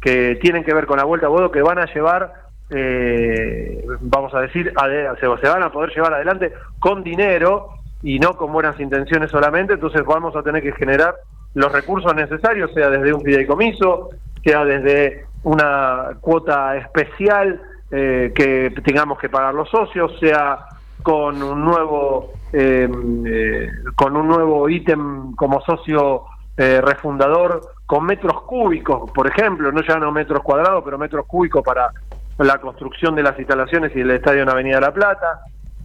que 0.00 0.36
tienen 0.40 0.64
que 0.64 0.72
ver 0.74 0.86
con 0.86 0.98
la 0.98 1.04
vuelta 1.04 1.26
a 1.26 1.30
Boedo 1.30 1.50
que 1.50 1.62
van 1.62 1.78
a 1.78 1.86
llevar, 1.92 2.32
eh, 2.70 3.84
vamos 4.00 4.34
a 4.34 4.40
decir, 4.40 4.72
ade- 4.76 5.08
se, 5.20 5.26
se 5.42 5.48
van 5.48 5.62
a 5.62 5.70
poder 5.72 5.90
llevar 5.94 6.14
adelante 6.14 6.52
con 6.78 7.02
dinero 7.02 7.68
y 8.02 8.18
no 8.18 8.36
con 8.36 8.52
buenas 8.52 8.78
intenciones 8.80 9.30
solamente, 9.30 9.74
entonces 9.74 10.02
vamos 10.04 10.36
a 10.36 10.42
tener 10.42 10.62
que 10.62 10.72
generar 10.72 11.14
los 11.54 11.72
recursos 11.72 12.14
necesarios, 12.14 12.72
sea 12.74 12.90
desde 12.90 13.12
un 13.12 13.22
fideicomiso, 13.22 14.10
sea 14.44 14.64
desde 14.64 15.26
una 15.42 16.10
cuota 16.20 16.76
especial 16.76 17.60
eh, 17.90 18.32
que 18.34 18.70
tengamos 18.82 19.18
que 19.18 19.28
pagar 19.28 19.54
los 19.54 19.68
socios, 19.68 20.12
sea 20.18 20.66
con 21.02 21.42
un 21.42 21.64
nuevo 21.64 22.32
eh, 22.52 22.88
eh, 23.26 23.70
con 23.94 24.16
un 24.16 24.28
nuevo 24.28 24.68
ítem 24.68 25.34
como 25.34 25.60
socio 25.60 26.24
eh, 26.56 26.80
refundador 26.80 27.60
con 27.84 28.04
metros 28.04 28.42
cúbicos, 28.42 29.10
por 29.10 29.26
ejemplo, 29.26 29.70
no 29.70 29.82
ya 29.82 29.98
no 29.98 30.10
metros 30.10 30.42
cuadrados, 30.42 30.82
pero 30.84 30.96
metros 30.96 31.26
cúbicos 31.26 31.62
para 31.62 31.90
la 32.38 32.58
construcción 32.58 33.14
de 33.14 33.22
las 33.22 33.38
instalaciones 33.38 33.94
y 33.94 34.00
el 34.00 34.10
estadio 34.10 34.42
en 34.42 34.48
Avenida 34.48 34.80
La 34.80 34.92
Plata. 34.92 35.40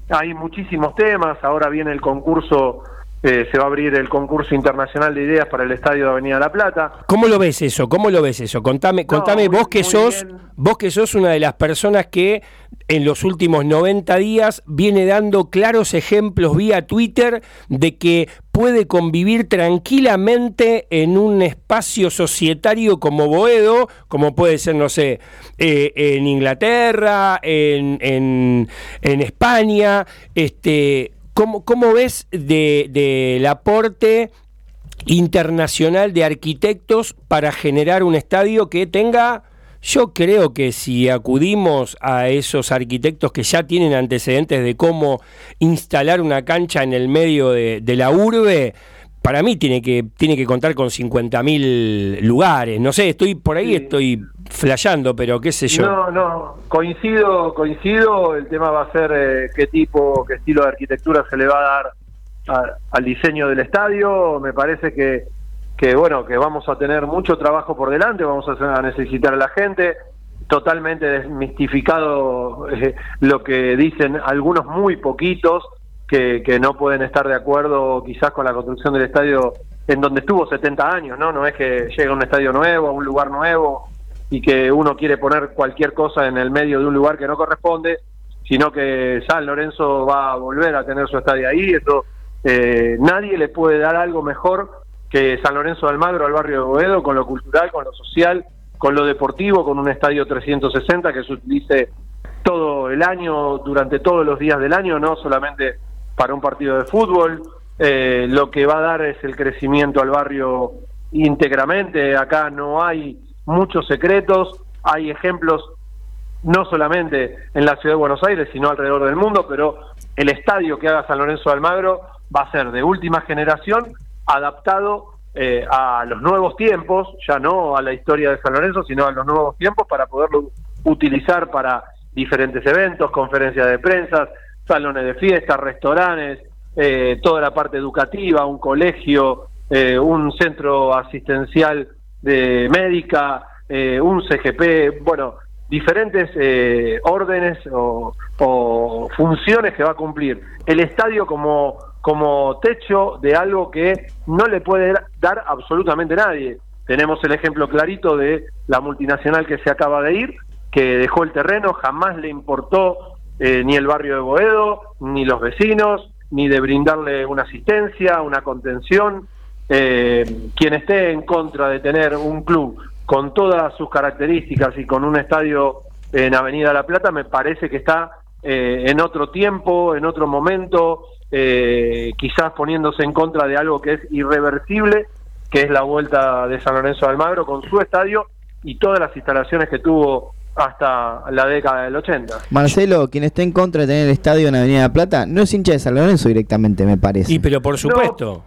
Hay 0.10 0.34
muchísimos 0.34 0.95
temas, 0.95 1.38
ahora 1.44 1.69
viene 1.69 1.91
el 1.91 2.02
concurso, 2.02 2.84
eh, 3.23 3.48
se 3.52 3.57
va 3.57 3.65
a 3.65 3.68
abrir 3.68 3.93
el 3.95 4.10
concurso 4.10 4.56
internacional 4.56 5.14
de 5.14 5.23
ideas 5.23 5.48
para 5.48 5.64
el 5.64 5.72
estadio 5.72 6.06
de 6.06 6.11
Avenida 6.11 6.39
La 6.39 6.52
Plata. 6.52 6.91
¿Cómo 7.07 7.27
lo 7.27 7.38
ves 7.38 7.61
eso? 7.61 7.88
¿Cómo 7.88 8.10
lo 8.10 8.22
ves 8.22 8.39
eso? 8.39 8.64
Contame, 8.64 9.06
contame 9.06 9.48
muy- 9.48 9.57
vos 9.60 9.68
que 9.68 9.84
sos, 9.84 10.23
bien. 10.26 10.38
vos 10.56 10.77
que 10.77 10.89
sos 10.91 11.14
una 11.15 11.30
de 11.30 11.39
las 11.39 11.53
personas 11.53 12.07
que 12.07 12.41
en 12.88 13.06
los 13.06 13.23
últimos 13.23 13.64
90 13.64 14.15
días 14.18 14.64
viene 14.65 15.06
dando 15.06 15.49
claros 15.49 15.93
ejemplos 15.93 16.57
vía 16.57 16.88
Twitter 16.88 17.41
de 17.69 17.98
que 17.98 18.27
puede 18.52 18.88
convivir 18.88 19.48
tranquilamente 19.48 20.88
en 20.89 21.18
un 21.18 21.41
espacio 21.41 22.10
societario 22.10 22.99
como 22.99 23.27
Boedo, 23.27 23.88
como 24.07 24.35
puede 24.35 24.57
ser, 24.57 24.76
no 24.76 24.89
sé, 24.89 25.19
eh, 25.57 25.91
en 25.95 26.27
Inglaterra, 26.27 27.39
en, 27.43 27.98
en- 28.02 28.68
en 29.02 29.22
España. 29.22 30.06
Este, 30.35 31.11
¿cómo, 31.33 31.63
cómo 31.65 31.93
ves 31.93 32.27
de- 32.31 32.87
del 32.89 33.45
aporte 33.45 34.31
internacional 35.05 36.13
de 36.13 36.23
arquitectos 36.23 37.15
para 37.27 37.51
generar 37.51 38.03
un 38.03 38.15
estadio 38.15 38.69
que 38.69 38.85
tenga, 38.87 39.43
yo 39.81 40.13
creo 40.13 40.53
que 40.53 40.71
si 40.71 41.09
acudimos 41.09 41.97
a 42.01 42.29
esos 42.29 42.71
arquitectos 42.71 43.31
que 43.31 43.43
ya 43.43 43.63
tienen 43.63 43.93
antecedentes 43.93 44.63
de 44.63 44.75
cómo 44.75 45.21
instalar 45.59 46.21
una 46.21 46.45
cancha 46.45 46.83
en 46.83 46.93
el 46.93 47.07
medio 47.07 47.49
de, 47.51 47.79
de 47.81 47.95
la 47.95 48.11
urbe, 48.11 48.75
para 49.22 49.43
mí 49.43 49.56
tiene 49.57 49.81
que, 49.81 50.06
tiene 50.18 50.35
que 50.35 50.45
contar 50.45 50.73
con 50.76 50.88
50.000 50.89 52.22
lugares. 52.22 52.80
No 52.80 52.91
sé, 52.91 53.10
estoy 53.10 53.35
por 53.35 53.57
ahí, 53.57 53.76
estoy 53.76 54.22
flasheando, 54.49 55.15
pero 55.15 55.39
qué 55.39 55.52
sé 55.52 55.68
yo. 55.68 55.84
No, 55.85 56.11
no, 56.11 56.56
coincido, 56.68 57.53
coincido. 57.53 58.35
El 58.35 58.48
tema 58.48 58.72
va 58.72 58.84
a 58.84 58.91
ser 58.91 59.11
eh, 59.14 59.49
qué 59.56 59.68
tipo, 59.68 60.26
qué 60.26 60.35
estilo 60.35 60.64
de 60.64 60.69
arquitectura 60.69 61.23
se 61.30 61.38
le 61.38 61.48
va 61.48 61.60
a 61.60 61.61
dar 61.61 61.85
a- 62.48 62.77
al 62.91 63.03
diseño 63.06 63.48
del 63.48 63.60
estadio. 63.60 64.39
Me 64.39 64.53
parece 64.53 64.93
que, 64.93 65.26
que 65.77 65.95
bueno, 65.95 66.26
que 66.26 66.38
vamos 66.38 66.68
a 66.68 66.76
tener 66.77 67.06
mucho 67.06 67.38
trabajo 67.38 67.76
por 67.77 67.89
delante, 67.91 68.23
vamos 68.23 68.45
a, 68.49 68.76
a 68.76 68.81
necesitar 68.81 69.34
a 69.34 69.38
la 69.38 69.49
gente. 69.49 69.95
Totalmente 70.48 71.06
desmistificado 71.06 72.68
eh, 72.69 72.95
lo 73.19 73.43
que 73.43 73.76
dicen 73.77 74.18
algunos 74.23 74.65
muy 74.65 74.98
poquitos 74.98 75.64
que, 76.11 76.59
no 76.59 76.73
pueden 76.73 77.03
estar 77.03 77.25
de 77.25 77.35
acuerdo 77.35 78.03
quizás 78.03 78.31
con 78.31 78.43
la 78.43 78.53
construcción 78.53 78.93
del 78.93 79.03
estadio 79.03 79.53
en 79.88 80.01
donde 80.01 80.19
estuvo 80.19 80.45
70 80.45 80.89
años, 80.89 81.17
¿no? 81.17 81.31
No 81.31 81.47
es 81.47 81.53
que 81.53 81.88
llega 81.97 82.11
un 82.11 82.21
estadio 82.21 82.51
nuevo, 82.51 82.89
a 82.89 82.91
un 82.91 83.05
lugar 83.05 83.31
nuevo, 83.31 83.88
y 84.29 84.41
que 84.41 84.69
uno 84.69 84.97
quiere 84.97 85.17
poner 85.17 85.51
cualquier 85.53 85.93
cosa 85.93 86.27
en 86.27 86.38
el 86.38 86.51
medio 86.51 86.79
de 86.79 86.85
un 86.85 86.93
lugar 86.93 87.17
que 87.17 87.27
no 87.27 87.38
corresponde, 87.38 87.99
sino 88.43 88.73
que 88.73 89.23
San 89.25 89.45
Lorenzo 89.45 90.05
va 90.05 90.33
a 90.33 90.35
volver 90.35 90.75
a 90.75 90.85
tener 90.85 91.07
su 91.07 91.17
estadio 91.17 91.47
ahí. 91.47 91.71
Eso, 91.71 92.03
eh, 92.43 92.97
nadie 92.99 93.38
le 93.38 93.47
puede 93.47 93.79
dar 93.79 93.95
algo 93.95 94.21
mejor 94.21 94.69
que 95.09 95.39
San 95.41 95.55
Lorenzo 95.55 95.85
de 95.85 95.93
Almagro 95.93 96.25
al 96.25 96.33
barrio 96.33 96.57
de 96.57 96.65
Boedo, 96.65 97.03
con 97.03 97.15
lo 97.15 97.25
cultural, 97.25 97.71
con 97.71 97.85
lo 97.85 97.93
social, 97.93 98.45
con 98.77 98.95
lo 98.95 99.05
deportivo, 99.05 99.63
con 99.63 99.79
un 99.79 99.88
estadio 99.88 100.25
360 100.25 101.13
que 101.13 101.23
se 101.23 101.33
utilice 101.33 101.89
todo 102.43 102.89
el 102.89 103.01
año, 103.01 103.59
durante 103.59 103.99
todos 103.99 104.25
los 104.25 104.39
días 104.39 104.59
del 104.59 104.73
año, 104.73 104.99
no 104.99 105.15
solamente 105.15 105.75
para 106.15 106.33
un 106.33 106.41
partido 106.41 106.77
de 106.77 106.85
fútbol. 106.85 107.41
Eh, 107.79 108.27
lo 108.29 108.51
que 108.51 108.65
va 108.65 108.77
a 108.77 108.81
dar 108.81 109.01
es 109.01 109.23
el 109.23 109.35
crecimiento 109.35 110.01
al 110.01 110.09
barrio 110.09 110.71
íntegramente. 111.11 112.15
Acá 112.15 112.49
no 112.49 112.83
hay 112.83 113.19
muchos 113.45 113.88
secretos, 113.88 114.61
hay 114.83 115.09
ejemplos 115.09 115.71
no 116.43 116.65
solamente 116.65 117.35
en 117.53 117.65
la 117.65 117.75
ciudad 117.77 117.93
de 117.95 117.99
Buenos 117.99 118.23
Aires, 118.23 118.49
sino 118.51 118.69
alrededor 118.69 119.05
del 119.05 119.15
mundo, 119.15 119.45
pero 119.47 119.77
el 120.15 120.29
estadio 120.29 120.79
que 120.79 120.88
haga 120.88 121.07
San 121.07 121.19
Lorenzo 121.19 121.49
de 121.49 121.55
Almagro 121.55 122.01
va 122.35 122.41
a 122.41 122.51
ser 122.51 122.71
de 122.71 122.83
última 122.83 123.21
generación, 123.21 123.93
adaptado 124.25 125.11
eh, 125.33 125.65
a 125.69 126.03
los 126.05 126.21
nuevos 126.21 126.55
tiempos, 126.55 127.07
ya 127.27 127.39
no 127.39 127.77
a 127.77 127.81
la 127.81 127.93
historia 127.93 128.31
de 128.31 128.41
San 128.41 128.53
Lorenzo, 128.53 128.83
sino 128.83 129.05
a 129.05 129.11
los 129.11 129.25
nuevos 129.25 129.57
tiempos 129.57 129.88
para 129.88 130.07
poderlo 130.07 130.51
utilizar 130.83 131.49
para 131.51 131.83
diferentes 132.13 132.65
eventos, 132.65 133.11
conferencias 133.11 133.67
de 133.67 133.79
prensa, 133.79 134.27
salones 134.72 135.03
de 135.03 135.15
fiesta, 135.15 135.57
restaurantes, 135.57 136.39
eh, 136.77 137.19
toda 137.22 137.41
la 137.41 137.53
parte 137.53 137.77
educativa, 137.77 138.45
un 138.45 138.57
colegio, 138.57 139.48
eh, 139.69 139.99
un 139.99 140.31
centro 140.31 140.95
asistencial 140.95 141.89
de 142.22 142.69
médica, 142.72 143.43
eh, 143.68 143.99
un 143.99 144.23
CGP, 144.23 145.02
bueno, 145.03 145.35
diferentes 145.69 146.30
órdenes 147.03 147.57
o, 147.72 148.14
o 148.39 149.10
funciones 149.15 149.73
que 149.73 149.84
va 149.84 149.91
a 149.91 149.95
cumplir 149.95 150.41
el 150.65 150.80
estadio 150.81 151.26
como, 151.26 151.77
como 152.02 152.60
techo 152.61 153.18
de 153.22 153.35
algo 153.35 153.72
que 153.72 154.07
no 154.27 154.45
le 154.45 154.61
puede 154.61 154.93
dar 155.19 155.43
absolutamente 155.45 156.15
nadie. 156.15 156.57
Tenemos 156.85 157.23
el 157.23 157.34
ejemplo 157.34 157.68
clarito 157.69 158.18
de 158.18 158.45
la 158.68 158.81
multinacional 158.81 159.45
que 159.45 159.57
se 159.60 159.69
acaba 159.69 160.02
de 160.02 160.14
ir, 160.14 160.35
que 160.72 160.98
dejó 160.98 161.23
el 161.23 161.31
terreno, 161.31 161.73
jamás 161.73 162.18
le 162.18 162.30
importó 162.30 163.10
eh, 163.43 163.63
ni 163.65 163.76
el 163.76 163.88
barrio 163.88 164.13
de 164.13 164.22
Boedo, 164.22 164.81
ni 164.99 165.26
los 165.26 165.41
vecinos, 165.41 166.07
ni 166.30 166.47
de 166.47 166.59
brindarle 166.59 167.26
una 167.26 167.41
asistencia, 167.41 168.22
una 168.22 168.41
contención. 168.41 169.27
Eh, 169.68 170.51
quien 170.55 170.76
esté 170.76 171.11
en 171.11 171.23
contra 171.23 171.68
de 171.69 171.80
tener 171.80 172.15
un 172.15 172.43
club 172.43 172.77
con 173.03 173.34
todas 173.34 173.76
sus 173.77 173.89
características 173.89 174.77
y 174.77 174.85
con 174.85 175.03
un 175.03 175.18
estadio 175.18 175.81
en 176.13 176.35
Avenida 176.35 176.72
La 176.72 176.85
Plata, 176.85 177.11
me 177.11 177.26
parece 177.26 177.68
que 177.68 177.77
está 177.77 178.11
eh, 178.43 178.84
en 178.88 179.01
otro 179.01 179.31
tiempo, 179.31 179.95
en 179.95 180.05
otro 180.05 180.27
momento, 180.27 181.05
eh, 181.31 182.11
quizás 182.19 182.51
poniéndose 182.51 183.01
en 183.01 183.11
contra 183.11 183.47
de 183.47 183.57
algo 183.57 183.81
que 183.81 183.93
es 183.93 184.11
irreversible, 184.11 185.07
que 185.49 185.61
es 185.61 185.72
la 185.72 185.81
vuelta 185.81 186.47
de 186.47 186.61
San 186.61 186.76
Lorenzo 186.76 187.07
de 187.07 187.13
Almagro 187.13 187.43
con 187.47 187.63
su 187.63 187.81
estadio 187.81 188.27
y 188.63 188.76
todas 188.76 188.99
las 188.99 189.15
instalaciones 189.15 189.68
que 189.68 189.80
tuvo 189.80 190.35
hasta 190.56 191.23
la 191.32 191.45
década 191.48 191.84
del 191.84 191.95
80. 191.95 192.36
Marcelo, 192.52 193.10
quien 193.10 193.23
esté 193.23 193.44
en 193.44 193.52
contra 193.52 193.82
de 193.82 193.88
tener 193.88 194.06
el 194.07 194.11
estadio 194.11 194.48
en 194.49 194.56
Avenida 194.56 194.82
La 194.82 194.94
Plata, 194.94 195.26
no 195.26 195.41
es 195.41 195.53
hincha 195.53 195.72
de 195.72 195.80
San 195.80 195.95
Lorenzo 195.95 196.28
directamente, 196.28 196.86
me 196.86 196.98
parece. 196.98 197.32
Y 197.34 197.40
pero 197.40 197.61
por 197.61 197.78
supuesto. 197.78 198.44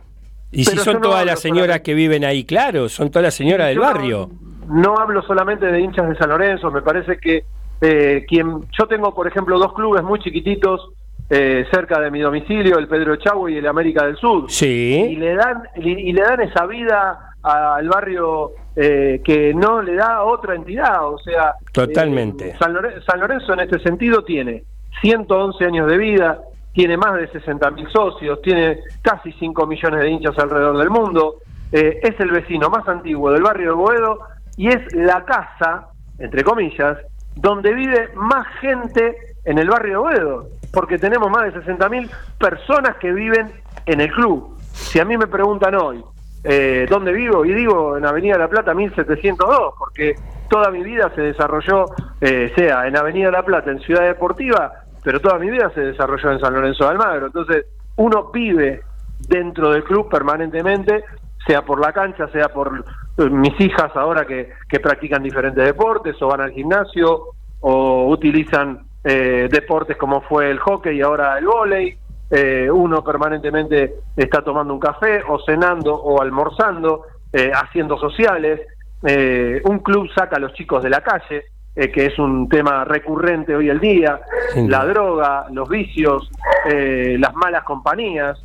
y 0.52 0.64
si 0.64 0.76
son 0.78 0.94
no 0.94 1.00
todas 1.00 1.24
las 1.26 1.40
señoras 1.40 1.80
que 1.80 1.94
viven 1.94 2.24
ahí, 2.24 2.44
claro, 2.44 2.88
son 2.88 3.10
todas 3.10 3.24
las 3.24 3.34
señoras 3.34 3.68
del 3.68 3.76
no- 3.78 3.82
barrio. 3.82 4.30
No, 4.68 4.96
hablo 4.98 5.20
solamente 5.22 5.66
de 5.66 5.80
hinchas 5.80 6.08
de 6.08 6.16
San 6.16 6.30
Lorenzo, 6.30 6.70
me 6.70 6.80
parece 6.82 7.18
que 7.18 7.44
eh, 7.80 8.24
quien 8.26 8.62
yo 8.78 8.86
tengo, 8.86 9.14
por 9.14 9.26
ejemplo, 9.26 9.58
dos 9.58 9.74
clubes 9.74 10.02
muy 10.02 10.18
chiquititos 10.20 10.90
eh, 11.28 11.64
cerca 11.70 12.00
de 12.00 12.10
mi 12.10 12.20
domicilio, 12.20 12.78
el 12.78 12.86
Pedro 12.88 13.16
Chavo 13.16 13.48
y 13.48 13.56
el 13.58 13.66
América 13.66 14.06
del 14.06 14.16
Sur. 14.16 14.44
Y 14.48 14.52
Sí, 14.52 15.16
le 15.18 15.34
dan 15.34 15.64
y, 15.76 15.90
y 15.90 16.12
le 16.12 16.22
dan 16.22 16.40
esa 16.42 16.64
vida 16.66 17.33
al 17.44 17.88
barrio 17.88 18.52
eh, 18.74 19.20
que 19.24 19.52
no 19.54 19.82
le 19.82 19.94
da 19.94 20.22
otra 20.24 20.54
entidad, 20.54 21.06
o 21.08 21.18
sea, 21.18 21.54
Totalmente. 21.72 22.48
eh, 22.50 22.56
San, 22.58 22.72
Loren- 22.74 23.04
San 23.04 23.20
Lorenzo 23.20 23.52
en 23.52 23.60
este 23.60 23.78
sentido 23.80 24.24
tiene 24.24 24.64
111 25.02 25.64
años 25.64 25.86
de 25.88 25.98
vida, 25.98 26.38
tiene 26.72 26.96
más 26.96 27.14
de 27.14 27.28
60 27.28 27.70
mil 27.72 27.86
socios, 27.88 28.40
tiene 28.42 28.78
casi 29.02 29.30
5 29.32 29.66
millones 29.66 30.00
de 30.00 30.10
hinchas 30.10 30.38
alrededor 30.38 30.78
del 30.78 30.90
mundo, 30.90 31.36
eh, 31.70 32.00
es 32.02 32.18
el 32.18 32.30
vecino 32.30 32.68
más 32.70 32.88
antiguo 32.88 33.30
del 33.30 33.42
barrio 33.42 33.70
de 33.70 33.74
Boedo 33.76 34.18
y 34.56 34.68
es 34.68 34.92
la 34.94 35.24
casa, 35.24 35.88
entre 36.18 36.42
comillas, 36.42 36.96
donde 37.36 37.74
vive 37.74 38.08
más 38.14 38.46
gente 38.60 39.16
en 39.44 39.58
el 39.58 39.68
barrio 39.68 39.92
de 39.92 39.98
Boedo, 39.98 40.46
porque 40.72 40.98
tenemos 40.98 41.30
más 41.30 41.44
de 41.52 41.60
60 41.60 41.88
mil 41.90 42.10
personas 42.38 42.96
que 42.96 43.12
viven 43.12 43.52
en 43.86 44.00
el 44.00 44.10
club. 44.10 44.56
Si 44.72 44.98
a 44.98 45.04
mí 45.04 45.16
me 45.18 45.26
preguntan 45.26 45.74
hoy, 45.74 46.02
eh, 46.44 46.86
¿dónde 46.88 47.12
vivo? 47.12 47.44
Y 47.44 47.54
digo 47.54 47.96
en 47.96 48.04
Avenida 48.04 48.38
La 48.38 48.48
Plata 48.48 48.74
1702, 48.74 49.74
porque 49.78 50.14
toda 50.48 50.70
mi 50.70 50.82
vida 50.82 51.10
se 51.14 51.22
desarrolló, 51.22 51.86
eh, 52.20 52.52
sea 52.54 52.86
en 52.86 52.96
Avenida 52.96 53.30
La 53.30 53.42
Plata, 53.42 53.70
en 53.70 53.80
Ciudad 53.80 54.02
Deportiva, 54.02 54.72
pero 55.02 55.20
toda 55.20 55.38
mi 55.38 55.50
vida 55.50 55.70
se 55.74 55.80
desarrolló 55.80 56.32
en 56.32 56.40
San 56.40 56.54
Lorenzo 56.54 56.84
de 56.84 56.90
Almagro. 56.90 57.26
Entonces, 57.26 57.66
uno 57.96 58.30
vive 58.32 58.82
dentro 59.28 59.70
del 59.70 59.84
club 59.84 60.08
permanentemente, 60.08 61.04
sea 61.46 61.62
por 61.62 61.80
la 61.80 61.92
cancha, 61.92 62.28
sea 62.28 62.48
por 62.48 62.84
eh, 63.18 63.30
mis 63.30 63.58
hijas 63.60 63.90
ahora 63.94 64.26
que, 64.26 64.52
que 64.68 64.80
practican 64.80 65.22
diferentes 65.22 65.64
deportes, 65.64 66.20
o 66.20 66.28
van 66.28 66.42
al 66.42 66.52
gimnasio, 66.52 67.30
o 67.60 68.08
utilizan 68.08 68.80
eh, 69.02 69.48
deportes 69.50 69.96
como 69.98 70.22
fue 70.22 70.50
el 70.50 70.58
hockey 70.58 70.98
y 70.98 71.02
ahora 71.02 71.38
el 71.38 71.46
vóley. 71.46 71.96
Eh, 72.36 72.68
uno 72.68 73.04
permanentemente 73.04 73.94
está 74.16 74.42
tomando 74.42 74.74
un 74.74 74.80
café 74.80 75.22
o 75.28 75.38
cenando 75.38 75.94
o 75.94 76.20
almorzando, 76.20 77.02
eh, 77.32 77.52
haciendo 77.54 77.96
sociales. 77.96 78.60
Eh, 79.04 79.62
un 79.66 79.78
club 79.78 80.08
saca 80.12 80.34
a 80.34 80.40
los 80.40 80.52
chicos 80.54 80.82
de 80.82 80.90
la 80.90 81.00
calle, 81.00 81.44
eh, 81.76 81.92
que 81.92 82.06
es 82.06 82.18
un 82.18 82.48
tema 82.48 82.84
recurrente 82.84 83.54
hoy 83.54 83.68
el 83.68 83.78
día, 83.78 84.20
la 84.56 84.84
droga, 84.84 85.46
los 85.52 85.68
vicios, 85.68 86.28
las 86.66 87.34
malas 87.36 87.62
compañías. 87.62 88.44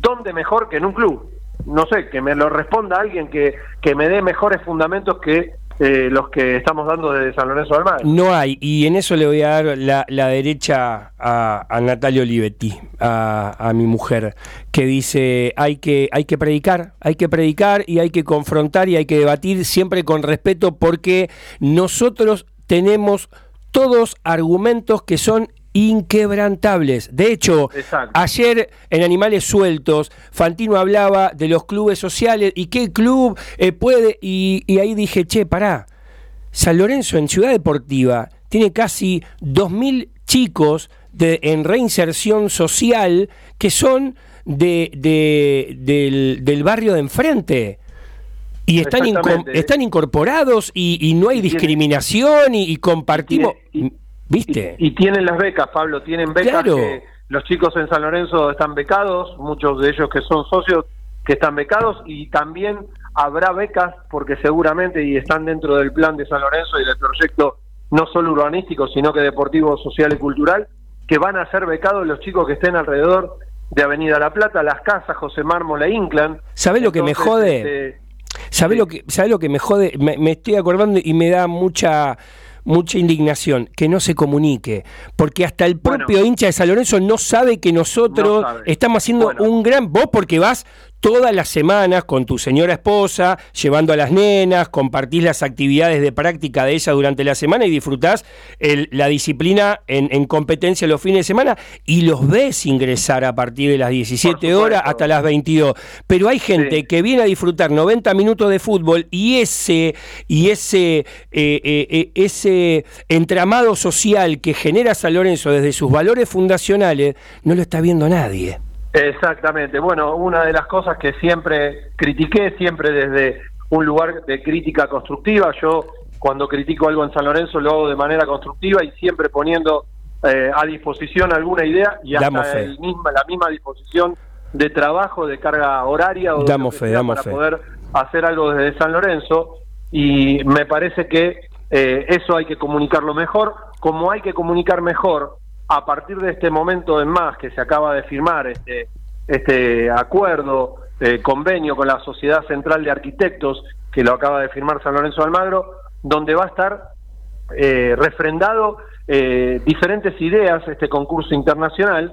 ¿Dónde 0.00 0.32
mejor 0.32 0.70
que 0.70 0.78
en 0.78 0.86
un 0.86 0.92
club? 0.94 1.30
No 1.66 1.84
sé, 1.84 2.08
que 2.08 2.22
me 2.22 2.34
lo 2.34 2.48
responda 2.48 2.96
alguien 2.96 3.28
que, 3.28 3.56
que 3.82 3.94
me 3.94 4.08
dé 4.08 4.22
mejores 4.22 4.62
fundamentos 4.62 5.18
que 5.18 5.52
eh, 5.80 6.08
los 6.10 6.28
que 6.30 6.56
estamos 6.56 6.86
dando 6.86 7.12
desde 7.12 7.34
San 7.34 7.48
Lorenzo 7.48 7.74
del 7.74 8.14
no 8.16 8.34
hay, 8.34 8.58
y 8.60 8.86
en 8.86 8.96
eso 8.96 9.16
le 9.16 9.26
voy 9.26 9.42
a 9.42 9.48
dar 9.48 9.78
la, 9.78 10.04
la 10.08 10.28
derecha 10.28 11.12
a, 11.18 11.66
a 11.68 11.80
Natalia 11.80 12.22
Olivetti, 12.22 12.78
a, 12.98 13.54
a 13.58 13.72
mi 13.72 13.86
mujer, 13.86 14.34
que 14.72 14.84
dice 14.84 15.52
hay 15.56 15.76
que, 15.76 16.08
hay 16.12 16.24
que 16.24 16.38
predicar, 16.38 16.94
hay 17.00 17.14
que 17.14 17.28
predicar 17.28 17.84
y 17.86 18.00
hay 18.00 18.10
que 18.10 18.24
confrontar 18.24 18.88
y 18.88 18.96
hay 18.96 19.06
que 19.06 19.18
debatir 19.18 19.64
siempre 19.64 20.04
con 20.04 20.22
respeto 20.22 20.76
porque 20.76 21.30
nosotros 21.60 22.46
tenemos 22.66 23.28
todos 23.70 24.16
argumentos 24.24 25.02
que 25.02 25.18
son 25.18 25.52
inquebrantables. 25.86 27.10
De 27.12 27.32
hecho, 27.32 27.70
Exacto. 27.74 28.10
ayer 28.14 28.70
en 28.90 29.02
Animales 29.02 29.44
Sueltos, 29.44 30.10
Fantino 30.32 30.76
hablaba 30.76 31.32
de 31.34 31.48
los 31.48 31.64
clubes 31.66 31.98
sociales 31.98 32.52
y 32.54 32.66
qué 32.66 32.92
club 32.92 33.38
eh, 33.58 33.72
puede, 33.72 34.18
y, 34.20 34.62
y 34.66 34.78
ahí 34.78 34.94
dije, 34.94 35.24
che, 35.26 35.46
pará, 35.46 35.86
San 36.50 36.78
Lorenzo 36.78 37.18
en 37.18 37.28
Ciudad 37.28 37.50
Deportiva 37.50 38.28
tiene 38.48 38.72
casi 38.72 39.22
2.000 39.42 40.08
chicos 40.26 40.90
de, 41.12 41.38
en 41.42 41.64
reinserción 41.64 42.50
social 42.50 43.28
que 43.58 43.70
son 43.70 44.16
de, 44.44 44.90
de- 44.96 45.76
del, 45.78 46.40
del 46.42 46.62
barrio 46.64 46.94
de 46.94 47.00
enfrente. 47.00 47.78
Y 48.66 48.80
están, 48.80 49.02
inco- 49.02 49.44
están 49.54 49.80
incorporados 49.80 50.70
y, 50.74 50.98
y 51.00 51.14
no 51.14 51.30
hay 51.30 51.40
discriminación 51.40 52.54
y, 52.54 52.64
y 52.64 52.76
compartimos... 52.76 53.52
y 53.72 53.92
¿Viste? 54.28 54.76
Y, 54.78 54.88
y 54.88 54.90
tienen 54.94 55.24
las 55.24 55.38
becas, 55.38 55.68
Pablo, 55.68 56.02
tienen 56.02 56.32
becas 56.32 56.50
Claro. 56.62 56.76
que 56.76 57.04
los 57.28 57.44
chicos 57.44 57.74
en 57.76 57.88
San 57.88 58.02
Lorenzo 58.02 58.50
están 58.50 58.74
becados, 58.74 59.36
muchos 59.38 59.80
de 59.80 59.90
ellos 59.90 60.08
que 60.10 60.20
son 60.22 60.44
socios 60.46 60.84
que 61.24 61.34
están 61.34 61.54
becados 61.56 62.02
y 62.06 62.28
también 62.30 62.78
habrá 63.14 63.52
becas 63.52 63.94
porque 64.10 64.36
seguramente 64.36 65.04
y 65.04 65.16
están 65.16 65.44
dentro 65.44 65.76
del 65.76 65.92
plan 65.92 66.16
de 66.16 66.24
San 66.26 66.40
Lorenzo 66.40 66.80
y 66.80 66.84
del 66.86 66.96
proyecto 66.96 67.58
no 67.90 68.06
solo 68.06 68.32
urbanístico, 68.32 68.86
sino 68.88 69.12
que 69.12 69.20
deportivo, 69.20 69.76
social 69.78 70.12
y 70.12 70.16
cultural, 70.16 70.68
que 71.06 71.18
van 71.18 71.36
a 71.36 71.50
ser 71.50 71.66
becados 71.66 72.06
los 72.06 72.20
chicos 72.20 72.46
que 72.46 72.52
estén 72.54 72.76
alrededor 72.76 73.38
de 73.70 73.82
Avenida 73.82 74.18
La 74.18 74.32
Plata, 74.32 74.62
Las 74.62 74.80
Casas, 74.82 75.16
José 75.16 75.42
Mármola, 75.42 75.88
Inclan. 75.88 76.40
¿Sabés 76.54 76.82
lo 76.82 76.92
que 76.92 77.02
me 77.02 77.12
jode? 77.14 77.56
este, 77.58 78.00
¿Sabes 78.50 78.78
lo 78.78 78.86
que 78.86 79.04
sabe 79.08 79.28
lo 79.28 79.38
que 79.38 79.48
me 79.50 79.58
jode? 79.58 79.92
Me, 79.98 80.16
me 80.18 80.32
estoy 80.32 80.56
acordando 80.56 80.98
y 81.02 81.12
me 81.14 81.28
da 81.30 81.46
mucha 81.46 82.16
mucha 82.64 82.98
indignación 82.98 83.68
que 83.76 83.88
no 83.88 84.00
se 84.00 84.14
comunique, 84.14 84.84
porque 85.16 85.44
hasta 85.44 85.66
el 85.66 85.74
Bueno. 85.76 86.06
propio 86.06 86.24
hincha 86.24 86.46
de 86.46 86.52
San 86.52 86.68
Lorenzo 86.68 87.00
no 87.00 87.18
sabe 87.18 87.58
que 87.60 87.72
nosotros 87.72 88.42
No 88.42 88.48
sabe. 88.48 88.62
estamos 88.66 88.98
haciendo 89.02 89.26
Bueno. 89.26 89.44
un 89.44 89.62
gran 89.62 89.92
vos 89.92 90.06
porque 90.12 90.38
vas 90.38 90.66
todas 91.00 91.34
las 91.34 91.48
semanas 91.48 92.04
con 92.04 92.26
tu 92.26 92.38
señora 92.38 92.74
esposa, 92.74 93.38
llevando 93.60 93.92
a 93.92 93.96
las 93.96 94.10
nenas, 94.10 94.68
compartís 94.68 95.22
las 95.22 95.42
actividades 95.42 96.00
de 96.02 96.12
práctica 96.12 96.64
de 96.64 96.72
ella 96.74 96.92
durante 96.92 97.24
la 97.24 97.34
semana 97.34 97.66
y 97.66 97.70
disfrutás 97.70 98.24
el- 98.58 98.88
la 98.92 99.06
disciplina 99.06 99.80
en, 99.86 100.08
en 100.12 100.24
competencia 100.24 100.88
los 100.88 101.00
fines 101.00 101.18
de 101.20 101.24
semana 101.24 101.56
y 101.84 102.02
los 102.02 102.26
ves 102.28 102.66
ingresar 102.66 103.24
a 103.24 103.34
partir 103.34 103.70
de 103.70 103.78
las 103.78 103.90
17 103.90 104.34
supuesto. 104.34 104.60
horas 104.60 104.82
hasta 104.84 105.06
las 105.06 105.22
22. 105.22 105.74
Pero 106.06 106.28
hay 106.28 106.38
gente 106.38 106.76
Sí. 106.76 106.82
que 106.84 107.02
viene 107.02 107.22
a 107.22 107.26
disfrutar 107.26 107.70
90 107.70 108.12
minutos 108.14 108.50
de 108.50 108.58
fútbol 108.58 109.06
y 109.10 109.36
ese, 109.40 109.94
y 110.26 110.50
ese, 110.50 110.98
eh, 110.98 111.04
eh, 111.32 111.86
eh, 111.90 112.10
ese 112.14 112.84
entramado 113.08 113.76
social 113.76 114.40
que 114.40 114.54
genera 114.54 114.94
San 114.94 115.14
Lorenzo 115.14 115.50
desde 115.50 115.72
sus 115.72 115.90
valores 115.90 116.28
fundacionales 116.28 117.14
no 117.44 117.54
lo 117.54 117.62
está 117.62 117.80
viendo 117.80 118.08
nadie. 118.08 118.58
Exactamente. 118.92 119.78
Bueno, 119.78 120.16
una 120.16 120.44
de 120.44 120.52
las 120.52 120.66
cosas 120.66 120.96
que 120.98 121.12
siempre 121.14 121.90
critiqué, 121.96 122.54
siempre 122.56 122.90
desde 122.90 123.42
un 123.70 123.84
lugar 123.84 124.24
de 124.24 124.42
crítica 124.42 124.86
constructiva, 124.88 125.52
yo 125.60 125.86
cuando 126.18 126.48
critico 126.48 126.88
algo 126.88 127.04
en 127.04 127.12
San 127.12 127.24
Lorenzo 127.24 127.60
lo 127.60 127.70
hago 127.70 127.88
de 127.88 127.96
manera 127.96 128.26
constructiva 128.26 128.82
y 128.82 128.90
siempre 128.92 129.28
poniendo 129.28 129.84
eh, 130.24 130.50
a 130.54 130.64
disposición 130.66 131.32
alguna 131.32 131.64
idea 131.64 132.00
y 132.02 132.16
hasta 132.16 132.60
el 132.60 132.78
misma, 132.80 133.12
la 133.12 133.24
misma 133.28 133.48
disposición 133.50 134.16
de 134.52 134.70
trabajo, 134.70 135.26
de 135.26 135.38
carga 135.38 135.84
horaria 135.84 136.34
o 136.34 136.40
de 136.40 136.50
Damos 136.50 136.74
fe, 136.74 136.90
damos 136.90 137.16
para 137.16 137.22
fe. 137.22 137.30
poder 137.30 137.60
hacer 137.92 138.24
algo 138.24 138.52
desde 138.52 138.76
San 138.78 138.92
Lorenzo 138.92 139.58
y 139.92 140.42
me 140.44 140.66
parece 140.66 141.06
que 141.06 141.40
eh, 141.70 142.06
eso 142.08 142.36
hay 142.36 142.46
que 142.46 142.56
comunicarlo 142.56 143.14
mejor, 143.14 143.54
como 143.80 144.10
hay 144.10 144.22
que 144.22 144.32
comunicar 144.32 144.80
mejor 144.82 145.36
a 145.68 145.84
partir 145.84 146.18
de 146.18 146.32
este 146.32 146.50
momento 146.50 147.00
en 147.00 147.08
más 147.08 147.36
que 147.36 147.50
se 147.50 147.60
acaba 147.60 147.94
de 147.94 148.02
firmar 148.04 148.46
este, 148.46 148.88
este 149.26 149.90
acuerdo, 149.90 150.76
eh, 151.00 151.20
convenio 151.22 151.76
con 151.76 151.86
la 151.86 152.00
Sociedad 152.00 152.44
Central 152.46 152.82
de 152.82 152.90
Arquitectos, 152.90 153.62
que 153.92 154.02
lo 154.02 154.14
acaba 154.14 154.40
de 154.40 154.48
firmar 154.48 154.82
San 154.82 154.94
Lorenzo 154.94 155.22
Almagro, 155.22 155.72
donde 156.02 156.34
va 156.34 156.44
a 156.44 156.48
estar 156.48 156.82
eh, 157.56 157.94
refrendado 157.96 158.78
eh, 159.06 159.60
diferentes 159.64 160.20
ideas 160.20 160.66
este 160.68 160.88
concurso 160.88 161.34
internacional 161.34 162.12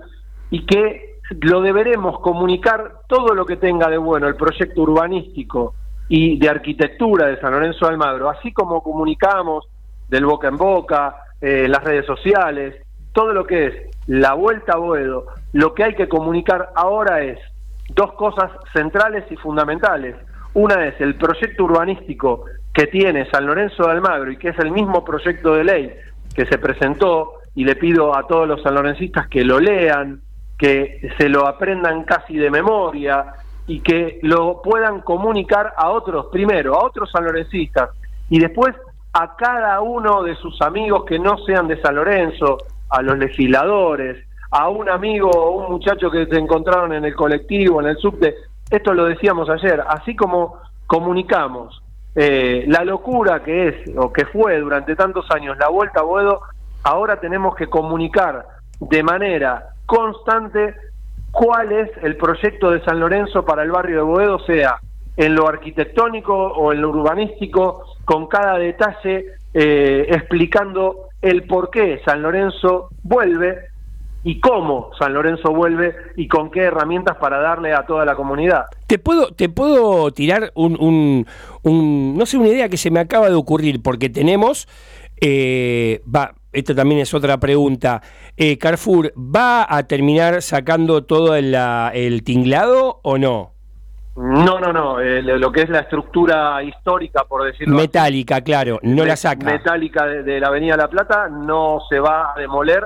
y 0.49 0.65
que 0.65 1.15
lo 1.41 1.61
deberemos 1.61 2.19
comunicar 2.19 2.99
todo 3.07 3.34
lo 3.34 3.45
que 3.45 3.57
tenga 3.57 3.90
de 3.90 3.98
bueno 3.98 4.27
el 4.27 4.36
proyecto 4.36 4.82
urbanístico 4.82 5.73
y 6.07 6.38
de 6.38 6.49
arquitectura 6.49 7.27
de 7.27 7.40
San 7.41 7.52
Lorenzo 7.52 7.88
Almagro, 7.88 8.30
así 8.30 8.53
como 8.53 8.82
comunicamos 8.82 9.68
del 10.07 10.26
boca 10.26 10.48
en 10.48 10.57
boca, 10.57 11.15
eh, 11.41 11.68
las 11.68 11.84
redes 11.84 12.06
sociales, 12.06 12.76
todo 13.15 13.33
lo 13.33 13.47
que 13.47 13.67
es 13.67 13.73
la 14.07 14.33
vuelta 14.33 14.73
a 14.73 14.77
Boedo, 14.77 15.25
lo 15.53 15.73
que 15.73 15.85
hay 15.85 15.95
que 15.95 16.09
comunicar 16.09 16.69
ahora 16.75 17.23
es 17.23 17.39
dos 17.89 18.13
cosas 18.13 18.51
centrales 18.73 19.23
y 19.31 19.37
fundamentales. 19.37 20.17
Una 20.53 20.85
es 20.85 20.99
el 20.99 21.15
proyecto 21.15 21.63
urbanístico 21.63 22.43
que 22.73 22.87
tiene 22.87 23.27
San 23.31 23.45
Lorenzo 23.45 23.83
de 23.83 23.91
Almagro 23.91 24.31
y 24.31 24.37
que 24.37 24.49
es 24.49 24.59
el 24.59 24.69
mismo 24.69 25.05
proyecto 25.05 25.55
de 25.55 25.63
ley 25.63 25.95
que 26.35 26.45
se 26.45 26.57
presentó 26.57 27.35
y 27.55 27.63
le 27.63 27.77
pido 27.77 28.15
a 28.15 28.27
todos 28.27 28.47
los 28.49 28.61
sanlorencistas 28.61 29.29
que 29.29 29.45
lo 29.45 29.61
lean, 29.61 30.19
que 30.59 31.09
se 31.17 31.29
lo 31.29 31.47
aprendan 31.47 32.03
casi 32.03 32.35
de 32.35 32.51
memoria 32.51 33.27
y 33.65 33.79
que 33.79 34.19
lo 34.23 34.61
puedan 34.61 34.99
comunicar 35.01 35.73
a 35.77 35.89
otros, 35.89 36.27
primero, 36.33 36.75
a 36.75 36.85
otros 36.85 37.09
sanlorencistas 37.11 37.91
y 38.29 38.39
después 38.39 38.75
a 39.13 39.37
cada 39.37 39.79
uno 39.79 40.21
de 40.23 40.35
sus 40.35 40.61
amigos 40.61 41.05
que 41.05 41.17
no 41.17 41.37
sean 41.45 41.69
de 41.69 41.81
San 41.81 41.95
Lorenzo, 41.95 42.57
a 42.90 43.02
los 43.02 43.18
legisladores, 43.18 44.26
a 44.52 44.70
un 44.70 44.90
amigo 44.90 45.30
o 45.30 45.64
un 45.64 45.72
muchacho 45.72 46.10
que 46.10 46.26
se 46.28 46.38
encontraron 46.38 46.94
en 46.94 47.06
el 47.06 47.16
colectivo, 47.16 47.82
en 47.82 47.88
el 47.88 47.98
subte. 47.98 48.36
Esto 48.70 48.94
lo 48.94 49.06
decíamos 49.06 49.49
ayer, 49.49 49.84
así 49.88 50.16
como 50.16 50.60
comunicamos 50.88 51.82
eh, 52.16 52.64
la 52.68 52.86
locura 52.86 53.44
que 53.44 53.68
es 53.68 53.76
o 53.98 54.14
que 54.14 54.26
fue 54.26 54.57
durante 54.60 54.95
tantos 54.95 55.26
años 55.32 55.57
la 55.57 55.68
vuelta 55.68 55.99
a 55.99 56.03
Boedo, 56.03 56.41
ahora 56.84 57.20
tenemos 57.20 57.56
que 57.56 57.68
comunicar 57.68 58.45
de 58.80 59.03
manera 59.03 59.70
constante 59.86 60.76
cuál 61.32 61.74
es 61.74 61.90
el 62.02 62.16
proyecto 62.16 62.72
de 62.72 62.82
San 62.86 63.02
Lorenzo 63.02 63.44
para 63.44 63.64
el 63.64 63.72
barrio 63.72 63.98
de 63.98 64.03
Boedo, 64.03 64.40
sea 64.40 64.80
en 65.18 65.36
lo 65.36 65.48
arquitectónico 65.48 66.34
o 66.34 66.72
en 66.72 66.82
lo 66.82 66.90
urbanístico, 66.90 67.84
con 68.06 68.28
cada 68.28 68.57
detalle 68.57 69.26
eh, 69.53 70.06
explicando 70.10 71.05
el 71.26 71.43
por 71.47 71.72
qué 71.72 71.99
San 72.06 72.22
Lorenzo 72.22 72.89
vuelve 73.02 73.57
y 74.23 74.39
cómo 74.39 74.91
San 74.97 75.14
Lorenzo 75.14 75.52
vuelve 75.52 75.95
y 76.15 76.27
con 76.27 76.52
qué 76.52 76.61
herramientas 76.61 77.18
para 77.18 77.39
darle 77.39 77.73
a 77.73 77.85
toda 77.85 78.06
la 78.06 78.15
comunidad. 78.15 78.65
Te 78.85 78.99
puedo, 78.99 79.31
te 79.31 79.49
puedo 79.49 80.11
tirar 80.11 80.52
un, 80.53 81.26
un, 81.64 82.18
no 82.18 82.26
sé, 82.26 82.38
una 82.38 82.49
idea 82.49 82.69
que 82.69 82.77
se 82.77 82.91
me 82.91 82.99
acaba 82.99 83.27
de 83.30 83.35
ocurrir, 83.35 83.81
porque 83.81 84.10
tenemos, 84.10 84.68
eh, 85.19 86.02
va, 86.14 86.35
esta 86.53 86.76
también 86.76 87.02
es 87.02 87.14
otra 87.14 87.39
pregunta, 87.39 88.03
eh, 88.38 88.60
Carrefour, 88.60 89.11
¿va 89.15 89.65
a 89.68 89.84
terminar 89.88 90.43
sacando 90.43 91.06
todo 91.06 91.35
el, 91.35 91.56
el 91.93 92.23
tinglado 92.23 92.99
o 93.03 93.18
no? 93.18 93.55
No, 94.15 94.59
no, 94.61 94.71
no, 94.71 94.99
eh, 95.01 95.21
lo 95.21 95.51
que 95.51 95.63
es 95.63 95.69
la 95.69 95.79
estructura 95.79 96.63
histórica, 96.63 97.25
por 97.25 97.43
decirlo 97.43 97.75
así, 97.75 97.83
Metálica, 97.87 98.41
claro, 98.41 98.79
no 98.81 99.03
la 99.05 99.17
saca. 99.17 99.45
metálica 99.45 100.05
de, 100.05 100.23
de 100.23 100.39
la 100.39 100.47
Avenida 100.47 100.77
La 100.77 100.87
Plata 100.87 101.27
no 101.29 101.79
se 101.89 101.99
va 101.99 102.31
a 102.33 102.39
demoler 102.39 102.83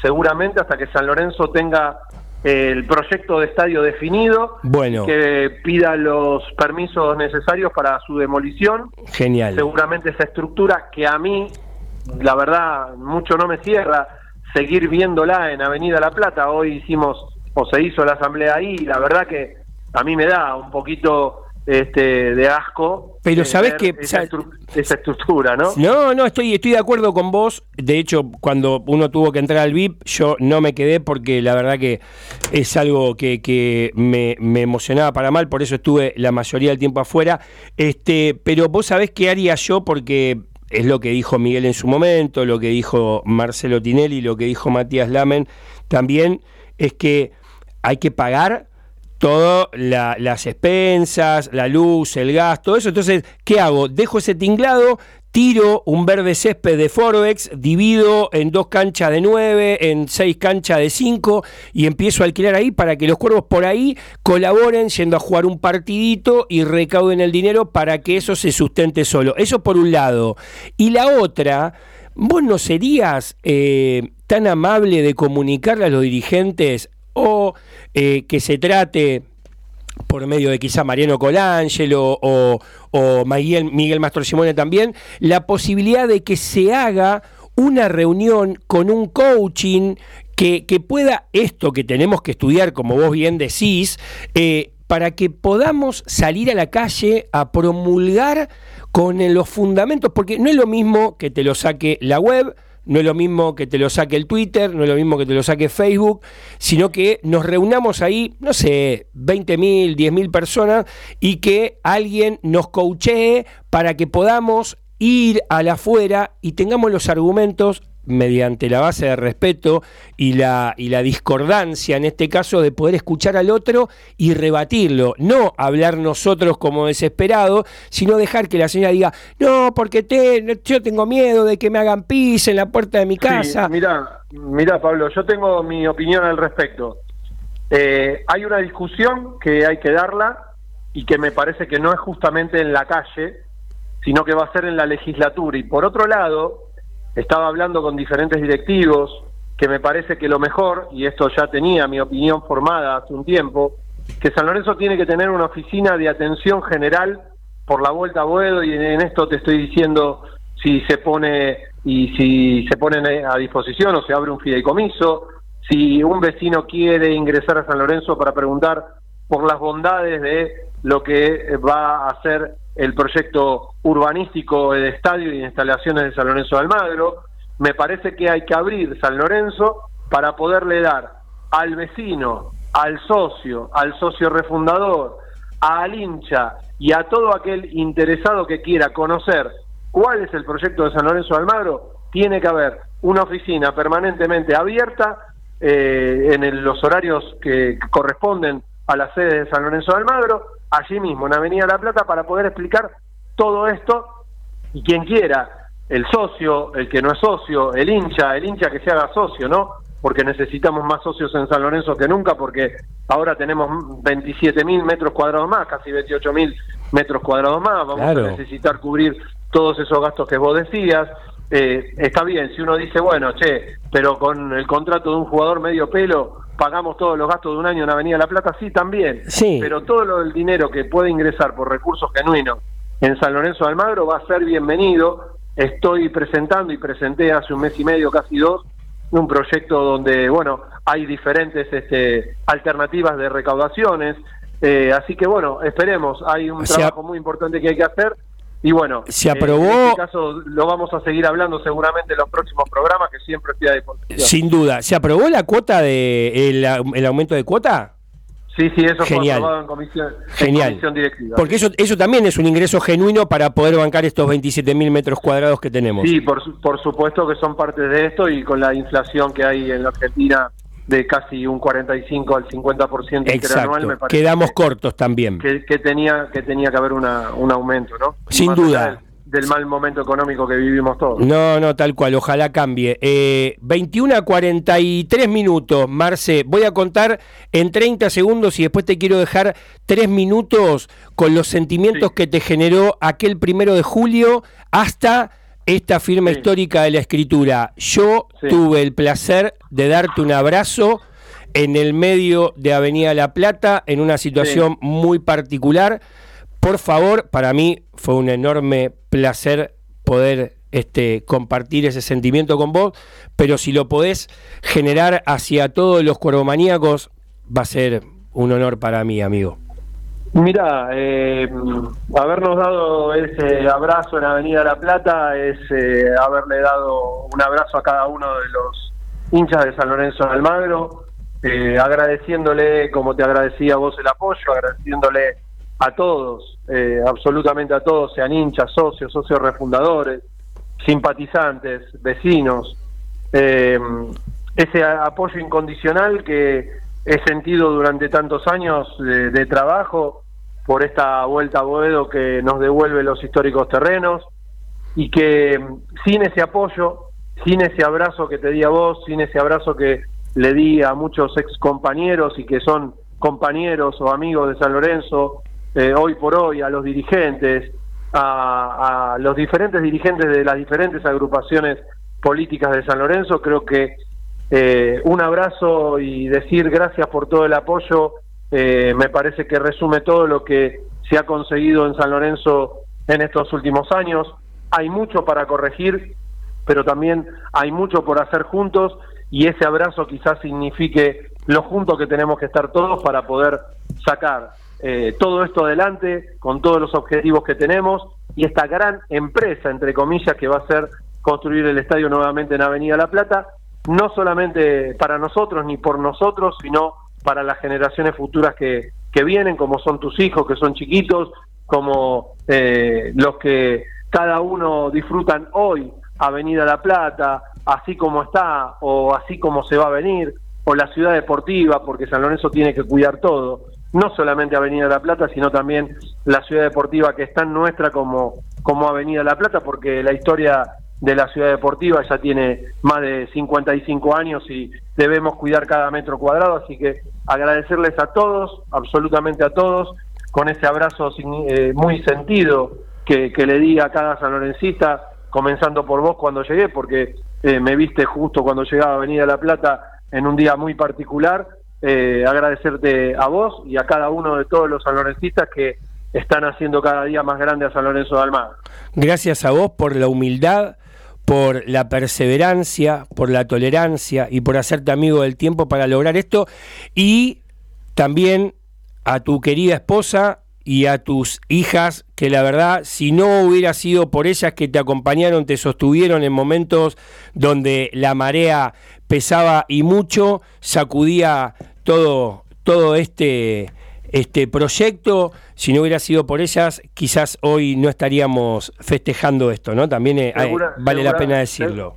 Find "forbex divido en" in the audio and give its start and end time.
56.88-58.50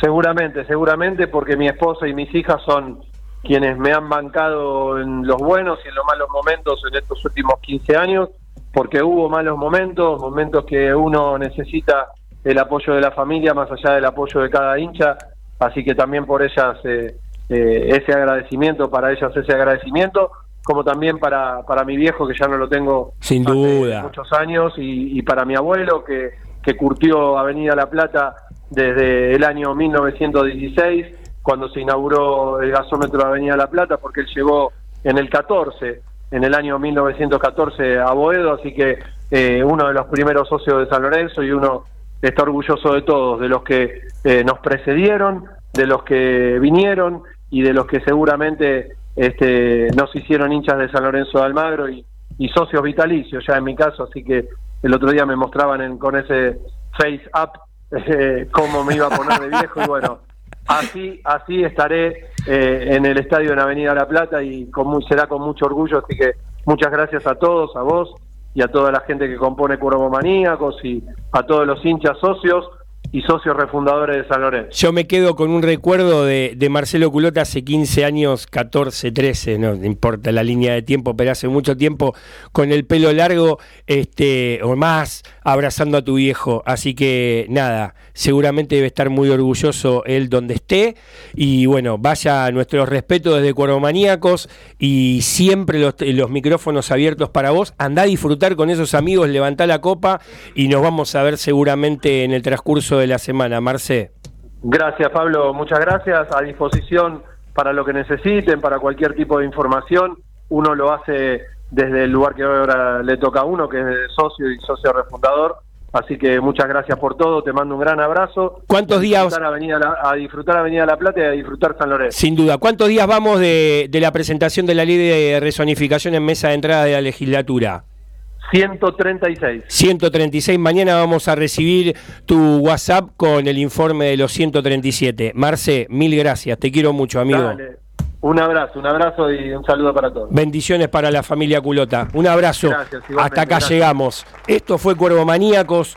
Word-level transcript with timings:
Seguramente, 0.00 0.64
seguramente, 0.66 1.28
porque 1.28 1.56
mi 1.56 1.68
esposa 1.68 2.06
y 2.06 2.14
mis 2.14 2.32
hijas 2.34 2.60
son 2.66 3.00
quienes 3.42 3.78
me 3.78 3.92
han 3.92 4.08
bancado 4.08 5.00
en 5.00 5.26
los 5.26 5.38
buenos 5.38 5.78
y 5.84 5.88
en 5.88 5.94
los 5.94 6.04
malos 6.04 6.28
momentos 6.32 6.80
en 6.90 6.96
estos 6.98 7.24
últimos 7.24 7.54
15 7.60 7.96
años, 7.96 8.28
porque 8.72 9.02
hubo 9.02 9.28
malos 9.28 9.56
momentos, 9.56 10.20
momentos 10.20 10.64
que 10.64 10.94
uno 10.94 11.38
necesita 11.38 12.08
el 12.42 12.58
apoyo 12.58 12.94
de 12.94 13.00
la 13.00 13.10
familia 13.12 13.54
más 13.54 13.70
allá 13.70 13.94
del 13.94 14.04
apoyo 14.04 14.40
de 14.40 14.50
cada 14.50 14.78
hincha, 14.78 15.16
así 15.58 15.84
que 15.84 15.94
también 15.94 16.26
por 16.26 16.42
ellas 16.42 16.76
eh, 16.84 17.16
eh, 17.48 17.88
ese 18.02 18.12
agradecimiento, 18.12 18.90
para 18.90 19.12
ellas 19.12 19.34
ese 19.36 19.52
agradecimiento, 19.52 20.30
como 20.64 20.82
también 20.82 21.18
para, 21.18 21.62
para 21.62 21.84
mi 21.84 21.96
viejo 21.96 22.26
que 22.26 22.34
ya 22.38 22.48
no 22.48 22.56
lo 22.56 22.68
tengo 22.68 23.12
Sin 23.20 23.46
hace 23.46 23.54
duda. 23.54 24.02
muchos 24.02 24.32
años 24.32 24.72
y, 24.78 25.18
y 25.18 25.22
para 25.22 25.44
mi 25.44 25.54
abuelo 25.54 26.02
que, 26.02 26.30
que 26.62 26.76
curtió 26.76 27.38
Avenida 27.38 27.76
La 27.76 27.88
Plata 27.90 28.34
desde 28.70 29.34
el 29.34 29.44
año 29.44 29.74
1916 29.74 31.06
cuando 31.42 31.68
se 31.68 31.80
inauguró 31.80 32.60
el 32.62 32.70
gasómetro 32.70 33.18
de 33.20 33.26
Avenida 33.26 33.56
La 33.56 33.68
Plata 33.68 33.98
porque 33.98 34.22
él 34.22 34.26
llegó 34.34 34.72
en 35.04 35.18
el 35.18 35.28
14 35.28 36.00
en 36.30 36.44
el 36.44 36.54
año 36.54 36.78
1914 36.78 37.98
a 37.98 38.12
Boedo 38.12 38.54
así 38.54 38.72
que 38.74 38.98
eh, 39.30 39.62
uno 39.62 39.88
de 39.88 39.94
los 39.94 40.06
primeros 40.06 40.48
socios 40.48 40.80
de 40.80 40.86
San 40.86 41.02
Lorenzo 41.02 41.42
y 41.42 41.50
uno 41.50 41.84
está 42.22 42.42
orgulloso 42.42 42.94
de 42.94 43.02
todos 43.02 43.40
de 43.40 43.48
los 43.48 43.62
que 43.62 44.00
eh, 44.24 44.42
nos 44.44 44.58
precedieron 44.60 45.44
de 45.74 45.86
los 45.86 46.02
que 46.04 46.58
vinieron 46.60 47.22
y 47.50 47.62
de 47.62 47.72
los 47.74 47.86
que 47.86 48.00
seguramente 48.00 48.96
este, 49.16 49.88
nos 49.96 50.14
hicieron 50.14 50.52
hinchas 50.52 50.78
de 50.78 50.90
San 50.90 51.04
Lorenzo 51.04 51.38
de 51.38 51.44
Almagro 51.44 51.88
y, 51.88 52.04
socios 52.54 52.82
vitalicios, 52.82 53.44
ya 53.46 53.56
en 53.56 53.64
mi 53.64 53.74
caso, 53.76 54.04
así 54.04 54.24
que 54.24 54.48
el 54.82 54.94
otro 54.94 55.10
día 55.10 55.24
me 55.24 55.36
mostraban 55.36 55.80
en- 55.80 55.98
con 55.98 56.16
ese 56.16 56.58
face 56.98 57.22
up 57.40 57.50
eh, 58.06 58.48
cómo 58.50 58.82
me 58.84 58.96
iba 58.96 59.06
a 59.06 59.10
poner 59.10 59.40
de 59.40 59.48
viejo 59.48 59.82
y 59.82 59.86
bueno, 59.86 60.18
así 60.66 61.20
así 61.24 61.62
estaré 61.62 62.30
eh, 62.46 62.88
en 62.96 63.06
el 63.06 63.18
estadio 63.18 63.52
en 63.52 63.60
Avenida 63.60 63.94
La 63.94 64.08
Plata 64.08 64.42
y 64.42 64.68
con 64.70 65.00
será 65.04 65.26
con 65.26 65.42
mucho 65.42 65.66
orgullo, 65.66 65.98
así 65.98 66.16
que 66.16 66.32
muchas 66.66 66.90
gracias 66.90 67.24
a 67.26 67.36
todos, 67.36 67.74
a 67.76 67.82
vos 67.82 68.12
y 68.54 68.62
a 68.62 68.68
toda 68.68 68.90
la 68.90 69.00
gente 69.00 69.28
que 69.28 69.36
compone 69.36 69.78
Cuervo 69.78 70.10
Maníacos 70.10 70.84
y 70.84 71.02
a 71.32 71.42
todos 71.44 71.66
los 71.66 71.84
hinchas 71.84 72.18
socios 72.18 72.68
y 73.12 73.22
socios 73.22 73.56
refundadores 73.56 74.16
de 74.16 74.28
San 74.28 74.40
Lorenzo. 74.40 74.70
Yo 74.72 74.92
me 74.92 75.06
quedo 75.06 75.36
con 75.36 75.50
un 75.50 75.62
recuerdo 75.62 76.24
de, 76.24 76.68
Marcelo 76.70 77.10
Culota 77.12 77.42
hace 77.42 77.62
15 77.62 78.04
años, 78.04 78.46
14, 78.46 79.12
13, 79.12 79.58
no 79.58 79.74
importa 79.84 80.32
la 80.32 80.42
línea 80.42 80.72
de 80.72 80.82
tiempo, 80.82 81.16
pero 81.16 81.30
hace 81.30 81.46
mucho 81.46 81.76
tiempo 81.76 82.14
con 82.50 82.72
el 82.72 82.84
pelo 82.84 83.12
largo 83.12 83.58
este, 83.86 84.60
o 84.62 84.74
más, 84.74 85.22
abrazando 85.42 85.98
a 85.98 86.02
tu 86.02 86.16
viejo. 86.16 86.62
Así 86.66 86.94
que 86.94 87.46
nada, 87.48 87.94
seguramente 88.14 88.76
debe 88.76 88.88
estar 88.88 89.10
muy 89.10 89.28
orgulloso 89.28 90.04
él 90.06 90.28
donde 90.28 90.54
esté. 90.54 90.96
Y 91.34 91.66
bueno, 91.66 91.98
vaya 91.98 92.50
nuestro 92.50 92.86
respeto 92.86 93.36
desde 93.36 93.54
Cuervomaníacos 93.54 94.48
y 94.78 95.20
siempre 95.22 95.78
los, 95.78 95.94
los 96.00 96.30
micrófonos 96.30 96.90
abiertos 96.90 97.30
para 97.30 97.50
vos. 97.50 97.74
Andá 97.78 98.02
a 98.02 98.06
disfrutar 98.06 98.56
con 98.56 98.70
esos 98.70 98.94
amigos, 98.94 99.28
levantá 99.28 99.66
la 99.66 99.80
copa 99.80 100.20
y 100.54 100.68
nos 100.68 100.82
vamos 100.82 101.14
a 101.14 101.22
ver 101.22 101.38
seguramente 101.38 102.24
en 102.24 102.32
el 102.32 102.42
transcurso 102.42 102.93
de 102.98 103.06
la 103.06 103.18
semana. 103.18 103.60
Marce. 103.60 104.12
Gracias, 104.62 105.10
Pablo. 105.10 105.52
Muchas 105.52 105.78
gracias. 105.80 106.26
A 106.34 106.40
disposición 106.42 107.22
para 107.54 107.72
lo 107.72 107.84
que 107.84 107.92
necesiten, 107.92 108.60
para 108.60 108.78
cualquier 108.78 109.14
tipo 109.14 109.38
de 109.38 109.44
información. 109.46 110.16
Uno 110.48 110.74
lo 110.74 110.92
hace 110.92 111.42
desde 111.70 112.04
el 112.04 112.10
lugar 112.10 112.34
que 112.34 112.42
ahora 112.42 113.02
le 113.02 113.16
toca 113.16 113.40
a 113.40 113.44
uno, 113.44 113.68
que 113.68 113.80
es 113.80 113.86
de 113.86 113.96
socio 114.14 114.50
y 114.50 114.58
socio 114.60 114.92
refundador. 114.92 115.56
Así 115.92 116.18
que 116.18 116.40
muchas 116.40 116.66
gracias 116.66 116.98
por 116.98 117.16
todo. 117.16 117.42
Te 117.44 117.52
mando 117.52 117.74
un 117.76 117.80
gran 117.80 118.00
abrazo. 118.00 118.62
¿Cuántos 118.66 118.98
A 118.98 119.00
días- 119.00 119.32
Avenida 119.38 119.78
La- 119.78 119.96
a 120.02 120.14
disfrutar 120.14 120.56
Avenida 120.56 120.84
La 120.86 120.96
Plata 120.96 121.20
y 121.20 121.22
a 121.24 121.30
disfrutar 121.30 121.76
San 121.78 121.88
Lorenzo. 121.90 122.18
Sin 122.18 122.34
duda. 122.34 122.58
¿Cuántos 122.58 122.88
días 122.88 123.06
vamos 123.06 123.38
de, 123.38 123.86
de 123.88 124.00
la 124.00 124.10
presentación 124.10 124.66
de 124.66 124.74
la 124.74 124.84
ley 124.84 124.96
de 124.96 125.38
rezonificación 125.40 126.14
en 126.16 126.24
mesa 126.24 126.48
de 126.48 126.54
entrada 126.54 126.84
de 126.84 126.92
la 126.94 127.00
legislatura? 127.00 127.84
136. 128.50 129.64
136. 129.66 130.58
Mañana 130.58 130.96
vamos 130.96 131.28
a 131.28 131.34
recibir 131.34 131.96
tu 132.26 132.58
WhatsApp 132.58 133.10
con 133.16 133.46
el 133.46 133.58
informe 133.58 134.06
de 134.06 134.16
los 134.16 134.32
137. 134.32 135.32
Marce, 135.34 135.86
mil 135.90 136.16
gracias. 136.16 136.58
Te 136.58 136.70
quiero 136.70 136.92
mucho, 136.92 137.20
amigo. 137.20 137.42
Dale. 137.42 137.78
Un 138.20 138.40
abrazo, 138.40 138.78
un 138.78 138.86
abrazo 138.86 139.30
y 139.30 139.52
un 139.52 139.62
saludo 139.64 139.92
para 139.92 140.10
todos. 140.10 140.30
Bendiciones 140.30 140.88
para 140.88 141.10
la 141.10 141.22
familia 141.22 141.60
Culota. 141.60 142.08
Un 142.14 142.26
abrazo. 142.26 142.70
Gracias, 142.70 143.02
Hasta 143.10 143.42
acá 143.42 143.44
gracias. 143.44 143.70
llegamos. 143.70 144.26
Esto 144.46 144.78
fue 144.78 144.96
Cuervo 144.96 145.26
Maníacos. 145.26 145.94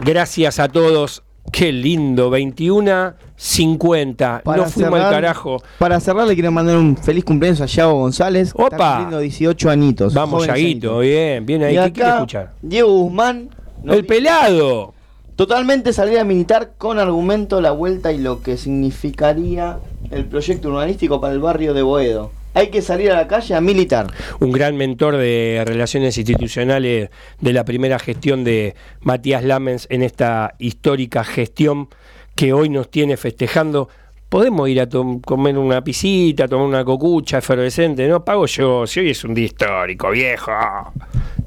Gracias 0.00 0.58
a 0.58 0.68
todos. 0.68 1.22
Qué 1.52 1.70
lindo. 1.70 2.28
21 2.28 3.14
50. 3.42 4.42
No 4.44 4.66
fuimos 4.66 5.00
al 5.00 5.10
carajo. 5.10 5.62
Para 5.78 5.98
cerrar, 5.98 6.26
le 6.26 6.34
quiero 6.34 6.52
mandar 6.52 6.76
un 6.76 6.94
feliz 6.94 7.24
cumpleaños 7.24 7.62
a 7.62 7.66
Yago 7.66 7.94
González. 7.94 8.52
Opa. 8.54 8.66
Está 8.66 8.96
cumpliendo 8.96 9.18
18 9.18 9.70
añitos. 9.70 10.12
Vamos, 10.12 10.46
Yaguito. 10.46 10.98
Bien, 10.98 11.46
bien 11.46 11.62
ahí. 11.62 11.78
Y 11.78 11.82
¿Qué 11.84 11.92
quiere 11.92 12.08
acá, 12.10 12.18
escuchar? 12.18 12.52
Diego 12.60 12.90
Guzmán. 12.98 13.48
nos 13.82 13.96
El 13.96 14.04
pelado. 14.04 14.92
Totalmente 15.36 15.94
salida 15.94 16.22
militar 16.22 16.72
con 16.76 16.98
argumento 16.98 17.62
la 17.62 17.70
vuelta 17.70 18.12
y 18.12 18.18
lo 18.18 18.42
que 18.42 18.58
significaría 18.58 19.78
el 20.10 20.26
proyecto 20.26 20.68
urbanístico 20.68 21.18
para 21.18 21.32
el 21.32 21.40
barrio 21.40 21.72
de 21.72 21.80
Boedo. 21.80 22.32
Hay 22.52 22.68
que 22.68 22.82
salir 22.82 23.10
a 23.10 23.14
la 23.14 23.26
calle 23.26 23.54
a 23.54 23.62
militar. 23.62 24.08
un 24.40 24.52
gran 24.52 24.76
mentor 24.76 25.16
de 25.16 25.62
relaciones 25.66 26.18
institucionales 26.18 27.08
de 27.40 27.52
la 27.54 27.64
primera 27.64 27.98
gestión 27.98 28.44
de 28.44 28.74
Matías 29.00 29.44
Lamens 29.44 29.86
en 29.88 30.02
esta 30.02 30.56
histórica 30.58 31.24
gestión 31.24 31.88
que 32.40 32.54
hoy 32.54 32.70
nos 32.70 32.90
tiene 32.90 33.18
festejando. 33.18 33.86
Podemos 34.30 34.66
ir 34.66 34.80
a 34.80 34.88
comer 34.88 35.58
una 35.58 35.84
pisita, 35.84 36.48
tomar 36.48 36.68
una 36.68 36.84
cocucha 36.86 37.36
efervescente, 37.36 38.08
¿no? 38.08 38.24
Pago 38.24 38.46
yo, 38.46 38.86
si 38.86 39.00
hoy 39.00 39.10
es 39.10 39.22
un 39.24 39.34
día 39.34 39.44
histórico, 39.44 40.08
viejo. 40.08 40.50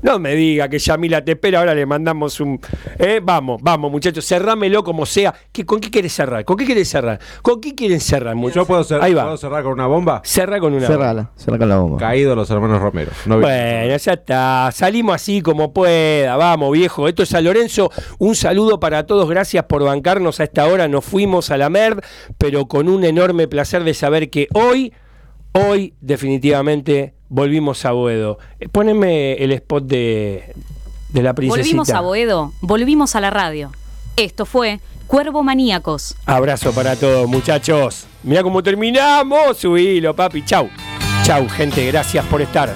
No 0.04 0.20
me 0.20 0.36
diga 0.36 0.68
que 0.70 0.78
Yamila 0.80 1.24
te 1.24 1.32
espera, 1.32 1.60
ahora 1.60 1.74
le 1.74 1.86
mandamos 1.86 2.40
un... 2.40 2.60
¿eh? 3.00 3.20
Vamos, 3.24 3.62
vamos 3.64 3.90
muchachos, 3.90 4.26
cerrámelo 4.26 4.84
como 4.84 5.06
sea. 5.06 5.34
¿Qué, 5.52 5.66
¿Con 5.66 5.80
qué 5.80 5.90
quieres 5.90 6.14
cerrar? 6.14 6.44
¿Con 6.46 6.58
qué 6.58 6.66
quieres 6.66 6.90
cerrar? 6.90 7.20
¿Con 7.42 7.62
qué 7.62 7.74
quieren 7.74 8.00
cerrar, 8.02 8.36
muchachos? 8.36 8.64
¿Yo 8.64 8.66
puedo, 8.68 8.84
cer- 8.84 9.02
Ahí 9.02 9.14
va. 9.14 9.24
puedo 9.24 9.38
cerrar 9.38 9.64
con 9.64 9.72
una 9.74 9.88
bomba? 9.88 10.22
Cerra 10.26 10.60
con 10.60 10.74
una... 10.74 10.86
Cerrala, 10.88 11.32
cerra 11.36 11.58
con 11.58 11.70
la 11.70 11.78
bomba. 11.78 11.98
Caído 11.98 12.36
los 12.36 12.50
hermanos 12.52 12.82
Romero. 12.82 13.12
No 13.26 13.40
Bueno, 13.40 13.88
ya 13.88 13.96
está. 13.96 14.70
Salimos 14.74 15.16
así 15.16 15.42
como 15.42 15.72
pueda. 15.74 16.36
Vamos, 16.36 16.72
viejo. 16.74 17.08
Esto 17.08 17.24
es 17.24 17.30
San 17.30 17.46
Lorenzo. 17.46 17.90
Un 18.20 18.36
saludo 18.36 18.80
para 18.82 19.06
todos. 19.06 19.30
Gracias 19.30 19.64
por 19.66 19.84
bancarnos 19.84 20.40
a 20.40 20.44
esta 20.44 20.68
hora. 20.68 20.88
Nos 20.90 21.06
fuimos 21.06 21.50
a 21.50 21.58
la 21.58 21.70
MERD, 21.70 22.00
pero 22.38 22.66
con 22.68 22.90
un 22.90 23.06
enorme 23.06 23.48
placer 23.48 23.86
de 23.86 23.94
saber 23.94 24.30
que 24.30 24.50
hoy, 24.54 24.92
hoy, 25.54 25.94
definitivamente, 26.02 27.14
volvimos 27.34 27.84
a 27.86 27.92
Boedo. 27.92 28.38
Eh, 28.60 28.70
Poneme 28.70 29.34
el 29.34 29.52
spot 29.54 29.86
de, 29.86 30.54
de 31.10 31.24
la 31.24 31.34
princesita. 31.34 31.64
Volvimos 31.66 31.90
a 31.90 32.02
Boedo, 32.02 32.54
volvimos 32.62 33.16
a 33.16 33.22
la 33.22 33.32
radio. 33.32 33.72
Esto 34.16 34.46
fue 34.46 34.80
Cuervo 35.08 35.42
Maníacos. 35.42 36.16
Abrazo 36.26 36.72
para 36.74 36.96
todos, 36.96 37.28
muchachos. 37.28 38.06
Mira 38.22 38.44
cómo 38.44 38.62
terminamos. 38.62 39.58
Subilo, 39.58 40.16
papi. 40.16 40.46
Chau. 40.46 40.70
Chau, 41.24 41.50
gente. 41.50 41.86
Gracias 41.88 42.24
por 42.28 42.42
estar. 42.42 42.74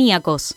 Maníacos, 0.00 0.54